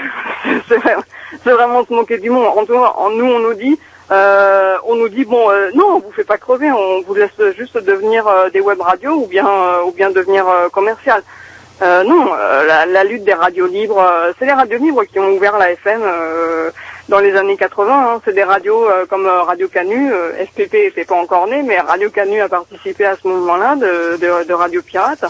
c'est 0.69 1.51
vraiment- 1.51 1.85
se 1.85 1.93
moquer 1.93 2.17
du 2.19 2.29
monde. 2.29 2.45
En 2.45 2.65
tout 2.65 2.73
cas, 2.73 2.93
nous, 3.15 3.25
on 3.25 3.39
nous 3.39 3.53
dit, 3.55 3.79
euh, 4.11 4.75
on 4.85 4.95
nous 4.95 5.09
dit 5.09 5.25
bon, 5.25 5.49
euh, 5.49 5.71
non, 5.73 5.95
on 5.95 5.99
vous 5.99 6.11
fait 6.11 6.23
pas 6.23 6.37
crever, 6.37 6.71
on 6.71 7.01
vous 7.01 7.15
laisse 7.15 7.31
juste 7.57 7.77
devenir 7.77 8.27
euh, 8.27 8.49
des 8.49 8.61
web 8.61 8.79
radios 8.79 9.15
ou 9.15 9.27
bien 9.27 9.47
euh, 9.47 9.83
ou 9.85 9.91
bien 9.91 10.11
devenir 10.11 10.45
commercial. 10.71 11.23
Euh, 11.81 12.03
non, 12.03 12.27
euh, 12.33 12.65
la, 12.65 12.85
la 12.85 13.03
lutte 13.03 13.23
des 13.23 13.33
radios 13.33 13.67
libres, 13.67 13.99
euh, 13.99 14.31
c'est 14.37 14.45
les 14.45 14.53
radios 14.53 14.77
libres 14.77 15.03
qui 15.05 15.19
ont 15.19 15.31
ouvert 15.31 15.57
la 15.57 15.71
FM 15.71 16.01
euh, 16.03 16.69
dans 17.09 17.19
les 17.19 17.35
années 17.35 17.57
80. 17.57 17.91
hein. 18.15 18.21
C'est 18.23 18.33
des 18.33 18.43
radios 18.43 18.85
comme 19.09 19.25
Radio 19.27 19.67
Canu, 19.67 20.11
FPP 20.51 20.75
était 20.75 21.03
pas 21.03 21.15
encore 21.15 21.47
né, 21.47 21.61
mais 21.63 21.79
Radio 21.79 22.09
Canu 22.09 22.39
a 22.41 22.47
participé 22.47 23.05
à 23.05 23.15
ce 23.21 23.27
mouvement-là 23.27 23.75
de, 23.75 24.17
de, 24.17 24.47
de 24.47 24.53
radio 24.53 24.81
pirate. 24.81 25.25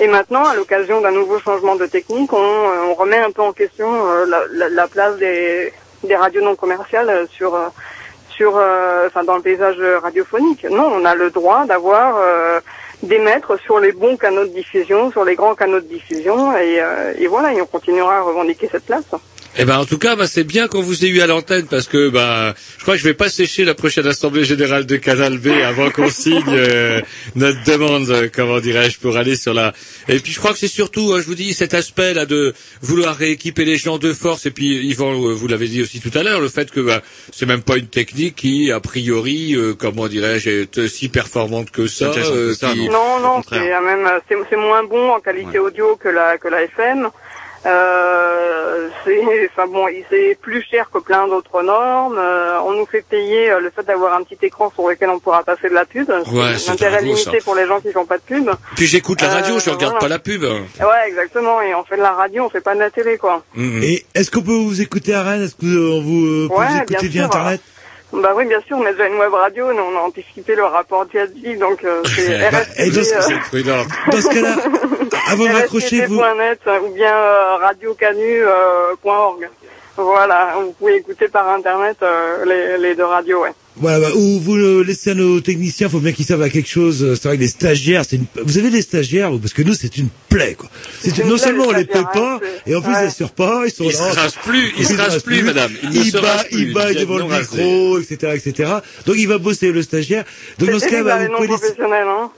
Et 0.00 0.06
maintenant, 0.08 0.44
à 0.46 0.54
l'occasion 0.54 1.00
d'un 1.00 1.10
nouveau 1.12 1.38
changement 1.38 1.76
de 1.76 1.86
technique, 1.86 2.32
on, 2.32 2.60
on 2.90 2.94
remet 2.94 3.18
un 3.18 3.30
peu 3.30 3.42
en 3.42 3.52
question 3.52 3.88
la, 4.26 4.40
la- 4.52 4.68
la 4.68 4.86
place 4.88 5.16
des, 5.16 5.72
des 6.04 6.16
radios 6.16 6.42
non 6.42 6.56
commerciales 6.56 7.26
sur 7.30 7.56
sur, 8.30 8.50
enfin, 9.06 9.24
dans 9.24 9.34
le 9.36 9.42
paysage 9.42 9.80
radiophonique. 10.02 10.64
Non, 10.70 10.88
on 10.94 11.04
a 11.04 11.16
le 11.16 11.30
droit 11.30 11.64
d'avoir 11.64 12.14
d'émettre 13.02 13.58
sur 13.60 13.78
les 13.78 13.92
bons 13.92 14.16
canaux 14.16 14.44
de 14.44 14.52
diffusion, 14.52 15.10
sur 15.10 15.24
les 15.24 15.34
grands 15.34 15.54
canaux 15.54 15.80
de 15.80 15.86
diffusion, 15.86 16.56
et, 16.56 16.80
euh, 16.80 17.14
et 17.18 17.26
voilà, 17.26 17.52
et 17.52 17.60
on 17.60 17.66
continuera 17.66 18.18
à 18.18 18.22
revendiquer 18.22 18.68
cette 18.70 18.86
place. 18.86 19.04
Eh 19.60 19.64
ben, 19.64 19.76
en 19.76 19.84
tout 19.84 19.98
cas, 19.98 20.14
bah, 20.14 20.28
c'est 20.28 20.44
bien 20.44 20.68
qu'on 20.68 20.82
vous 20.82 21.04
ait 21.04 21.08
eu 21.08 21.20
à 21.20 21.26
l'antenne 21.26 21.66
parce 21.66 21.88
que, 21.88 22.10
bah, 22.10 22.54
je 22.76 22.82
crois 22.84 22.94
que 22.94 23.00
je 23.00 23.04
vais 23.04 23.12
pas 23.14 23.28
sécher 23.28 23.64
la 23.64 23.74
prochaine 23.74 24.06
assemblée 24.06 24.44
générale 24.44 24.86
de 24.86 24.94
Canal 24.96 25.38
B 25.38 25.48
avant 25.48 25.90
qu'on 25.90 26.08
signe 26.10 26.44
euh, 26.48 27.00
notre 27.34 27.64
demande, 27.64 28.08
euh, 28.08 28.28
comment 28.32 28.60
dirais-je, 28.60 29.00
pour 29.00 29.16
aller 29.16 29.34
sur 29.34 29.54
la. 29.54 29.72
Et 30.06 30.20
puis, 30.20 30.30
je 30.30 30.38
crois 30.38 30.52
que 30.52 30.58
c'est 30.60 30.68
surtout, 30.68 31.10
euh, 31.12 31.20
je 31.20 31.26
vous 31.26 31.34
dis, 31.34 31.54
cet 31.54 31.74
aspect 31.74 32.14
là 32.14 32.24
de 32.24 32.54
vouloir 32.82 33.16
rééquiper 33.16 33.64
les 33.64 33.76
gens 33.78 33.98
de 33.98 34.12
force. 34.12 34.46
Et 34.46 34.52
puis, 34.52 34.76
Yvan, 34.86 35.12
vous 35.34 35.48
l'avez 35.48 35.66
dit 35.66 35.82
aussi 35.82 35.98
tout 35.98 36.16
à 36.16 36.22
l'heure, 36.22 36.40
le 36.40 36.48
fait 36.48 36.70
que 36.70 36.78
bah, 36.78 37.02
c'est 37.32 37.46
même 37.46 37.62
pas 37.62 37.78
une 37.78 37.88
technique 37.88 38.36
qui, 38.36 38.70
a 38.70 38.78
priori, 38.78 39.56
euh, 39.56 39.74
comment 39.74 40.06
dirais-je, 40.06 40.50
est 40.50 40.86
si 40.88 41.08
performante 41.08 41.72
que 41.72 41.88
ça. 41.88 42.12
Qui- 42.12 42.88
Non, 42.88 43.18
non, 43.20 43.34
contraire. 43.42 43.80
c'est 43.80 43.84
même 43.84 44.08
c'est 44.28 44.36
c'est 44.50 44.56
moins 44.56 44.84
bon 44.84 45.10
en 45.10 45.18
qualité 45.18 45.58
audio 45.58 45.96
que 45.96 46.08
la 46.08 46.38
que 46.38 46.46
la 46.46 46.62
FM. 46.62 47.08
Euh, 47.66 48.88
c'est 49.04 49.20
enfin 49.50 49.66
bon, 49.70 49.88
il- 49.88 50.04
c'est 50.10 50.36
plus 50.40 50.62
cher 50.62 50.90
que 50.92 50.98
plein 50.98 51.26
d'autres 51.26 51.62
normes. 51.62 52.16
Euh, 52.18 52.58
on 52.64 52.72
nous 52.72 52.86
fait 52.86 53.02
payer 53.02 53.50
euh, 53.50 53.60
le 53.60 53.70
fait 53.70 53.82
d'avoir 53.84 54.14
un 54.14 54.22
petit 54.22 54.38
écran 54.42 54.70
sur 54.74 54.88
lequel 54.88 55.08
on 55.10 55.18
pourra 55.18 55.42
passer 55.42 55.68
de 55.68 55.74
la 55.74 55.84
pub. 55.84 56.08
Ouais, 56.08 56.56
c'est 56.56 56.70
un 56.70 56.74
intérêt 56.74 56.98
ça. 57.00 57.04
limité 57.04 57.38
pour 57.44 57.54
les 57.54 57.66
gens 57.66 57.80
qui 57.80 57.92
font 57.92 58.06
pas 58.06 58.18
de 58.18 58.22
pub. 58.22 58.48
Puis 58.76 58.86
j'écoute 58.86 59.20
la 59.22 59.28
radio, 59.28 59.56
Euh, 59.56 59.60
je 59.60 59.70
regarde 59.70 59.94
voilà. 59.94 59.98
pas 60.00 60.08
la 60.08 60.18
pub. 60.18 60.42
Ouais, 60.44 61.08
exactement. 61.08 61.60
Et 61.62 61.74
on 61.74 61.84
fait 61.84 61.96
de 61.96 62.02
la 62.02 62.12
radio, 62.12 62.44
on 62.44 62.50
fait 62.50 62.60
pas 62.60 62.74
de 62.74 62.80
la 62.80 62.90
télé, 62.90 63.18
quoi. 63.18 63.42
Mhm. 63.54 63.82
Et 63.82 64.04
est-ce 64.14 64.30
qu'on 64.30 64.42
peut 64.42 64.52
vous 64.52 64.80
écouter 64.80 65.14
à 65.14 65.22
Rennes? 65.22 65.42
Est-ce 65.44 65.54
que 65.56 65.66
vous, 65.66 66.02
vous, 66.02 66.26
euh, 66.26 66.48
pouvez 66.48 66.60
Ouais, 66.60 66.66
vous 66.72 66.82
écouter 66.82 67.08
via 67.08 67.22
sûr. 67.22 67.26
Internet? 67.36 67.60
Bah 68.10 68.32
oui, 68.34 68.46
bien 68.46 68.60
sûr, 68.66 68.78
on 68.78 68.86
est 68.86 68.92
déjà 68.92 69.06
une 69.06 69.18
web 69.18 69.34
radio, 69.34 69.70
nous 69.70 69.82
on 69.82 69.94
a 69.98 70.00
anticipé 70.00 70.54
le 70.54 70.64
rapport 70.64 71.04
Jazzy, 71.12 71.58
donc 71.58 71.84
euh, 71.84 72.00
c'est 72.06 72.38
Bah, 72.52 72.58
et 72.78 72.88
dans 72.90 73.04
ce-. 73.04 74.10
Dans 74.10 74.20
ce 74.22 74.28
cas-là, 74.34 74.56
raccrocher, 75.48 76.06
vous... 76.06 76.20
RSTV.net 76.20 76.60
euh, 76.66 76.80
ou 76.80 76.94
bien 76.94 77.14
euh, 77.14 77.56
radiocanu.org. 77.56 79.48
Voilà, 79.96 80.54
vous 80.60 80.72
pouvez 80.72 80.96
écouter 80.96 81.28
par 81.28 81.48
internet 81.48 81.96
euh, 82.02 82.44
les, 82.44 82.78
les 82.78 82.94
deux 82.94 83.04
radios, 83.04 83.42
ouais. 83.42 83.52
Voilà, 83.80 84.00
bah, 84.00 84.14
ou 84.16 84.40
vous 84.40 84.56
le 84.56 84.82
laissez 84.82 85.10
à 85.10 85.14
nos 85.14 85.40
techniciens, 85.40 85.88
faut 85.88 86.00
bien 86.00 86.12
qu'ils 86.12 86.24
servent 86.24 86.42
à 86.42 86.48
quelque 86.50 86.68
chose. 86.68 87.02
euh, 87.04 87.14
C'est 87.14 87.28
vrai 87.28 87.36
que 87.36 87.42
les 87.42 87.48
stagiaires, 87.48 88.02
c'est 88.08 88.16
une... 88.16 88.24
vous 88.44 88.58
avez 88.58 88.70
des 88.70 88.82
stagiaires, 88.82 89.30
parce 89.40 89.52
que 89.52 89.62
nous, 89.62 89.74
c'est 89.74 89.96
une 89.96 90.08
plaie, 90.28 90.54
quoi. 90.54 90.68
C'est 91.00 91.16
une 91.18 91.28
non 91.28 91.38
seulement 91.38 91.64
on 91.68 91.72
les 91.72 91.78
les 91.80 91.84
paye 91.84 92.02
pas, 92.12 92.34
hein, 92.42 92.46
et 92.66 92.74
en 92.74 92.82
plus 92.82 92.92
ouais. 92.92 93.04
ils 93.04 93.06
assurent 93.06 93.30
pas, 93.32 93.62
ils 93.66 93.70
sont 93.72 93.84
Il 93.84 93.92
là. 93.92 94.12
se 94.12 94.16
rase 94.18 94.34
plus, 94.44 94.72
il 94.78 94.84
se 94.86 94.94
se 94.94 94.98
rase 94.98 95.12
rase 95.14 95.22
plus, 95.22 95.42
madame. 95.42 95.72
Il 95.82 95.90
ne 95.90 95.94
il 95.94 96.10
se 96.10 96.18
bat, 96.18 96.44
plus. 96.50 96.58
il 96.60 96.72
bat 96.72 96.90
Il 96.92 96.98
devant 97.00 97.16
de 97.16 97.20
le 97.32 97.38
micro, 97.38 97.98
etc., 98.00 98.32
etc. 98.34 98.70
Donc 99.06 99.16
il 99.18 99.28
va 99.28 99.38
bosser 99.38 99.70
le 99.70 99.82
stagiaire. 99.82 100.24
Donc 100.58 100.70
dans 100.70 100.78
ce 100.80 100.86
cas, 100.88 101.02
bah, 101.02 101.18
les 101.20 101.28
vous 101.28 101.34
pouvez 101.36 101.48
laisser- 101.48 101.74
professionnels, 101.74 102.06
hein. 102.08 102.30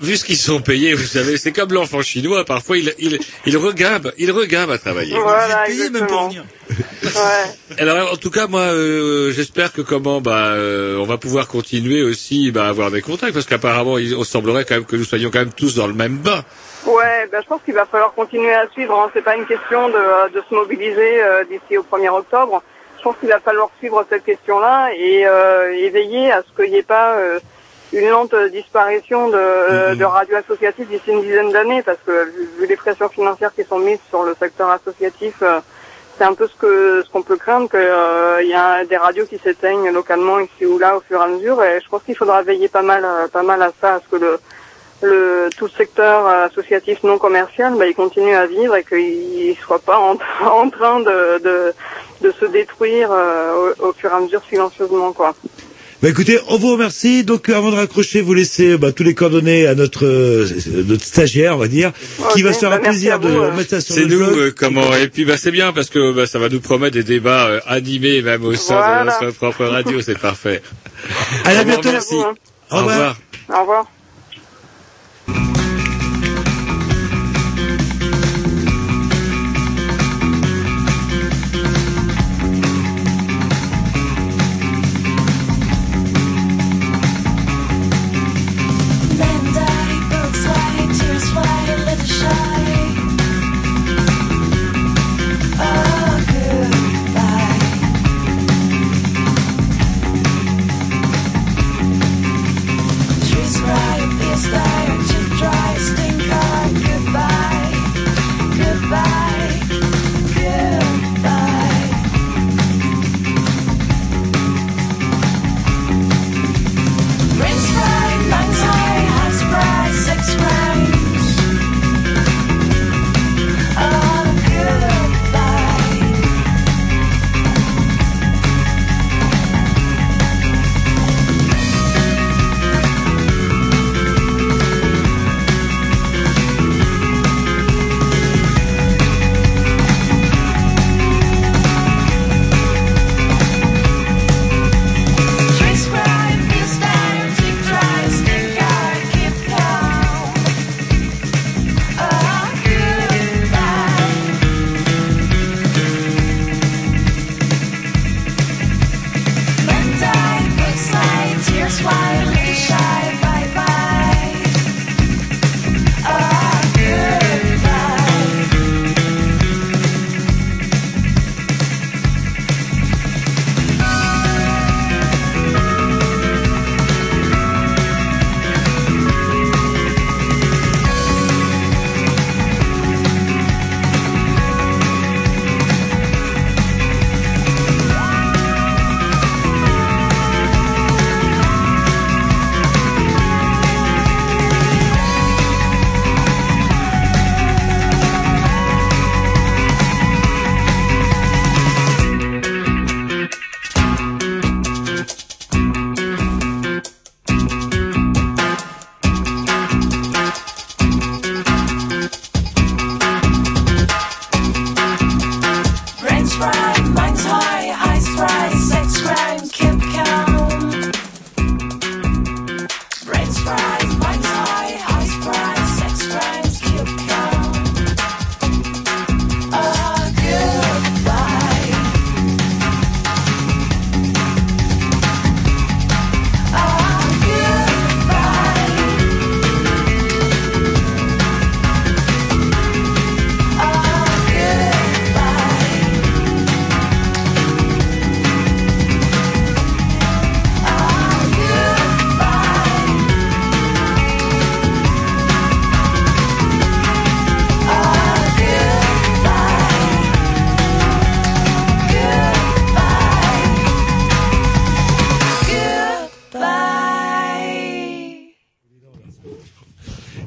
Vu 0.00 0.16
ce 0.16 0.24
qu'ils 0.24 0.36
sont 0.36 0.60
payés, 0.60 0.94
vous 0.94 1.04
savez, 1.06 1.36
c'est 1.36 1.52
comme 1.52 1.72
l'enfant 1.72 2.02
chinois. 2.02 2.44
Parfois, 2.44 2.78
il, 2.78 2.94
il, 2.98 3.18
il 3.46 3.56
regimbe, 3.56 4.12
il 4.18 4.30
regimbe 4.30 4.70
à 4.70 4.78
travailler. 4.78 5.14
Voilà, 5.14 5.64
payé 5.66 5.90
même 5.90 6.06
pour 6.06 6.28
venir. 6.28 6.44
Ouais. 6.70 7.78
Alors, 7.78 8.12
en 8.12 8.16
tout 8.16 8.30
cas, 8.30 8.46
moi, 8.46 8.60
euh, 8.60 9.30
j'espère 9.30 9.72
que 9.72 9.82
comment, 9.82 10.20
bah, 10.20 10.48
euh, 10.48 10.96
on 10.98 11.04
va 11.04 11.18
pouvoir 11.18 11.48
continuer 11.48 12.02
aussi, 12.02 12.50
bah, 12.50 12.66
à 12.66 12.68
avoir 12.68 12.90
des 12.90 13.02
contacts, 13.02 13.34
parce 13.34 13.46
qu'apparemment, 13.46 13.98
il 13.98 14.14
on 14.14 14.24
semblerait 14.24 14.64
quand 14.64 14.74
même 14.74 14.84
que 14.84 14.96
nous 14.96 15.04
soyons 15.04 15.30
quand 15.30 15.40
même 15.40 15.52
tous 15.52 15.74
dans 15.74 15.86
le 15.86 15.94
même 15.94 16.18
bain. 16.18 16.42
Ouais, 16.86 17.28
ben, 17.30 17.40
je 17.42 17.46
pense 17.46 17.60
qu'il 17.64 17.74
va 17.74 17.86
falloir 17.86 18.12
continuer 18.14 18.52
à 18.52 18.68
suivre. 18.68 18.98
Hein. 18.98 19.10
C'est 19.14 19.24
pas 19.24 19.36
une 19.36 19.46
question 19.46 19.88
de, 19.88 20.32
de 20.32 20.42
se 20.48 20.54
mobiliser 20.54 21.22
euh, 21.22 21.44
d'ici 21.44 21.78
au 21.78 21.82
1er 21.82 22.10
octobre. 22.10 22.62
Je 22.98 23.02
pense 23.02 23.16
qu'il 23.18 23.28
va 23.28 23.40
falloir 23.40 23.68
suivre 23.78 24.04
cette 24.08 24.24
question-là 24.24 24.90
et, 24.96 25.26
euh, 25.26 25.72
et 25.74 25.90
veiller 25.90 26.32
à 26.32 26.42
ce 26.42 26.62
qu'il 26.62 26.72
n'y 26.72 26.78
ait 26.78 26.82
pas 26.82 27.18
une 27.94 28.08
lente 28.08 28.34
disparition 28.52 29.28
de, 29.28 29.36
euh, 29.36 29.94
de 29.94 30.04
radios 30.04 30.36
associatives 30.36 30.88
d'ici 30.88 31.10
une 31.10 31.22
dizaine 31.22 31.52
d'années, 31.52 31.82
parce 31.82 31.98
que 32.04 32.24
vu, 32.58 32.66
les 32.66 32.76
pressions 32.76 33.08
financières 33.08 33.54
qui 33.54 33.64
sont 33.64 33.78
mises 33.78 34.00
sur 34.08 34.24
le 34.24 34.34
secteur 34.38 34.70
associatif, 34.70 35.42
c'est 36.16 36.24
un 36.24 36.34
peu 36.34 36.46
ce 36.46 36.54
que 36.56 37.02
ce 37.04 37.10
qu'on 37.10 37.22
peut 37.22 37.36
craindre 37.36 37.68
qu'il 37.70 38.48
y 38.48 38.54
a 38.54 38.84
des 38.84 38.96
radios 38.96 39.26
qui 39.26 39.38
s'éteignent 39.38 39.90
localement 39.90 40.38
ici 40.40 40.64
ou 40.66 40.78
là 40.78 40.96
au 40.96 41.00
fur 41.00 41.20
et 41.20 41.24
à 41.24 41.26
mesure. 41.28 41.62
Et 41.62 41.80
je 41.82 41.88
pense 41.88 42.02
qu'il 42.02 42.16
faudra 42.16 42.42
veiller 42.42 42.68
pas 42.68 42.82
mal, 42.82 43.04
euh, 43.04 43.28
pas 43.28 43.42
mal 43.42 43.60
à 43.62 43.72
ça, 43.80 43.94
à 43.94 44.00
ce 44.00 44.08
que 44.08 44.16
le 44.16 44.38
le 45.02 45.50
tout 45.56 45.64
le 45.66 45.70
secteur 45.72 46.26
euh, 46.26 46.46
associatif 46.46 47.02
non 47.02 47.18
commercial, 47.18 47.74
bah, 47.76 47.86
il 47.86 47.94
continue 47.94 48.34
à 48.34 48.46
vivre 48.46 48.74
et 48.76 48.84
qu'il 48.84 49.56
soit 49.58 49.80
pas 49.80 49.98
en, 49.98 50.16
en 50.46 50.70
train 50.70 51.00
de, 51.00 51.38
de, 51.40 51.74
de 52.20 52.32
se 52.32 52.44
détruire 52.46 53.10
euh, 53.12 53.72
au, 53.80 53.88
au 53.88 53.92
fur 53.92 54.10
et 54.10 54.14
à 54.14 54.20
mesure 54.20 54.42
silencieusement 54.48 55.12
quoi. 55.12 55.34
Bah 56.04 56.10
écoutez, 56.10 56.38
on 56.48 56.58
vous 56.58 56.70
remercie. 56.72 57.24
Donc 57.24 57.48
euh, 57.48 57.56
avant 57.56 57.70
de 57.70 57.76
raccrocher, 57.76 58.20
vous 58.20 58.34
laissez 58.34 58.76
bah, 58.76 58.92
tous 58.92 59.04
les 59.04 59.14
coordonnées 59.14 59.66
à 59.66 59.74
notre 59.74 60.04
euh, 60.04 60.46
notre 60.86 61.02
stagiaire, 61.02 61.56
on 61.56 61.60
va 61.60 61.66
dire, 61.66 61.92
qui 62.34 62.42
va 62.42 62.52
se 62.52 62.58
faire 62.58 62.68
bah, 62.68 62.76
un 62.76 62.80
merci 62.80 63.08
plaisir 63.08 63.14
à 63.14 63.18
de 63.18 63.28
vous, 63.28 63.40
euh. 63.42 63.56
mettre 63.56 63.70
ça 63.70 63.80
sur 63.80 63.94
C'est 63.94 64.02
le 64.02 64.08
nous, 64.08 64.18
blog. 64.18 64.36
euh, 64.38 64.52
comment, 64.54 64.94
et 64.94 65.08
puis, 65.08 65.24
bah, 65.24 65.38
c'est 65.38 65.50
bien, 65.50 65.72
parce 65.72 65.88
que, 65.88 66.12
bah, 66.12 66.26
ça 66.26 66.38
va 66.38 66.50
nous 66.50 66.60
promettre 66.60 66.92
des 66.92 67.04
débats 67.04 67.46
euh, 67.46 67.60
animés, 67.66 68.20
même 68.20 68.44
au 68.44 68.54
sein 68.54 68.82
Voilà. 68.82 69.18
de 69.18 69.24
notre 69.24 69.38
propre 69.38 69.64
radio, 69.64 70.02
c'est 70.02 70.18
parfait. 70.18 70.60
Allez, 71.46 71.56
à 71.56 71.60
Au 71.62 71.64
revoir, 71.64 71.80
bientôt. 71.80 71.92
merci. 71.92 72.14
À 72.16 72.18
vous, 72.18 72.22
Au 72.22 72.74
Au 72.74 72.78
revoir. 72.80 73.16
revoir. 73.48 73.48
Au 73.48 73.60
revoir. 73.62 73.86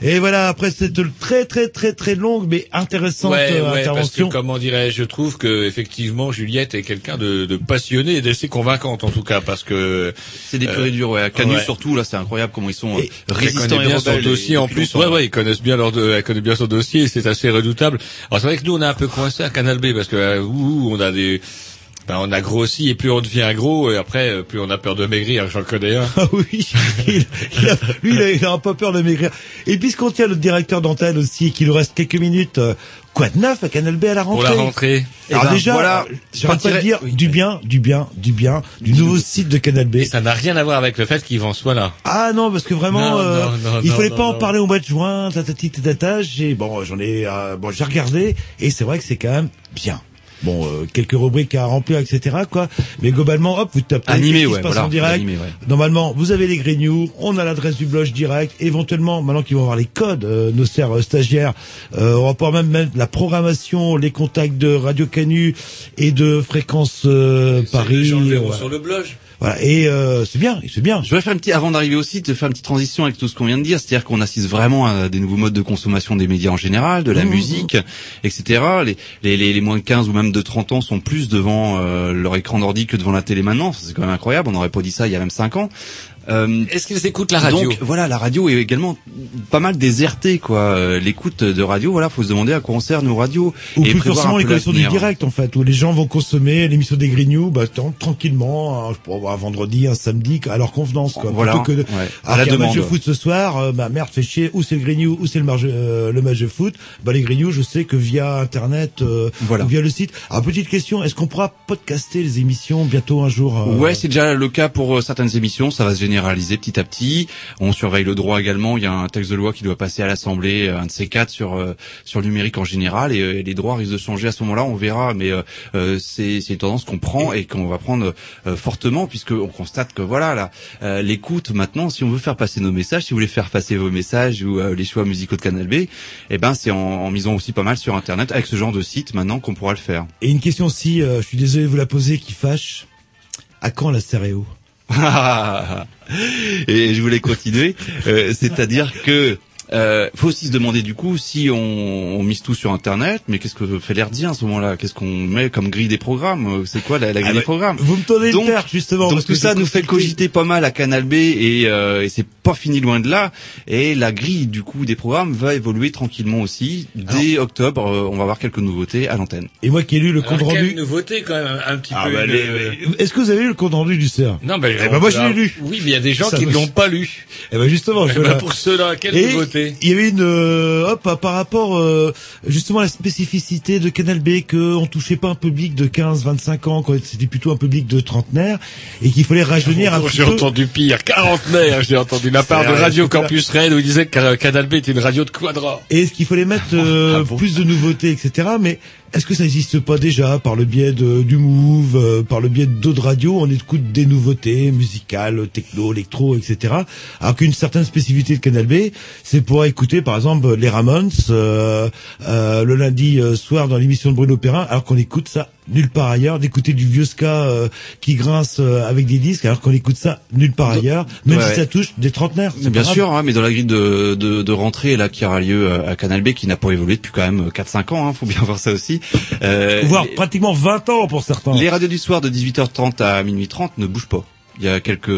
Et 0.10 0.20
voilà, 0.20 0.48
après 0.48 0.72
cette 0.72 1.00
très 1.20 1.44
très 1.46 1.68
très 1.68 1.92
très 1.92 2.16
longue 2.16 2.48
mais 2.50 2.66
intéressante 2.72 3.32
Ouais, 3.34 3.50
euh, 3.52 3.56
ouais, 3.56 3.62
parce 3.64 3.76
que 3.76 3.80
intervention. 3.90 4.30
comment 4.30 4.58
dirais-je, 4.58 4.96
je 5.00 5.04
trouve 5.04 5.38
que 5.38 5.66
effectivement 5.66 6.32
Juliette 6.32 6.76
est 6.76 6.82
quelqu'un 6.84 7.18
de, 7.18 7.46
de 7.46 7.58
passionné 7.58 8.16
et 8.16 8.22
d'assez 8.22 8.48
convaincante 8.48 9.04
en 9.04 9.10
tout 9.12 9.24
cas 9.24 9.42
parce 9.42 9.64
que 9.64 10.14
C'est 10.50 10.60
des 10.60 10.68
euh, 10.68 10.74
purs 10.74 10.86
et 10.86 10.92
durs, 10.92 11.10
ouais. 11.10 11.22
À 11.22 11.30
Canu 11.30 11.56
ouais. 11.56 11.64
surtout, 11.64 11.94
là, 11.96 12.06
c'est 12.06 12.16
incroyable 12.16 12.54
comment 12.56 12.70
ils 12.70 12.74
sont 12.74 12.98
euh, 12.98 13.02
Elle 13.30 13.36
résistants 13.36 13.82
et 13.82 13.86
bien 13.86 14.00
son 14.00 14.20
dossier 14.22 14.54
et 14.56 14.58
en 14.58 14.68
plus. 14.70 14.96
Ouais, 14.96 15.08
ouais, 15.08 15.26
ils 15.26 15.30
connaissent 15.30 15.62
bien 15.62 15.76
leur, 15.76 15.92
de- 15.92 16.12
elle 16.12 16.24
connaît 16.24 16.40
bien 16.42 16.56
son 16.56 16.68
dossier. 16.68 17.04
et 17.04 17.08
C'est 17.10 17.28
assez 17.28 17.50
redoutable. 17.50 17.98
Alors 18.32 18.40
c'est 18.40 18.48
vrai 18.48 18.58
que 18.58 18.64
nous 18.64 18.76
on 18.76 18.82
est 18.82 18.86
un 18.86 18.94
peu 18.94 19.08
coincé 19.08 19.44
à 19.44 19.50
Canal 19.50 19.78
B 19.80 19.94
parce 19.94 20.08
que 20.08 20.16
euh, 20.16 20.42
ouh, 20.42 20.90
on 20.94 21.00
a 21.02 21.12
des, 21.12 21.42
ben, 22.08 22.18
on 22.20 22.32
a 22.32 22.42
grossi 22.42 22.90
et 22.90 22.96
plus 22.96 23.12
on 23.12 23.20
devient 23.22 23.52
gros 23.56 23.92
et 23.92 23.98
après 23.98 24.30
euh, 24.30 24.44
plus 24.44 24.60
on 24.60 24.70
a 24.70 24.78
peur 24.78 24.96
de 24.96 25.06
maigrir. 25.06 25.50
J'en 25.50 25.64
connais 25.64 25.96
un. 25.96 26.06
Ah 26.18 26.28
oui, 26.32 26.46
il, 27.08 27.26
il 27.60 27.70
a, 27.70 27.76
lui 28.04 28.14
il 28.16 28.22
a, 28.22 28.32
il 28.32 28.46
a 28.46 28.52
un 28.52 28.60
peu 28.60 28.74
peur 28.74 28.92
de 28.94 29.02
maigrir. 29.02 29.30
Et 29.66 29.78
puisqu'on 29.78 30.12
tient 30.12 30.28
le 30.28 30.36
directeur 30.36 30.82
d'antenne 30.82 31.18
aussi 31.18 31.48
et 31.48 31.52
qu'il 31.52 31.68
nous 31.68 31.74
reste 31.74 31.94
quelques 31.96 32.16
minutes, 32.16 32.58
euh, 32.60 32.74
quoi 33.14 33.30
de 33.30 33.38
neuf 33.40 33.64
à 33.64 33.70
Canal 33.70 33.96
B 33.98 34.06
à 34.06 34.14
la 34.14 34.24
Pour 34.24 34.34
rentrée 34.36 34.56
la 34.56 34.62
rentrée. 34.62 35.06
Alors 35.30 35.44
Eh 35.44 35.48
ben, 35.48 35.54
déjà, 35.54 35.74
voilà, 35.74 36.06
pas 36.06 36.38
de 36.38 36.48
partirais- 36.48 36.82
dire 36.82 37.00
du 37.04 37.28
bien, 37.28 37.60
du 37.64 37.80
bien, 37.80 38.08
du 38.16 38.32
bien, 38.32 38.62
du 38.80 38.94
nouveau 38.94 39.18
site 39.18 39.50
de 39.50 39.58
Canal 39.58 39.86
B. 39.88 39.98
Et 39.98 40.06
ça 40.06 40.22
n'a 40.22 40.34
rien 40.34 40.56
à 40.56 40.64
voir 40.64 40.78
avec 40.78 40.98
le 40.98 41.06
fait 41.06 41.22
qu'Yvan 41.24 41.54
soit 41.54 41.74
là. 41.74 41.92
Ah 42.06 42.32
non, 42.34 42.50
parce 42.52 42.64
que 42.64 42.74
vraiment, 42.74 43.12
Non, 43.12 43.20
euh, 43.20 43.46
non, 43.46 43.72
non, 43.74 43.82
il 43.84 43.92
fallait 43.92 44.10
pas 44.12 44.24
en 44.24 44.34
parler 44.36 44.60
au 44.60 44.66
mois 44.68 44.80
de 44.80 44.86
juin, 44.86 45.30
tatati 45.34 45.72
tatata. 45.72 46.22
J'ai 46.22 46.54
bon, 46.54 46.84
j'en 46.86 47.00
ai, 47.00 47.26
euh, 47.26 47.58
bon, 47.58 47.72
j'ai 47.72 47.84
regardé 47.84 48.36
et 48.62 48.70
c'est 48.72 48.84
vrai 48.86 48.98
que 48.98 49.04
c'est 49.04 49.18
quand 49.18 49.32
même 49.32 49.50
bien. 49.76 50.00
Bon, 50.44 50.66
euh, 50.66 50.86
quelques 50.92 51.14
rubriques 51.14 51.56
à 51.56 51.66
remplir, 51.66 51.98
etc. 52.00 52.38
Quoi. 52.50 52.68
Mais 53.02 53.12
globalement, 53.12 53.58
hop, 53.60 53.70
vous 53.74 53.82
tapez 53.82 54.12
Animé, 54.12 54.46
ouais, 54.46 54.58
se 54.58 54.60
passe 54.62 54.74
voilà, 54.74 54.86
en 54.86 54.90
direct. 54.90 55.16
animé, 55.16 55.34
ouais. 55.34 55.52
Normalement, 55.68 56.14
vous 56.16 56.32
avez 56.32 56.48
les 56.48 56.58
grignoux, 56.58 57.10
on 57.20 57.38
a 57.38 57.44
l'adresse 57.44 57.76
du 57.78 57.86
blog 57.86 58.08
direct. 58.12 58.54
Éventuellement, 58.60 59.22
maintenant 59.22 59.44
qu'ils 59.44 59.56
vont 59.56 59.64
avoir 59.64 59.78
les 59.78 59.86
codes, 59.86 60.26
euh, 60.26 60.52
nos 60.52 60.66
chers 60.66 60.96
euh, 60.96 61.02
stagiaires, 61.02 61.54
euh, 61.98 62.16
on 62.16 62.26
va 62.26 62.34
pouvoir 62.34 62.54
même 62.54 62.68
mettre 62.68 62.92
la 62.96 63.08
programmation, 63.08 63.98
les 63.98 64.12
contacts 64.12 64.58
de 64.58 64.74
Radio 64.74 65.06
Canu 65.08 65.56
et 65.98 66.12
de 66.12 66.42
Fréquence 66.42 67.04
euh, 67.06 67.64
Paris. 67.72 67.98
Les 67.98 68.06
gens 68.06 68.20
le 68.20 68.26
verront 68.26 68.46
voilà. 68.46 68.58
sur 68.58 68.70
le 68.70 68.80
blog. 68.80 69.06
Voilà. 69.40 69.62
Et 69.62 69.88
euh, 69.88 70.26
c'est 70.26 70.40
bien, 70.40 70.60
c'est 70.74 70.82
bien. 70.82 71.04
Je 71.04 71.10
voudrais 71.10 71.22
faire 71.22 71.34
un 71.34 71.38
petit, 71.38 71.52
avant 71.52 71.70
d'arriver 71.70 71.96
au 71.96 72.02
site, 72.04 72.28
de 72.28 72.34
faire 72.34 72.48
une 72.48 72.54
petite 72.54 72.66
transition 72.66 73.04
avec 73.04 73.18
tout 73.18 73.28
ce 73.28 73.36
qu'on 73.36 73.46
vient 73.46 73.58
de 73.60 73.64
dire, 73.64 73.80
c'est-à-dire 73.80 74.04
qu'on 74.04 74.20
assiste 74.22 74.48
vraiment 74.48 74.88
à 74.88 75.10
des 75.10 75.20
nouveaux 75.20 75.38
modes 75.38 75.54
de 75.54 75.62
consommation 75.62 76.16
des 76.16 76.28
médias 76.28 76.50
en 76.52 76.58
général, 76.58 77.04
de 77.04 77.12
la 77.12 77.24
Mmh. 77.24 77.30
musique, 77.30 77.78
etc. 78.24 78.62
Les, 78.86 78.98
les, 79.24 79.38
les, 79.38 79.54
les 79.54 79.62
moins 79.62 79.78
de 79.78 79.82
15 79.84 80.10
ou 80.10 80.14
même 80.14 80.32
de 80.32 80.42
30 80.42 80.72
ans 80.72 80.82
sont 80.82 81.00
plus 81.00 81.30
devant 81.30 81.78
euh, 81.80 82.14
leur 82.14 82.36
écran 82.36 82.58
d'ordi 82.60 82.88
que 82.88 82.98
devant 82.98 83.12
la 83.12 83.22
télé 83.22 83.44
maintenant. 83.44 83.74
C'est 83.74 83.94
quand 83.94 84.02
même 84.02 84.10
incroyable. 84.12 84.50
On 84.50 84.54
n'aurait 84.54 84.70
pas 84.70 84.82
dit 84.82 84.92
ça 84.92 85.08
il 85.08 85.14
y 85.14 85.16
a 85.16 85.20
même 85.20 85.30
5 85.30 85.56
ans. 85.58 85.70
Euh, 86.30 86.66
Est-ce 86.72 86.88
qu'ils 86.88 87.06
écoutent 87.08 87.32
la 87.32 87.40
radio 87.40 87.70
Donc 87.70 87.78
voilà, 87.82 88.08
la 88.08 88.18
radio 88.18 88.50
est 88.50 88.56
également 88.56 88.98
pas 89.50 89.60
mal 89.60 89.78
désertée, 89.78 90.40
quoi. 90.40 90.60
Euh, 90.60 91.00
L'écoute 91.00 91.44
de 91.44 91.64
radio, 91.64 91.92
voilà, 91.92 92.10
faut 92.10 92.24
se 92.24 92.28
demander 92.30 92.54
à 92.54 92.60
quoi 92.60 92.76
on 92.76 92.80
sert 92.80 93.02
nos 93.04 93.16
radios 93.16 93.54
Ou 93.78 93.86
et 93.86 93.92
plus 93.92 94.02
forcément 94.02 94.38
les 94.38 94.44
connexions 94.44 94.74
du 94.74 94.86
direct 94.88 95.24
en 95.24 95.30
fait, 95.32 95.56
où 95.56 95.64
les 95.64 95.74
gens 95.74 95.92
vont 95.94 96.08
consommer 96.08 96.68
l'émission 96.68 96.96
des 96.98 97.08
Grignoux, 97.10 97.50
bah, 97.50 97.68
tant- 97.68 97.94
tranquillement, 97.98 98.90
un, 98.90 98.94
je 98.94 98.98
pourrais 99.00 99.20
voir 99.20 99.34
un 99.34 99.38
vendredi, 99.38 99.88
un 99.88 99.96
samedi, 99.96 100.42
à 100.50 100.58
leur 100.58 100.72
convenance 100.72 101.14
quoi. 101.14 101.32
Voilà, 101.32 101.52
Plutôt 101.54 101.66
que 101.66 101.72
de, 101.74 101.82
ouais, 101.82 102.08
à 102.26 102.34
alors 102.34 102.46
la 102.46 102.54
un 102.54 102.58
match 102.58 102.70
de 102.72 102.76
demande. 102.76 102.90
foot 102.90 103.02
ce 103.04 103.14
soir, 103.14 103.58
euh, 103.58 103.72
bah 103.72 103.90
merde, 103.90 104.10
fait 104.12 104.22
chier, 104.24 104.50
ou 104.54 104.64
c'est 104.64 104.76
le 104.76 104.82
Grignou, 104.82 105.18
ou 105.22 105.28
c'est 105.28 105.40
le, 105.40 105.46
marge- 105.46 105.66
euh, 105.70 106.12
le 106.12 106.22
match 106.22 106.40
de 106.40 106.48
foot? 106.48 106.74
Bah 107.06 107.14
les 107.14 107.22
Grignoux, 107.22 107.52
je 107.52 107.62
sais 107.62 107.86
que 107.86 107.96
via 107.96 108.40
internet, 108.40 109.02
euh, 109.02 109.30
Voilà. 109.44 109.64
ou 109.66 109.68
via 109.68 109.82
le 109.82 109.90
site. 109.90 110.12
Alors 110.30 110.44
petite 110.44 110.68
question, 110.68 111.04
est-ce 111.04 111.16
qu'on 111.16 111.28
pourra 111.28 111.54
podcaster 111.68 112.22
les 112.22 112.40
émissions 112.40 112.84
bientôt 112.86 113.22
un 113.22 113.30
jour 113.30 113.58
euh, 113.58 113.76
Ouais, 113.78 113.96
c'est 113.96 114.08
déjà 114.10 114.34
le 114.34 114.50
cas 114.50 114.68
pour 114.70 115.02
certaines 115.02 115.36
émissions. 115.38 115.72
Ça 115.72 115.86
va 115.86 115.94
se 115.96 116.00
généraliser 116.18 116.58
petit 116.58 116.80
à 116.80 116.84
petit. 116.84 117.28
On 117.60 117.72
surveille 117.72 118.04
le 118.04 118.16
droit 118.16 118.40
également. 118.40 118.76
Il 118.78 118.84
y 118.84 118.88
a 118.88 118.92
un 118.92 119.08
texte 119.08 119.30
de 119.30 119.36
loi 119.36 119.54
qui 119.54 119.64
doit 119.64 119.78
passer 119.78 120.02
à 120.02 120.08
l'Assemblée, 120.08 120.68
euh, 120.68 120.80
un 120.80 120.88
de 120.88 120.92
ces 120.92 121.08
quatre 121.08 121.30
sur 121.30 121.56
euh, 121.56 121.76
sur 122.06 122.22
le 122.22 122.28
numérique 122.28 122.58
en 122.58 122.64
général, 122.64 123.12
et, 123.12 123.22
euh, 123.22 123.44
les 123.44 123.54
droits 123.54 123.76
risquent 123.76 123.92
de 123.92 123.98
changer 124.00 124.28
à 124.28 124.32
ce 124.32 124.42
moment-là. 124.44 124.64
On 124.64 124.76
verra, 124.76 125.14
mais 125.14 125.32
c'est 126.00 126.40
une 126.50 126.58
tendance 126.58 126.86
qu'on 126.86 126.98
prend 126.98 127.34
et 127.34 127.46
qu'on 127.46 127.68
va 127.68 127.78
prendre 127.78 128.14
fortement 128.56 129.08
puisque 129.08 129.32
on 129.32 129.48
constate 129.48 129.94
que 129.94 130.02
voilà, 130.02 130.34
là, 130.82 131.02
l'écoute 131.02 131.52
maintenant, 131.52 131.90
si 131.90 132.04
on 132.04 132.10
veut 132.10 132.18
faire 132.18 132.36
passer 132.36 132.60
nos 132.62 132.72
messages, 132.72 133.04
si 133.04 133.12
vous 133.12 133.18
voulez 133.18 133.28
faire 133.28 133.50
passer 133.50 133.76
vos 133.78 133.92
messages 133.92 134.44
ou 134.44 134.60
les 134.60 134.86
choix 134.86 135.06
musicaux 135.06 135.36
de 135.36 135.42
Canal 135.42 135.68
B, 135.68 135.88
eh 136.30 136.38
ben 136.38 136.54
c'est 136.54 136.72
en, 136.72 137.12
misant 137.12 137.36
aussi 137.36 137.52
pas 137.52 137.64
mal 137.64 137.78
sur 137.78 137.96
Internet 137.96 138.32
avec 138.32 138.46
ce 138.46 138.56
genre 138.56 138.72
de 138.72 138.82
site 138.82 139.14
maintenant 139.14 139.40
qu'on 139.40 139.54
pourra 139.54 139.74
le 139.74 139.78
faire. 139.78 140.08
Et 140.22 140.30
une 140.30 140.40
question 140.40 140.66
aussi, 140.66 141.02
je 141.02 141.22
suis 141.22 141.38
désolé 141.38 141.66
de 141.66 141.70
vous 141.70 141.78
la 141.78 141.86
poser, 141.86 142.18
qui 142.18 142.34
fâche. 142.34 142.88
À 143.62 143.72
quand 143.72 143.92
la 143.92 144.00
stéréo? 144.00 144.46
et 146.68 146.94
je 146.94 147.02
voulais 147.02 147.20
continuer, 147.20 147.76
euh, 148.08 148.34
c'est-à-dire 148.38 148.92
que 149.04 149.38
euh, 149.74 150.10
faut 150.16 150.30
aussi 150.30 150.48
se 150.48 150.52
demander 150.54 150.82
du 150.82 150.94
coup 150.94 151.18
si 151.18 151.50
on, 151.50 151.58
on 151.58 152.24
mise 152.24 152.42
tout 152.42 152.56
sur 152.56 152.72
Internet, 152.72 153.22
mais 153.28 153.38
qu'est-ce 153.38 153.56
que 153.56 153.80
fait 153.80 153.94
l'Erdien 153.94 154.32
à 154.32 154.34
ce 154.34 154.46
moment-là? 154.46 154.78
Qu'est-ce 154.78 154.94
qu'on 154.94 155.06
met 155.06 155.50
comme 155.50 155.70
grille 155.70 155.90
des 155.90 155.98
programmes? 155.98 156.64
C'est 156.66 156.82
quoi 156.82 157.00
la, 157.00 157.08
la 157.12 157.20
grille 157.22 157.26
Ah 157.32 157.34
des 157.34 157.40
bah, 157.40 157.44
programmes? 157.44 157.76
Vous 157.78 157.98
me 157.98 158.04
tendez 158.04 158.32
Donc- 158.32 158.48
une 158.48 158.56
justement. 158.72 159.06
donc 159.10 159.16
parce 159.16 159.26
tout 159.26 159.34
que 159.34 159.38
ça 159.40 159.56
nous 159.56 159.66
fait 159.66 159.82
cogiter 159.84 160.30
pas 160.30 160.46
mal 160.46 160.64
à 160.64 160.72
Canal 160.72 161.04
B 161.04 161.14
et, 161.16 161.64
euh, 161.66 162.04
et 162.04 162.10
c'est 162.10 162.26
pas 162.48 162.56
fini 162.56 162.80
loin 162.80 163.00
de 163.00 163.10
là. 163.10 163.32
Et 163.68 163.96
la 163.96 164.12
grille 164.12 164.48
du 164.48 164.64
coup 164.64 164.86
des 164.86 164.96
programmes 164.96 165.34
va 165.34 165.54
évoluer 165.56 165.92
tranquillement 165.92 166.42
aussi. 166.42 166.88
Dès 166.96 167.38
octobre, 167.38 167.86
euh, 167.88 168.10
on 168.12 168.16
va 168.18 168.24
avoir 168.24 168.40
quelques 168.40 168.58
nouveautés 168.60 169.08
à 169.08 169.18
l'antenne. 169.18 169.48
Et 169.64 169.70
moi 169.70 169.84
qui 169.84 169.98
ai 169.98 170.00
lu 170.00 170.12
le 170.12 170.22
compte 170.22 170.40
Alors, 170.40 170.52
quelle 170.54 170.62
rendu. 170.64 170.76
nouveauté 170.76 171.22
quand 171.24 171.34
même 171.36 171.60
un 171.66 171.78
petit 171.78 171.94
Ah, 171.96 172.06
peu. 172.08 172.14
bah, 172.14 172.26
une- 172.26 172.32
les- 172.32 172.96
Est-ce 173.00 173.14
que 173.14 173.20
vous 173.20 173.30
avez 173.30 173.42
lu 173.42 173.48
le 173.50 173.54
compte 173.54 173.74
rendu 173.74 173.98
du 173.98 174.08
CERF 174.08 174.38
Non, 174.44 174.56
Eh 174.58 174.60
ben, 174.90 175.00
moi, 175.00 175.10
je 175.10 175.20
l'ai 175.20 175.34
lu. 175.34 175.56
Oui, 175.62 175.80
mais 175.84 175.92
il 175.92 175.94
y 175.94 175.96
a 175.96 176.00
des 176.00 176.14
gens 176.14 176.30
Ça 176.30 176.38
qui 176.38 176.46
me- 176.46 176.52
ne 176.52 176.56
l'ont 176.56 176.68
pas 176.68 176.88
lu. 176.88 177.26
Eh 177.52 177.58
ben 177.58 177.68
justement, 177.68 178.08
Eh 178.08 178.14
je 178.14 178.20
ben, 178.20 178.36
pour 178.38 178.54
ceux-là, 178.54 178.96
quelle 178.96 179.16
Et 179.18 179.28
nouveauté? 179.34 179.76
Il 179.82 179.90
y 179.90 179.94
avait 179.94 180.10
une 180.10 180.22
euh, 180.22 180.90
hop 180.92 181.20
par 181.22 181.34
rapport 181.34 181.78
euh, 181.78 182.14
justement 182.48 182.80
à 182.80 182.84
la 182.84 182.88
spécificité 182.90 183.80
de 183.80 183.90
Canal 183.90 184.20
B 184.20 184.42
que 184.46 184.76
on 184.76 184.86
touchait 184.86 185.16
pas 185.18 185.30
un 185.30 185.36
public 185.36 185.76
de 185.76 185.86
15-25 185.88 186.68
ans. 186.70 186.84
C'était 187.04 187.28
plutôt 187.28 187.52
un 187.52 187.58
public 187.58 187.88
de 187.88 188.00
trentenaire 188.00 188.60
et 189.02 189.10
qu'il 189.10 189.24
fallait 189.26 189.44
rajeunir 189.44 189.94
un 189.94 190.02
petit 190.02 190.18
J'ai 190.18 190.24
peu. 190.26 190.32
entendu 190.32 190.68
pire, 190.68 191.04
quarantenaire, 191.04 191.84
j'ai 191.84 191.98
entendu 191.98 192.32
la 192.38 192.44
part 192.44 192.64
de 192.64 192.80
Radio. 192.80 193.08
Campus 193.08 193.50
Rennes 193.50 193.74
où 193.74 193.80
il 193.80 193.84
disait 193.84 194.06
que 194.06 194.36
Canal 194.36 194.68
B 194.68 194.76
était 194.76 194.92
une 194.92 195.00
radio 195.00 195.26
de 195.26 195.30
quadra. 195.32 195.82
Et 195.90 196.04
est-ce 196.04 196.14
qu'il 196.14 196.26
fallait 196.26 196.46
mettre 196.46 196.66
euh, 196.74 197.24
plus 197.24 197.56
de 197.56 197.64
nouveautés, 197.64 198.12
etc. 198.12 198.50
Mais 198.60 198.80
est-ce 199.14 199.26
que 199.26 199.34
ça 199.34 199.44
n'existe 199.44 199.80
pas 199.80 199.98
déjà 199.98 200.38
par 200.40 200.56
le 200.56 200.66
biais 200.66 200.92
de, 200.92 201.22
du 201.24 201.38
Move, 201.38 201.96
euh, 201.96 202.24
par 202.24 202.40
le 202.42 202.50
biais 202.50 202.66
d'autres 202.66 203.04
radios, 203.04 203.38
on 203.40 203.50
écoute 203.50 203.92
des 203.92 204.06
nouveautés 204.06 204.72
musicales, 204.72 205.48
techno, 205.52 205.94
électro, 205.94 206.36
etc. 206.36 206.74
Alors 207.22 207.36
qu'une 207.36 207.54
certaine 207.54 207.84
spécificité 207.86 208.36
de 208.36 208.42
Canal 208.42 208.66
B, 208.68 208.92
c'est 209.24 209.42
pour 209.42 209.66
écouter 209.66 210.02
par 210.02 210.16
exemple 210.16 210.56
les 210.56 210.70
Ramones 210.70 211.10
euh, 211.30 211.90
euh, 212.28 212.64
le 212.64 212.76
lundi 212.76 213.20
euh, 213.20 213.36
soir 213.36 213.68
dans 213.68 213.78
l'émission 213.78 214.12
de 214.12 214.16
Bruno 214.16 214.38
Perrin, 214.38 214.66
alors 214.70 214.84
qu'on 214.84 214.98
écoute 214.98 215.28
ça 215.30 215.50
nulle 215.70 215.90
part 215.90 216.10
ailleurs, 216.10 216.40
d'écouter 216.40 216.72
du 216.72 216.86
vieux 216.86 217.04
ska 217.04 217.44
euh, 217.44 217.68
qui 218.00 218.16
grince 218.16 218.60
avec 218.62 219.06
des 219.06 219.18
disques, 219.20 219.44
alors 219.44 219.60
qu'on 219.60 219.74
écoute 219.74 219.98
ça 219.98 220.22
nulle 220.32 220.54
part 220.54 220.70
ailleurs, 220.70 221.06
même 221.26 221.40
Ouais, 221.40 221.44
si 221.44 221.50
ouais. 221.50 221.56
ça 221.56 221.66
touche 221.66 221.94
des 221.98 222.10
trentenaires. 222.12 222.54
bien 222.58 222.70
grave. 222.84 222.94
sûr, 222.94 223.12
hein, 223.14 223.22
mais 223.22 223.34
dans 223.34 223.42
la 223.42 223.52
grille 223.52 223.66
de, 223.66 224.16
de, 224.16 224.44
de 224.44 224.52
rentrée 224.54 224.96
là 224.96 225.10
qui 225.10 225.26
aura 225.26 225.42
lieu 225.42 225.70
à 225.86 225.98
Canal 225.98 226.22
B, 226.22 226.30
qui 226.30 226.48
n'a 226.48 226.56
pas 226.56 226.72
évolué 226.72 226.96
depuis 226.96 227.12
quand 227.12 227.22
même 227.30 227.50
4-5 227.50 227.94
ans, 227.94 228.08
hein, 228.08 228.14
faut 228.14 228.26
bien 228.26 228.40
voir 228.44 228.60
ça 228.60 228.72
aussi. 228.72 228.97
Euh, 229.44 229.82
Voire 229.86 230.06
pratiquement 230.16 230.54
20 230.54 230.90
ans 230.90 231.08
pour 231.08 231.24
certains. 231.24 231.54
Les 231.56 231.70
radios 231.70 231.88
du 231.88 231.98
soir 231.98 232.22
de 232.22 232.30
18h30 232.30 233.02
à 233.02 233.24
minuit 233.24 233.48
30 233.48 233.78
ne 233.78 233.88
bougent 233.88 234.08
pas. 234.08 234.24
Il 234.60 234.66
y 234.66 234.70
a 234.70 234.80
quelques 234.80 235.12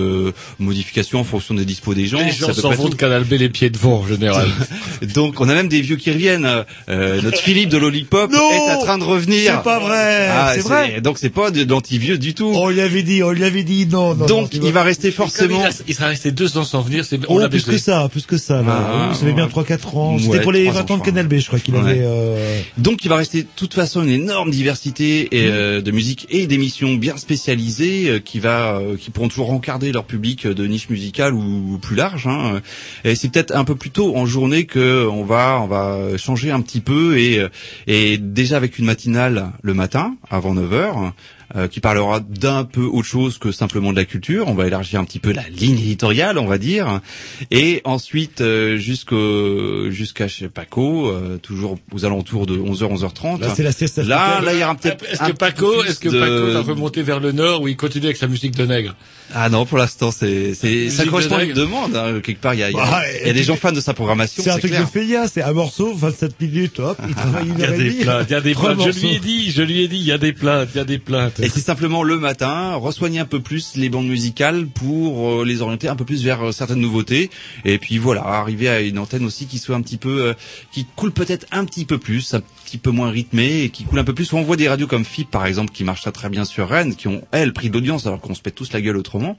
modifications 0.59 1.19
en 1.19 1.23
fonction 1.23 1.53
des 1.53 1.65
dispos 1.65 1.93
des 1.93 2.07
gens. 2.07 2.19
Les 2.19 2.31
c'est 2.31 2.39
gens 2.47 2.53
s'en 2.53 2.71
vont 2.71 2.89
de 2.89 2.95
Canal 2.95 3.23
B 3.23 3.33
les 3.33 3.49
pieds 3.49 3.69
devant 3.69 3.99
en 3.99 4.07
général. 4.07 4.47
Donc 5.15 5.39
on 5.39 5.47
a 5.49 5.53
même 5.53 5.67
des 5.69 5.81
vieux 5.81 5.95
qui 5.95 6.11
reviennent. 6.11 6.47
Euh, 6.89 7.21
notre 7.21 7.37
Philippe 7.39 7.69
de 7.69 7.77
Lollipop 7.77 8.31
Non 8.31 8.51
est 8.51 8.71
en 8.73 8.79
train 8.83 8.97
de 8.97 9.03
revenir. 9.03 9.53
C'est 9.57 9.63
pas 9.63 9.79
vrai, 9.79 10.27
Ah, 10.29 10.51
c'est 10.55 10.61
vrai. 10.61 11.01
Donc 11.01 11.17
c'est 11.17 11.29
pas 11.29 11.51
de- 11.51 11.63
d'anti-vieux 11.63 12.17
du 12.17 12.33
tout. 12.33 12.51
On 12.53 12.69
lui 12.69 12.81
avait 12.81 13.03
dit, 13.03 13.23
on 13.23 13.31
lui 13.31 13.43
avait 13.43 13.63
dit 13.63 13.87
non. 13.87 14.13
non 14.15 14.25
Donc 14.25 14.53
non, 14.53 14.61
il 14.67 14.71
va 14.73 14.83
rester 14.83 15.11
forcément. 15.11 15.61
il, 15.61 15.67
a- 15.67 15.83
il 15.87 15.95
sera 15.95 16.07
resté 16.07 16.31
deux 16.31 16.57
ans 16.57 16.63
sans 16.63 16.81
venir, 16.81 17.05
c'est 17.05 17.19
on 17.29 17.41
Oh, 17.43 17.49
plus 17.49 17.63
que 17.63 17.77
ça, 17.77 18.07
plus 18.11 18.25
que 18.25 18.37
ça. 18.37 18.61
Là. 18.61 18.65
Ah, 18.69 19.07
Oui, 19.11 19.15
ça 19.17 19.25
fait 19.25 19.31
bien 19.33 19.45
ouais. 19.45 19.49
3-4 19.63 19.95
ans. 19.97 20.15
Ouais, 20.15 20.21
C'était 20.21 20.41
pour 20.41 20.51
les 20.51 20.65
3 20.65 20.75
ans, 20.81 20.85
20 20.87 20.91
ans 20.93 20.97
de 20.97 21.03
Canal 21.05 21.27
B, 21.27 21.37
je 21.37 21.47
crois 21.47 21.59
qu'il 21.59 21.75
Ouais. 21.75 21.79
avait... 21.81 22.01
Euh... 22.03 22.59
Donc 22.77 23.05
il 23.05 23.09
va 23.09 23.15
rester 23.15 23.43
de 23.43 23.47
toute 23.55 23.73
façon 23.73 24.03
une 24.03 24.09
énorme 24.09 24.51
diversité 24.51 25.27
et, 25.31 25.47
euh, 25.49 25.81
de 25.81 25.91
musique 25.91 26.27
et 26.29 26.45
d'émissions 26.47 26.93
bien 26.95 27.15
spécialisées 27.17 28.09
euh, 28.09 28.19
qui 28.19 28.39
va 28.39 28.77
euh, 28.79 28.97
qui 28.97 29.11
pourront 29.11 29.28
toujours 29.29 29.47
rencarder 29.47 29.91
leur 29.91 30.03
public 30.03 30.45
de 30.47 30.67
niche 30.67 30.89
musicale 30.89 31.33
ou, 31.33 31.73
ou 31.73 31.77
plus 31.77 31.95
large. 31.95 32.27
Hein. 32.27 32.61
Et 33.03 33.15
c'est 33.15 33.29
peut-être 33.29 33.55
un 33.55 33.63
peu 33.63 33.75
plus 33.75 33.91
tôt 33.91 34.15
en 34.17 34.25
journée 34.25 34.65
que 34.65 35.07
on 35.07 35.23
va 35.23 35.59
on 35.63 35.67
va 35.67 36.17
changer 36.17 36.51
un 36.51 36.61
petit 36.61 36.81
peu 36.81 37.17
et 37.17 37.45
et 37.87 38.17
déjà 38.17 38.57
avec 38.57 38.77
une 38.77 38.85
matinale 38.85 39.51
le 39.61 39.73
matin 39.73 40.15
avant 40.29 40.53
9 40.53 40.69
h 40.71 41.11
euh, 41.55 41.67
qui 41.67 41.79
parlera 41.79 42.19
d'un 42.19 42.63
peu 42.63 42.83
autre 42.83 43.07
chose 43.07 43.39
que 43.39 43.51
simplement 43.51 43.91
de 43.91 43.97
la 43.97 44.05
culture. 44.05 44.47
On 44.47 44.53
va 44.53 44.67
élargir 44.67 44.99
un 44.99 45.03
petit 45.03 45.17
peu 45.17 45.31
la 45.31 45.49
ligne 45.49 45.79
éditoriale, 45.79 46.37
on 46.37 46.45
va 46.45 46.59
dire. 46.59 47.01
Et 47.49 47.81
ensuite, 47.85 48.41
euh, 48.41 48.77
jusqu'au 48.77 49.89
jusqu'à 49.89 50.27
chez 50.27 50.47
Paco, 50.47 51.07
euh, 51.07 51.37
toujours 51.37 51.79
aux 51.91 52.05
alentours 52.05 52.45
de 52.45 52.55
11h, 52.55 52.93
11h30. 52.93 53.41
Là, 53.41 53.47
c'est 53.55 53.63
la 53.63 53.71
sieste 53.71 53.97
Là, 53.97 54.41
là, 54.41 54.53
il 54.53 54.59
y 54.59 54.63
aura 54.63 54.75
peut-être 54.75 55.03
Est-ce 55.05 55.23
que 55.23 55.31
Paco, 55.35 55.83
est-ce 55.83 55.99
que 55.99 56.09
de- 56.09 56.19
Paco 56.19 56.51
va 56.53 56.71
remonter 56.73 57.01
vers 57.01 57.19
le 57.19 57.31
nord 57.31 57.63
où 57.63 57.67
il 57.67 57.75
continue 57.75 58.05
avec 58.05 58.17
sa 58.17 58.27
musique 58.27 58.55
de 58.55 58.67
nègre? 58.67 58.95
Ah 59.33 59.49
non, 59.49 59.65
pour 59.65 59.77
l'instant, 59.77 60.11
c'est, 60.11 60.53
c'est, 60.53 60.89
ça 60.89 61.03
Musique 61.03 61.09
correspond 61.11 61.35
à 61.35 61.39
de 61.45 61.49
une 61.51 61.53
demande. 61.53 61.95
hein. 61.95 62.19
Quelque 62.23 62.41
part, 62.41 62.53
il 62.55 62.59
y 62.61 62.63
a, 62.63 62.69
il 62.71 62.75
y 62.75 62.79
a, 62.79 62.85
Bah, 62.85 63.01
y 63.25 63.29
a 63.29 63.33
des 63.33 63.43
gens 63.43 63.55
fans 63.55 63.71
de 63.71 63.79
sa 63.81 63.93
programmation. 63.93 64.41
C'est 64.43 64.49
un 64.49 64.57
truc 64.57 64.71
clair. 64.71 64.85
de 64.85 64.89
Félia, 64.89 65.27
c'est 65.27 65.41
un 65.43 65.53
morceau, 65.53 65.93
27 65.93 66.39
minutes, 66.41 66.79
hop, 66.79 66.97
il 67.07 67.13
travaille 67.15 67.47
une 67.49 67.55
Il 67.57 67.59
y 67.59 67.63
heure 67.63 67.69
a 67.71 67.75
et 67.75 67.77
des 67.77 67.89
demie. 67.91 68.03
plaintes, 68.03 68.25
il 68.29 68.31
y 68.31 68.35
a 68.35 68.41
des 68.41 68.55
plaintes. 68.55 68.81
Je 68.91 68.99
lui 68.99 69.15
ai 69.15 69.19
dit, 69.19 69.51
je 69.51 69.61
lui 69.61 69.81
ai 69.83 69.87
dit, 69.87 69.97
il 69.97 70.03
y 70.05 70.11
a 70.11 70.17
des 70.17 70.33
plaintes, 70.33 70.69
il 70.73 70.77
y 70.77 70.81
a 70.81 70.85
des 70.85 70.97
plaintes. 70.99 71.39
Et 71.39 71.49
c'est 71.49 71.59
simplement 71.59 72.03
le 72.03 72.17
matin, 72.17 72.75
resoigner 72.75 73.19
un 73.19 73.25
peu 73.25 73.39
plus 73.39 73.73
les 73.75 73.89
bandes 73.89 74.07
musicales 74.07 74.65
pour 74.67 75.41
euh, 75.41 75.45
les 75.45 75.61
orienter 75.61 75.87
un 75.87 75.95
peu 75.95 76.05
plus 76.05 76.23
vers 76.23 76.47
euh, 76.47 76.51
certaines 76.51 76.79
nouveautés. 76.81 77.29
Et 77.65 77.77
puis 77.77 77.97
voilà, 77.97 78.21
arriver 78.25 78.67
à 78.69 78.81
une 78.81 78.97
antenne 78.99 79.25
aussi 79.25 79.45
qui 79.45 79.59
soit 79.59 79.75
un 79.75 79.81
petit 79.81 79.97
peu, 79.97 80.23
euh, 80.23 80.33
qui 80.71 80.85
coule 80.95 81.11
peut-être 81.11 81.45
un 81.51 81.65
petit 81.65 81.85
peu 81.85 81.97
plus, 81.97 82.33
un 82.33 82.41
petit 82.69 82.77
peu 82.77 82.91
moins 82.91 83.09
rythmée 83.09 83.63
et 83.63 83.69
qui 83.69 83.83
coule 83.83 83.99
un 83.99 84.03
peu 84.03 84.13
plus. 84.13 84.31
On 84.33 84.43
voit 84.43 84.55
des 84.55 84.67
radios 84.69 84.87
comme 84.87 85.03
FIP 85.05 85.29
par 85.31 85.45
exemple 85.45 85.71
qui 85.73 85.83
marchent 85.83 86.11
très 86.13 86.29
bien 86.29 86.45
sur 86.45 86.69
Rennes, 86.69 86.95
qui 86.95 87.07
ont 87.07 87.21
elles 87.31 87.51
pris 87.53 87.69
de 87.69 87.73
l'audience 87.73 88.05
alors 88.05 88.19
qu'on 88.21 88.35
se 88.35 88.41
pète 88.41 88.55
tous 88.55 88.71
la 88.73 88.81
gueule 88.81 88.97
autrement. 88.97 89.37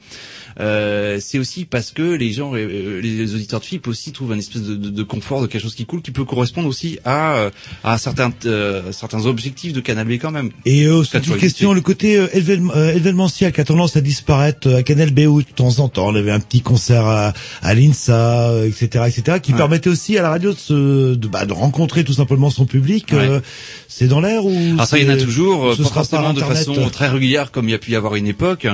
Euh, 0.59 1.19
c'est 1.21 1.39
aussi 1.39 1.65
parce 1.65 1.93
que 1.93 2.03
les 2.03 2.33
gens, 2.33 2.53
euh, 2.55 3.01
les 3.01 3.35
auditeurs 3.35 3.61
de 3.61 3.65
FIP 3.65 3.87
aussi 3.87 4.13
trouvent 4.13 4.33
un 4.33 4.39
espèce 4.39 4.63
de, 4.63 4.75
de- 4.75 4.91
de 4.91 5.03
confort, 5.03 5.41
de 5.43 5.47
quelque 5.47 5.63
chose 5.63 5.75
qui 5.75 5.87
coule, 5.87 6.03
qui 6.03 6.11
peut 6.11 6.25
correspondre 6.25 6.69
aussi 6.69 6.99
à, 7.05 7.35
euh, 7.37 7.51
à 7.85 7.99
certains, 7.99 8.33
euh, 8.47 8.91
certains 8.93 9.27
objectifs 9.27 9.73
de 9.73 9.81
Canal 9.81 10.07
B 10.07 10.13
quand 10.13 10.31
même. 10.33 10.51
Et 10.67 10.87
euh, 10.87 11.05
c'est 11.05 11.27
une 11.27 11.37
question, 11.37 11.73
le 11.73 11.81
côté 11.81 12.17
euh, 12.17 12.27
euh, 12.35 12.95
événementiel 12.95 13.53
qui 13.53 13.61
a 13.61 13.65
tendance 13.65 13.97
à 13.97 14.01
disparaître 14.01 14.69
à 14.75 14.83
Canal 14.83 15.11
B 15.11 15.21
où 15.21 15.41
de 15.43 15.47
temps 15.49 15.79
en 15.79 15.89
temps 15.89 16.09
on 16.09 16.15
avait 16.15 16.33
un 16.33 16.41
petit 16.41 16.61
concert 16.63 17.07
à, 17.07 17.33
à 17.63 17.75
l'INSA, 17.75 18.67
etc., 18.67 19.05
etc., 19.07 19.39
qui 19.43 19.53
Ouais. 19.53 19.59
permettait 19.59 19.91
aussi 19.91 20.17
à 20.19 20.23
la 20.23 20.31
radio 20.31 20.53
de 20.53 20.59
se, 20.59 21.15
de, 21.15 21.29
bah, 21.29 21.45
de 21.47 21.53
rencontrer 21.53 22.05
tout 22.05 22.13
simplement 22.13 22.51
son 22.51 22.67
public. 22.67 23.13
Euh, 23.29 23.41
c'est 23.89 24.07
dans 24.07 24.21
l'air 24.21 24.45
ou 24.45 24.57
Alors 24.75 24.87
ça, 24.87 24.99
il 24.99 25.07
y 25.07 25.11
en 25.11 25.15
a 25.15 25.17
toujours, 25.17 25.75
ce 25.75 25.83
pas 25.83 25.89
forcément 25.89 26.33
de 26.33 26.41
façon 26.41 26.89
très 26.91 27.09
régulière 27.09 27.51
comme 27.51 27.69
il 27.69 27.73
y 27.73 27.75
a 27.75 27.79
pu 27.79 27.93
y 27.93 27.97
avoir 27.97 28.15
une 28.17 28.27
époque. 28.27 28.67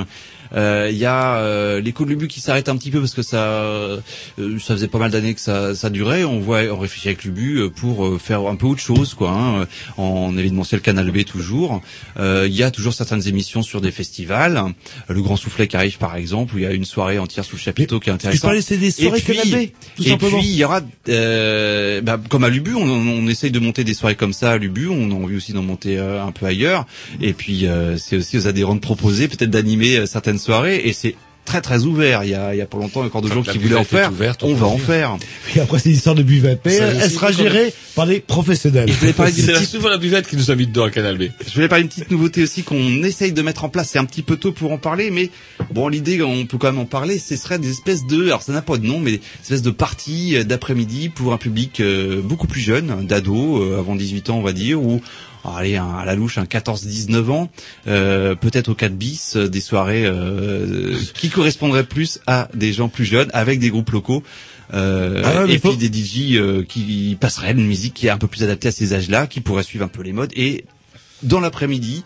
Euh, 0.55 0.89
Il 0.91 0.97
y 0.97 1.05
a 1.05 1.37
euh, 1.37 1.81
l'écho 1.81 2.03
de 2.05 2.09
Lubu 2.09 2.27
qui 2.27 2.39
s'arrête 2.41 2.69
un 2.69 2.77
petit 2.77 2.91
peu 2.91 2.99
parce 2.99 3.13
que 3.13 3.21
ça, 3.21 3.37
euh, 3.37 3.99
ça 4.37 4.73
faisait 4.73 4.87
pas 4.87 4.99
mal 4.99 5.11
d'années 5.11 5.33
que 5.33 5.41
ça, 5.41 5.75
ça 5.75 5.89
durait. 5.89 6.23
On 6.23 6.39
voit, 6.39 6.61
on 6.71 6.77
réfléchit 6.79 7.09
avec 7.09 7.23
Lubu 7.23 7.57
euh, 7.59 7.69
pour 7.69 8.05
euh, 8.05 8.17
faire 8.17 8.41
un 8.47 8.55
peu 8.55 8.65
autre 8.67 8.81
chose, 8.81 9.13
quoi, 9.13 9.31
hein, 9.31 9.67
en 9.97 10.37
événementiel 10.37 10.81
Canal 10.81 11.11
B 11.11 11.23
toujours. 11.23 11.81
Euh, 12.19 12.45
Il 12.47 12.55
y 12.55 12.63
a 12.63 12.71
toujours 12.71 12.93
certaines 12.93 13.27
émissions 13.27 13.61
sur 13.61 13.81
des 13.81 13.91
festivals. 13.91 14.61
Le 15.09 15.21
Grand 15.21 15.35
Soufflet 15.35 15.67
qui 15.67 15.75
arrive 15.75 15.97
par 15.97 16.15
exemple, 16.15 16.55
où 16.55 16.57
il 16.57 16.63
y 16.63 16.67
a 16.67 16.71
une 16.71 16.85
soirée 16.85 17.19
entière 17.19 17.43
sous 17.45 17.55
le 17.55 17.61
chapiteau 17.61 17.99
qui 17.99 18.09
est 18.09 18.13
Tu 18.13 18.15
intéressante. 18.15 18.41
parlais, 18.41 18.61
c'est 18.61 18.77
des 18.77 18.91
soirées 18.91 19.19
Et 19.19 19.21
puis- 19.21 19.35
Canal 19.37 19.65
B, 19.65 19.69
tout 19.95 20.03
et 20.03 20.09
simplement. 20.09 20.37
puis 20.39 20.47
il 20.47 20.55
y 20.55 20.63
aura, 20.63 20.81
euh, 21.09 22.01
bah, 22.01 22.19
comme 22.29 22.43
à 22.43 22.49
Lubu, 22.49 22.75
on, 22.75 22.81
on 22.83 23.27
essaye 23.27 23.51
de 23.51 23.59
monter 23.59 23.83
des 23.83 23.93
soirées 23.93 24.15
comme 24.15 24.33
ça 24.33 24.51
à 24.51 24.57
Lubu. 24.57 24.87
On 24.89 25.11
a 25.11 25.13
envie 25.13 25.35
aussi 25.35 25.53
d'en 25.53 25.61
monter 25.63 25.97
euh, 25.97 26.23
un 26.23 26.31
peu 26.31 26.45
ailleurs. 26.45 26.85
Et 27.21 27.33
puis 27.33 27.65
euh, 27.67 27.97
c'est 27.97 28.17
aussi 28.17 28.37
aux 28.37 28.47
adhérents 28.47 28.75
de 28.75 28.79
proposer, 28.79 29.27
peut-être 29.27 29.49
d'animer 29.49 29.97
euh, 29.97 30.05
certaines 30.37 30.53
soirées. 30.53 30.81
Et 30.87 30.93
c'est 30.93 31.15
très 31.47 31.61
très 31.61 31.85
ouvert. 31.85 32.23
Il 32.23 32.29
y 32.29 32.35
a, 32.35 32.53
il 32.53 32.57
y 32.57 32.61
a 32.61 32.65
pas 32.65 32.77
longtemps 32.77 33.01
encore 33.01 33.21
de 33.21 33.29
gens 33.29 33.41
la 33.45 33.51
qui 33.51 33.57
voulaient 33.57 33.75
en 33.75 33.83
faire. 33.83 34.11
ouverte, 34.11 34.43
on 34.43 34.53
va 34.53 34.67
en 34.67 34.77
faire. 34.77 35.17
Puis 35.45 35.59
après, 35.59 35.79
c'est 35.79 35.89
une 35.89 35.95
histoire 35.95 36.13
de 36.13 36.23
buvette. 36.23 36.61
Elle 36.65 37.09
sera 37.09 37.31
gérée 37.31 37.73
par 37.95 38.05
des 38.05 38.19
professionnels. 38.19 38.89
Et 38.89 38.93
je 38.93 38.99
voulais 38.99 39.13
parler 39.13 39.31
d'une 39.31 39.45
C'est 39.45 39.53
petite 39.53 39.69
souvent 39.69 39.89
la 39.89 39.97
buvette 39.97 40.27
qui 40.27 40.35
nous 40.35 40.51
a 40.51 40.55
mis 40.55 40.67
dedans 40.67 40.83
à 40.83 40.91
Canal 40.91 41.17
B. 41.17 41.23
Je 41.47 41.53
voulais 41.55 41.67
parler 41.67 41.83
d'une 41.85 41.89
petite 41.89 42.11
nouveauté 42.11 42.43
aussi 42.43 42.63
qu'on 42.63 43.03
essaye 43.03 43.31
de 43.31 43.41
mettre 43.41 43.63
en 43.63 43.69
place. 43.69 43.89
C'est 43.89 43.99
un 43.99 44.05
petit 44.05 44.21
peu 44.21 44.35
tôt 44.35 44.51
pour 44.51 44.71
en 44.71 44.77
parler, 44.77 45.09
mais 45.09 45.31
bon, 45.71 45.87
l'idée, 45.87 46.21
on 46.21 46.45
peut 46.45 46.57
quand 46.57 46.67
même 46.67 46.79
en 46.79 46.85
parler. 46.85 47.17
Ce 47.17 47.35
serait 47.37 47.59
des 47.59 47.71
espèces 47.71 48.05
de, 48.05 48.25
alors 48.25 48.41
ça 48.41 48.51
n'a 48.51 48.61
pas 48.61 48.77
de 48.77 48.85
nom, 48.85 48.99
mais 48.99 49.11
des 49.11 49.21
espèces 49.41 49.61
de 49.61 49.71
parties 49.71 50.35
euh, 50.35 50.43
d'après-midi 50.43 51.09
pour 51.09 51.33
un 51.33 51.37
public 51.37 51.79
euh, 51.79 52.21
beaucoup 52.21 52.47
plus 52.47 52.61
jeune, 52.61 53.05
d'ados, 53.07 53.61
euh, 53.61 53.79
avant 53.79 53.95
18 53.95 54.29
ans, 54.29 54.37
on 54.37 54.43
va 54.43 54.53
dire, 54.53 54.81
ou 54.81 55.01
allez, 55.55 55.75
un- 55.77 55.95
à 55.95 56.05
la 56.05 56.15
louche, 56.15 56.37
un 56.37 56.45
14-19 56.45 57.29
ans, 57.31 57.49
euh, 57.87 58.35
peut-être 58.35 58.69
au 58.69 58.75
4 58.75 58.95
bis, 58.95 59.35
euh, 59.35 59.47
des 59.47 59.61
soirées 59.61 60.05
euh, 60.05 60.95
qui 61.13 61.29
correspondraient 61.29 61.83
plus 61.85 62.19
à 62.27 62.49
des 62.53 62.73
gens 62.73 62.89
plus 62.89 63.05
jeunes, 63.05 63.29
avec 63.33 63.59
des 63.59 63.69
groupes 63.69 63.91
locaux. 63.91 64.23
Euh, 64.73 65.21
Ah 65.23 65.45
ouais, 65.45 65.53
et 65.53 65.59
faut- 65.59 65.69
puis 65.69 65.77
des 65.77 65.87
DJ 66.03 66.35
euh, 66.37 66.63
qui 66.67 67.17
passeraient 67.19 67.51
une 67.53 67.65
musique 67.65 67.93
qui 67.93 68.07
est 68.07 68.09
un 68.09 68.17
peu 68.17 68.27
plus 68.27 68.43
adaptée 68.43 68.67
à 68.67 68.71
ces 68.71 68.93
âges-là, 68.93 69.25
qui 69.27 69.39
pourrait 69.39 69.63
suivre 69.63 69.85
un 69.85 69.87
peu 69.87 70.01
les 70.01 70.11
modes 70.11 70.31
et 70.35 70.65
dans 71.23 71.39
l'après-midi, 71.39 72.03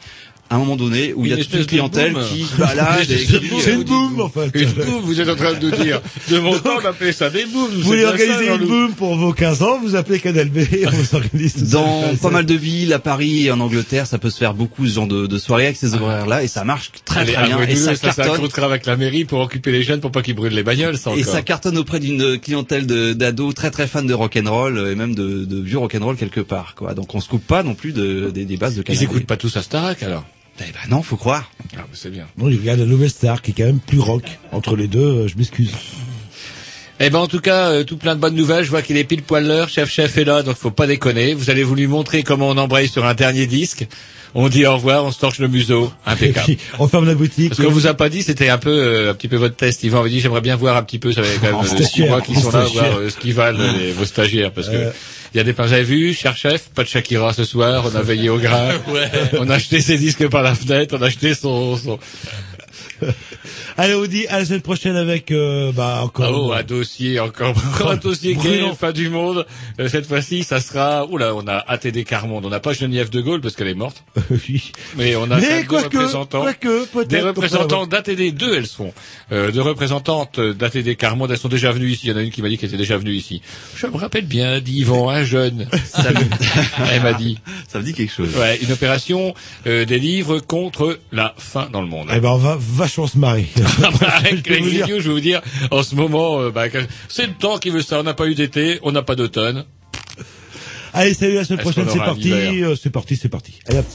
à 0.52 0.56
un 0.56 0.58
moment 0.60 0.76
donné 0.76 1.14
où 1.16 1.26
il 1.26 1.32
y 1.32 1.34
a 1.34 1.38
toute 1.38 1.54
une 1.54 1.66
clientèle 1.66 2.14
qui 2.30 2.46
balade 2.58 3.10
et 3.10 3.16
qui- 3.26 3.40
C'est 3.62 3.74
une 3.74 3.84
boum, 3.84 4.20
en 4.22 4.30
fait. 4.30 4.52
Une 4.54 4.70
boum, 4.74 5.02
vous 5.02 5.20
êtes 5.22 5.30
en 5.30 5.36
train 5.36 5.54
de 5.54 5.66
nous 5.66 5.72
dire. 5.84 6.02
De 6.30 6.40
mon 6.40 6.60
temps, 6.60 6.78
on 6.82 6.86
appelait 6.86 7.14
ça 7.14 7.30
des 7.30 7.46
booms. 7.46 7.72
Vous 7.74 7.82
voulez 7.84 8.04
organiser 8.06 8.48
une 8.48 8.66
boum 8.68 8.92
pour 8.94 9.16
vos 9.16 9.32
15 9.32 9.64
ans, 9.64 9.80
vous 9.82 9.96
appelez 9.96 10.20
Canal 10.20 10.50
B, 10.50 10.60
on 10.86 10.90
vous 10.90 11.16
organise 11.16 11.54
tout 11.54 11.60
ça. 11.66 11.78
dans 11.78 12.16
pas 12.22 12.30
mal 12.30 12.46
de 12.46 12.54
villes, 12.54 12.92
à 12.94 13.00
Paris 13.00 13.46
et 13.48 13.52
en 13.52 13.60
Angleterre, 13.62 14.06
ça 14.06 14.18
peut 14.18 14.30
se 14.30 14.38
faire 14.38 14.54
beaucoup 14.54 14.86
ce 14.86 14.94
genre 14.96 15.08
de, 15.08 15.26
de 15.26 15.38
soirées 15.38 15.66
avec 15.68 15.78
ces 15.78 15.96
horaires-là 15.96 16.44
et 16.44 16.48
ça 16.48 16.64
marche 16.66 16.92
très 17.06 17.24
très 17.26 17.44
bien 17.48 17.62
et 17.62 17.76
ça 17.78 17.96
cartonne. 17.96 18.64
avec 18.66 18.86
la 18.86 18.98
mairie 18.98 19.24
pour 19.26 19.40
occuper 19.40 19.72
les 19.72 19.84
jeunes 19.84 20.02
pour 20.02 20.12
pas 20.12 20.22
qu'ils 20.22 20.36
brûlent 20.36 20.54
les 20.54 20.64
bagnoles, 20.64 20.98
Et 21.16 21.24
ça 21.24 21.42
cartonne 21.42 21.78
auprès 21.78 22.00
d'une 22.02 22.38
clientèle 22.40 22.86
d'ados 22.86 23.56
très 23.56 23.72
très 23.72 23.88
fans 23.88 24.04
de 24.04 24.14
rock'n'roll 24.14 24.78
euh, 24.78 24.92
et 24.92 24.96
même 24.96 25.16
de, 25.16 25.46
de 25.46 25.62
vieux 25.62 25.78
rock'n'roll 25.78 26.18
quelque 26.18 26.42
part 26.42 26.76
quoi. 26.76 26.94
Donc 26.94 27.16
on 27.16 27.22
se 27.22 27.30
coupe 27.30 27.48
pas 27.48 27.64
non 27.64 27.74
plus 27.74 27.94
de, 27.94 28.30
des, 28.34 28.44
des 28.46 28.58
bases 28.58 28.76
de 28.76 28.82
Ils 28.82 28.84
Canal 28.84 29.00
B. 29.00 29.04
écoutent 29.04 29.26
pas 29.28 29.38
tous 29.38 29.56
à 29.56 29.62
Starac, 29.62 30.04
alors. 30.04 30.26
Eh 30.68 30.72
ben 30.72 30.96
non, 30.96 31.02
faut 31.02 31.18
croire. 31.18 31.52
Ah, 31.74 31.78
bah, 31.80 31.86
c'est 31.94 32.12
bien. 32.12 32.28
Bon, 32.38 32.50
il 32.50 32.60
regarde 32.60 32.80
la 32.80 32.86
nouvelle 32.86 33.10
star 33.10 33.42
qui 33.42 33.52
est 33.52 33.54
quand 33.54 33.66
même 33.66 33.80
plus 33.80 34.00
rock. 34.00 34.24
Entre 34.52 34.76
les 34.76 34.88
deux, 34.88 35.00
euh, 35.24 35.28
je 35.28 35.38
m'excuse. 35.38 35.74
Eh 37.04 37.10
ben 37.10 37.20
en 37.20 37.28
tout 37.28 37.40
cas, 37.40 37.70
euh, 37.70 37.84
tout 37.84 37.98
plein 37.98 38.16
de 38.16 38.22
bonnes 38.22 38.36
nouvelles. 38.36 38.64
Je 38.64 38.70
vois 38.70 38.84
qu'il 38.84 38.96
est 38.96 39.04
pile 39.04 39.24
poil 39.24 39.48
l'heure. 39.48 39.70
Chef 39.70 39.90
Chef 39.90 40.18
est 40.18 40.24
là, 40.24 40.44
donc 40.44 40.56
faut 40.56 40.70
pas 40.70 40.86
déconner. 40.86 41.34
Vous 41.34 41.50
allez 41.50 41.64
vous 41.64 41.74
lui 41.74 41.88
montrer 41.88 42.22
comment 42.22 42.50
on 42.50 42.58
embraye 42.58 42.88
sur 42.88 43.06
un 43.06 43.16
dernier 43.16 43.48
disque. 43.48 43.88
On 44.34 44.48
dit 44.48 44.66
au 44.66 44.76
revoir, 44.76 45.04
on 45.04 45.12
se 45.12 45.20
torche 45.20 45.40
le 45.40 45.48
museau. 45.48 45.92
Impeccable. 46.06 46.46
puis, 46.46 46.58
on 46.80 46.88
ferme 46.88 47.06
la 47.06 47.16
boutique. 47.16 47.56
Ce 47.56 47.62
qu'on 47.62 47.72
vous 47.72 47.88
a 47.88 47.96
pas 47.96 48.08
dit, 48.08 48.22
c'était 48.24 48.50
un 48.50 48.58
peu, 48.58 48.70
euh, 48.70 49.12
un 49.12 49.14
petit 49.14 49.28
peu 49.28 49.36
votre 49.36 49.56
test. 49.56 49.84
Yvan 49.84 50.00
avait 50.02 50.10
dit, 50.10 50.20
j'aimerais 50.22 50.42
bien 50.42 50.56
voir 50.56 50.78
un 50.78 50.84
petit 50.84 51.00
peu, 51.00 51.12
ça 51.12 51.22
avait 51.22 51.36
quand 51.36 51.48
même 51.48 51.56
En 51.56 51.64
euh, 51.66 52.08
mois 52.08 52.22
qui 52.22 52.36
sont 52.36 52.52
là, 52.52 52.66
voir 52.66 52.98
euh, 52.98 53.10
ce 53.10 53.18
qu'ils 53.18 53.34
valent 53.34 53.60
les- 53.60 53.92
vos 53.92 54.06
stagiaires, 54.06 54.52
parce 54.54 54.70
que 54.70 54.92
il 55.34 55.38
y 55.38 55.40
a 55.40 55.44
des 55.44 55.54
plans. 55.54 55.68
J'avais 55.68 55.84
vu, 55.84 56.14
cher 56.14 56.36
chef, 56.38 56.70
pas 56.76 56.84
de 56.84 56.88
Shakira 56.88 57.34
ce 57.34 57.46
soir. 57.46 57.86
On 57.92 57.96
a 57.96 58.02
veillé 58.02 58.30
au 58.30 58.38
grain. 58.38 58.70
On 59.40 59.50
a 59.50 59.56
acheté 59.56 59.82
ses 59.82 59.98
disques 59.98 60.28
par 60.28 60.44
la 60.44 60.56
fenêtre. 60.56 60.96
On 61.00 61.02
a 61.02 61.08
acheté 61.08 61.34
son, 61.34 61.78
son... 61.78 62.00
Allez, 63.78 63.96
on 63.96 64.06
dit 64.06 64.28
à 64.28 64.40
la 64.40 64.46
semaine 64.46 64.62
prochaine 64.62 64.96
avec, 64.96 65.32
euh, 65.32 65.72
bah, 65.72 66.02
encore. 66.04 66.26
Ah 66.28 66.32
oh, 66.38 66.52
un 66.54 66.64
dossier 66.64 67.20
encore, 67.20 67.56
encore 67.74 67.92
un 67.92 67.96
dossier 67.98 68.36
qui 68.36 68.48
est 68.48 68.58
Brûlant. 68.60 68.76
fin 68.76 68.92
du 68.92 69.10
monde. 69.10 69.46
Euh, 69.80 69.88
cette 69.88 70.06
fois-ci, 70.08 70.44
ça 70.44 70.60
sera. 70.60 71.06
Oula, 71.08 71.34
on 71.36 71.48
a 71.48 71.58
ATD 71.68 72.04
Carmonde. 72.04 72.46
On 72.46 72.50
n'a 72.50 72.60
pas 72.60 72.74
Geneviève 72.74 73.10
de 73.10 73.22
Gaulle 73.22 73.42
parce 73.42 73.56
qu'elle 73.56 73.68
est 73.70 73.74
morte. 73.74 74.04
Oui. 74.32 74.72
Mais 74.98 75.16
on 75.16 75.24
a 75.24 75.38
Mais 75.38 75.42
même 75.48 75.62
deux 75.64 75.68
quoique, 75.68 75.98
représentants. 75.98 76.42
quoique, 76.42 76.86
peut-être. 76.86 77.08
Des 77.10 77.22
représentants 77.22 77.86
d'ATD, 77.86 78.32
deux 78.34 78.56
elles 78.56 78.66
sont. 78.68 78.94
Euh, 79.32 79.52
deux 79.52 79.62
représentantes 79.62 80.40
d'ATD 80.40 80.96
Carmonde, 80.96 81.32
elles 81.32 81.38
sont 81.38 81.48
déjà 81.50 81.72
venues 81.72 81.90
ici. 81.92 82.08
Il 82.08 82.10
y 82.12 82.14
en 82.14 82.18
a 82.18 82.22
une 82.22 82.32
qui 82.32 82.42
m'a 82.42 82.50
dit 82.50 82.58
qu'elle 82.58 82.70
était 82.70 82.78
déjà 82.78 82.98
venue 82.98 83.12
ici. 83.14 83.42
Je 83.76 83.88
me 83.88 83.98
rappelle 83.98 84.26
bien 84.26 84.60
d'Yvan, 84.60 85.10
un 85.10 85.24
jeune. 85.24 85.68
Ça 85.86 86.12
me- 86.12 86.18
elle 86.92 87.02
m'a 87.04 87.14
dit. 87.14 87.40
Ça 87.68 87.80
me 87.80 87.84
dit 87.84 87.94
quelque 87.94 88.14
chose. 88.14 88.36
Ouais, 88.38 88.58
une 88.62 88.72
opération 88.72 89.34
euh, 89.68 89.86
des 89.86 90.00
livres 90.00 90.40
contre 90.40 91.00
la 91.12 91.34
faim 91.38 91.68
dans 91.72 91.82
le 91.82 91.88
monde. 91.88 92.08
Eh 92.14 92.20
ben, 92.20 92.30
on 92.30 92.38
va 92.38 92.58
vachement 92.60 93.08
se 93.08 93.18
marier. 93.18 93.48
Avec 94.02 94.48
les 94.48 94.62
dire. 94.62 94.86
vidéos, 94.86 95.00
je 95.00 95.08
vais 95.08 95.14
vous 95.14 95.20
dire, 95.20 95.42
en 95.72 95.84
ce 95.84 95.96
moment, 95.96 96.42
euh, 96.42 96.52
bah, 96.52 96.66
c'est 97.08 97.28
le 97.28 97.34
temps 97.34 97.58
qui 97.58 97.70
veut 97.70 97.82
ça. 97.82 98.00
On 98.00 98.04
n'a 98.04 98.14
pas 98.14 98.28
eu 98.28 98.36
d'été, 98.36 98.80
on 98.84 98.92
n'a 98.92 99.04
pas 99.04 99.16
d'automne. 99.16 99.66
Allez, 100.94 101.14
salut, 101.14 101.36
la 101.36 101.46
semaine 101.46 101.62
prochaine, 101.62 101.88
c'est 101.90 101.98
parti, 101.98 102.32
euh, 102.34 102.76
c'est 102.76 102.90
parti, 102.90 103.16
c'est 103.16 103.30
parti. 103.30 103.60
Allez, 103.68 103.80
hop. 103.80 103.86